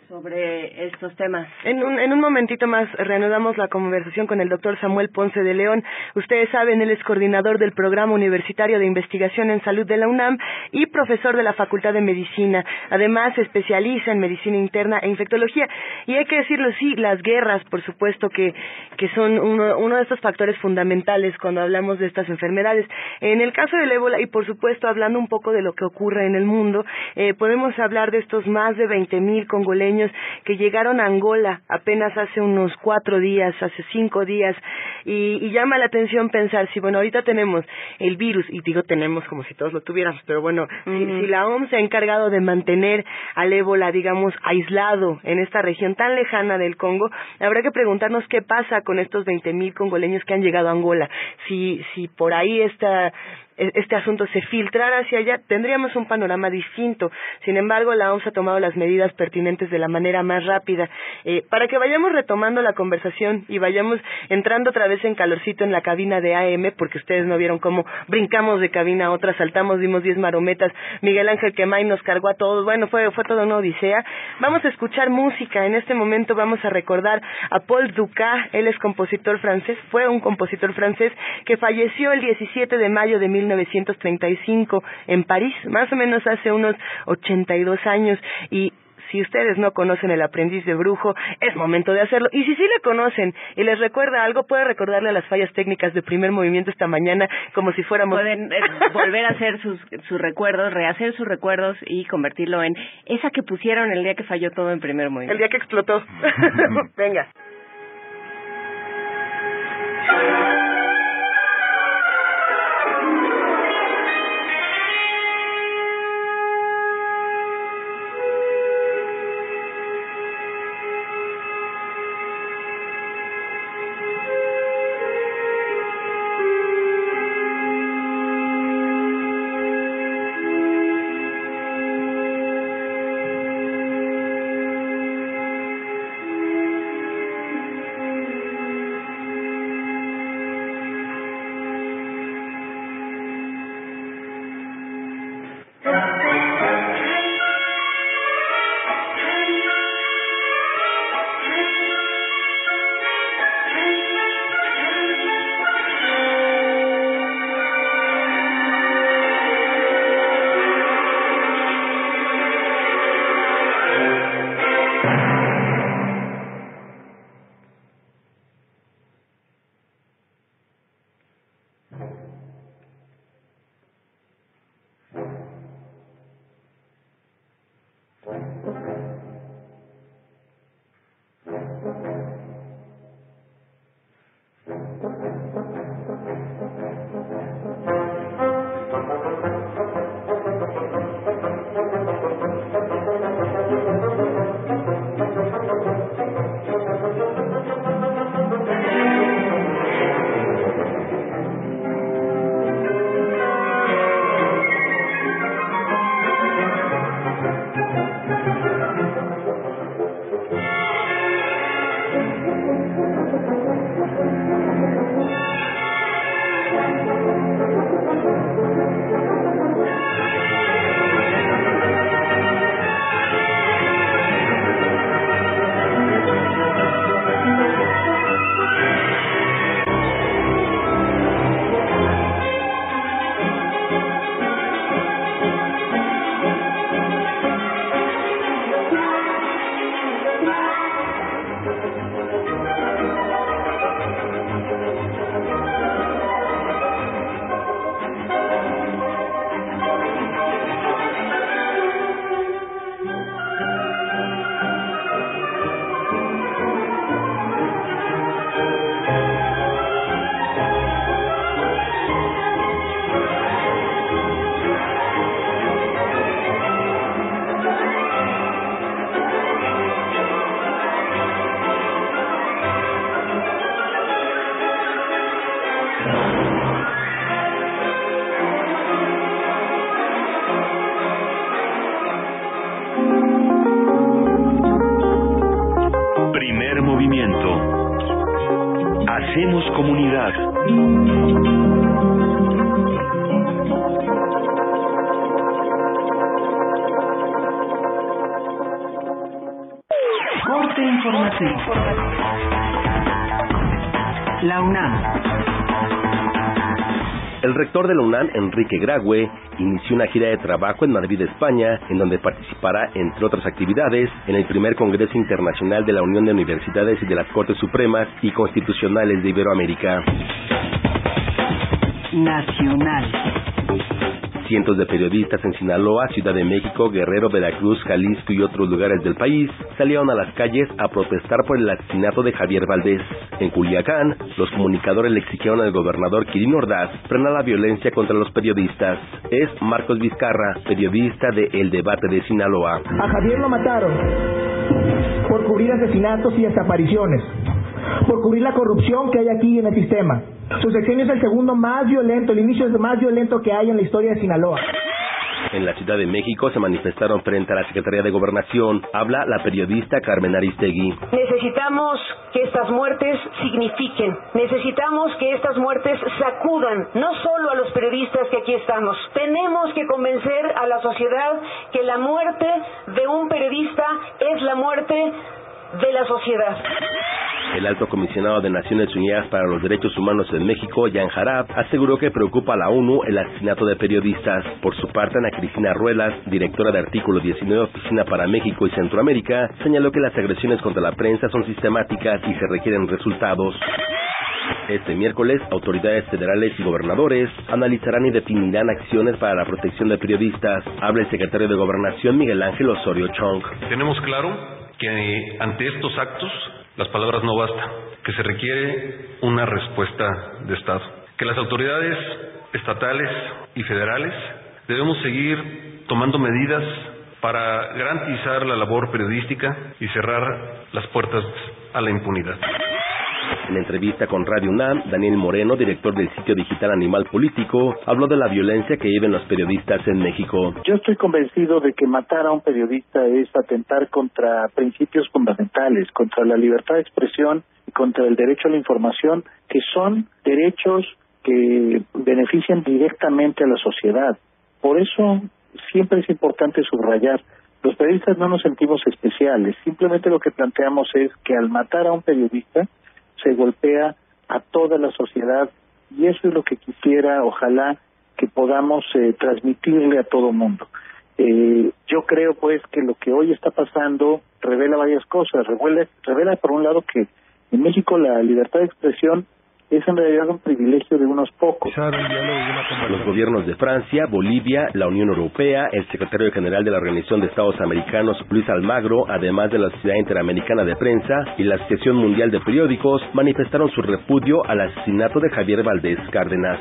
sobre 0.09 0.87
estos 0.87 1.15
temas. 1.15 1.47
En 1.63 1.83
un, 1.83 1.99
en 1.99 2.11
un 2.11 2.19
momentito 2.19 2.65
más 2.65 2.91
reanudamos 2.93 3.55
la 3.57 3.67
conversación 3.67 4.25
con 4.25 4.41
el 4.41 4.49
doctor 4.49 4.75
Samuel 4.81 5.09
Ponce 5.09 5.43
de 5.43 5.53
León. 5.53 5.83
Ustedes 6.15 6.49
saben, 6.49 6.81
él 6.81 6.89
es 6.89 7.01
coordinador 7.03 7.59
del 7.59 7.73
Programa 7.73 8.13
Universitario 8.13 8.79
de 8.79 8.87
Investigación 8.87 9.51
en 9.51 9.63
Salud 9.63 9.85
de 9.85 9.97
la 9.97 10.07
UNAM 10.07 10.39
y 10.71 10.87
profesor 10.87 11.37
de 11.37 11.43
la 11.43 11.53
Facultad 11.53 11.93
de 11.93 12.01
Medicina. 12.01 12.65
Además, 12.89 13.37
especializa 13.37 14.11
en 14.11 14.19
medicina 14.19 14.57
interna 14.57 14.97
e 14.97 15.09
infectología. 15.09 15.69
Y 16.07 16.15
hay 16.15 16.25
que 16.25 16.37
decirlo, 16.37 16.71
sí, 16.79 16.95
las 16.95 17.21
guerras, 17.21 17.63
por 17.65 17.83
supuesto, 17.83 18.29
que, 18.29 18.55
que 18.97 19.09
son 19.09 19.37
uno, 19.37 19.77
uno 19.77 19.95
de 19.95 20.03
estos 20.03 20.19
factores 20.21 20.57
fundamentales 20.57 21.37
cuando 21.37 21.61
hablamos 21.61 21.99
de 21.99 22.07
estas 22.07 22.27
enfermedades. 22.29 22.87
En 23.21 23.41
el 23.41 23.53
caso 23.53 23.77
del 23.77 23.91
ébola, 23.91 24.19
y 24.19 24.25
por 24.25 24.47
supuesto, 24.47 24.87
hablando 24.87 25.19
un 25.19 25.27
poco 25.27 25.51
de 25.51 25.61
lo 25.61 25.73
que 25.73 25.85
ocurre 25.85 26.25
en 26.25 26.33
el 26.33 26.45
mundo, 26.45 26.83
eh, 27.15 27.35
podemos 27.35 27.77
hablar 27.77 28.09
de 28.09 28.17
estos 28.17 28.47
más 28.47 28.75
de 28.75 28.87
20.000 28.87 29.45
congoleños 29.45 29.98
que 30.43 30.57
llegaron 30.57 30.99
a 30.99 31.05
Angola 31.05 31.61
apenas 31.67 32.17
hace 32.17 32.41
unos 32.41 32.75
cuatro 32.81 33.19
días, 33.19 33.55
hace 33.61 33.83
cinco 33.91 34.25
días, 34.25 34.55
y, 35.05 35.39
y 35.41 35.51
llama 35.51 35.77
la 35.77 35.85
atención 35.85 36.29
pensar 36.29 36.69
si, 36.73 36.79
bueno, 36.79 36.99
ahorita 36.99 37.23
tenemos 37.23 37.65
el 37.99 38.17
virus, 38.17 38.45
y 38.49 38.61
digo 38.61 38.83
tenemos 38.83 39.23
como 39.25 39.43
si 39.43 39.53
todos 39.53 39.73
lo 39.73 39.81
tuviéramos, 39.81 40.21
pero 40.25 40.41
bueno, 40.41 40.67
si, 40.85 41.05
si 41.05 41.27
la 41.27 41.47
OMS 41.47 41.69
se 41.69 41.77
ha 41.77 41.79
encargado 41.79 42.29
de 42.29 42.41
mantener 42.41 43.05
al 43.35 43.51
ébola, 43.53 43.91
digamos, 43.91 44.33
aislado 44.43 45.19
en 45.23 45.39
esta 45.39 45.61
región 45.61 45.95
tan 45.95 46.15
lejana 46.15 46.57
del 46.57 46.77
Congo, 46.77 47.09
habrá 47.39 47.61
que 47.61 47.71
preguntarnos 47.71 48.27
qué 48.27 48.41
pasa 48.41 48.81
con 48.81 48.99
estos 48.99 49.25
20.000 49.25 49.73
congoleños 49.73 50.23
que 50.25 50.33
han 50.33 50.41
llegado 50.41 50.69
a 50.69 50.71
Angola. 50.71 51.09
Si, 51.47 51.83
si 51.93 52.07
por 52.07 52.33
ahí 52.33 52.61
esta 52.61 53.11
este 53.59 53.95
asunto 53.95 54.25
se 54.27 54.41
filtrara 54.43 54.99
hacia 54.99 55.19
allá, 55.19 55.39
tendríamos 55.47 55.95
un 55.95 56.07
panorama 56.07 56.49
distinto. 56.49 57.11
Sin 57.45 57.57
embargo, 57.57 57.93
la 57.93 58.13
OMS 58.13 58.27
ha 58.27 58.31
tomado 58.31 58.59
las 58.59 58.75
medidas 58.75 59.11
pertinentes 59.13 59.69
de 59.69 59.79
la 59.79 59.87
manera 59.87 60.23
más 60.23 60.45
rápida. 60.45 60.89
Eh, 61.25 61.43
para 61.49 61.67
que 61.67 61.77
vayamos 61.77 62.11
retomando 62.13 62.61
la 62.61 62.73
conversación 62.73 63.45
y 63.47 63.57
vayamos 63.57 63.99
entrando 64.29 64.69
otra 64.69 64.87
vez 64.87 65.03
en 65.03 65.15
calorcito 65.15 65.63
en 65.63 65.71
la 65.71 65.81
cabina 65.81 66.21
de 66.21 66.35
AM, 66.35 66.73
porque 66.77 66.97
ustedes 66.97 67.25
no 67.25 67.37
vieron 67.37 67.59
cómo 67.59 67.85
brincamos 68.07 68.61
de 68.61 68.69
cabina 68.69 69.07
a 69.07 69.11
otra, 69.11 69.33
saltamos, 69.37 69.79
dimos 69.79 70.03
10 70.03 70.17
marometas, 70.17 70.71
Miguel 71.01 71.29
Ángel 71.29 71.53
Quemay 71.53 71.85
nos 71.85 72.01
cargó 72.03 72.29
a 72.29 72.35
todos, 72.35 72.63
bueno, 72.63 72.87
fue, 72.87 73.09
fue 73.11 73.23
toda 73.23 73.43
una 73.43 73.57
odisea. 73.57 74.03
Vamos 74.39 74.63
a 74.63 74.69
escuchar 74.69 75.09
música, 75.09 75.65
en 75.65 75.75
este 75.75 75.93
momento 75.93 76.35
vamos 76.35 76.63
a 76.63 76.69
recordar 76.69 77.21
a 77.49 77.59
Paul 77.59 77.93
Dukas, 77.93 78.47
él 78.53 78.67
es 78.67 78.77
compositor 78.79 79.39
francés, 79.39 79.77
fue 79.91 80.07
un 80.07 80.19
compositor 80.19 80.73
francés 80.73 81.11
que 81.45 81.57
falleció 81.57 82.11
el 82.13 82.21
17 82.21 82.77
de 82.77 82.89
mayo 82.89 83.19
de 83.19 83.27
1935 83.55 84.83
en 85.07 85.23
París, 85.23 85.53
más 85.65 85.91
o 85.91 85.95
menos 85.95 86.25
hace 86.25 86.51
unos 86.51 86.75
82 87.05 87.79
años 87.85 88.19
y 88.49 88.71
si 89.11 89.21
ustedes 89.21 89.57
no 89.57 89.71
conocen 89.71 90.11
el 90.11 90.21
aprendiz 90.21 90.65
de 90.65 90.75
brujo, 90.75 91.15
es 91.41 91.55
momento 91.55 91.93
de 91.93 92.01
hacerlo. 92.01 92.29
Y 92.31 92.43
si 92.43 92.55
sí 92.55 92.61
le 92.61 92.79
conocen 92.81 93.33
y 93.55 93.63
les 93.63 93.79
recuerda 93.79 94.23
algo, 94.23 94.45
puede 94.45 94.65
recordarle 94.65 95.09
a 95.09 95.13
las 95.13 95.25
fallas 95.25 95.51
técnicas 95.53 95.93
de 95.93 96.01
primer 96.01 96.31
movimiento 96.31 96.69
esta 96.69 96.87
mañana 96.87 97.27
como 97.53 97.71
si 97.73 97.83
fuéramos... 97.83 98.19
Pueden 98.19 98.51
eh, 98.51 98.59
volver 98.93 99.25
a 99.25 99.29
hacer 99.29 99.59
sus, 99.61 99.79
sus 100.07 100.21
recuerdos, 100.21 100.73
rehacer 100.73 101.15
sus 101.15 101.27
recuerdos 101.27 101.77
y 101.85 102.05
convertirlo 102.05 102.63
en 102.63 102.75
esa 103.05 103.29
que 103.31 103.43
pusieron 103.43 103.91
el 103.91 104.03
día 104.03 104.15
que 104.15 104.23
falló 104.23 104.51
todo 104.51 104.71
en 104.71 104.79
primer 104.79 105.09
movimiento. 105.09 105.33
El 105.33 105.39
día 105.39 105.49
que 105.49 105.57
explotó. 105.57 106.03
Venga. 106.97 107.27
De 307.89 307.95
la 307.95 308.01
UNAM, 308.01 308.29
Enrique 308.33 308.77
Grague, 308.77 309.29
inició 309.57 309.95
una 309.95 310.07
gira 310.07 310.27
de 310.29 310.37
trabajo 310.37 310.85
en 310.85 310.91
Madrid, 310.91 311.21
España, 311.21 311.79
en 311.89 311.97
donde 311.97 312.19
participará, 312.19 312.91
entre 312.93 313.25
otras 313.25 313.45
actividades, 313.45 314.09
en 314.27 314.35
el 314.35 314.45
primer 314.45 314.75
Congreso 314.75 315.17
Internacional 315.17 315.85
de 315.85 315.93
la 315.93 316.03
Unión 316.03 316.25
de 316.25 316.31
Universidades 316.31 317.01
y 317.01 317.05
de 317.05 317.15
las 317.15 317.27
Cortes 317.27 317.57
Supremas 317.57 318.07
y 318.21 318.31
Constitucionales 318.31 319.23
de 319.23 319.29
Iberoamérica. 319.29 320.03
Nacional. 322.13 323.11
Cientos 324.47 324.77
de 324.77 324.85
periodistas 324.85 325.43
en 325.43 325.53
Sinaloa, 325.53 326.07
Ciudad 326.09 326.33
de 326.33 326.43
México, 326.43 326.89
Guerrero, 326.89 327.29
Veracruz, 327.29 327.79
Jalisco 327.83 328.33
y 328.33 328.41
otros 328.41 328.67
lugares 328.69 329.03
del 329.03 329.15
país 329.15 329.49
salieron 329.77 330.09
a 330.09 330.15
las 330.15 330.33
calles 330.33 330.67
a 330.77 330.87
protestar 330.87 331.39
por 331.47 331.57
el 331.57 331.69
asesinato 331.69 332.23
de 332.23 332.33
Javier 332.33 332.63
Valdés. 332.67 333.01
En 333.39 333.51
Culiacán, 333.51 334.15
los 334.37 334.49
comunicadores 334.51 335.11
le 335.11 335.19
exigieron 335.19 335.61
al 335.61 335.71
gobernador 335.71 336.25
Kirin 336.25 336.53
Ordaz 336.55 336.89
frenar 337.07 337.31
la 337.31 337.41
violencia 337.41 337.89
contra 337.91 338.13
los 338.13 338.29
periodistas. 338.31 338.99
Es 339.31 339.49
Marcos 339.61 339.97
Vizcarra, 339.97 340.57
periodista 340.67 341.29
de 341.33 341.49
El 341.53 341.69
Debate 341.71 342.09
de 342.09 342.21
Sinaloa. 342.23 342.81
A 342.99 343.07
Javier 343.07 343.39
lo 343.39 343.47
mataron 343.47 343.91
por 345.29 345.45
cubrir 345.45 345.71
asesinatos 345.71 346.33
y 346.37 346.41
desapariciones, 346.41 347.23
por 348.07 348.21
cubrir 348.21 348.43
la 348.43 348.53
corrupción 348.53 349.09
que 349.09 349.19
hay 349.19 349.29
aquí 349.29 349.59
en 349.59 349.67
el 349.67 349.75
sistema. 349.75 350.21
Su 350.61 350.69
sexenio 350.71 351.05
es 351.05 351.11
el 351.11 351.21
segundo 351.21 351.55
más 351.55 351.87
violento, 351.87 352.33
el 352.33 352.39
inicio 352.39 352.67
es 352.67 352.73
el 352.73 352.79
más 352.79 352.99
violento 352.99 353.41
que 353.41 353.53
hay 353.53 353.69
en 353.69 353.77
la 353.77 353.83
historia 353.83 354.15
de 354.15 354.19
Sinaloa. 354.19 354.59
En 355.51 355.65
la 355.65 355.73
Ciudad 355.73 355.97
de 355.97 356.05
México 356.05 356.51
se 356.51 356.59
manifestaron 356.59 357.23
frente 357.23 357.51
a 357.53 357.55
la 357.55 357.65
Secretaría 357.65 358.03
de 358.03 358.11
Gobernación. 358.11 358.83
Habla 358.93 359.25
la 359.25 359.41
periodista 359.41 359.99
Carmen 359.99 360.35
Aristegui. 360.35 360.93
Necesitamos 361.11 361.99
que 362.31 362.43
estas 362.43 362.69
muertes 362.69 363.19
signifiquen, 363.41 364.15
necesitamos 364.35 365.15
que 365.15 365.33
estas 365.33 365.57
muertes 365.57 365.99
sacudan 366.19 366.89
no 366.93 367.15
solo 367.23 367.49
a 367.49 367.55
los 367.55 367.71
periodistas 367.71 368.27
que 368.29 368.37
aquí 368.37 368.53
estamos, 368.53 368.95
tenemos 369.15 369.73
que 369.73 369.87
convencer 369.87 370.53
a 370.55 370.67
la 370.67 370.79
sociedad 370.81 371.41
que 371.71 371.81
la 371.81 371.97
muerte 371.97 372.47
de 372.87 373.07
un 373.07 373.27
periodista 373.27 373.85
es 374.19 374.41
la 374.43 374.53
muerte 374.53 375.13
de 375.77 375.93
la 375.93 376.05
sociedad. 376.05 376.57
El 377.55 377.65
alto 377.65 377.87
comisionado 377.87 378.41
de 378.41 378.49
Naciones 378.49 378.95
Unidas 378.95 379.27
para 379.27 379.47
los 379.47 379.61
Derechos 379.61 379.95
Humanos 379.97 380.27
en 380.33 380.45
México, 380.45 380.87
Jan 380.91 381.09
Harab, 381.13 381.47
aseguró 381.55 381.97
que 381.97 382.11
preocupa 382.11 382.53
a 382.53 382.57
la 382.57 382.69
ONU 382.69 383.01
el 383.03 383.17
asesinato 383.17 383.65
de 383.65 383.75
periodistas. 383.75 384.45
Por 384.61 384.75
su 384.75 384.87
parte, 384.89 385.17
Ana 385.17 385.31
Cristina 385.31 385.73
Ruelas, 385.73 386.13
directora 386.27 386.71
de 386.71 386.79
Artículo 386.79 387.19
19 387.19 387.63
Oficina 387.63 388.05
para 388.05 388.27
México 388.27 388.67
y 388.67 388.71
Centroamérica, 388.71 389.49
señaló 389.63 389.91
que 389.91 389.99
las 389.99 390.15
agresiones 390.15 390.61
contra 390.61 390.81
la 390.81 390.91
prensa 390.91 391.27
son 391.29 391.45
sistemáticas 391.45 392.21
y 392.27 392.33
se 392.33 392.47
requieren 392.49 392.87
resultados. 392.87 393.55
Este 394.67 394.95
miércoles, 394.95 395.41
autoridades 395.51 396.05
federales 396.05 396.53
y 396.59 396.63
gobernadores 396.63 397.29
analizarán 397.47 398.05
y 398.05 398.11
definirán 398.11 398.69
acciones 398.69 399.17
para 399.17 399.33
la 399.35 399.45
protección 399.45 399.89
de 399.89 399.97
periodistas. 399.97 400.63
Habla 400.81 401.03
el 401.03 401.09
secretario 401.09 401.47
de 401.47 401.55
Gobernación, 401.55 402.17
Miguel 402.17 402.41
Ángel 402.41 402.69
Osorio 402.69 403.07
Chong. 403.07 403.43
Tenemos 403.69 403.99
claro 404.01 404.59
que 404.79 405.37
ante 405.39 405.67
estos 405.67 405.97
actos 405.97 406.31
las 406.77 406.87
palabras 406.87 407.23
no 407.23 407.35
bastan, 407.35 407.69
que 408.03 408.13
se 408.13 408.23
requiere 408.23 409.17
una 409.21 409.45
respuesta 409.45 410.05
de 410.45 410.55
Estado, 410.55 410.81
que 411.17 411.25
las 411.25 411.37
autoridades 411.37 411.97
estatales 412.53 413.09
y 413.55 413.63
federales 413.63 414.13
debemos 414.67 414.97
seguir 415.01 415.83
tomando 415.87 416.17
medidas 416.17 416.63
para 417.21 417.73
garantizar 417.73 418.45
la 418.45 418.55
labor 418.55 418.91
periodística 418.91 419.55
y 419.79 419.87
cerrar 419.89 420.65
las 420.71 420.87
puertas 420.87 421.25
a 421.73 421.81
la 421.81 421.89
impunidad. 421.89 422.37
En 423.49 423.57
entrevista 423.57 424.07
con 424.07 424.25
Radio 424.25 424.49
UNAM, 424.49 424.89
Daniel 424.91 425.17
Moreno, 425.17 425.55
director 425.55 425.95
del 425.95 426.09
sitio 426.15 426.35
digital 426.35 426.71
Animal 426.71 427.05
Político, 427.11 427.75
habló 427.85 428.07
de 428.07 428.15
la 428.15 428.27
violencia 428.27 428.77
que 428.77 428.87
viven 428.87 429.11
los 429.11 429.23
periodistas 429.23 429.87
en 429.87 429.99
México. 429.99 430.53
Yo 430.65 430.75
estoy 430.75 430.95
convencido 430.95 431.59
de 431.59 431.73
que 431.73 431.87
matar 431.87 432.25
a 432.25 432.31
un 432.31 432.41
periodista 432.41 433.05
es 433.05 433.27
atentar 433.35 433.89
contra 433.89 434.47
principios 434.53 435.09
fundamentales, 435.09 435.91
contra 435.91 436.25
la 436.25 436.37
libertad 436.37 436.75
de 436.75 436.81
expresión 436.81 437.43
y 437.67 437.71
contra 437.71 438.05
el 438.05 438.15
derecho 438.15 438.47
a 438.47 438.51
la 438.51 438.57
información, 438.57 439.23
que 439.47 439.59
son 439.73 440.07
derechos 440.23 440.85
que 441.23 441.81
benefician 441.93 442.63
directamente 442.63 443.43
a 443.43 443.47
la 443.47 443.57
sociedad. 443.57 444.17
Por 444.61 444.79
eso 444.79 445.21
siempre 445.71 446.01
es 446.01 446.09
importante 446.09 446.61
subrayar 446.63 447.21
los 447.61 447.75
periodistas 447.75 448.17
no 448.17 448.29
nos 448.29 448.41
sentimos 448.41 448.81
especiales, 448.85 449.55
simplemente 449.65 450.09
lo 450.09 450.19
que 450.19 450.31
planteamos 450.31 450.89
es 450.93 451.11
que 451.25 451.35
al 451.35 451.49
matar 451.49 451.87
a 451.87 451.91
un 451.91 452.01
periodista 452.01 452.67
se 453.23 453.33
golpea 453.33 453.95
a 454.27 454.39
toda 454.39 454.77
la 454.77 454.91
sociedad 454.91 455.49
y 455.95 456.05
eso 456.05 456.27
es 456.27 456.33
lo 456.33 456.43
que 456.43 456.57
quisiera, 456.57 457.23
ojalá, 457.23 457.77
que 458.17 458.27
podamos 458.27 458.85
eh, 458.95 459.13
transmitirle 459.17 459.97
a 459.97 460.03
todo 460.03 460.31
mundo. 460.31 460.67
Eh, 461.17 461.71
yo 461.87 462.03
creo 462.05 462.33
pues 462.33 462.61
que 462.71 462.81
lo 462.81 462.95
que 462.95 463.11
hoy 463.11 463.31
está 463.31 463.51
pasando 463.51 464.21
revela 464.41 464.77
varias 464.77 465.05
cosas, 465.05 465.45
revela, 465.47 465.87
revela 466.03 466.35
por 466.35 466.51
un 466.51 466.63
lado 466.63 466.81
que 466.81 467.07
en 467.51 467.61
México 467.61 467.97
la 467.97 468.21
libertad 468.21 468.59
de 468.59 468.65
expresión 468.65 469.25
es 469.69 469.87
en 469.87 469.95
realidad 469.95 470.29
un 470.29 470.39
privilegio 470.39 470.97
de 470.97 471.05
unos 471.05 471.29
pocos. 471.39 471.71
Los 472.89 473.05
gobiernos 473.05 473.45
de 473.45 473.55
Francia, 473.55 474.05
Bolivia, 474.09 474.69
la 474.73 474.87
Unión 474.87 475.09
Europea, 475.09 475.69
el 475.71 475.87
secretario 475.87 476.31
general 476.31 476.63
de 476.63 476.71
la 476.71 476.77
Organización 476.77 477.21
de 477.21 477.27
Estados 477.27 477.59
Americanos, 477.61 478.17
Luis 478.29 478.47
Almagro, 478.49 479.05
además 479.09 479.51
de 479.51 479.59
la 479.59 479.69
Sociedad 479.69 479.95
Interamericana 479.95 480.63
de 480.63 480.75
Prensa 480.75 481.35
y 481.37 481.43
la 481.43 481.55
Asociación 481.55 481.97
Mundial 481.97 482.31
de 482.31 482.39
Periódicos, 482.39 483.01
manifestaron 483.13 483.69
su 483.71 483.81
repudio 483.81 484.43
al 484.45 484.61
asesinato 484.61 485.19
de 485.19 485.29
Javier 485.29 485.63
Valdés 485.63 485.99
Cárdenas. 486.11 486.59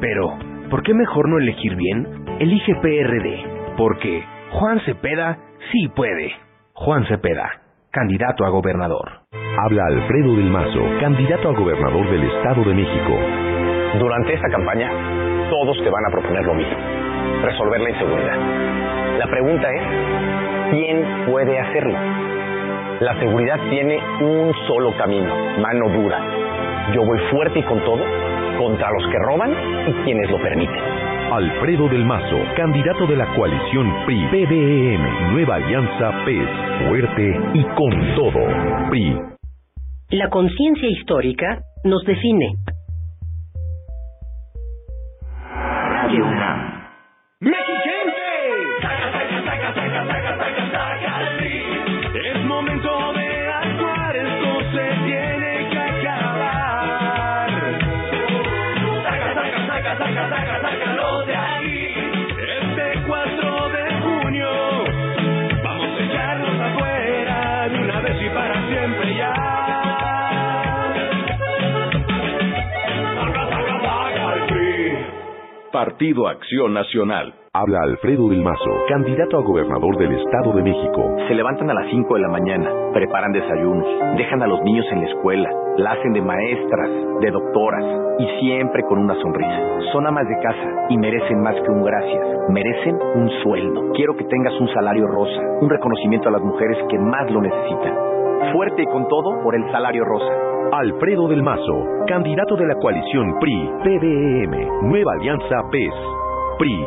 Pero, 0.00 0.38
¿por 0.70 0.82
qué 0.82 0.92
mejor 0.92 1.28
no 1.28 1.38
elegir 1.38 1.76
bien? 1.76 2.06
Elige 2.38 2.74
PRD, 2.76 3.76
porque 3.76 4.22
Juan 4.52 4.80
Cepeda 4.80 5.38
sí 5.72 5.88
puede. 5.94 6.32
Juan 6.74 7.06
Cepeda, 7.06 7.50
candidato 7.90 8.44
a 8.44 8.50
gobernador. 8.50 9.20
Habla 9.58 9.86
Alfredo 9.86 10.36
del 10.36 10.50
Mazo, 10.50 10.82
candidato 11.00 11.48
a 11.48 11.54
gobernador 11.54 12.10
del 12.10 12.22
Estado 12.24 12.64
de 12.64 12.74
México. 12.74 13.18
Durante 13.98 14.34
esta 14.34 14.48
campaña, 14.48 14.90
todos 15.50 15.76
te 15.82 15.90
van 15.90 16.06
a 16.06 16.10
proponer 16.10 16.44
lo 16.44 16.54
mismo, 16.54 16.76
resolver 17.42 17.80
la 17.80 17.90
inseguridad. 17.90 18.38
La 19.18 19.26
pregunta 19.26 19.68
es, 19.68 19.82
¿quién 20.70 21.26
puede 21.26 21.58
hacerlo? 21.58 21.98
La 23.00 23.18
seguridad 23.18 23.58
tiene 23.68 23.98
un 24.20 24.54
solo 24.66 24.96
camino, 24.96 25.34
mano 25.58 25.88
dura. 25.90 26.18
Yo 26.94 27.04
voy 27.04 27.18
fuerte 27.30 27.58
y 27.58 27.62
con 27.64 27.84
todo 27.84 28.02
contra 28.58 28.90
los 28.92 29.06
que 29.10 29.18
roban 29.18 29.50
y 29.88 29.92
quienes 30.04 30.30
lo 30.30 30.40
permiten. 30.40 30.76
Alfredo 31.32 31.88
del 31.88 32.04
Mazo, 32.04 32.38
candidato 32.56 33.06
de 33.06 33.16
la 33.16 33.34
coalición 33.34 34.04
PRI, 34.04 34.26
PBM, 34.30 35.32
Nueva 35.32 35.54
Alianza 35.56 36.24
PES, 36.24 36.88
fuerte 36.88 37.40
y 37.54 37.62
con 37.74 38.14
todo. 38.16 38.90
PRI. 38.90 39.16
La 40.10 40.28
conciencia 40.28 40.88
histórica 40.88 41.60
nos 41.84 42.04
define. 42.04 42.52
Radio 46.10 46.24
UNAM. 46.26 47.79
Partido 76.00 76.28
Acción 76.28 76.72
Nacional. 76.72 77.34
Habla 77.52 77.80
Alfredo 77.82 78.30
del 78.30 78.40
Mazo, 78.40 78.70
candidato 78.88 79.36
a 79.36 79.42
gobernador 79.42 79.98
del 79.98 80.12
Estado 80.12 80.50
de 80.54 80.62
México. 80.62 81.04
Se 81.28 81.34
levantan 81.34 81.68
a 81.68 81.74
las 81.74 81.90
5 81.90 82.14
de 82.14 82.20
la 82.22 82.28
mañana, 82.28 82.70
preparan 82.94 83.32
desayunos, 83.32 84.16
dejan 84.16 84.40
a 84.40 84.46
los 84.46 84.62
niños 84.62 84.86
en 84.92 85.02
la 85.02 85.08
escuela, 85.10 85.50
la 85.76 85.90
hacen 85.90 86.14
de 86.14 86.22
maestras, 86.22 86.88
de 87.20 87.30
doctoras 87.30 87.84
y 88.18 88.40
siempre 88.40 88.82
con 88.84 88.98
una 88.98 89.14
sonrisa. 89.20 89.92
Son 89.92 90.06
amas 90.06 90.26
de 90.26 90.40
casa 90.40 90.86
y 90.88 90.96
merecen 90.96 91.42
más 91.42 91.56
que 91.56 91.70
un 91.70 91.84
gracias, 91.84 92.26
merecen 92.48 92.96
un 93.16 93.28
sueldo. 93.42 93.92
Quiero 93.92 94.16
que 94.16 94.24
tengas 94.24 94.58
un 94.58 94.68
salario 94.72 95.06
rosa, 95.06 95.42
un 95.60 95.68
reconocimiento 95.68 96.30
a 96.30 96.32
las 96.32 96.40
mujeres 96.40 96.78
que 96.88 96.98
más 96.98 97.30
lo 97.30 97.42
necesitan. 97.42 98.54
Fuerte 98.54 98.84
y 98.84 98.86
con 98.86 99.06
todo 99.06 99.42
por 99.42 99.54
el 99.54 99.70
salario 99.70 100.06
rosa. 100.06 100.49
Alfredo 100.72 101.26
del 101.28 101.42
Mazo, 101.42 102.04
candidato 102.06 102.54
de 102.54 102.66
la 102.66 102.74
coalición 102.76 103.38
PRI, 103.40 103.70
PBM, 103.82 104.88
Nueva 104.88 105.12
Alianza 105.14 105.62
PES, 105.72 105.94
PRI. 106.58 106.86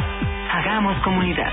Hagamos 0.52 0.97
comunidad. 1.02 1.52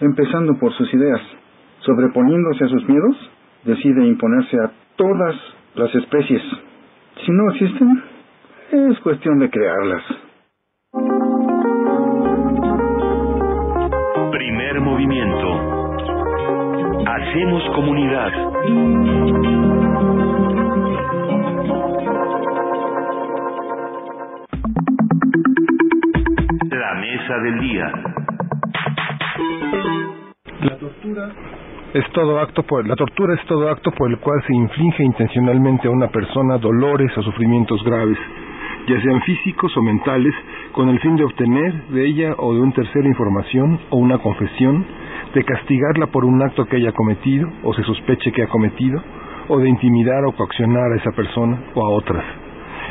empezando 0.00 0.58
por 0.58 0.72
sus 0.74 0.92
ideas. 0.94 1.20
Sobreponiéndose 1.80 2.64
a 2.64 2.68
sus 2.68 2.88
miedos, 2.88 3.30
decide 3.64 4.06
imponerse 4.06 4.56
a 4.58 4.70
todas 4.96 5.34
las 5.74 5.94
especies. 5.94 6.42
Si 7.24 7.32
no 7.32 7.50
existen, 7.50 8.02
es 8.70 8.98
cuestión 9.00 9.38
de 9.38 9.50
crearlas. 9.50 10.02
Primer 14.30 14.80
movimiento. 14.80 15.77
Hacemos 17.06 17.62
comunidad. 17.74 18.32
La 26.70 26.94
mesa 26.94 27.38
del 27.42 27.60
día. 27.60 27.92
La 30.60 30.78
tortura 30.78 31.32
es 31.94 32.04
todo 32.12 32.38
acto 32.38 32.62
por 32.64 32.86
la 32.86 32.96
tortura 32.96 33.34
es 33.34 33.46
todo 33.46 33.70
acto 33.70 33.90
por 33.92 34.10
el 34.10 34.18
cual 34.18 34.42
se 34.46 34.54
inflige 34.54 35.02
intencionalmente 35.02 35.88
a 35.88 35.90
una 35.90 36.08
persona 36.08 36.58
dolores 36.58 37.16
o 37.16 37.22
sufrimientos 37.22 37.82
graves, 37.82 38.18
ya 38.86 39.00
sean 39.00 39.22
físicos 39.22 39.74
o 39.76 39.82
mentales, 39.82 40.34
con 40.72 40.90
el 40.90 41.00
fin 41.00 41.16
de 41.16 41.24
obtener 41.24 41.88
de 41.88 42.06
ella 42.06 42.34
o 42.36 42.52
de 42.54 42.60
un 42.60 42.72
tercero 42.72 43.08
información 43.08 43.80
o 43.90 43.96
una 43.96 44.18
confesión, 44.18 44.84
de 45.34 45.44
castigarla 45.44 46.06
por 46.06 46.24
un 46.24 46.42
acto 46.42 46.64
que 46.66 46.76
haya 46.76 46.92
cometido 46.92 47.48
o 47.62 47.74
se 47.74 47.82
sospeche 47.82 48.32
que 48.32 48.42
ha 48.42 48.48
cometido, 48.48 49.00
o 49.48 49.58
de 49.58 49.68
intimidar 49.68 50.24
o 50.24 50.32
coaccionar 50.32 50.92
a 50.92 50.96
esa 50.96 51.12
persona 51.12 51.58
o 51.74 51.84
a 51.84 51.90
otras. 51.90 52.24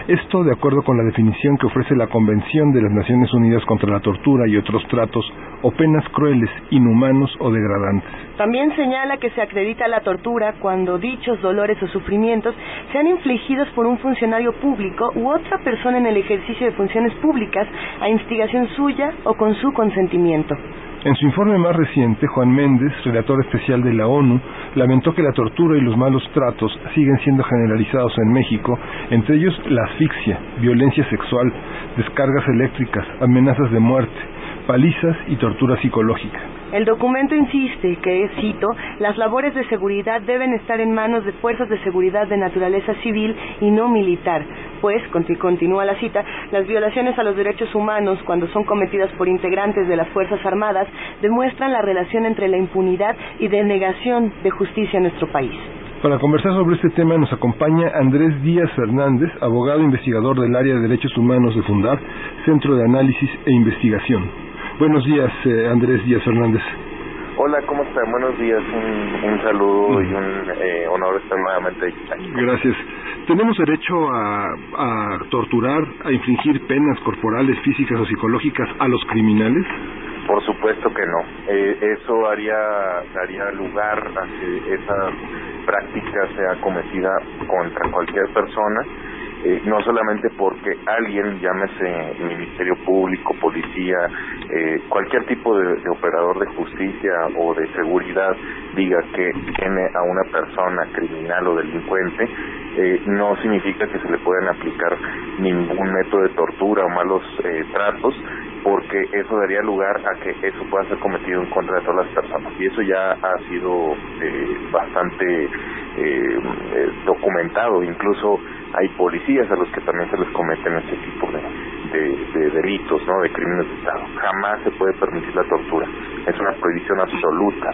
Esto 0.08 0.44
de 0.44 0.54
acuerdo 0.54 0.84
con 0.84 0.96
la 0.96 1.04
definición 1.04 1.58
que 1.58 1.66
ofrece 1.66 1.96
la 1.96 2.08
Convención 2.08 2.72
de 2.72 2.82
las 2.82 2.92
Naciones 2.92 3.34
Unidas 3.34 3.66
contra 3.66 3.92
la 3.92 4.00
Tortura 4.00 4.48
y 4.48 4.56
otros 4.56 4.82
tratos 4.88 5.26
o 5.62 5.72
penas 5.72 6.08
crueles, 6.14 6.50
inhumanos 6.70 7.30
o 7.40 7.52
degradantes. 7.52 8.10
También 8.38 8.74
señala 8.76 9.18
que 9.18 9.32
se 9.32 9.42
acredita 9.42 9.88
la 9.88 10.02
tortura 10.02 10.54
cuando 10.62 10.98
dichos 10.98 11.42
dolores 11.42 11.82
o 11.84 11.88
sufrimientos 11.88 12.56
sean 12.94 13.08
infligidos 13.08 13.68
por 13.70 13.86
un 13.86 13.98
funcionario 13.98 14.54
público 14.54 15.12
u 15.16 15.30
otra 15.30 15.58
persona 15.58 15.98
en 15.98 16.06
el 16.06 16.18
ejercicio 16.18 16.68
de 16.68 16.74
funciones 16.74 17.14
públicas 17.16 17.68
a 18.00 18.08
instigación 18.08 18.70
suya 18.78 19.12
o 19.26 19.34
con 19.34 19.56
su 19.56 19.74
consentimiento. 19.74 20.56
En 21.04 21.16
su 21.16 21.26
informe 21.26 21.58
más 21.60 21.76
reciente, 21.76 22.26
Juan 22.26 22.52
Méndez, 22.52 22.92
relator 23.06 23.40
especial 23.46 23.84
de 23.84 23.94
la 23.94 24.08
ONU, 24.08 24.42
lamentó 24.76 25.14
que 25.14 25.22
la 25.22 25.32
tortura 25.32 25.78
y 25.78 25.82
los 25.82 25.96
malos 25.96 26.28
tratos 26.34 26.72
siguen 26.96 27.18
siendo 27.20 27.44
generalizados 27.44 28.18
en 28.18 28.34
México, 28.34 28.78
entre 29.12 29.36
ellos 29.36 29.54
la 29.70 29.84
asfixia, 29.84 30.40
violencia 30.60 31.08
sexual, 31.10 31.54
descargas 31.98 32.48
eléctricas, 32.48 33.06
amenazas 33.22 33.72
de 33.72 33.80
muerte, 33.80 34.20
palizas 34.66 35.16
y 35.28 35.36
tortura 35.36 35.80
psicológica. 35.82 36.40
El 36.74 36.84
documento 36.84 37.34
insiste 37.34 37.96
que, 38.04 38.30
cito, 38.42 38.76
las 39.00 39.18
labores 39.18 39.56
de 39.56 39.66
seguridad 39.70 40.22
deben 40.22 40.54
estar 40.54 40.82
en 40.82 40.94
manos 40.94 41.24
de 41.24 41.32
fuerzas 41.34 41.70
de 41.70 41.82
seguridad 41.84 42.28
de 42.28 42.38
naturaleza 42.38 42.94
civil 43.04 43.34
y 43.62 43.72
no 43.72 43.88
militar, 43.88 44.44
pues, 44.82 45.02
continúa 45.40 45.86
la 45.86 45.96
cita, 46.00 46.24
las 46.52 46.68
violaciones 46.68 47.18
a 47.18 47.24
los 47.24 47.36
derechos 47.36 47.74
humanos 47.76 48.20
cuando 48.26 48.48
son 48.50 48.64
cometidas 48.64 49.12
por 49.18 49.28
integrantes 49.28 49.88
de 49.88 49.96
las 49.96 50.08
Fuerzas 50.10 50.44
Armadas 50.46 50.88
demuestran 51.22 51.72
la 51.72 51.82
relación 51.82 52.26
entre 52.26 52.48
la 52.48 52.58
impunidad 52.58 53.16
y 53.40 53.48
denegación 53.48 54.34
de 54.44 54.50
justicia 54.50 54.98
en 54.98 55.04
nuestro 55.04 55.28
país. 55.32 55.54
Para 56.02 56.20
conversar 56.20 56.54
sobre 56.54 56.76
este 56.76 56.92
tema 56.92 57.18
nos 57.18 57.34
acompaña 57.34 57.92
Andrés 57.96 58.42
Díaz 58.44 58.72
Fernández, 58.76 59.32
abogado 59.42 59.82
investigador 59.82 60.40
del 60.40 60.56
área 60.56 60.76
de 60.76 60.82
derechos 60.82 61.16
humanos 61.18 61.56
de 61.56 61.64
Fundar, 61.64 62.00
Centro 62.46 62.76
de 62.76 62.84
Análisis 62.84 63.30
e 63.46 63.52
Investigación. 63.52 64.30
Buenos 64.78 65.04
días, 65.06 65.32
eh, 65.46 65.68
Andrés 65.72 66.06
Díaz 66.06 66.24
Fernández. 66.24 66.62
Hola, 67.40 67.62
¿cómo 67.68 67.84
están? 67.84 68.10
Buenos 68.10 68.36
días, 68.40 68.60
un, 68.74 69.30
un 69.32 69.42
saludo 69.44 70.02
y 70.02 70.12
un 70.12 70.52
eh, 70.60 70.88
honor 70.90 71.22
estar 71.22 71.38
nuevamente 71.38 71.86
aquí. 71.86 72.32
Gracias. 72.34 72.76
¿Tenemos 73.28 73.56
derecho 73.60 74.10
a, 74.10 74.56
a 74.76 75.20
torturar, 75.30 75.84
a 76.04 76.12
infligir 76.12 76.66
penas 76.66 77.00
corporales, 77.02 77.60
físicas 77.60 78.00
o 78.00 78.06
psicológicas 78.08 78.68
a 78.80 78.88
los 78.88 79.06
criminales? 79.06 79.64
Por 80.26 80.44
supuesto 80.46 80.90
que 80.90 81.06
no. 81.06 81.20
Eh, 81.48 81.96
eso 82.00 82.28
haría, 82.28 82.58
daría 83.14 83.52
lugar 83.52 84.12
a 84.18 84.26
que 84.40 84.74
esa 84.74 85.12
práctica 85.68 86.28
sea 86.36 86.60
cometida 86.60 87.12
contra 87.48 87.92
cualquier 87.92 88.34
persona 88.34 88.82
eh, 89.48 89.62
no 89.64 89.82
solamente 89.82 90.30
porque 90.38 90.78
alguien, 90.86 91.40
llámese 91.40 92.16
Ministerio 92.20 92.76
Público, 92.84 93.34
policía, 93.40 93.96
eh, 94.50 94.82
cualquier 94.90 95.26
tipo 95.26 95.58
de, 95.58 95.90
operador 95.90 96.38
de 96.40 96.48
justicia 96.48 97.14
o 97.38 97.54
de 97.54 97.66
seguridad 97.72 98.36
diga 98.76 99.02
que 99.16 99.32
tiene 99.56 99.88
a 99.96 100.04
una 100.04 100.24
persona 100.34 100.86
criminal 100.92 101.48
o 101.48 101.56
delincuente, 101.56 102.28
eh, 102.76 103.02
no 103.06 103.38
significa 103.38 103.88
que 103.88 104.00
se 104.00 104.12
le 104.12 104.18
puedan 104.18 104.50
aplicar 104.50 104.98
ningún 105.40 105.94
método 105.94 106.24
de 106.24 106.30
tortura 106.36 106.84
o 106.84 106.90
malos 106.90 107.24
tratos, 107.72 108.22
porque 108.66 109.02
eso 109.14 109.38
daría 109.38 109.62
lugar 109.62 109.96
a 109.96 110.20
que 110.20 110.32
eso 110.46 110.62
pueda 110.70 110.84
ser 110.90 111.00
cometido 111.00 111.42
en 111.42 111.50
contra 111.52 111.80
de 111.80 111.86
todas 111.86 112.06
las 112.06 112.16
personas. 112.16 112.52
Y 112.60 112.66
eso 112.66 112.82
ya 112.82 113.12
ha 113.12 113.38
sido 113.48 113.96
bastante 114.74 115.50
documentado, 117.06 117.84
incluso 117.84 118.40
hay 118.74 118.88
policías 118.90 119.50
a 119.50 119.56
los 119.56 119.68
que 119.70 119.82
también 119.82 120.10
se 120.12 120.18
les 120.18 120.30
cometen 120.30 120.78
este 120.78 120.96
tipo 120.98 121.32
de, 121.32 122.50
delitos, 122.50 123.02
¿no? 123.08 123.22
De 123.22 123.32
crímenes 123.32 123.68
de 123.68 123.76
Estado. 123.76 124.06
Jamás 124.16 124.62
se 124.64 124.72
puede 124.72 124.94
permitir 124.94 125.36
la 125.36 125.44
tortura. 125.44 125.88
Es 126.28 126.40
una 126.40 126.54
prohibición 126.54 127.00
absoluta. 127.00 127.72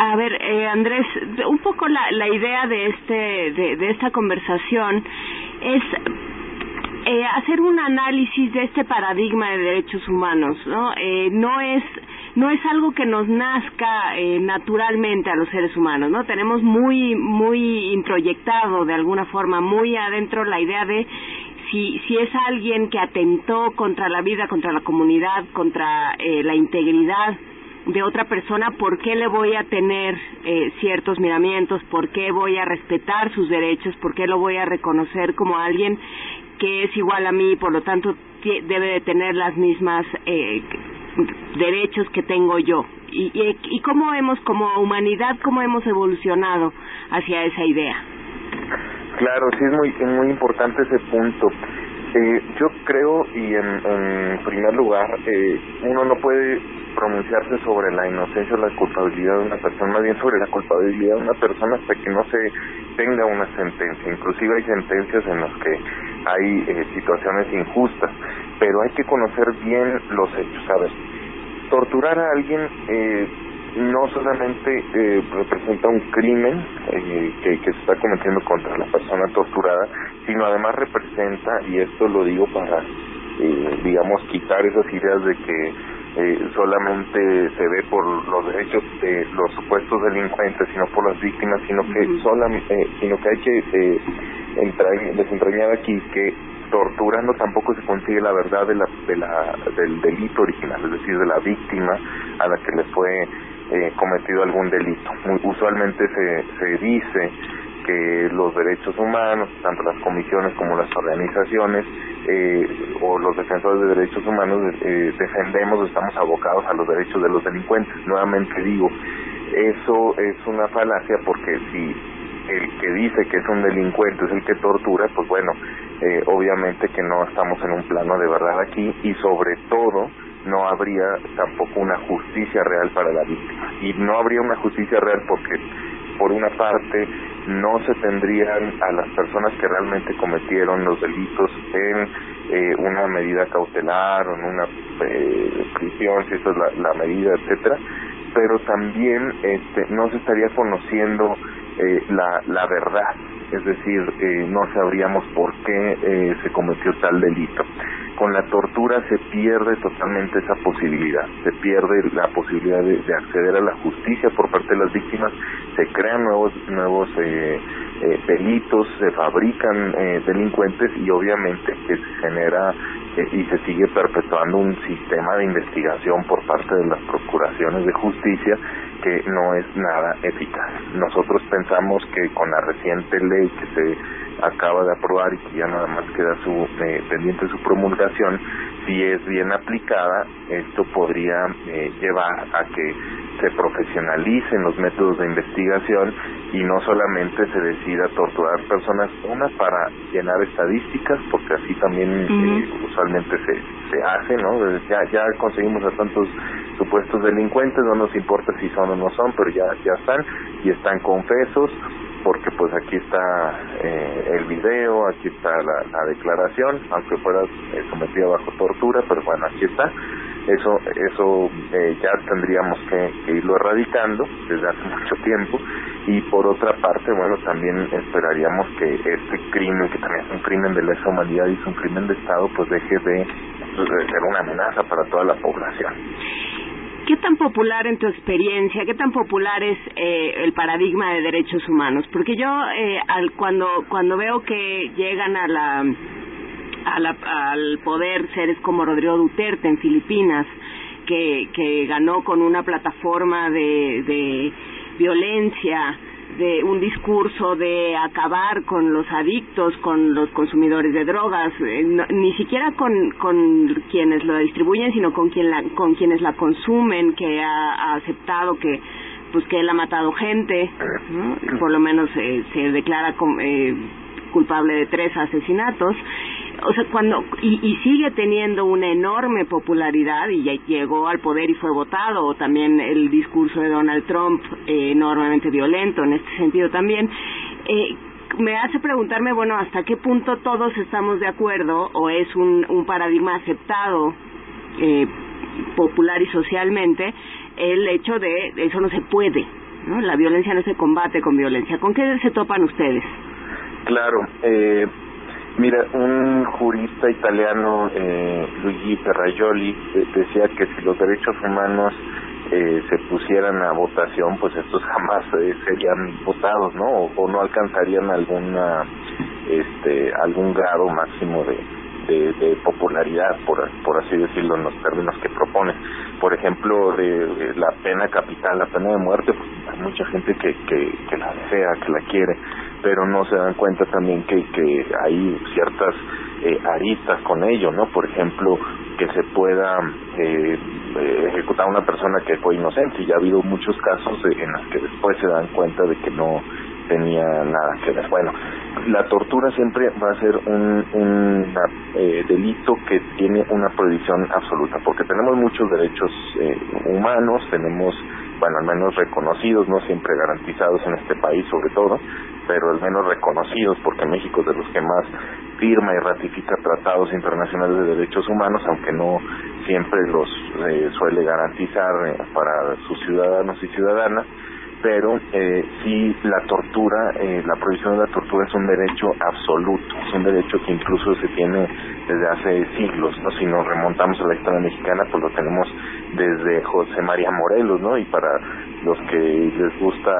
A 0.00 0.16
ver, 0.16 0.32
eh, 0.40 0.66
Andrés, 0.66 1.06
un 1.46 1.58
poco 1.58 1.88
la, 1.88 2.10
la 2.12 2.28
idea 2.28 2.66
de 2.66 2.86
este 2.86 3.14
de, 3.14 3.76
de 3.76 3.90
esta 3.90 4.10
conversación 4.10 5.04
es 5.60 5.82
eh, 7.10 7.24
hacer 7.24 7.60
un 7.60 7.78
análisis 7.78 8.52
de 8.52 8.64
este 8.64 8.84
paradigma 8.84 9.50
de 9.50 9.58
derechos 9.58 10.06
humanos, 10.08 10.58
¿no? 10.66 10.92
Eh, 10.96 11.30
no 11.32 11.60
es 11.60 11.82
no 12.38 12.50
es 12.50 12.64
algo 12.66 12.92
que 12.92 13.04
nos 13.04 13.26
nazca 13.26 14.16
eh, 14.16 14.38
naturalmente 14.38 15.28
a 15.28 15.34
los 15.34 15.48
seres 15.48 15.76
humanos, 15.76 16.08
¿no? 16.08 16.22
Tenemos 16.24 16.62
muy, 16.62 17.16
muy 17.16 17.92
introyectado 17.92 18.84
de 18.84 18.94
alguna 18.94 19.24
forma, 19.24 19.60
muy 19.60 19.96
adentro 19.96 20.44
la 20.44 20.60
idea 20.60 20.84
de 20.84 21.04
si, 21.68 22.00
si 22.06 22.16
es 22.16 22.30
alguien 22.46 22.90
que 22.90 23.00
atentó 23.00 23.72
contra 23.74 24.08
la 24.08 24.22
vida, 24.22 24.46
contra 24.46 24.72
la 24.72 24.82
comunidad, 24.82 25.46
contra 25.52 26.14
eh, 26.20 26.44
la 26.44 26.54
integridad 26.54 27.36
de 27.86 28.04
otra 28.04 28.26
persona, 28.26 28.70
¿por 28.78 28.98
qué 28.98 29.16
le 29.16 29.26
voy 29.26 29.56
a 29.56 29.64
tener 29.64 30.16
eh, 30.44 30.72
ciertos 30.78 31.18
miramientos? 31.18 31.82
¿Por 31.90 32.10
qué 32.10 32.30
voy 32.30 32.56
a 32.56 32.64
respetar 32.64 33.34
sus 33.34 33.48
derechos? 33.48 33.96
¿Por 33.96 34.14
qué 34.14 34.28
lo 34.28 34.38
voy 34.38 34.58
a 34.58 34.64
reconocer 34.64 35.34
como 35.34 35.58
alguien 35.58 35.98
que 36.60 36.84
es 36.84 36.96
igual 36.96 37.26
a 37.26 37.32
mí 37.32 37.52
y 37.52 37.56
por 37.56 37.72
lo 37.72 37.82
tanto 37.82 38.14
debe 38.44 38.92
de 38.92 39.00
tener 39.00 39.34
las 39.34 39.56
mismas 39.56 40.06
eh, 40.24 40.62
derechos 41.56 42.08
que 42.10 42.22
tengo 42.22 42.58
yo? 42.58 42.84
Y, 43.10 43.30
y, 43.34 43.58
y 43.76 43.80
cómo 43.80 44.12
hemos, 44.14 44.38
como 44.40 44.80
humanidad, 44.80 45.36
cómo 45.42 45.62
hemos 45.62 45.86
evolucionado 45.86 46.72
hacia 47.10 47.44
esa 47.44 47.64
idea. 47.64 47.96
Claro, 49.18 49.48
sí 49.58 49.64
es 49.64 49.72
muy, 49.72 50.16
muy 50.16 50.30
importante 50.30 50.82
ese 50.82 50.98
punto. 51.10 51.48
Eh, 52.14 52.42
yo 52.58 52.68
creo, 52.84 53.26
y 53.34 53.54
en, 53.54 54.38
primer 54.44 54.74
lugar, 54.74 55.06
eh, 55.26 55.60
uno 55.82 56.04
no 56.04 56.14
puede 56.16 56.60
pronunciarse 56.94 57.58
sobre 57.64 57.94
la 57.94 58.08
inocencia 58.08 58.54
o 58.54 58.58
la 58.58 58.74
culpabilidad 58.76 59.38
de 59.38 59.46
una 59.46 59.56
persona, 59.56 59.92
más 59.92 60.02
bien 60.02 60.18
sobre 60.18 60.38
la 60.38 60.46
culpabilidad 60.46 61.16
de 61.16 61.22
una 61.22 61.34
persona 61.34 61.76
hasta 61.76 61.94
que 61.96 62.10
no 62.10 62.24
se 62.24 62.38
tenga 62.96 63.26
una 63.26 63.46
sentencia. 63.56 64.12
Inclusive 64.12 64.56
hay 64.56 64.62
sentencias 64.62 65.26
en 65.26 65.40
las 65.40 65.52
que 65.52 65.80
hay 66.24 66.64
eh, 66.68 66.86
situaciones 66.94 67.52
injustas, 67.52 68.10
pero 68.58 68.80
hay 68.82 68.90
que 68.90 69.04
conocer 69.04 69.52
bien 69.64 70.00
los 70.10 70.30
hechos. 70.30 70.64
¿sabes? 70.66 70.92
Torturar 71.68 72.18
a 72.18 72.30
alguien 72.32 72.68
eh, 72.88 73.28
no 73.76 74.08
solamente 74.08 74.84
eh, 74.94 75.22
representa 75.32 75.88
un 75.88 76.00
crimen 76.10 76.64
eh, 76.90 77.32
que, 77.42 77.60
que 77.60 77.72
se 77.72 77.78
está 77.80 77.94
cometiendo 77.96 78.40
contra 78.44 78.76
la 78.76 78.86
persona 78.86 79.24
torturada, 79.34 79.88
sino 80.26 80.44
además 80.46 80.74
representa, 80.74 81.50
y 81.68 81.78
esto 81.78 82.08
lo 82.08 82.24
digo 82.24 82.46
para, 82.52 82.82
eh, 83.40 83.80
digamos, 83.84 84.22
quitar 84.30 84.64
esas 84.66 84.92
ideas 84.92 85.24
de 85.24 85.36
que 85.36 85.72
eh, 86.16 86.48
solamente 86.54 87.50
se 87.56 87.68
ve 87.68 87.82
por 87.90 88.04
los 88.28 88.46
derechos 88.52 88.82
de 89.00 89.24
los 89.26 89.52
supuestos 89.54 90.02
delincuentes, 90.10 90.68
sino 90.72 90.86
por 90.86 91.08
las 91.12 91.20
víctimas, 91.20 91.60
sino 91.66 91.82
que 91.82 92.22
solamente, 92.22 92.86
sino 92.98 93.16
que 93.18 93.28
hay 93.28 93.38
que 93.38 93.58
eh, 93.58 94.00
entrar, 94.56 95.14
desentrañar 95.14 95.72
aquí 95.72 96.00
que 96.12 96.34
torturando 96.70 97.32
tampoco 97.34 97.74
se 97.74 97.82
consigue 97.82 98.20
la 98.20 98.32
verdad 98.32 98.66
de 98.66 98.74
la, 98.74 98.86
de 99.06 99.16
la, 99.16 99.56
del 99.76 100.00
delito 100.00 100.42
original, 100.42 100.84
es 100.84 100.90
decir, 100.92 101.18
de 101.18 101.26
la 101.26 101.38
víctima 101.38 101.98
a 102.38 102.48
la 102.48 102.56
que 102.58 102.72
le 102.76 102.84
fue 102.92 103.28
eh, 103.70 103.92
cometido 103.96 104.42
algún 104.42 104.70
delito. 104.70 105.10
Muy 105.26 105.40
usualmente 105.44 106.06
se, 106.08 106.44
se 106.58 106.84
dice 106.84 107.32
que 107.88 108.28
los 108.32 108.54
derechos 108.54 108.98
humanos, 108.98 109.48
tanto 109.62 109.82
las 109.82 109.98
comisiones 110.02 110.52
como 110.54 110.76
las 110.76 110.94
organizaciones 110.94 111.86
eh, 112.28 112.96
o 113.00 113.18
los 113.18 113.34
defensores 113.34 113.80
de 113.80 113.94
derechos 113.94 114.26
humanos 114.26 114.74
eh, 114.82 115.12
defendemos, 115.18 115.88
estamos 115.88 116.14
abocados 116.16 116.66
a 116.66 116.74
los 116.74 116.86
derechos 116.86 117.22
de 117.22 117.30
los 117.30 117.42
delincuentes. 117.44 117.94
Nuevamente 118.06 118.62
digo, 118.62 118.90
eso 119.54 120.14
es 120.18 120.36
una 120.46 120.68
falacia 120.68 121.16
porque 121.24 121.58
si 121.72 122.17
el 122.48 122.78
que 122.80 122.92
dice 122.92 123.26
que 123.30 123.36
es 123.36 123.48
un 123.48 123.62
delincuente 123.62 124.24
es 124.24 124.32
el 124.32 124.44
que 124.44 124.54
tortura, 124.56 125.06
pues 125.14 125.28
bueno, 125.28 125.52
eh, 126.00 126.22
obviamente 126.26 126.88
que 126.88 127.02
no 127.02 127.24
estamos 127.24 127.62
en 127.62 127.72
un 127.72 127.82
plano 127.84 128.18
de 128.18 128.28
verdad 128.28 128.60
aquí 128.60 128.94
y 129.02 129.14
sobre 129.14 129.56
todo 129.68 130.10
no 130.46 130.68
habría 130.68 131.18
tampoco 131.36 131.80
una 131.80 131.98
justicia 132.06 132.62
real 132.64 132.90
para 132.94 133.12
la 133.12 133.22
víctima. 133.24 133.72
Y 133.82 133.92
no 133.94 134.18
habría 134.18 134.40
una 134.40 134.56
justicia 134.56 134.98
real 135.00 135.22
porque, 135.28 135.60
por 136.18 136.32
una 136.32 136.48
parte, 136.50 137.06
no 137.48 137.78
se 137.84 137.94
tendrían 137.94 138.82
a 138.82 138.92
las 138.92 139.08
personas 139.10 139.52
que 139.60 139.68
realmente 139.68 140.16
cometieron 140.16 140.84
los 140.84 141.00
delitos 141.00 141.50
en 141.74 142.08
eh, 142.50 142.74
una 142.78 143.06
medida 143.08 143.46
cautelar 143.46 144.26
o 144.26 144.34
en 144.34 144.44
una 144.44 144.64
eh, 145.04 145.66
prisión, 145.74 146.24
si 146.28 146.34
esa 146.34 146.50
es 146.50 146.56
la, 146.56 146.88
la 146.88 146.94
medida, 146.94 147.32
etcétera, 147.34 147.76
pero 148.34 148.58
también 148.60 149.32
este, 149.42 149.86
no 149.90 150.08
se 150.10 150.16
estaría 150.16 150.48
conociendo 150.54 151.34
eh, 151.78 152.04
la, 152.10 152.42
la 152.46 152.66
verdad, 152.66 153.14
es 153.52 153.64
decir, 153.64 154.12
eh, 154.20 154.46
no 154.48 154.60
sabríamos 154.74 155.24
por 155.34 155.54
qué 155.64 155.98
eh, 156.02 156.36
se 156.42 156.50
cometió 156.50 156.92
tal 157.00 157.20
delito. 157.20 157.64
Con 158.16 158.32
la 158.32 158.42
tortura 158.46 159.00
se 159.08 159.16
pierde 159.30 159.76
totalmente 159.76 160.40
esa 160.40 160.54
posibilidad, 160.56 161.24
se 161.44 161.52
pierde 161.52 162.10
la 162.12 162.26
posibilidad 162.28 162.82
de, 162.82 162.96
de 162.96 163.14
acceder 163.14 163.56
a 163.56 163.60
la 163.60 163.76
justicia 163.76 164.28
por 164.30 164.50
parte 164.50 164.68
de 164.68 164.76
las 164.76 164.92
víctimas, 164.92 165.32
se 165.76 165.86
crean 165.92 166.24
nuevos 166.24 166.52
nuevos 166.68 167.08
eh, 167.18 167.60
eh, 168.02 168.20
delitos, 168.26 168.88
se 168.98 169.10
fabrican 169.12 169.94
eh, 169.96 170.22
delincuentes 170.26 170.90
y 170.96 171.10
obviamente 171.10 171.72
que 171.86 171.96
se 171.96 172.14
genera 172.20 172.74
y 173.22 173.44
se 173.44 173.58
sigue 173.64 173.86
perpetuando 173.88 174.58
un 174.58 174.76
sistema 174.82 175.36
de 175.36 175.44
investigación 175.44 176.24
por 176.24 176.44
parte 176.46 176.74
de 176.74 176.86
las 176.86 177.00
procuraciones 177.02 177.86
de 177.86 177.92
justicia 177.92 178.56
que 179.02 179.22
no 179.26 179.54
es 179.54 179.66
nada 179.76 180.16
eficaz. 180.22 180.70
Nosotros 180.94 181.42
pensamos 181.50 182.02
que 182.14 182.28
con 182.30 182.50
la 182.50 182.60
reciente 182.60 183.18
ley 183.18 183.48
que 183.48 183.66
se 183.74 183.98
acaba 184.42 184.84
de 184.84 184.92
aprobar 184.92 185.32
y 185.34 185.38
que 185.38 185.58
ya 185.58 185.66
nada 185.66 185.86
más 185.86 186.04
queda 186.16 186.36
su 186.44 186.50
eh, 186.50 187.02
pendiente 187.08 187.48
su 187.48 187.58
promulgación, 187.62 188.40
si 188.86 189.02
es 189.02 189.24
bien 189.26 189.52
aplicada, 189.52 190.26
esto 190.48 190.84
podría 190.94 191.46
eh, 191.66 191.92
llevar 192.00 192.46
a 192.54 192.64
que 192.64 192.94
se 193.40 193.50
profesionalicen 193.50 194.62
los 194.62 194.76
métodos 194.78 195.18
de 195.18 195.26
investigación 195.26 196.14
y 196.52 196.64
no 196.64 196.80
solamente 196.80 197.46
se 197.52 197.60
decida 197.60 198.08
torturar 198.16 198.60
personas, 198.68 199.10
una 199.28 199.48
para 199.50 199.88
llenar 200.12 200.42
estadísticas, 200.42 201.20
porque 201.30 201.54
así 201.54 201.74
también 201.74 202.26
eh, 202.28 202.68
usualmente 202.84 203.36
se, 203.38 203.54
se 203.90 204.02
hace, 204.02 204.36
¿no? 204.36 204.58
Ya, 204.88 205.04
ya 205.12 205.24
conseguimos 205.38 205.84
a 205.84 205.90
tantos 205.96 206.28
supuestos 206.78 207.22
delincuentes, 207.22 207.84
no 207.84 207.94
nos 207.94 208.14
importa 208.14 208.52
si 208.60 208.68
son 208.70 208.90
o 208.90 208.96
no 208.96 209.10
son, 209.10 209.32
pero 209.36 209.50
ya, 209.50 209.66
ya 209.84 209.92
están 210.00 210.24
y 210.64 210.70
están 210.70 210.98
confesos, 211.00 211.70
porque 212.24 212.50
pues 212.52 212.72
aquí 212.74 212.96
está 212.96 213.60
eh, 213.82 214.36
el 214.38 214.44
video, 214.44 215.08
aquí 215.08 215.28
está 215.28 215.50
la, 215.50 215.84
la 215.90 216.04
declaración, 216.06 216.80
aunque 216.90 217.16
fuera 217.18 217.42
eh, 217.44 217.84
sometida 217.90 218.26
bajo 218.26 218.50
tortura, 218.58 219.02
pero 219.08 219.22
bueno, 219.22 219.46
aquí 219.46 219.64
está. 219.64 219.90
Eso 220.48 220.78
eso 221.10 221.50
eh, 221.72 221.98
ya 222.00 222.10
tendríamos 222.26 222.78
que, 222.88 223.32
irlo 223.32 223.54
erradicando 223.56 224.24
desde 224.48 224.66
hace 224.66 224.82
mucho 224.82 225.14
tiempo 225.22 225.58
y 226.06 226.22
por 226.22 226.46
otra 226.46 226.72
parte, 226.80 227.12
bueno, 227.12 227.36
también 227.44 227.76
esperaríamos 227.92 228.66
que 228.78 228.94
este 228.94 229.50
crimen, 229.50 229.90
que 229.90 229.98
también 229.98 230.24
es 230.24 230.32
un 230.32 230.38
crimen 230.40 230.74
de 230.74 230.82
lesa 230.82 231.08
humanidad 231.08 231.46
y 231.48 231.52
es 231.52 231.66
un 231.66 231.74
crimen 231.74 232.06
de 232.06 232.14
Estado, 232.14 232.48
pues 232.56 232.70
deje 232.70 232.98
de, 232.98 233.12
de 233.18 234.06
ser 234.06 234.22
una 234.30 234.40
amenaza 234.40 234.82
para 234.84 235.04
toda 235.10 235.24
la 235.24 235.34
población. 235.34 235.92
¿Qué 237.08 237.16
tan 237.16 237.38
popular 237.38 237.86
en 237.86 237.96
tu 237.96 238.06
experiencia, 238.06 238.84
qué 238.84 238.92
tan 238.92 239.12
popular 239.12 239.62
es 239.62 239.78
eh, 239.96 240.44
el 240.44 240.52
paradigma 240.52 241.14
de 241.14 241.22
derechos 241.22 241.66
humanos? 241.66 242.04
Porque 242.12 242.36
yo 242.36 242.46
eh, 242.76 243.00
al, 243.08 243.32
cuando 243.32 243.86
cuando 243.88 244.18
veo 244.18 244.42
que 244.42 244.92
llegan 244.94 245.34
a 245.34 245.48
la, 245.48 245.86
al 246.84 247.78
poder 247.82 248.28
seres 248.34 248.58
como 248.60 248.84
Rodrigo 248.84 249.16
Duterte 249.16 249.68
en 249.68 249.78
Filipinas, 249.78 250.46
que 251.06 251.48
que 251.54 251.86
ganó 251.86 252.22
con 252.24 252.42
una 252.42 252.62
plataforma 252.62 253.48
de 253.48 254.04
de 254.06 254.52
violencia, 254.98 255.98
de 256.36 256.62
un 256.62 256.78
discurso 256.78 257.56
de 257.56 257.96
acabar 257.96 258.64
con 258.64 258.92
los 258.92 259.06
adictos, 259.10 259.76
con 259.78 260.14
los 260.14 260.28
consumidores 260.30 260.92
de 260.92 261.04
drogas, 261.04 261.52
eh, 261.60 262.06
ni 262.10 262.32
siquiera 262.34 262.72
con, 262.72 263.10
con 263.12 263.82
quienes 263.90 264.24
lo 264.24 264.36
distribuyen, 264.38 264.92
sino 264.92 265.12
con 265.12 265.30
quien 265.30 265.50
la, 265.50 265.62
con 265.74 265.94
quienes 265.94 266.20
la 266.20 266.34
consumen, 266.34 267.14
que 267.14 267.40
ha, 267.40 267.94
aceptado 267.94 268.58
que 268.58 268.80
pues 269.32 269.44
que 269.46 269.60
él 269.60 269.68
ha 269.68 269.74
matado 269.74 270.12
gente, 270.12 270.70
¿no? 271.10 271.58
por 271.58 271.70
lo 271.70 271.78
menos 271.80 272.08
eh, 272.16 272.44
se 272.52 272.72
declara 272.72 273.14
eh, 273.40 273.74
culpable 274.32 274.74
de 274.74 274.86
tres 274.86 275.14
asesinatos 275.16 275.94
o 276.62 276.72
sea, 276.72 276.84
cuando 276.90 277.24
y, 277.42 277.76
sigue 277.82 278.10
teniendo 278.12 278.64
una 278.64 278.88
enorme 278.88 279.44
popularidad 279.44 280.28
y 280.28 280.42
llegó 280.66 281.06
al 281.08 281.20
poder 281.20 281.48
y 281.50 281.54
fue 281.54 281.70
votado, 281.72 282.26
o 282.26 282.34
también 282.34 282.80
el 282.80 283.10
discurso 283.10 283.60
de 283.60 283.68
Donald 283.68 284.06
Trump 284.06 284.42
eh, 284.66 284.92
enormemente 284.92 285.50
violento 285.50 286.02
en 286.02 286.14
este 286.14 286.36
sentido 286.36 286.70
también, 286.70 287.08
eh, 287.66 287.96
me 288.38 288.56
hace 288.56 288.78
preguntarme, 288.78 289.32
bueno, 289.32 289.56
hasta 289.56 289.82
qué 289.84 289.96
punto 289.96 290.36
todos 290.38 290.76
estamos 290.76 291.20
de 291.20 291.26
acuerdo 291.26 291.90
o 291.92 292.10
es 292.10 292.34
un, 292.36 292.66
un 292.68 292.84
paradigma 292.84 293.36
aceptado 293.36 294.14
eh, 294.80 295.06
popular 295.76 296.20
y 296.22 296.26
socialmente 296.26 297.12
el 297.56 297.88
hecho 297.88 298.18
de 298.18 298.52
eso 298.56 298.80
no 298.80 298.88
se 298.90 299.00
puede, 299.02 299.44
¿no? 299.86 300.00
La 300.00 300.16
violencia 300.16 300.54
no 300.54 300.62
se 300.62 300.74
combate 300.74 301.20
con 301.20 301.36
violencia. 301.36 301.78
¿Con 301.78 301.94
qué 301.94 302.18
se 302.20 302.30
topan 302.30 302.62
ustedes? 302.62 303.02
Claro, 303.84 304.18
eh, 304.42 304.86
Mira, 305.58 305.84
un 305.92 306.44
jurista 306.44 307.10
italiano, 307.10 307.90
eh, 307.92 308.48
Luigi 308.62 308.96
Ferrajoli, 308.98 309.76
decía 310.14 310.46
que 310.56 310.66
si 310.66 310.82
los 310.82 310.96
derechos 310.96 311.34
humanos 311.44 311.92
eh, 312.52 312.80
se 312.88 312.98
pusieran 313.10 313.60
a 313.62 313.72
votación, 313.72 314.38
pues 314.38 314.54
estos 314.54 314.80
jamás 314.84 315.24
eh, 315.40 315.52
serían 315.64 316.24
votados, 316.24 316.76
¿no? 316.76 316.84
O, 316.84 317.10
o 317.16 317.28
no 317.28 317.40
alcanzarían 317.40 318.08
alguna, 318.08 318.84
este, 319.50 320.12
algún 320.22 320.54
grado 320.54 320.88
máximo 320.90 321.42
de, 321.42 321.58
de, 322.08 322.32
de, 322.32 322.56
popularidad, 322.64 323.36
por, 323.46 323.70
por 323.84 324.02
así 324.02 324.16
decirlo, 324.16 324.56
en 324.56 324.64
los 324.64 324.82
términos 324.82 325.14
que 325.22 325.28
propone. 325.28 325.74
Por 326.20 326.34
ejemplo, 326.34 326.96
de, 326.96 327.54
la 327.54 327.70
pena 327.82 328.08
capital, 328.08 328.58
la 328.58 328.66
pena 328.66 328.90
de 328.90 328.98
muerte, 328.98 329.32
pues 329.32 329.48
hay 329.70 329.80
mucha 329.80 330.04
gente 330.06 330.34
que, 330.34 330.54
que, 330.66 331.16
la 331.16 331.32
desea, 331.34 331.68
que 331.84 331.92
la 331.92 332.00
quiere, 332.10 332.34
pero 332.82 333.06
no 333.06 333.24
se 333.26 333.36
dan 333.36 333.54
cuenta 333.54 333.84
también 333.86 334.24
que, 334.24 334.42
que 334.50 334.86
hay 335.04 335.40
ciertas 335.54 335.94
eh, 336.42 336.58
aristas 336.76 337.20
con 337.22 337.44
ello, 337.44 337.70
¿no? 337.70 337.86
Por 337.86 338.06
ejemplo, 338.06 338.58
que 338.98 339.06
se 339.08 339.22
pueda 339.34 339.78
eh, 340.18 340.58
ejecutar 341.28 341.66
a 341.66 341.70
una 341.70 341.84
persona 341.84 342.18
que 342.26 342.36
fue 342.38 342.56
inocente 342.56 343.02
y 343.02 343.06
ya 343.06 343.14
ha 343.14 343.18
habido 343.18 343.42
muchos 343.42 343.76
casos 343.78 344.18
en 344.24 344.52
los 344.52 344.62
que 344.68 344.80
después 344.80 345.16
se 345.18 345.26
dan 345.26 345.46
cuenta 345.48 345.84
de 345.84 345.96
que 345.96 346.10
no 346.10 346.42
tenía 346.88 347.24
nada 347.44 347.74
que 347.84 347.92
ver. 347.92 348.08
Bueno, 348.08 348.32
la 348.88 349.04
tortura 349.08 349.50
siempre 349.52 349.90
va 350.02 350.10
a 350.10 350.20
ser 350.20 350.36
un, 350.36 350.84
un 350.92 351.54
eh, 351.94 352.24
delito 352.26 352.74
que 352.88 353.00
tiene 353.16 353.44
una 353.50 353.68
prohibición 353.70 354.28
absoluta, 354.32 354.78
porque 354.84 355.04
tenemos 355.04 355.36
muchos 355.36 355.70
derechos 355.70 356.10
eh, 356.40 356.56
humanos, 356.86 357.46
tenemos, 357.50 357.94
bueno, 358.40 358.58
al 358.60 358.66
menos 358.66 358.94
reconocidos, 358.96 359.68
no 359.68 359.80
siempre 359.80 360.14
garantizados 360.16 360.80
en 360.86 360.94
este 360.94 361.16
país 361.16 361.44
sobre 361.50 361.70
todo, 361.74 361.98
pero 362.46 362.70
al 362.70 362.80
menos 362.80 363.06
reconocidos, 363.06 363.78
porque 363.84 364.06
México 364.06 364.40
es 364.40 364.46
de 364.46 364.54
los 364.54 364.68
que 364.70 364.80
más 364.80 365.06
firma 365.58 365.92
y 365.92 365.98
ratifica 365.98 366.54
tratados 366.62 367.12
internacionales 367.12 367.76
de 367.78 367.96
derechos 367.96 368.26
humanos, 368.28 368.62
aunque 368.66 368.92
no 368.92 369.18
siempre 369.66 370.00
los 370.08 370.28
eh, 370.68 370.90
suele 370.96 371.24
garantizar 371.24 372.06
eh, 372.06 372.16
para 372.32 372.76
sus 372.86 372.98
ciudadanos 373.00 373.62
y 373.62 373.66
ciudadanas 373.68 374.26
pero 374.82 375.18
eh, 375.32 375.64
sí 375.82 376.16
la 376.22 376.40
tortura, 376.46 377.12
eh, 377.18 377.42
la 377.44 377.56
prohibición 377.56 377.94
de 377.94 378.06
la 378.06 378.12
tortura 378.12 378.46
es 378.46 378.54
un 378.54 378.66
derecho 378.66 379.06
absoluto, 379.20 379.96
es 380.06 380.14
un 380.14 380.24
derecho 380.24 380.58
que 380.64 380.72
incluso 380.72 381.14
se 381.16 381.28
tiene 381.28 381.68
desde 382.06 382.28
hace 382.28 382.76
siglos, 382.76 383.18
¿no? 383.22 383.30
Si 383.32 383.46
nos 383.46 383.66
remontamos 383.66 384.20
a 384.20 384.26
la 384.28 384.34
historia 384.34 384.60
mexicana, 384.60 385.04
pues 385.10 385.22
lo 385.22 385.30
tenemos 385.30 385.68
desde 386.14 386.62
José 386.62 387.02
María 387.02 387.30
Morelos, 387.30 387.80
¿no? 387.80 387.98
Y 387.98 388.04
para 388.06 388.28
los 388.88 388.98
que 389.10 389.18
les 389.18 389.78
gusta 389.78 390.10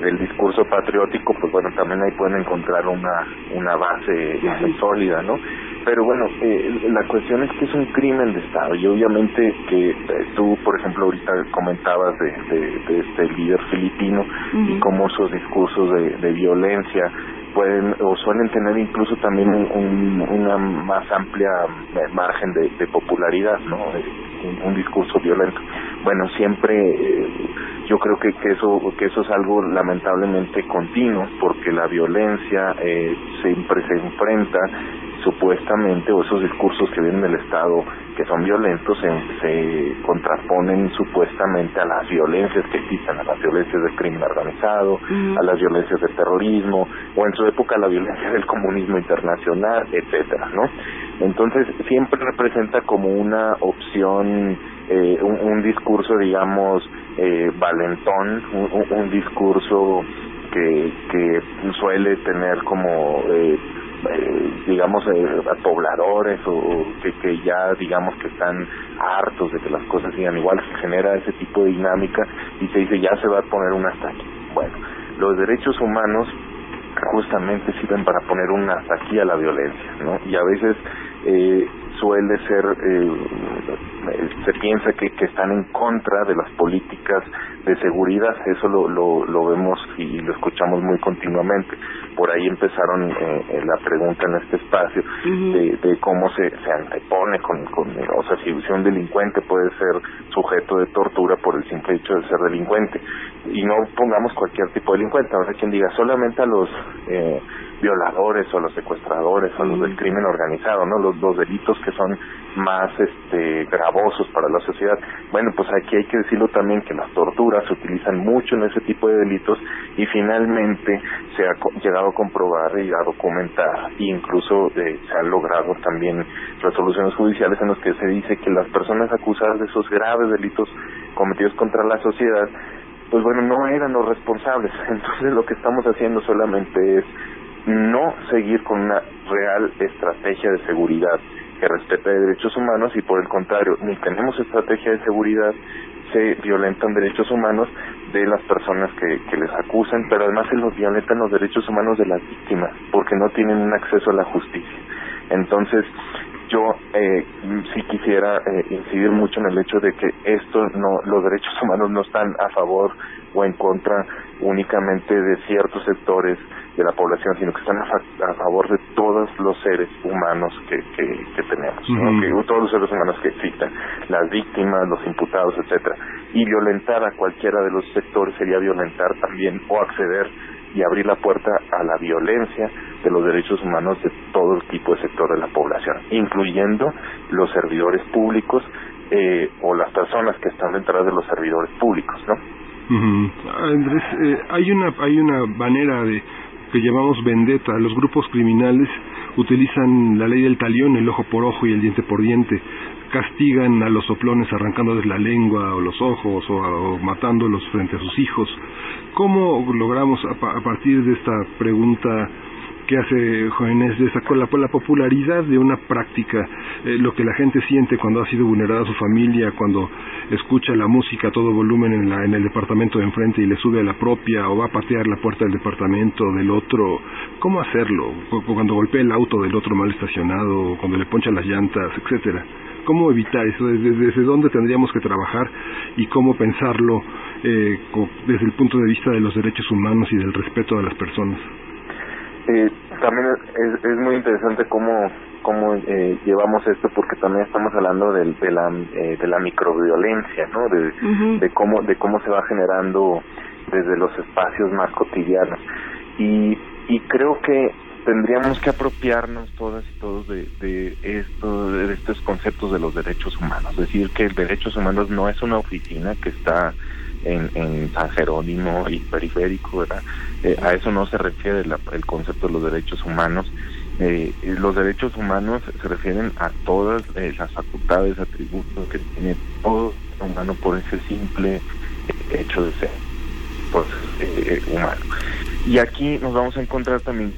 el 0.00 0.18
discurso 0.18 0.64
patriótico, 0.64 1.34
pues 1.40 1.52
bueno, 1.52 1.68
también 1.76 2.00
ahí 2.02 2.12
pueden 2.12 2.40
encontrar 2.40 2.86
una, 2.86 3.26
una 3.54 3.76
base 3.76 4.40
sólida, 4.80 5.22
¿no? 5.22 5.38
Pero 5.84 6.04
bueno, 6.04 6.26
eh, 6.42 6.88
la 6.88 7.06
cuestión 7.06 7.44
es 7.44 7.50
que 7.52 7.64
es 7.64 7.74
un 7.74 7.86
crimen 7.92 8.32
de 8.32 8.40
Estado 8.40 8.74
y 8.74 8.86
obviamente 8.86 9.54
que 9.68 9.90
eh, 9.90 9.94
tú, 10.34 10.58
por 10.64 10.80
ejemplo, 10.80 11.04
ahorita 11.04 11.32
comentabas 11.52 12.18
de, 12.18 12.58
de, 12.58 13.00
este 13.00 13.28
líder 13.34 13.60
filipino 13.70 14.26
y 14.52 14.78
cómo 14.80 15.08
sus 15.10 15.30
discursos 15.30 15.92
de, 15.94 16.16
de 16.16 16.32
violencia 16.32 17.12
pueden 17.56 17.96
o 18.00 18.14
suelen 18.16 18.50
tener 18.50 18.76
incluso 18.76 19.16
también 19.16 19.48
un, 19.48 20.20
una 20.20 20.58
más 20.58 21.10
amplia 21.10 21.50
margen 22.12 22.52
de, 22.52 22.68
de 22.78 22.86
popularidad, 22.88 23.58
¿no? 23.60 23.78
Un, 24.44 24.62
un, 24.62 24.74
discurso 24.74 25.18
violento. 25.20 25.58
Bueno, 26.04 26.28
siempre 26.36 26.76
eh, 26.76 27.28
yo 27.88 27.98
creo 27.98 28.18
que, 28.18 28.30
que 28.34 28.52
eso 28.52 28.92
que 28.98 29.06
eso 29.06 29.22
es 29.22 29.30
algo 29.30 29.62
lamentablemente 29.62 30.66
continuo 30.66 31.26
porque 31.40 31.72
la 31.72 31.86
violencia 31.86 32.74
eh, 32.78 33.16
siempre 33.42 33.82
se 33.88 33.94
enfrenta 33.94 34.58
supuestamente, 35.26 36.12
o 36.12 36.22
esos 36.22 36.40
discursos 36.40 36.88
que 36.90 37.00
vienen 37.00 37.20
del 37.20 37.34
Estado 37.34 37.82
que 38.16 38.24
son 38.24 38.44
violentos, 38.44 38.96
se, 39.00 39.10
se 39.40 40.02
contraponen 40.02 40.88
supuestamente 40.92 41.80
a 41.80 41.84
las 41.84 42.08
violencias 42.08 42.64
que 42.70 42.78
existen, 42.78 43.18
a 43.18 43.24
las 43.24 43.38
violencias 43.40 43.82
del 43.82 43.96
crimen 43.96 44.22
organizado, 44.22 44.98
a 45.38 45.42
las 45.42 45.58
violencias 45.58 46.00
del 46.00 46.14
terrorismo, 46.14 46.88
o 47.16 47.26
en 47.26 47.32
su 47.34 47.44
época 47.44 47.74
a 47.74 47.78
la 47.78 47.88
violencia 47.88 48.30
del 48.30 48.46
comunismo 48.46 48.96
internacional, 48.98 49.86
etcétera, 49.92 50.48
¿no? 50.54 50.62
Entonces 51.26 51.66
siempre 51.88 52.20
representa 52.24 52.80
como 52.82 53.08
una 53.08 53.54
opción, 53.60 54.56
eh, 54.88 55.18
un, 55.20 55.40
un 55.40 55.62
discurso, 55.62 56.16
digamos, 56.18 56.88
eh, 57.18 57.50
valentón, 57.58 58.42
un, 58.54 58.98
un 58.98 59.10
discurso 59.10 60.04
que, 60.52 60.92
que 61.10 61.42
suele 61.80 62.16
tener 62.16 62.62
como 62.64 63.22
eh, 63.28 63.58
eh, 64.10 64.62
digamos, 64.66 65.04
eh, 65.08 65.26
pobladores 65.62 66.40
o 66.46 66.86
que, 67.02 67.12
que 67.20 67.38
ya, 67.42 67.72
digamos, 67.78 68.14
que 68.16 68.28
están 68.28 68.66
hartos 68.98 69.52
de 69.52 69.60
que 69.60 69.70
las 69.70 69.82
cosas 69.84 70.14
sigan 70.14 70.36
igual, 70.36 70.60
se 70.60 70.78
genera 70.78 71.14
ese 71.16 71.32
tipo 71.32 71.64
de 71.64 71.70
dinámica 71.70 72.22
y 72.60 72.68
se 72.68 72.80
dice 72.80 73.00
ya 73.00 73.16
se 73.20 73.28
va 73.28 73.38
a 73.38 73.42
poner 73.42 73.72
un 73.72 73.86
hasta 73.86 74.08
aquí. 74.08 74.26
Bueno, 74.54 74.76
los 75.18 75.36
derechos 75.38 75.80
humanos 75.80 76.28
justamente 77.12 77.72
sirven 77.80 78.04
para 78.04 78.20
poner 78.20 78.50
un 78.50 78.68
hasta 78.70 78.94
aquí 78.94 79.18
a 79.18 79.24
la 79.24 79.36
violencia, 79.36 79.92
¿no? 80.00 80.18
Y 80.24 80.34
a 80.34 80.42
veces 80.42 80.76
eh, 81.26 81.68
suele 81.98 82.38
ser, 82.46 82.64
eh, 82.82 83.10
se 84.44 84.52
piensa 84.54 84.92
que, 84.92 85.10
que 85.10 85.24
están 85.26 85.52
en 85.52 85.64
contra 85.72 86.24
de 86.24 86.34
las 86.34 86.50
políticas 86.52 87.24
de 87.64 87.76
seguridad, 87.76 88.34
eso 88.46 88.68
lo, 88.68 88.88
lo, 88.88 89.24
lo 89.24 89.46
vemos 89.46 89.78
y 89.98 90.20
lo 90.20 90.32
escuchamos 90.34 90.82
muy 90.82 90.98
continuamente. 91.00 91.76
Por 92.14 92.30
ahí 92.30 92.46
empezaron 92.46 93.10
eh, 93.10 93.62
la 93.64 93.76
pregunta 93.84 94.24
en 94.26 94.36
este 94.36 94.56
espacio 94.56 95.02
de, 95.24 95.78
de, 95.82 95.98
cómo 96.00 96.30
se, 96.30 96.48
se 96.50 96.72
antepone 96.72 97.38
con, 97.40 97.64
con, 97.66 97.88
o 97.90 98.22
sea, 98.22 98.36
si 98.44 98.72
un 98.72 98.84
delincuente 98.84 99.40
puede 99.42 99.68
ser 99.70 100.02
sujeto 100.30 100.78
de 100.78 100.86
tortura 100.86 101.36
por 101.36 101.56
el 101.56 101.64
simple 101.68 101.96
hecho 101.96 102.14
de 102.14 102.28
ser 102.28 102.38
delincuente. 102.38 103.00
Y 103.46 103.64
no 103.64 103.74
pongamos 103.96 104.32
cualquier 104.34 104.68
tipo 104.70 104.92
de 104.92 104.98
delincuente, 104.98 105.34
ahora 105.34 105.52
quien 105.54 105.70
diga 105.70 105.88
solamente 105.96 106.42
a 106.42 106.46
los 106.46 106.68
eh, 107.08 107.40
violadores 107.80 108.52
o 108.54 108.60
los 108.60 108.72
secuestradores 108.74 109.52
o 109.58 109.64
los 109.64 109.80
del 109.80 109.96
crimen 109.96 110.24
organizado, 110.24 110.86
¿no? 110.86 110.98
Los, 110.98 111.16
los 111.18 111.36
delitos 111.36 111.78
que 111.84 111.92
son 111.92 112.18
más 112.56 112.90
este 112.98 113.64
gravosos 113.66 114.26
para 114.28 114.48
la 114.48 114.60
sociedad. 114.60 114.98
Bueno, 115.30 115.52
pues 115.54 115.68
aquí 115.72 115.96
hay 115.96 116.04
que 116.04 116.18
decirlo 116.18 116.48
también 116.48 116.82
que 116.82 116.94
las 116.94 117.10
torturas 117.10 117.64
se 117.66 117.74
utilizan 117.74 118.18
mucho 118.18 118.56
en 118.56 118.64
ese 118.64 118.80
tipo 118.80 119.08
de 119.08 119.18
delitos 119.18 119.58
y 119.96 120.06
finalmente 120.06 121.00
se 121.36 121.46
ha 121.46 121.54
llegado 121.82 122.08
a 122.08 122.14
comprobar 122.14 122.78
y 122.78 122.90
a 122.90 123.04
documentar 123.04 123.92
e 123.98 124.04
incluso 124.04 124.68
eh, 124.74 124.98
se 125.06 125.18
han 125.18 125.30
logrado 125.30 125.74
también 125.82 126.24
resoluciones 126.62 127.14
judiciales 127.14 127.60
en 127.60 127.68
las 127.68 127.78
que 127.78 127.92
se 127.94 128.06
dice 128.06 128.36
que 128.38 128.50
las 128.50 128.66
personas 128.68 129.12
acusadas 129.12 129.60
de 129.60 129.66
esos 129.66 129.88
graves 129.90 130.30
delitos 130.30 130.68
cometidos 131.14 131.52
contra 131.54 131.84
la 131.84 131.98
sociedad 131.98 132.48
pues 133.10 133.22
bueno, 133.22 133.42
no 133.42 133.68
eran 133.68 133.92
los 133.92 134.08
responsables. 134.08 134.72
Entonces 134.88 135.32
lo 135.32 135.44
que 135.44 135.54
estamos 135.54 135.84
haciendo 135.86 136.20
solamente 136.22 136.98
es 136.98 137.04
no 137.66 138.14
seguir 138.30 138.62
con 138.62 138.80
una 138.80 139.02
real 139.28 139.72
estrategia 139.78 140.50
de 140.52 140.66
seguridad 140.66 141.20
que 141.60 141.68
respete 141.68 142.10
derechos 142.10 142.56
humanos 142.56 142.92
y 142.94 143.02
por 143.02 143.20
el 143.20 143.28
contrario, 143.28 143.76
ni 143.82 143.96
tenemos 143.96 144.38
estrategia 144.38 144.92
de 144.92 145.04
seguridad, 145.04 145.52
se 146.12 146.34
violentan 146.34 146.94
derechos 146.94 147.30
humanos 147.30 147.68
de 148.12 148.26
las 148.26 148.40
personas 148.42 148.90
que, 148.92 149.20
que 149.30 149.36
les 149.36 149.50
acusan, 149.50 150.06
pero 150.08 150.24
además 150.24 150.46
se 150.48 150.56
los 150.56 150.74
violentan 150.76 151.18
los 151.18 151.30
derechos 151.30 151.68
humanos 151.68 151.98
de 151.98 152.06
las 152.06 152.20
víctimas, 152.20 152.70
porque 152.92 153.16
no 153.16 153.28
tienen 153.30 153.56
un 153.56 153.72
acceso 153.72 154.10
a 154.10 154.14
la 154.14 154.24
justicia. 154.24 154.78
Entonces, 155.30 155.84
yo 156.48 156.74
eh, 156.94 157.26
sí 157.74 157.82
quisiera 157.84 158.38
eh, 158.38 158.64
incidir 158.70 159.10
mucho 159.10 159.40
en 159.40 159.46
el 159.46 159.58
hecho 159.58 159.78
de 159.80 159.92
que 159.92 160.08
esto 160.24 160.68
no 160.74 160.98
los 161.04 161.24
derechos 161.24 161.52
humanos 161.62 161.90
no 161.90 162.00
están 162.02 162.34
a 162.38 162.48
favor 162.50 162.92
o 163.34 163.44
en 163.44 163.52
contra 163.54 164.04
únicamente 164.40 165.14
de 165.14 165.36
ciertos 165.46 165.84
sectores 165.84 166.38
de 166.76 166.84
la 166.84 166.92
población 166.92 167.36
sino 167.38 167.52
que 167.52 167.60
están 167.60 167.76
a, 167.78 168.30
a 168.30 168.34
favor 168.34 168.68
de 168.68 168.78
todos 168.94 169.28
los 169.40 169.58
seres 169.62 169.88
humanos 170.04 170.52
que, 170.68 170.76
que, 170.76 171.24
que 171.34 171.42
tenemos 171.42 171.88
¿no? 171.88 172.20
que, 172.20 172.46
todos 172.46 172.62
los 172.62 172.70
seres 172.70 172.90
humanos 172.90 173.16
que 173.22 173.28
existen 173.28 173.70
las 174.08 174.28
víctimas 174.30 174.88
los 174.88 175.06
imputados 175.06 175.54
etcétera 175.58 175.96
y 176.32 176.44
violentar 176.44 177.02
a 177.04 177.12
cualquiera 177.12 177.60
de 177.62 177.70
los 177.70 177.84
sectores 177.92 178.34
sería 178.36 178.58
violentar 178.58 179.08
también 179.20 179.60
o 179.68 179.80
acceder 179.80 180.30
y 180.74 180.82
abrir 180.82 181.06
la 181.06 181.16
puerta 181.16 181.50
a 181.72 181.82
la 181.84 181.96
violencia 181.98 182.70
de 183.02 183.10
los 183.10 183.24
derechos 183.24 183.62
humanos 183.62 184.02
de 184.02 184.10
todo 184.32 184.60
tipo 184.70 184.94
de 184.94 185.02
sector 185.02 185.32
de 185.32 185.40
la 185.40 185.48
población, 185.48 185.96
incluyendo 186.10 186.92
los 187.30 187.50
servidores 187.52 188.02
públicos 188.12 188.62
eh, 189.10 189.50
o 189.62 189.74
las 189.74 189.90
personas 189.90 190.36
que 190.36 190.48
están 190.48 190.72
detrás 190.72 191.04
de 191.06 191.12
los 191.12 191.24
servidores 191.26 191.70
públicos, 191.78 192.20
¿no? 192.26 192.34
Andrés, 192.88 194.02
eh, 194.22 194.38
hay 194.50 194.70
una 194.70 194.94
hay 195.00 195.18
una 195.18 195.44
manera 195.46 196.02
de 196.04 196.22
que 196.72 196.80
llamamos 196.80 197.22
vendetta. 197.24 197.72
Los 197.78 197.94
grupos 197.94 198.26
criminales 198.28 198.88
utilizan 199.36 200.18
la 200.18 200.28
ley 200.28 200.42
del 200.42 200.58
talión, 200.58 200.96
el 200.96 201.08
ojo 201.08 201.24
por 201.24 201.44
ojo 201.44 201.66
y 201.66 201.72
el 201.72 201.80
diente 201.80 202.02
por 202.02 202.20
diente. 202.20 202.60
Castigan 203.10 203.82
a 203.82 203.88
los 203.88 204.04
soplones 204.06 204.52
arrancándoles 204.52 205.06
la 205.06 205.18
lengua 205.18 205.74
o 205.74 205.80
los 205.80 206.00
ojos 206.00 206.44
o, 206.48 206.98
matándolos 206.98 207.66
frente 207.68 207.96
a 207.96 207.98
sus 207.98 208.18
hijos. 208.18 208.48
¿Cómo 209.14 209.72
logramos 209.74 210.20
a, 210.24 210.58
a 210.58 210.60
partir 210.60 211.02
de 211.04 211.12
esta 211.12 211.32
pregunta 211.58 212.30
que 212.86 212.96
hace 212.96 213.50
Jóvenes 213.50 213.98
de 213.98 214.10
la, 214.36 214.48
la 214.50 214.68
popularidad 214.68 215.44
de 215.44 215.58
una 215.58 215.76
práctica, 215.76 216.48
eh, 216.84 216.96
lo 216.98 217.14
que 217.14 217.24
la 217.24 217.34
gente 217.34 217.60
siente 217.62 217.98
cuando 217.98 218.22
ha 218.22 218.26
sido 218.26 218.46
vulnerada 218.46 218.84
su 218.84 218.94
familia, 218.94 219.52
cuando 219.52 219.90
escucha 220.30 220.74
la 220.74 220.86
música 220.86 221.28
a 221.28 221.30
todo 221.32 221.52
volumen 221.52 221.92
en, 221.92 222.08
la, 222.08 222.24
en 222.24 222.34
el 222.34 222.44
departamento 222.44 222.98
de 222.98 223.04
enfrente 223.04 223.42
y 223.42 223.46
le 223.46 223.56
sube 223.56 223.80
a 223.80 223.82
la 223.82 223.94
propia 223.94 224.48
o 224.48 224.56
va 224.56 224.66
a 224.66 224.72
patear 224.72 225.06
la 225.06 225.16
puerta 225.16 225.44
del 225.44 225.54
departamento 225.54 226.24
del 226.32 226.50
otro, 226.50 227.00
¿cómo 227.38 227.60
hacerlo? 227.60 228.12
Cuando 228.46 228.74
golpea 228.74 229.00
el 229.00 229.12
auto 229.12 229.42
del 229.42 229.54
otro 229.54 229.74
mal 229.74 229.90
estacionado, 229.90 230.76
cuando 230.78 230.96
le 230.96 231.06
ponchan 231.06 231.34
las 231.34 231.44
llantas, 231.44 231.92
etcétera. 231.96 232.44
¿Cómo 232.86 233.10
evitar 233.10 233.44
eso? 233.46 233.66
¿Desde, 233.66 233.90
desde 233.90 234.22
dónde 234.22 234.48
tendríamos 234.48 234.92
que 234.92 235.00
trabajar 235.00 235.50
y 235.96 236.06
cómo 236.06 236.36
pensarlo 236.36 237.02
eh, 237.42 237.80
desde 238.26 238.46
el 238.46 238.52
punto 238.52 238.78
de 238.78 238.84
vista 238.84 239.10
de 239.10 239.20
los 239.20 239.34
derechos 239.34 239.68
humanos 239.70 240.08
y 240.12 240.16
del 240.16 240.32
respeto 240.32 240.78
a 240.78 240.82
las 240.82 240.94
personas? 240.94 241.38
Eh, 242.48 242.70
también 243.00 243.26
es, 243.26 243.84
es 243.84 243.98
muy 243.98 244.14
interesante 244.14 244.64
cómo 244.68 244.90
cómo 245.42 245.74
eh, 245.74 246.18
llevamos 246.24 246.66
esto 246.66 246.88
porque 246.94 247.16
también 247.20 247.44
estamos 247.46 247.72
hablando 247.74 248.12
del, 248.12 248.38
de 248.38 248.50
la 248.50 248.68
eh, 248.68 249.16
de 249.20 249.26
la 249.26 249.38
microviolencia 249.40 250.46
no 250.52 250.68
de, 250.68 251.38
de 251.38 251.50
cómo 251.50 251.82
de 251.82 251.96
cómo 251.96 252.20
se 252.20 252.30
va 252.30 252.42
generando 252.48 253.22
desde 253.70 253.96
los 253.96 254.16
espacios 254.18 254.72
más 254.72 254.90
cotidianos 254.92 255.58
y 256.18 256.56
y 256.88 257.00
creo 257.08 257.40
que 257.40 257.70
tendríamos 258.06 258.60
que 258.60 258.70
apropiarnos 258.70 259.50
todas 259.58 259.84
y 259.84 259.98
todos 259.98 260.28
de, 260.28 260.96
esto, 261.02 261.72
de 261.72 261.92
estos 261.92 262.20
conceptos 262.20 262.72
de 262.72 262.78
los 262.78 262.94
derechos 262.94 263.36
humanos. 263.36 263.76
Decir, 263.76 264.10
que 264.10 264.26
el 264.26 264.34
derechos 264.34 264.76
humanos 264.76 265.10
no 265.10 265.28
es 265.28 265.42
una 265.42 265.58
oficina 265.58 266.14
que 266.14 266.28
está 266.28 266.72
en, 267.24 267.90
San 267.92 268.08
Jerónimo 268.10 268.88
y 268.88 269.00
periférico, 269.00 269.78
¿verdad? 269.78 270.02
Eh, 270.44 270.56
a 270.62 270.74
eso 270.74 270.92
no 270.92 271.06
se 271.06 271.18
refiere 271.18 271.64
el 271.92 272.06
concepto 272.06 272.46
de 272.46 272.52
los 272.52 272.62
derechos 272.62 273.04
humanos. 273.04 273.50
Eh, 273.98 274.32
los 274.44 274.76
derechos 274.76 275.16
humanos 275.16 275.62
se 275.82 275.88
refieren 275.88 276.30
a 276.38 276.50
todas 276.64 277.02
eh, 277.16 277.34
las 277.36 277.50
facultades, 277.50 278.20
atributos 278.20 278.88
que 278.88 278.98
tiene 278.98 279.34
todo 279.62 279.92
humano 280.20 280.54
por 280.54 280.78
ese 280.78 281.00
simple 281.08 281.60
hecho 282.30 282.66
de 282.66 282.72
ser 282.74 282.90
pues, 283.72 283.86
humano. 284.72 285.00
Y 285.66 285.78
aquí 285.78 286.18
nos 286.22 286.32
vamos 286.32 286.56
a 286.56 286.60
encontrar 286.60 287.00
también 287.00 287.34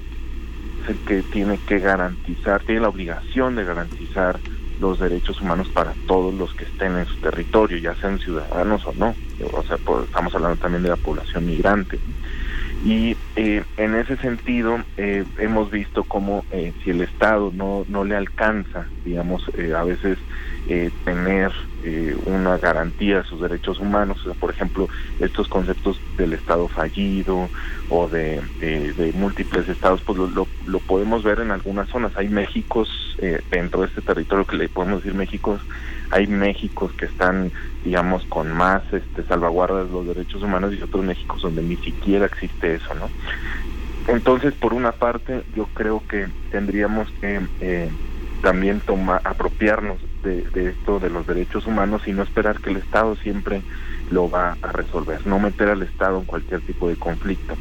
el 0.88 0.98
que 1.00 1.22
tiene 1.22 1.58
que 1.66 1.78
garantizar, 1.78 2.62
tiene 2.64 2.82
la 2.82 2.88
obligación 2.88 3.56
de 3.56 3.64
garantizar 3.64 4.40
los 4.78 4.98
derechos 4.98 5.40
humanos 5.40 5.68
para 5.72 5.94
todos 6.06 6.34
los 6.34 6.54
que 6.54 6.64
estén 6.64 6.96
en 6.96 7.06
su 7.06 7.20
territorio, 7.20 7.78
ya 7.78 7.94
sean 8.00 8.18
ciudadanos 8.18 8.86
o 8.86 8.92
no. 8.94 9.14
O 9.52 9.62
sea, 9.64 9.76
estamos 9.76 10.34
hablando 10.34 10.56
también 10.56 10.82
de 10.82 10.90
la 10.90 10.96
población 10.96 11.46
migrante. 11.46 12.00
Y 12.82 13.16
eh, 13.38 13.62
en 13.76 13.94
ese 13.94 14.16
sentido 14.16 14.80
eh, 14.96 15.24
hemos 15.38 15.70
visto 15.70 16.02
como 16.02 16.44
eh, 16.50 16.72
si 16.82 16.90
el 16.90 17.02
Estado 17.02 17.52
no, 17.54 17.84
no 17.88 18.02
le 18.02 18.16
alcanza, 18.16 18.88
digamos, 19.04 19.48
eh, 19.56 19.74
a 19.76 19.84
veces 19.84 20.18
eh, 20.68 20.90
tener 21.04 21.52
eh, 21.84 22.16
una 22.26 22.58
garantía 22.58 23.18
de 23.18 23.28
sus 23.28 23.40
derechos 23.40 23.78
humanos, 23.78 24.18
o 24.22 24.24
sea, 24.24 24.34
por 24.34 24.50
ejemplo, 24.50 24.88
estos 25.20 25.46
conceptos 25.46 26.00
del 26.16 26.32
Estado 26.32 26.66
fallido 26.66 27.48
o 27.90 28.08
de, 28.08 28.42
de, 28.58 29.12
múltiples 29.14 29.68
estados, 29.68 30.02
pues 30.02 30.18
lo, 30.18 30.48
lo, 30.66 30.78
podemos 30.80 31.22
ver 31.22 31.38
en 31.38 31.52
algunas 31.52 31.88
zonas. 31.90 32.10
Hay 32.16 32.28
Méxicos 32.28 33.16
dentro 33.50 33.80
de 33.80 33.86
este 33.86 34.00
territorio 34.00 34.44
que 34.46 34.56
le 34.56 34.68
podemos 34.68 35.02
decir 35.02 35.16
Méxicos 35.16 35.60
hay 36.10 36.26
Méxicos 36.26 36.92
que 36.92 37.04
están, 37.06 37.50
digamos, 37.84 38.24
con 38.24 38.52
más 38.52 38.82
este, 38.92 39.22
salvaguardas 39.24 39.88
de 39.88 39.92
los 39.92 40.06
derechos 40.06 40.42
humanos 40.42 40.74
y 40.74 40.82
otros 40.82 41.04
Méxicos 41.04 41.42
donde 41.42 41.62
ni 41.62 41.76
siquiera 41.76 42.26
existe 42.26 42.74
eso, 42.74 42.94
¿no? 42.94 43.10
Entonces, 44.06 44.54
por 44.54 44.72
una 44.72 44.92
parte, 44.92 45.42
yo 45.54 45.68
creo 45.74 46.02
que 46.08 46.28
tendríamos 46.50 47.10
que 47.20 47.40
eh, 47.60 47.90
también 48.42 48.80
apropiarnos 49.24 49.98
de, 50.22 50.42
de, 50.42 50.70
esto 50.70 50.98
de 50.98 51.10
los 51.10 51.26
derechos 51.26 51.66
humanos 51.66 52.02
y 52.06 52.12
no 52.12 52.22
esperar 52.22 52.60
que 52.60 52.70
el 52.70 52.78
Estado 52.78 53.16
siempre 53.16 53.62
lo 54.10 54.30
va 54.30 54.56
a 54.62 54.72
resolver, 54.72 55.26
no 55.26 55.38
meter 55.38 55.68
al 55.68 55.82
Estado 55.82 56.18
en 56.18 56.24
cualquier 56.24 56.60
tipo 56.62 56.88
de 56.88 56.96
conflicto. 56.96 57.56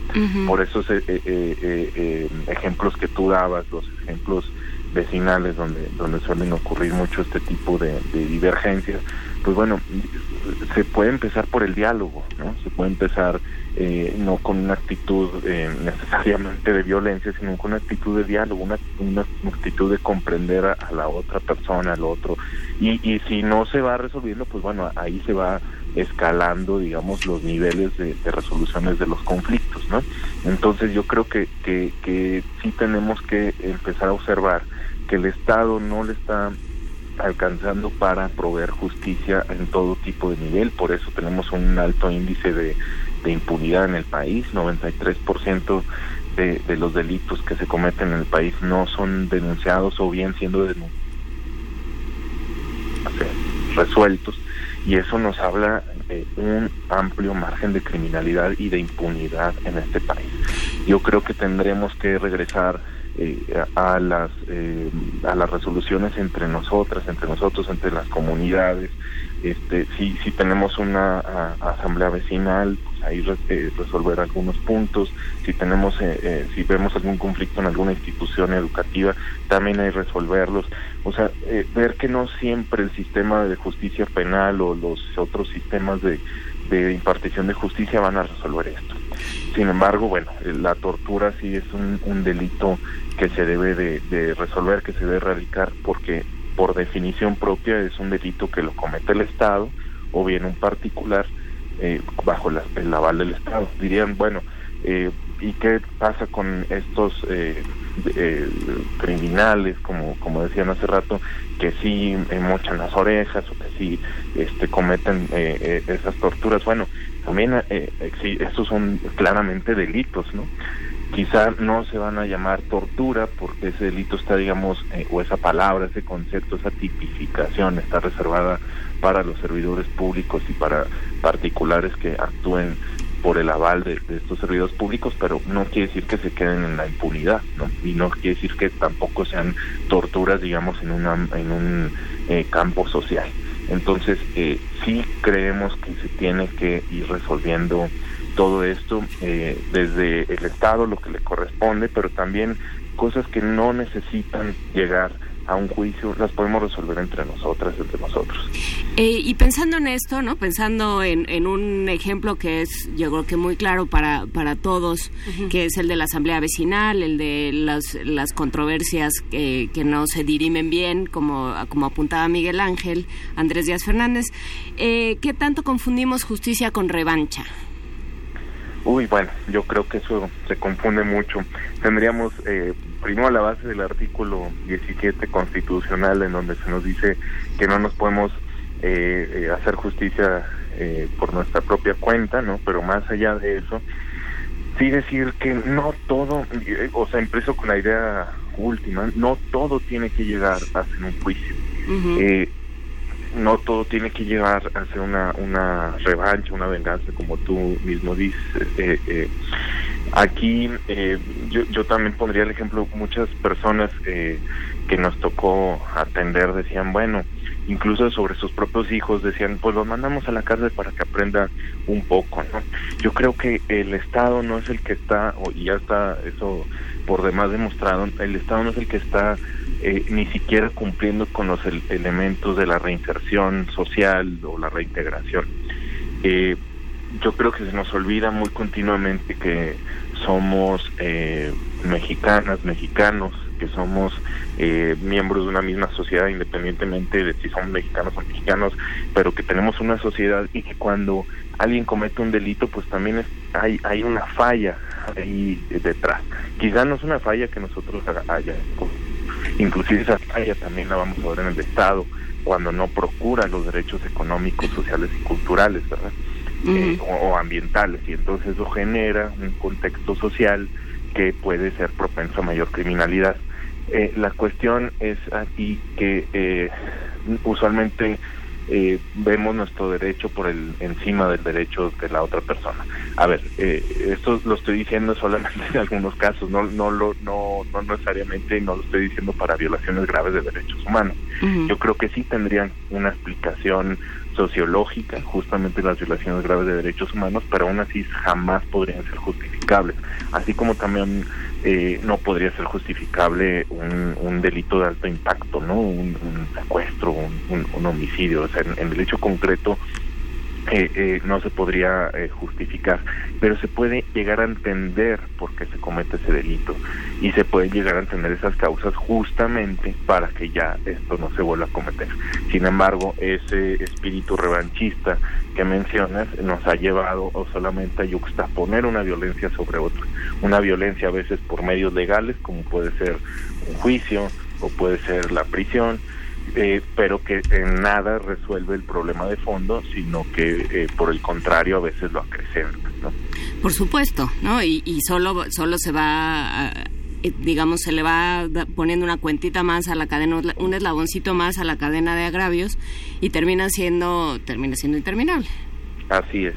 Por 0.45 0.61
esos 0.61 0.89
eh, 0.89 1.03
eh, 1.07 1.21
eh, 1.25 2.29
ejemplos 2.47 2.95
que 2.97 3.07
tú 3.07 3.29
dabas, 3.29 3.65
los 3.71 3.85
ejemplos 4.03 4.49
vecinales 4.93 5.57
donde 5.57 5.89
donde 5.97 6.19
suelen 6.21 6.53
ocurrir 6.53 6.93
mucho 6.93 7.21
este 7.21 7.41
tipo 7.41 7.77
de, 7.77 7.99
de 8.13 8.25
divergencias 8.25 9.01
pues 9.48 9.56
bueno 9.56 9.80
se 10.76 10.84
puede 10.84 11.09
empezar 11.09 11.48
por 11.48 11.64
el 11.64 11.74
diálogo 11.74 12.26
no 12.38 12.53
se 12.66 12.69
puede 12.69 12.92
empezar 12.92 13.40
eh, 13.77 14.14
no 14.19 14.35
con 14.35 14.58
una 14.58 14.74
actitud 14.74 15.30
eh, 15.45 15.74
necesariamente 15.85 16.74
de 16.74 16.84
violencia 16.84 17.34
sino 17.40 17.56
con 17.56 17.72
una 17.72 17.77
actitud 17.77 18.17
de 18.17 18.26
diálogo 18.26 18.61
una, 18.61 18.77
una 19.00 19.22
actitud 19.22 19.90
de 19.90 20.00
comprender 20.00 20.66
a, 20.66 20.92
la 20.92 21.08
otra 21.08 21.40
persona 21.40 21.93
al 21.93 22.03
otro. 22.03 22.38
Y, 22.82 23.00
y 23.09 23.19
si 23.19 23.42
no 23.42 23.66
se 23.66 23.80
va 23.80 23.95
resolviendo 23.95 24.43
pues 24.43 24.61
bueno 24.61 24.92
ahí 24.98 25.24
se 25.26 25.32
va 25.32 25.61
escalando 25.95 26.80
digamos 26.80 27.26
los 27.26 27.42
niveles 27.42 27.95
de, 27.95 28.16
de 28.16 28.32
resoluciones 28.32 29.00
de 29.00 29.08
los 29.08 29.22
conflictos 29.22 29.88
no 29.90 30.03
entonces 30.43 30.93
yo 30.93 31.03
creo 31.03 31.24
que 31.24 31.48
que 31.64 31.93
que 32.03 32.43
sí 32.61 32.74
tenemos 32.77 33.22
que 33.22 33.53
empezar 33.61 34.09
a 34.09 34.14
observar 34.14 34.64
que 35.08 35.16
el 35.16 35.26
Estado 35.26 35.80
no 35.80 36.03
le 36.03 36.11
está 36.11 36.51
alcanzando 37.19 37.89
para 37.89 38.29
proveer 38.29 38.69
justicia 38.69 39.45
en 39.49 39.67
todo 39.67 39.95
tipo 39.95 40.31
de 40.31 40.37
nivel, 40.37 40.71
por 40.71 40.91
eso 40.91 41.11
tenemos 41.15 41.51
un 41.51 41.77
alto 41.79 42.11
índice 42.11 42.53
de, 42.53 42.75
impunidad 43.25 43.83
en 43.83 43.95
el 43.95 44.05
país, 44.05 44.45
93% 44.53 45.83
de, 46.37 46.61
de 46.65 46.77
los 46.77 46.93
delitos 46.93 47.41
que 47.41 47.55
se 47.55 47.67
cometen 47.67 48.13
en 48.13 48.19
el 48.19 48.25
país 48.25 48.53
no 48.61 48.87
son 48.87 49.27
denunciados 49.27 49.99
o 49.99 50.09
bien 50.09 50.33
siendo 50.35 50.63
denunciados 50.63 51.07
resueltos. 53.77 54.37
Y 54.85 54.95
eso 54.95 55.17
nos 55.19 55.39
habla 55.39 55.83
de 56.07 56.25
un 56.37 56.69
amplio 56.89 57.33
margen 57.33 57.73
de 57.73 57.81
criminalidad 57.81 58.51
y 58.57 58.69
de 58.69 58.79
impunidad 58.79 59.53
en 59.65 59.77
este 59.77 60.01
país. 60.01 60.27
Yo 60.85 60.99
creo 60.99 61.21
que 61.21 61.33
tendremos 61.33 61.93
que 61.95 62.17
regresar 62.17 62.79
eh, 63.19 63.65
a 63.73 63.99
las 63.99 64.31
eh, 64.47 64.91
a 65.23 65.33
las 65.33 65.49
resoluciones 65.49 66.15
entre 66.17 66.47
nosotras, 66.47 67.03
entre 67.07 67.27
nosotros, 67.27 67.67
entre 67.67 67.91
las 67.91 68.07
comunidades. 68.09 68.91
Este, 69.41 69.87
si 69.97 70.15
si 70.17 70.31
tenemos 70.33 70.77
una 70.77 71.19
asamblea 71.59 72.09
vecinal, 72.11 72.77
pues 72.83 73.01
ahí 73.01 73.25
eh, 73.49 73.71
resolver 73.75 74.19
algunos 74.19 74.59
puntos. 74.59 75.15
Si 75.43 75.55
tenemos 75.55 75.95
si 76.53 76.63
vemos 76.63 76.95
algún 76.95 77.17
conflicto 77.17 77.59
en 77.59 77.65
alguna 77.67 77.93
institución 77.93 78.53
educativa, 78.53 79.15
también 79.47 79.79
hay 79.79 79.89
resolverlos. 79.89 80.67
O 81.01 81.11
sea, 81.11 81.31
ver 81.73 81.95
que 81.97 82.07
no 82.09 82.27
siempre 82.39 82.83
el 82.83 82.91
sistema 82.91 83.45
de 83.45 83.55
justicia 83.55 84.05
penal 84.05 84.61
o 84.61 84.75
los 84.75 84.99
otros 85.17 85.49
sistemas 85.49 86.01
de 86.01 86.21
impartición 86.93 87.47
de 87.47 87.53
justicia 87.53 87.99
van 87.99 88.17
a 88.17 88.23
resolver 88.23 88.67
esto. 88.67 89.06
Sin 89.55 89.69
embargo, 89.69 90.07
bueno, 90.07 90.27
la 90.41 90.75
tortura 90.75 91.33
sí 91.39 91.55
es 91.55 91.73
un, 91.73 92.23
delito 92.23 92.79
que 93.15 93.29
se 93.29 93.45
debe 93.45 93.75
de, 93.75 94.01
de, 94.01 94.33
resolver, 94.33 94.83
que 94.83 94.93
se 94.93 95.05
debe 95.05 95.17
erradicar, 95.17 95.73
porque 95.81 96.25
por 96.55 96.73
definición 96.73 97.37
propia 97.37 97.79
es 97.79 97.99
un 97.99 98.09
delito 98.09 98.49
que 98.49 98.61
lo 98.61 98.73
comete 98.73 99.13
el 99.13 99.21
Estado 99.21 99.73
o 100.11 100.23
bien 100.23 100.45
un 100.45 100.55
particular 100.55 101.27
eh, 101.77 102.01
bajo 102.23 102.49
la, 102.49 102.65
el 102.75 102.93
aval 102.93 103.19
del 103.19 103.33
Estado. 103.33 103.71
Dirían, 103.79 104.17
bueno, 104.17 104.43
eh, 104.81 105.11
¿y 105.40 105.53
qué 105.53 105.82
pasa 105.98 106.27
con 106.27 106.66
estos 106.69 107.14
eh, 107.30 107.64
eh, 108.16 108.49
criminales, 108.98 109.77
como, 109.80 110.16
como 110.19 110.43
decían 110.43 110.69
hace 110.69 110.88
rato, 110.88 111.22
que 111.59 111.72
sí 111.82 112.16
eh, 112.30 112.40
mochan 112.40 112.77
las 112.77 112.93
orejas 112.95 113.45
o 113.49 113.53
que 113.53 113.69
sí 113.77 113.99
este, 114.35 114.67
cometen 114.67 115.27
eh, 115.32 115.57
eh, 115.61 115.83
esas 115.88 116.16
torturas? 116.16 116.64
Bueno, 116.66 116.88
también 117.25 117.61
sí, 118.22 118.38
esos 118.40 118.67
son 118.67 118.99
claramente 119.16 119.75
delitos, 119.75 120.33
¿no? 120.33 120.45
quizá 121.14 121.51
no 121.57 121.85
se 121.85 121.98
van 121.98 122.17
a 122.19 122.25
llamar 122.25 122.61
tortura 122.64 123.27
porque 123.27 123.69
ese 123.69 123.85
delito 123.85 124.17
está, 124.17 124.35
digamos, 124.35 124.85
o 125.09 125.22
esa 125.22 125.38
palabra, 125.38 125.85
ese 125.85 126.03
concepto, 126.03 126.57
esa 126.57 126.69
tipificación 126.69 127.80
está 127.80 128.01
reservada 128.01 128.59
para 128.99 129.24
los 129.24 129.40
servidores 129.40 129.88
públicos 129.88 130.43
y 130.49 130.53
para 130.53 130.85
particulares 131.22 131.95
que 131.95 132.11
actúen 132.11 132.75
por 133.21 133.37
el 133.37 133.49
aval 133.49 133.83
de, 133.83 133.99
estos 134.07 134.39
servidores 134.39 134.75
públicos, 134.75 135.15
pero 135.19 135.41
no 135.45 135.65
quiere 135.65 135.87
decir 135.87 136.05
que 136.05 136.17
se 136.17 136.31
queden 136.31 136.63
en 136.63 136.77
la 136.77 136.87
impunidad, 136.87 137.43
¿no? 137.55 137.71
Y 137.81 137.93
no 137.93 138.09
quiere 138.09 138.35
decir 138.35 138.51
que 138.57 138.69
tampoco 138.69 139.25
sean 139.25 139.55
torturas, 139.87 140.41
digamos, 140.41 140.81
en, 140.81 140.91
una, 140.91 141.27
en 141.33 141.51
un 141.51 141.93
eh, 142.27 142.45
campo 142.49 142.87
social. 142.87 143.33
Entonces, 143.67 144.19
eh, 144.33 144.61
sí 144.85 145.03
creemos 145.21 145.75
que 145.81 145.95
se 145.95 146.09
tiene 146.09 146.49
que 146.55 146.85
ir 146.89 147.07
resolviendo 147.07 147.91
todo 148.33 148.63
esto 148.63 149.01
eh, 149.19 149.63
desde 149.67 150.31
el 150.31 150.45
Estado, 150.45 150.85
lo 150.85 150.97
que 150.97 151.09
le 151.09 151.19
corresponde, 151.19 151.89
pero 151.89 152.09
también 152.09 152.57
cosas 152.95 153.27
que 153.29 153.41
no 153.41 153.73
necesitan 153.73 154.57
llegar 154.73 155.19
a 155.48 155.56
un 155.56 155.67
juicio, 155.69 156.14
las 156.19 156.32
podemos 156.32 156.61
resolver 156.61 156.98
entre 157.00 157.26
nosotras, 157.26 157.74
entre 157.80 158.00
nosotros. 158.00 158.38
Eh, 158.98 159.22
y 159.24 159.34
pensando 159.35 159.77
en 159.77 159.88
esto, 159.88 160.22
¿no? 160.22 160.35
Pensando 160.35 161.03
en, 161.03 161.30
en, 161.30 161.48
un 161.48 161.88
ejemplo 161.88 162.35
que 162.35 162.61
es, 162.61 162.90
yo 162.98 163.09
creo 163.09 163.26
que 163.26 163.38
muy 163.38 163.56
claro 163.56 163.85
para, 163.85 164.26
para 164.27 164.56
todos, 164.56 165.11
que 165.50 165.66
es 165.66 165.77
el 165.77 165.88
de 165.88 165.95
la 165.95 166.03
asamblea 166.03 166.40
vecinal, 166.40 167.01
el 167.01 167.17
de 167.17 167.51
las, 167.53 167.98
las 168.03 168.34
controversias 168.34 169.14
que, 169.32 169.69
que 169.74 169.84
no 169.84 170.06
se 170.08 170.24
dirimen 170.24 170.69
bien, 170.69 171.06
como, 171.06 171.53
como 171.69 171.85
apuntaba 171.85 172.27
Miguel 172.27 172.59
Ángel, 172.59 173.06
Andrés 173.35 173.67
Díaz 173.67 173.85
Fernández. 173.85 174.26
Eh, 174.77 175.17
¿Qué 175.22 175.34
tanto 175.34 175.64
confundimos 175.64 176.24
justicia 176.24 176.72
con 176.72 176.90
revancha? 176.90 177.45
Uy, 178.83 179.07
bueno, 179.07 179.31
yo 179.47 179.64
creo 179.65 179.88
que 179.88 179.97
eso 179.97 180.31
se 180.47 180.57
confunde 180.57 181.03
mucho. 181.03 181.39
Tendríamos 181.81 182.33
eh, 182.45 182.73
primero 183.01 183.30
la 183.30 183.41
base 183.41 183.67
del 183.67 183.81
artículo 183.81 184.56
17 184.64 185.27
constitucional 185.27 186.23
en 186.23 186.31
donde 186.31 186.56
se 186.64 186.69
nos 186.69 186.83
dice 186.83 187.17
que 187.57 187.67
no 187.67 187.80
nos 187.80 187.93
podemos 187.95 188.31
eh, 188.80 189.30
eh, 189.33 189.49
hacer 189.51 189.75
justicia 189.75 190.47
eh, 190.72 191.09
por 191.17 191.33
nuestra 191.33 191.61
propia 191.61 191.95
cuenta, 191.95 192.41
¿no? 192.41 192.61
Pero 192.65 192.81
más 192.81 193.09
allá 193.11 193.35
de 193.35 193.57
eso, 193.57 193.83
sí 194.80 194.89
decir 194.91 195.33
que 195.39 195.53
no 195.53 195.95
todo, 196.07 196.43
eh, 196.65 196.89
o 196.93 197.07
sea, 197.07 197.19
empiezo 197.19 197.56
con 197.56 197.69
la 197.69 197.77
idea 197.77 198.31
última, 198.57 199.11
no 199.15 199.41
todo 199.51 199.81
tiene 199.81 200.11
que 200.11 200.23
llegar 200.25 200.67
a 200.73 200.85
ser 200.85 201.06
un 201.06 201.14
juicio. 201.14 201.56
eh, 202.15 202.53
no 203.38 203.57
todo 203.57 203.85
tiene 203.85 204.09
que 204.11 204.25
llegar 204.25 204.72
a 204.74 204.85
ser 204.85 204.99
una, 204.99 205.33
una 205.38 205.95
revancha, 206.03 206.53
una 206.53 206.67
venganza, 206.67 207.11
como 207.14 207.38
tú 207.38 207.77
mismo 207.83 208.16
dices. 208.16 208.41
Eh, 208.77 208.99
eh, 209.07 209.30
aquí 210.11 210.69
eh, 210.88 211.17
yo, 211.49 211.64
yo 211.66 211.85
también 211.85 212.14
pondría 212.14 212.43
el 212.43 212.51
ejemplo, 212.51 212.88
muchas 212.93 213.30
personas 213.41 213.91
eh, 214.06 214.40
que 214.88 214.98
nos 214.98 215.17
tocó 215.19 215.82
atender 215.95 216.53
decían, 216.53 216.93
bueno, 216.93 217.24
incluso 217.67 218.09
sobre 218.11 218.35
sus 218.35 218.51
propios 218.51 218.91
hijos 218.91 219.22
decían, 219.22 219.57
pues 219.61 219.75
los 219.75 219.85
mandamos 219.85 220.27
a 220.27 220.32
la 220.32 220.41
cárcel 220.41 220.72
para 220.72 220.91
que 220.91 221.03
aprendan 221.03 221.49
un 221.85 222.01
poco, 222.01 222.43
¿no? 222.53 222.61
Yo 222.99 223.11
creo 223.11 223.33
que 223.33 223.61
el 223.67 223.93
Estado 223.93 224.43
no 224.43 224.57
es 224.57 224.69
el 224.69 224.80
que 224.82 224.93
está, 224.93 225.35
y 225.53 225.66
ya 225.66 225.74
está 225.74 226.17
eso 226.25 226.66
por 227.06 227.24
demás 227.24 227.51
demostrado, 227.51 228.07
el 228.19 228.35
Estado 228.35 228.64
no 228.64 228.69
es 228.72 228.77
el 228.77 228.88
que 228.88 228.98
está 228.98 229.38
eh, 229.88 230.03
ni 230.09 230.27
siquiera 230.27 230.72
cumpliendo 230.72 231.27
con 231.32 231.48
los 231.48 231.66
el- 231.66 231.85
elementos 231.90 232.57
de 232.57 232.67
la 232.67 232.80
reinserción 232.80 233.67
social 233.75 234.40
o 234.45 234.59
la 234.59 234.69
reintegración. 234.69 235.45
Eh, 236.24 236.57
yo 237.09 237.35
creo 237.38 237.51
que 237.53 237.66
se 237.66 237.74
nos 237.74 237.93
olvida 237.93 238.32
muy 238.32 238.49
continuamente 238.51 239.38
que 239.38 239.80
somos 240.25 240.83
eh, 240.98 241.53
mexicanas, 241.83 242.64
mexicanos, 242.64 243.33
que 243.59 243.69
somos 243.69 244.14
eh, 244.57 244.95
miembros 244.99 245.45
de 245.45 245.49
una 245.51 245.61
misma 245.61 245.90
sociedad 245.95 246.27
independientemente 246.27 247.24
de 247.24 247.35
si 247.41 247.49
somos 247.49 247.69
mexicanos 247.72 248.14
o 248.17 248.22
mexicanos, 248.22 248.74
pero 249.14 249.33
que 249.33 249.43
tenemos 249.43 249.80
una 249.82 249.98
sociedad 249.99 250.48
y 250.53 250.64
que 250.64 250.75
cuando 250.75 251.27
alguien 251.59 251.85
comete 251.85 252.22
un 252.22 252.32
delito, 252.32 252.69
pues 252.69 252.88
también 252.90 253.19
es, 253.19 253.27
hay, 253.53 253.80
hay 253.83 254.03
una 254.03 254.25
falla 254.35 254.80
ahí 255.16 255.66
detrás. 255.69 256.24
Quizá 256.57 256.85
no 256.85 256.95
es 256.95 257.03
una 257.03 257.19
falla 257.22 257.48
que 257.48 257.59
nosotros 257.61 258.03
haya, 258.27 258.66
inclusive 259.57 260.01
esa 260.01 260.17
falla 260.19 260.55
también 260.55 260.89
la 260.89 260.95
vamos 260.95 261.17
a 261.23 261.29
ver 261.29 261.39
en 261.39 261.47
el 261.47 261.59
Estado 261.59 262.07
cuando 262.43 262.71
no 262.71 262.87
procura 262.87 263.47
los 263.47 263.65
derechos 263.65 264.03
económicos, 264.05 264.71
sociales 264.73 265.11
y 265.15 265.19
culturales, 265.19 265.83
¿verdad? 265.89 266.13
Eh, 266.65 266.97
o, 266.99 267.05
o 267.05 267.37
ambientales 267.37 268.01
y 268.07 268.13
entonces 268.13 268.53
eso 268.53 268.65
genera 268.69 269.31
un 269.37 269.53
contexto 269.53 270.15
social 270.15 270.71
que 271.13 271.33
puede 271.33 271.71
ser 271.77 271.93
propenso 271.93 272.41
a 272.41 272.45
mayor 272.45 272.71
criminalidad. 272.71 273.37
Eh, 273.87 274.11
la 274.15 274.31
cuestión 274.31 274.91
es 274.99 275.17
aquí 275.31 275.81
que 275.95 276.27
eh, 276.33 276.69
usualmente 277.43 278.19
eh, 278.67 278.99
vemos 279.13 279.55
nuestro 279.55 279.89
derecho 279.89 280.29
por 280.29 280.47
el 280.47 280.75
encima 280.79 281.29
del 281.29 281.43
derecho 281.43 281.93
de 282.01 282.09
la 282.09 282.21
otra 282.21 282.41
persona. 282.41 282.85
A 283.15 283.25
ver, 283.25 283.51
eh, 283.57 283.85
esto 284.11 284.41
lo 284.43 284.55
estoy 284.55 284.79
diciendo 284.79 285.15
solamente 285.15 285.59
en 285.73 285.79
algunos 285.79 286.15
casos, 286.15 286.49
no 286.49 286.63
no 286.63 286.91
lo 286.91 287.15
no 287.19 287.65
no 287.71 287.81
necesariamente 287.81 288.59
no 288.59 288.75
lo 288.75 288.81
estoy 288.81 289.03
diciendo 289.03 289.33
para 289.33 289.55
violaciones 289.55 290.05
graves 290.05 290.33
de 290.33 290.41
derechos 290.41 290.83
humanos. 290.85 291.17
Yo 291.67 291.77
creo 291.77 291.95
que 291.95 292.09
sí 292.09 292.23
tendrían 292.23 292.73
una 292.89 293.09
explicación 293.09 293.99
sociológica, 294.35 295.21
justamente 295.23 295.81
las 295.81 295.97
violaciones 295.97 296.43
graves 296.43 296.67
de 296.67 296.75
derechos 296.75 297.13
humanos, 297.13 297.43
pero 297.49 297.67
aún 297.67 297.79
así 297.79 298.05
jamás 298.23 298.65
podrían 298.67 299.03
ser 299.05 299.17
justificables. 299.17 299.95
Así 300.31 300.53
como 300.53 300.75
también 300.75 301.25
eh, 301.61 301.99
no 302.01 302.19
podría 302.19 302.55
ser 302.55 302.65
justificable 302.65 303.65
un, 303.69 304.15
un 304.19 304.41
delito 304.41 304.79
de 304.79 304.85
alto 304.85 305.07
impacto, 305.07 305.59
¿no? 305.59 305.79
Un, 305.79 306.49
secuestro, 306.53 307.11
un, 307.13 307.85
homicidio. 307.85 308.43
O 308.43 308.49
sea, 308.49 308.61
en 308.61 308.91
el 308.93 308.99
hecho 308.99 309.17
concreto 309.17 309.79
eh, 310.69 310.91
eh, 310.95 311.21
no 311.23 311.39
se 311.39 311.49
podría 311.49 312.09
eh, 312.13 312.27
justificar, 312.27 312.99
pero 313.39 313.57
se 313.57 313.69
puede 313.69 314.03
llegar 314.13 314.41
a 314.41 314.43
entender 314.43 315.19
por 315.37 315.55
qué 315.55 315.65
se 315.65 315.79
comete 315.79 316.17
ese 316.17 316.33
delito 316.33 316.75
y 317.21 317.31
se 317.31 317.45
pueden 317.45 317.71
llegar 317.71 317.95
a 317.95 317.99
entender 317.99 318.33
esas 318.33 318.55
causas 318.57 318.93
justamente 318.95 319.95
para 320.05 320.27
que 320.27 320.49
ya 320.49 320.77
esto 320.85 321.17
no 321.17 321.31
se 321.35 321.41
vuelva 321.41 321.65
a 321.65 321.69
cometer. 321.69 322.09
Sin 322.51 322.65
embargo, 322.65 323.15
ese 323.17 323.75
espíritu 323.75 324.35
revanchista 324.35 325.17
que 325.55 325.63
mencionas 325.63 326.27
nos 326.39 326.65
ha 326.67 326.75
llevado 326.75 327.31
solamente 327.53 328.01
a 328.01 328.05
yuxtaponer 328.05 328.85
una 328.85 329.03
violencia 329.03 329.49
sobre 329.51 329.77
otra, 329.77 330.03
una 330.41 330.59
violencia 330.59 331.07
a 331.07 331.11
veces 331.11 331.39
por 331.47 331.63
medios 331.63 331.93
legales 331.93 332.35
como 332.41 332.61
puede 332.63 332.91
ser 332.97 333.17
un 333.67 333.75
juicio 333.75 334.27
o 334.59 334.69
puede 334.69 334.97
ser 334.99 335.31
la 335.31 335.43
prisión, 335.45 335.99
eh, 336.56 336.82
pero 336.95 337.22
que 337.24 337.42
en 337.51 337.82
nada 337.82 338.19
resuelve 338.19 338.76
el 338.76 338.84
problema 338.84 339.26
de 339.27 339.38
fondo, 339.38 339.82
sino 339.93 340.26
que 340.35 340.67
eh, 340.72 340.88
por 340.98 341.11
el 341.11 341.22
contrario 341.22 341.77
a 341.77 341.82
veces 341.82 342.11
lo 342.11 342.22
acrecenta. 342.22 342.90
¿no? 343.01 343.11
Por 343.61 343.72
supuesto, 343.74 344.30
¿no? 344.42 344.61
Y, 344.64 344.82
y 344.85 345.00
solo, 345.08 345.45
solo 345.50 345.77
se 345.77 345.92
va, 345.92 346.67
a- 346.69 346.74
eh, 347.24 347.32
digamos, 347.40 347.82
se 347.82 347.92
le 347.92 348.03
va 348.03 348.45
poniendo 348.76 349.03
una 349.06 349.17
cuentita 349.17 349.64
más 349.64 349.88
a 349.88 349.95
la 349.95 350.08
cadena, 350.08 350.42
un 350.58 350.74
eslaboncito 350.74 351.34
más 351.34 351.58
a 351.58 351.64
la 351.64 351.77
cadena 351.77 352.16
de 352.16 352.24
agravios 352.26 352.77
y 353.22 353.30
termina 353.32 353.69
siendo, 353.69 354.40
termina 354.45 354.76
siendo 354.76 354.98
interminable. 354.98 355.48
Así 356.09 356.45
es. 356.45 356.56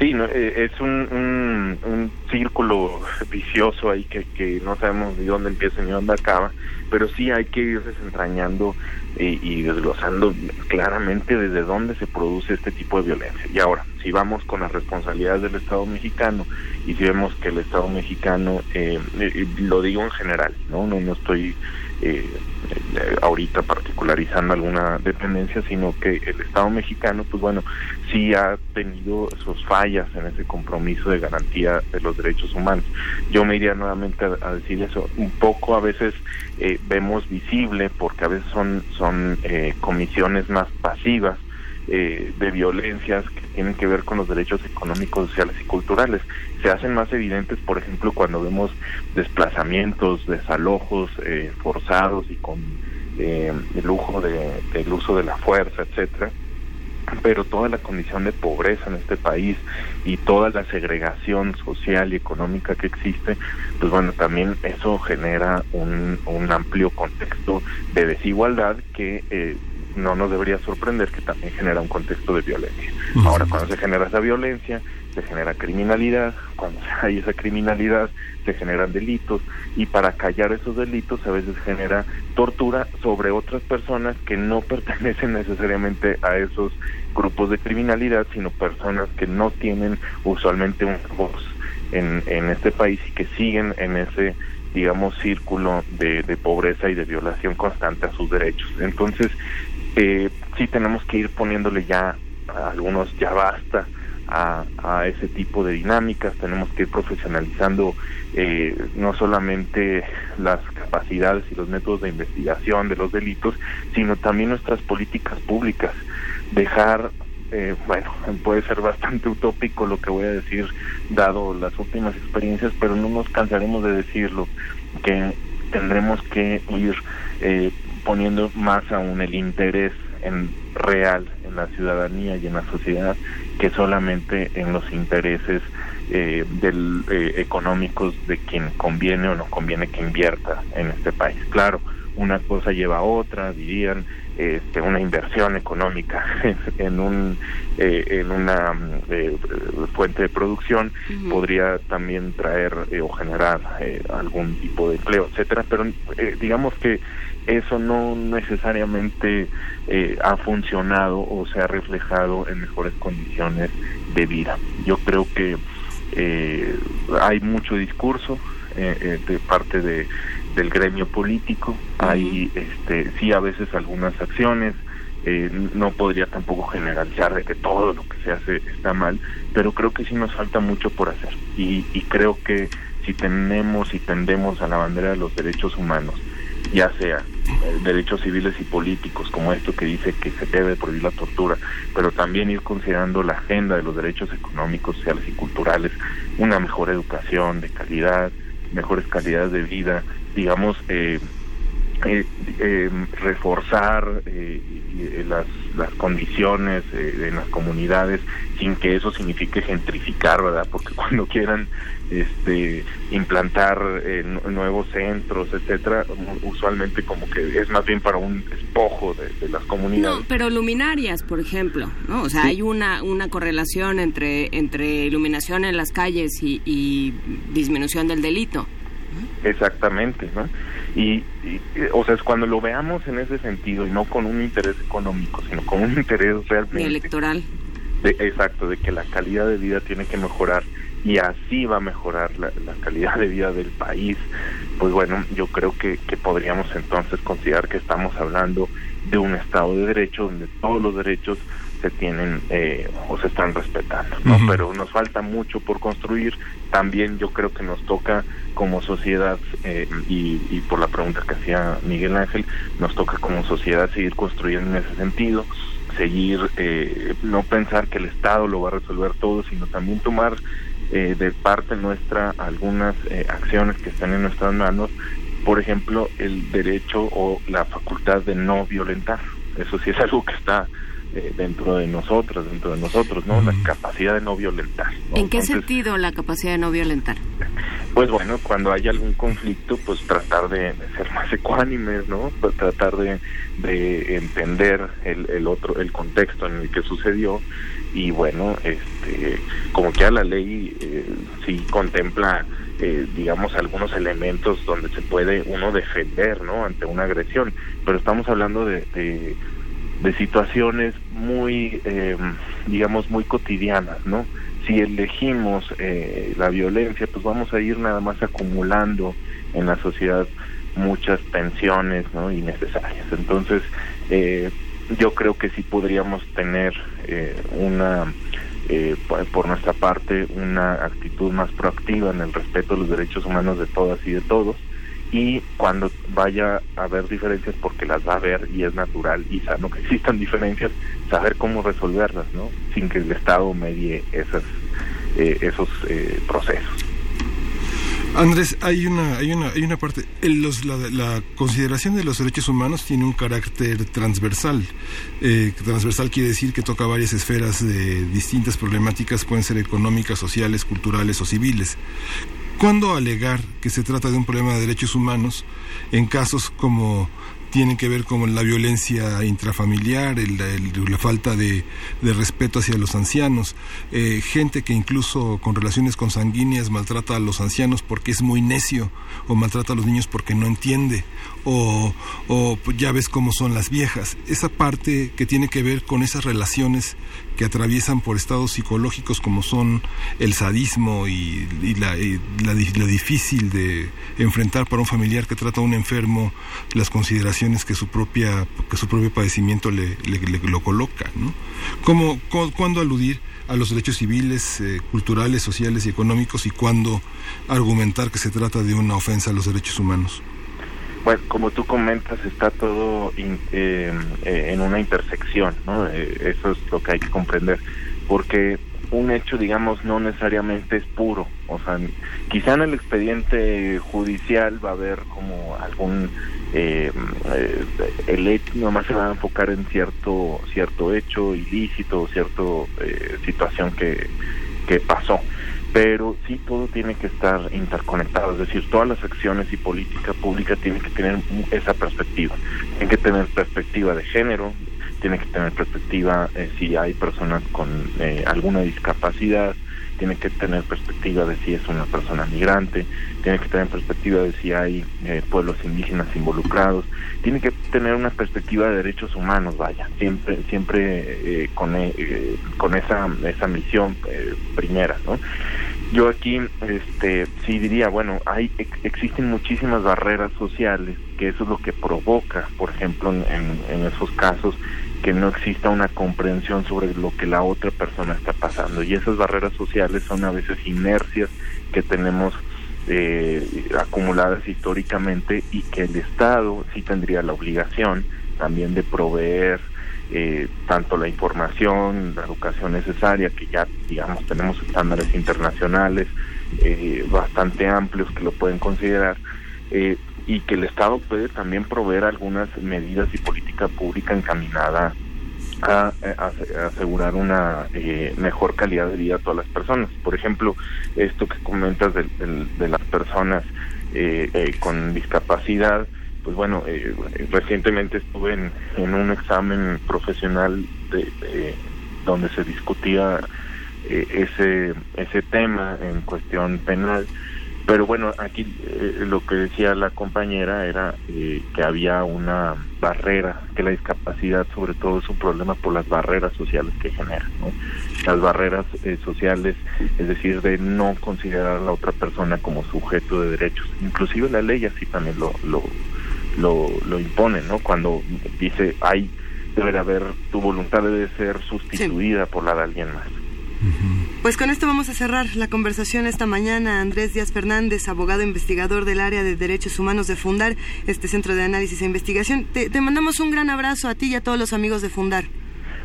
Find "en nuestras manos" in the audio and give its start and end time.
274.12-274.90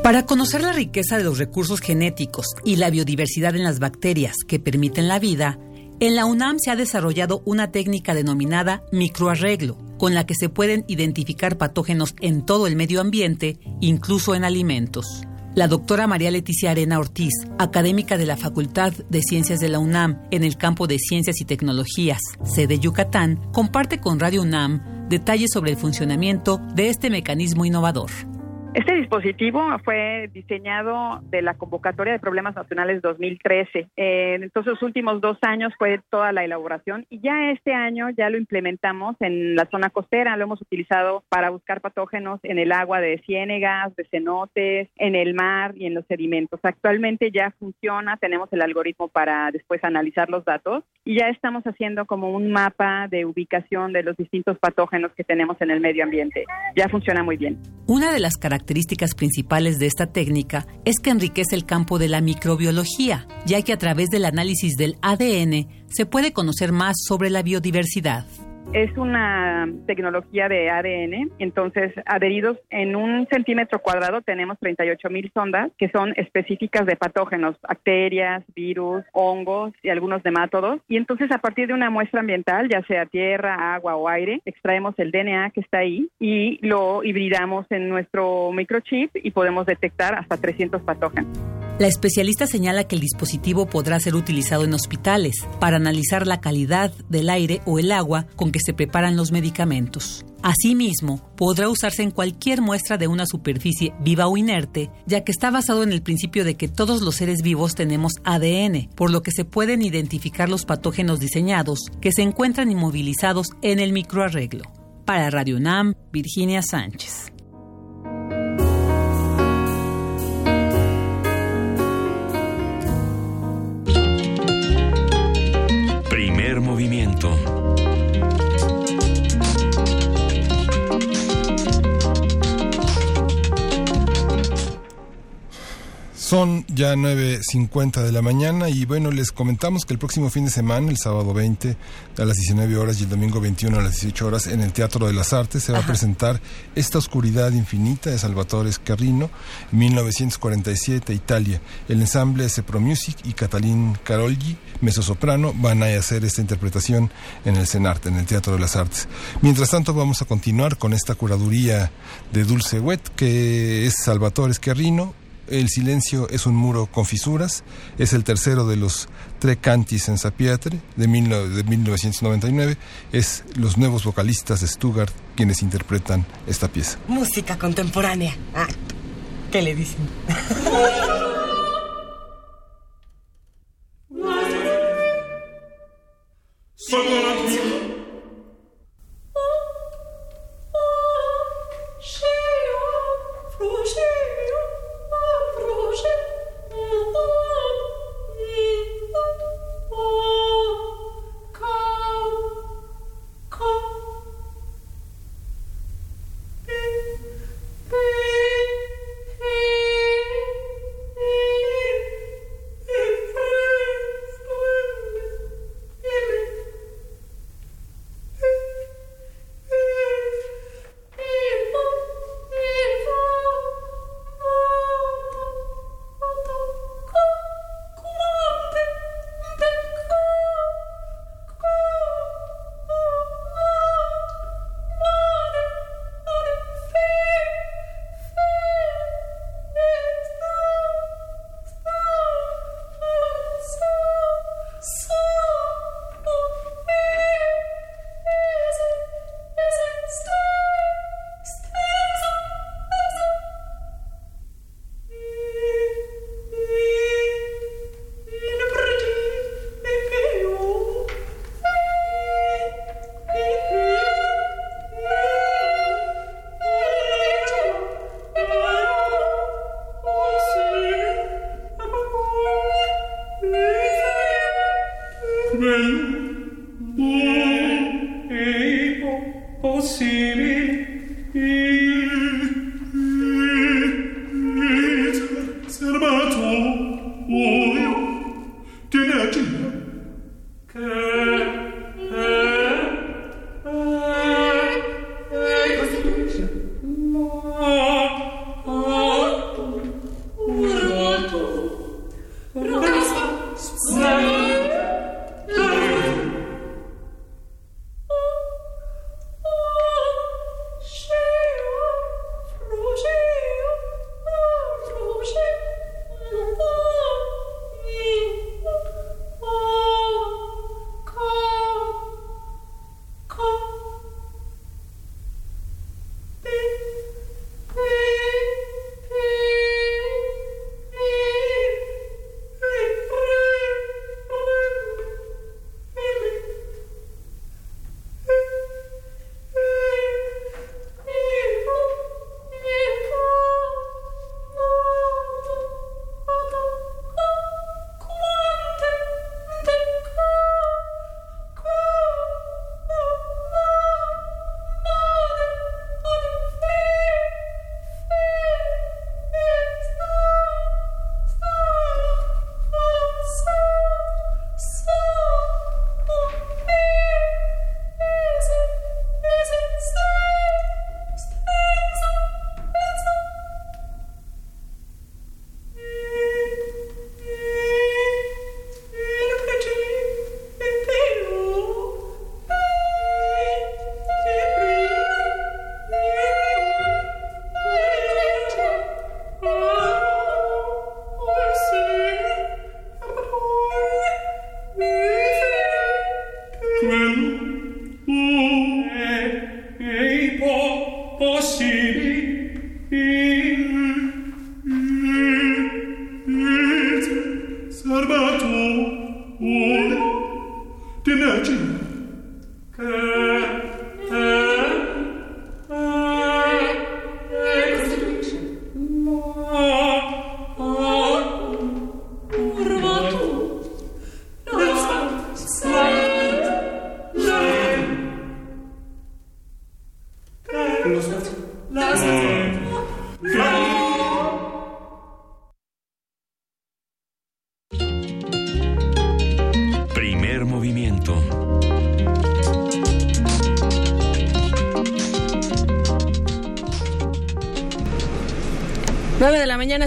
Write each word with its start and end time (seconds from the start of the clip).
Para 0.04 0.26
conocer 0.26 0.62
la 0.62 0.74
riqueza 0.74 1.20
de 1.20 1.24
los 1.24 1.38
recursos 1.38 1.80
genéticos 1.80 2.48
y 2.66 2.78
la 2.78 2.90
biodiversidad 2.90 3.56
en 3.56 3.64
las 3.64 3.78
bacterias 3.78 4.38
que 4.48 4.60
permiten 4.60 5.08
la 5.08 5.20
vida, 5.20 5.60
en 6.00 6.16
la 6.16 6.26
UNAM 6.26 6.58
se 6.58 6.72
ha 6.72 6.76
desarrollado 6.76 7.44
una 7.46 7.72
técnica 7.72 8.16
denominada 8.16 8.82
microarreglo, 8.92 9.78
con 10.00 10.16
la 10.16 10.26
que 10.26 10.34
se 10.34 10.50
pueden 10.50 10.86
identificar 10.88 11.60
patógenos 11.60 12.16
en 12.20 12.44
todo 12.44 12.66
el 12.66 12.76
medio 12.76 13.00
ambiente, 13.00 13.60
incluso 13.80 14.34
en 14.34 14.44
alimentos. 14.44 15.06
La 15.54 15.68
doctora 15.68 16.08
María 16.08 16.32
Leticia 16.32 16.72
Arena 16.72 16.98
Ortiz, 16.98 17.34
académica 17.60 18.18
de 18.18 18.26
la 18.26 18.38
Facultad 18.38 18.94
de 18.94 19.22
Ciencias 19.22 19.60
de 19.60 19.70
la 19.70 19.78
UNAM 19.78 20.24
en 20.32 20.44
el 20.44 20.58
campo 20.58 20.88
de 20.88 20.98
Ciencias 20.98 21.40
y 21.42 21.46
Tecnologías, 21.46 22.22
sede 22.44 22.80
Yucatán, 22.80 23.40
comparte 23.52 24.00
con 24.00 24.20
Radio 24.20 24.42
UNAM 24.42 25.08
detalles 25.10 25.52
sobre 25.54 25.72
el 25.72 25.78
funcionamiento 25.78 26.60
de 26.74 26.90
este 26.90 27.12
mecanismo 27.12 27.66
innovador. 27.66 28.10
Este 28.74 28.96
dispositivo 28.96 29.62
fue 29.84 30.30
diseñado 30.34 31.20
de 31.24 31.42
la 31.42 31.56
convocatoria 31.56 32.14
de 32.14 32.20
problemas 32.20 32.56
nacionales 32.56 33.02
2013. 33.02 33.90
Eh, 33.98 34.38
entonces, 34.42 34.72
los 34.72 34.82
últimos 34.82 35.20
dos 35.20 35.38
años 35.42 35.74
fue 35.78 36.00
toda 36.10 36.32
la 36.32 36.46
elaboración 36.46 37.06
y 37.10 37.20
ya 37.20 37.52
este 37.52 37.74
año 37.74 38.10
ya 38.12 38.30
lo 38.30 38.38
implementamos 38.38 39.18
en 39.20 39.58
la 39.58 39.68
zona 39.70 39.90
costera. 39.90 40.38
Lo 40.38 40.46
hemos 40.46 40.62
utilizado 40.62 41.26
para 41.28 41.50
buscar 41.50 41.82
patógenos 41.82 42.40
en 42.44 42.60
el 42.60 42.72
agua 42.72 43.02
de 43.02 43.22
ciénegas, 43.26 43.94
de 43.98 44.06
cenotes, 44.06 44.88
en 44.96 45.16
el 45.16 45.34
mar 45.34 45.74
y 45.76 45.88
en 45.88 45.94
los 45.94 46.06
sedimentos. 46.08 46.62
Actualmente 46.64 47.30
ya 47.30 47.54
funciona, 47.60 48.16
tenemos 48.16 48.48
el 48.54 48.62
algoritmo 48.62 49.10
para 49.10 49.52
después 49.52 49.84
analizar 49.84 50.30
los 50.30 50.46
datos 50.46 50.86
y 51.04 51.20
ya 51.20 51.28
estamos 51.28 51.66
haciendo 51.66 52.06
como 52.06 52.32
un 52.32 52.50
mapa 52.54 53.10
de 53.10 53.26
ubicación 53.26 53.92
de 53.92 54.04
los 54.04 54.16
distintos 54.16 54.58
patógenos 54.60 55.12
que 55.12 55.26
tenemos 55.26 55.58
en 55.60 55.72
el 55.72 55.82
medio 55.82 56.06
ambiente. 56.06 56.46
Ya 56.78 56.88
funciona 56.88 57.22
muy 57.22 57.36
bien. 57.36 57.60
Una 57.86 58.14
de 58.14 58.22
las 58.22 58.38
características 58.38 58.61
principales 59.16 59.80
de 59.80 59.88
esta 59.88 60.08
técnica 60.08 60.68
es 60.86 60.96
que 61.00 61.10
enriquece 61.10 61.56
el 61.56 61.66
campo 61.66 62.00
de 62.00 62.10
la 62.10 62.22
microbiología, 62.22 63.28
ya 63.46 63.62
que 63.62 63.74
a 63.74 63.78
través 63.78 64.10
del 64.10 64.26
análisis 64.26 64.76
del 64.76 64.98
ADN 65.02 65.68
se 65.90 66.06
puede 66.06 66.34
conocer 66.34 66.72
más 66.72 66.96
sobre 67.06 67.30
la 67.30 67.44
biodiversidad. 67.44 68.26
Es 68.74 68.98
una 68.98 69.68
tecnología 69.86 70.48
de 70.48 70.70
ADN, 70.70 71.32
entonces 71.40 71.94
adheridos 72.06 72.58
en 72.70 72.96
un 72.96 73.28
centímetro 73.30 73.80
cuadrado 73.80 74.22
tenemos 74.22 74.58
38 74.60 75.10
mil 75.10 75.30
sondas 75.34 75.72
que 75.78 75.90
son 75.90 76.14
específicas 76.16 76.86
de 76.86 76.96
patógenos, 76.96 77.58
bacterias, 77.62 78.44
virus, 78.56 79.04
hongos 79.12 79.74
y 79.84 79.90
algunos 79.90 80.24
nemátodos. 80.24 80.80
Y 80.88 80.96
entonces 80.96 81.30
a 81.32 81.40
partir 81.40 81.68
de 81.68 81.74
una 81.74 81.90
muestra 81.90 82.22
ambiental, 82.22 82.70
ya 82.70 82.82
sea 82.84 83.06
tierra, 83.06 83.76
agua 83.76 83.98
o 83.98 84.08
aire, 84.08 84.42
extraemos 84.46 84.98
el 85.00 85.12
DNA 85.12 85.50
que 85.50 85.60
está 85.60 85.80
ahí 85.80 86.10
y 86.20 86.66
lo 86.66 87.04
hibridamos 87.04 87.66
en 87.72 87.90
nuestro 87.90 88.52
microchip 88.54 89.12
y 89.16 89.32
podemos 89.32 89.66
detectar 89.66 90.16
hasta 90.16 90.38
300 90.38 90.82
patógenos. 90.82 91.61
La 91.82 91.88
especialista 91.88 92.46
señala 92.46 92.84
que 92.84 92.94
el 92.94 93.02
dispositivo 93.02 93.66
podrá 93.66 94.00
ser 94.00 94.14
utilizado 94.14 94.66
en 94.66 94.74
hospitales 94.76 95.34
para 95.60 95.78
analizar 95.78 96.28
la 96.28 96.40
calidad 96.40 96.94
del 97.10 97.28
aire 97.28 97.62
o 97.66 97.80
el 97.80 97.92
agua 97.92 98.28
con 98.36 98.52
que 98.52 98.60
se 98.64 98.76
preparan 98.76 99.18
los 99.18 99.32
medicamentos. 99.32 100.24
Asimismo, 100.44 101.28
podrá 101.36 101.70
usarse 101.70 102.04
en 102.04 102.12
cualquier 102.12 102.62
muestra 102.62 103.00
de 103.00 103.08
una 103.08 103.26
superficie 103.26 103.96
viva 104.00 104.28
o 104.28 104.38
inerte, 104.38 104.92
ya 105.08 105.24
que 105.24 105.32
está 105.32 105.50
basado 105.50 105.82
en 105.82 105.92
el 105.92 106.04
principio 106.04 106.46
de 106.46 106.54
que 106.54 106.68
todos 106.68 107.02
los 107.02 107.16
seres 107.16 107.42
vivos 107.42 107.74
tenemos 107.74 108.14
ADN, 108.26 108.92
por 108.96 109.10
lo 109.10 109.24
que 109.24 109.32
se 109.32 109.44
pueden 109.44 109.82
identificar 109.82 110.50
los 110.50 110.66
patógenos 110.66 111.20
diseñados 111.20 111.80
que 112.00 112.12
se 112.12 112.22
encuentran 112.22 112.70
inmovilizados 112.70 113.48
en 113.64 113.80
el 113.80 113.92
microarreglo. 113.92 114.66
Para 115.04 115.32
Radio 115.32 115.58
UNAM, 115.58 115.96
Virginia 116.12 116.62
Sánchez. 116.62 117.32
Movimiento. 126.82 127.51
Son 136.32 136.66
ya 136.70 136.94
9.50 136.94 138.04
de 138.04 138.14
la 138.14 138.22
mañana 138.22 138.70
y 138.70 138.86
bueno, 138.86 139.12
les 139.12 139.34
comentamos 139.34 139.84
que 139.84 139.92
el 139.92 140.00
próximo 140.00 140.30
fin 140.30 140.46
de 140.46 140.52
semana, 140.52 140.90
el 140.90 140.96
sábado 140.96 141.34
20 141.34 141.76
a 142.18 142.24
las 142.24 142.38
19 142.38 142.78
horas 142.78 143.02
y 143.02 143.04
el 143.04 143.10
domingo 143.10 143.42
21 143.42 143.78
a 143.78 143.82
las 143.82 143.96
18 143.96 144.28
horas 144.28 144.48
en 144.48 144.62
el 144.62 144.72
Teatro 144.72 145.06
de 145.08 145.12
las 145.12 145.34
Artes 145.34 145.62
se 145.62 145.74
va 145.74 145.80
a 145.80 145.86
presentar 145.86 146.40
Esta 146.74 147.00
Oscuridad 147.00 147.52
Infinita 147.52 148.12
de 148.12 148.18
Salvatore 148.18 148.72
Scarrino, 148.72 149.30
1947, 149.74 151.14
Italia. 151.14 151.62
El 151.90 152.00
ensamble 152.00 152.48
Sepro 152.48 152.80
Music 152.80 153.18
y 153.26 153.34
Catalín 153.34 153.98
Carolgi, 154.02 154.56
mezzosoprano, 154.80 155.54
van 155.54 155.84
a 155.84 155.88
hacer 155.88 156.24
esta 156.24 156.40
interpretación 156.40 157.12
en 157.44 157.58
el 157.58 157.68
CENART, 157.68 158.06
en 158.06 158.16
el 158.16 158.26
Teatro 158.26 158.54
de 158.54 158.60
las 158.60 158.78
Artes. 158.78 159.10
Mientras 159.42 159.72
tanto, 159.72 159.94
vamos 159.94 160.22
a 160.22 160.26
continuar 160.26 160.78
con 160.78 160.94
esta 160.94 161.14
curaduría 161.14 161.92
de 162.32 162.46
Dulce 162.46 162.80
Wet, 162.80 163.02
que 163.18 163.86
es 163.86 163.96
Salvatore 164.02 164.54
Scarrino, 164.54 165.14
el 165.52 165.68
silencio 165.68 166.30
es 166.30 166.46
un 166.46 166.56
muro 166.56 166.86
con 166.86 167.06
fisuras, 167.06 167.66
es 167.98 168.14
el 168.14 168.24
tercero 168.24 168.66
de 168.66 168.78
los 168.78 169.10
Tre 169.40 169.58
Cantis 169.58 170.08
en 170.08 170.18
Sapietre 170.18 170.80
de, 170.96 171.08
mil, 171.10 171.28
de 171.28 171.64
1999, 171.66 172.78
es 173.12 173.44
los 173.58 173.78
nuevos 173.78 174.06
vocalistas 174.06 174.62
de 174.62 174.68
Stuttgart 174.68 175.14
quienes 175.36 175.62
interpretan 175.62 176.26
esta 176.48 176.70
pieza. 176.70 176.98
Música 177.10 177.60
contemporánea. 177.60 178.34
Ah, 178.56 178.68
¿Qué 179.52 179.62
le 179.62 179.76
dicen? 179.76 180.08
Beep. 197.02 197.32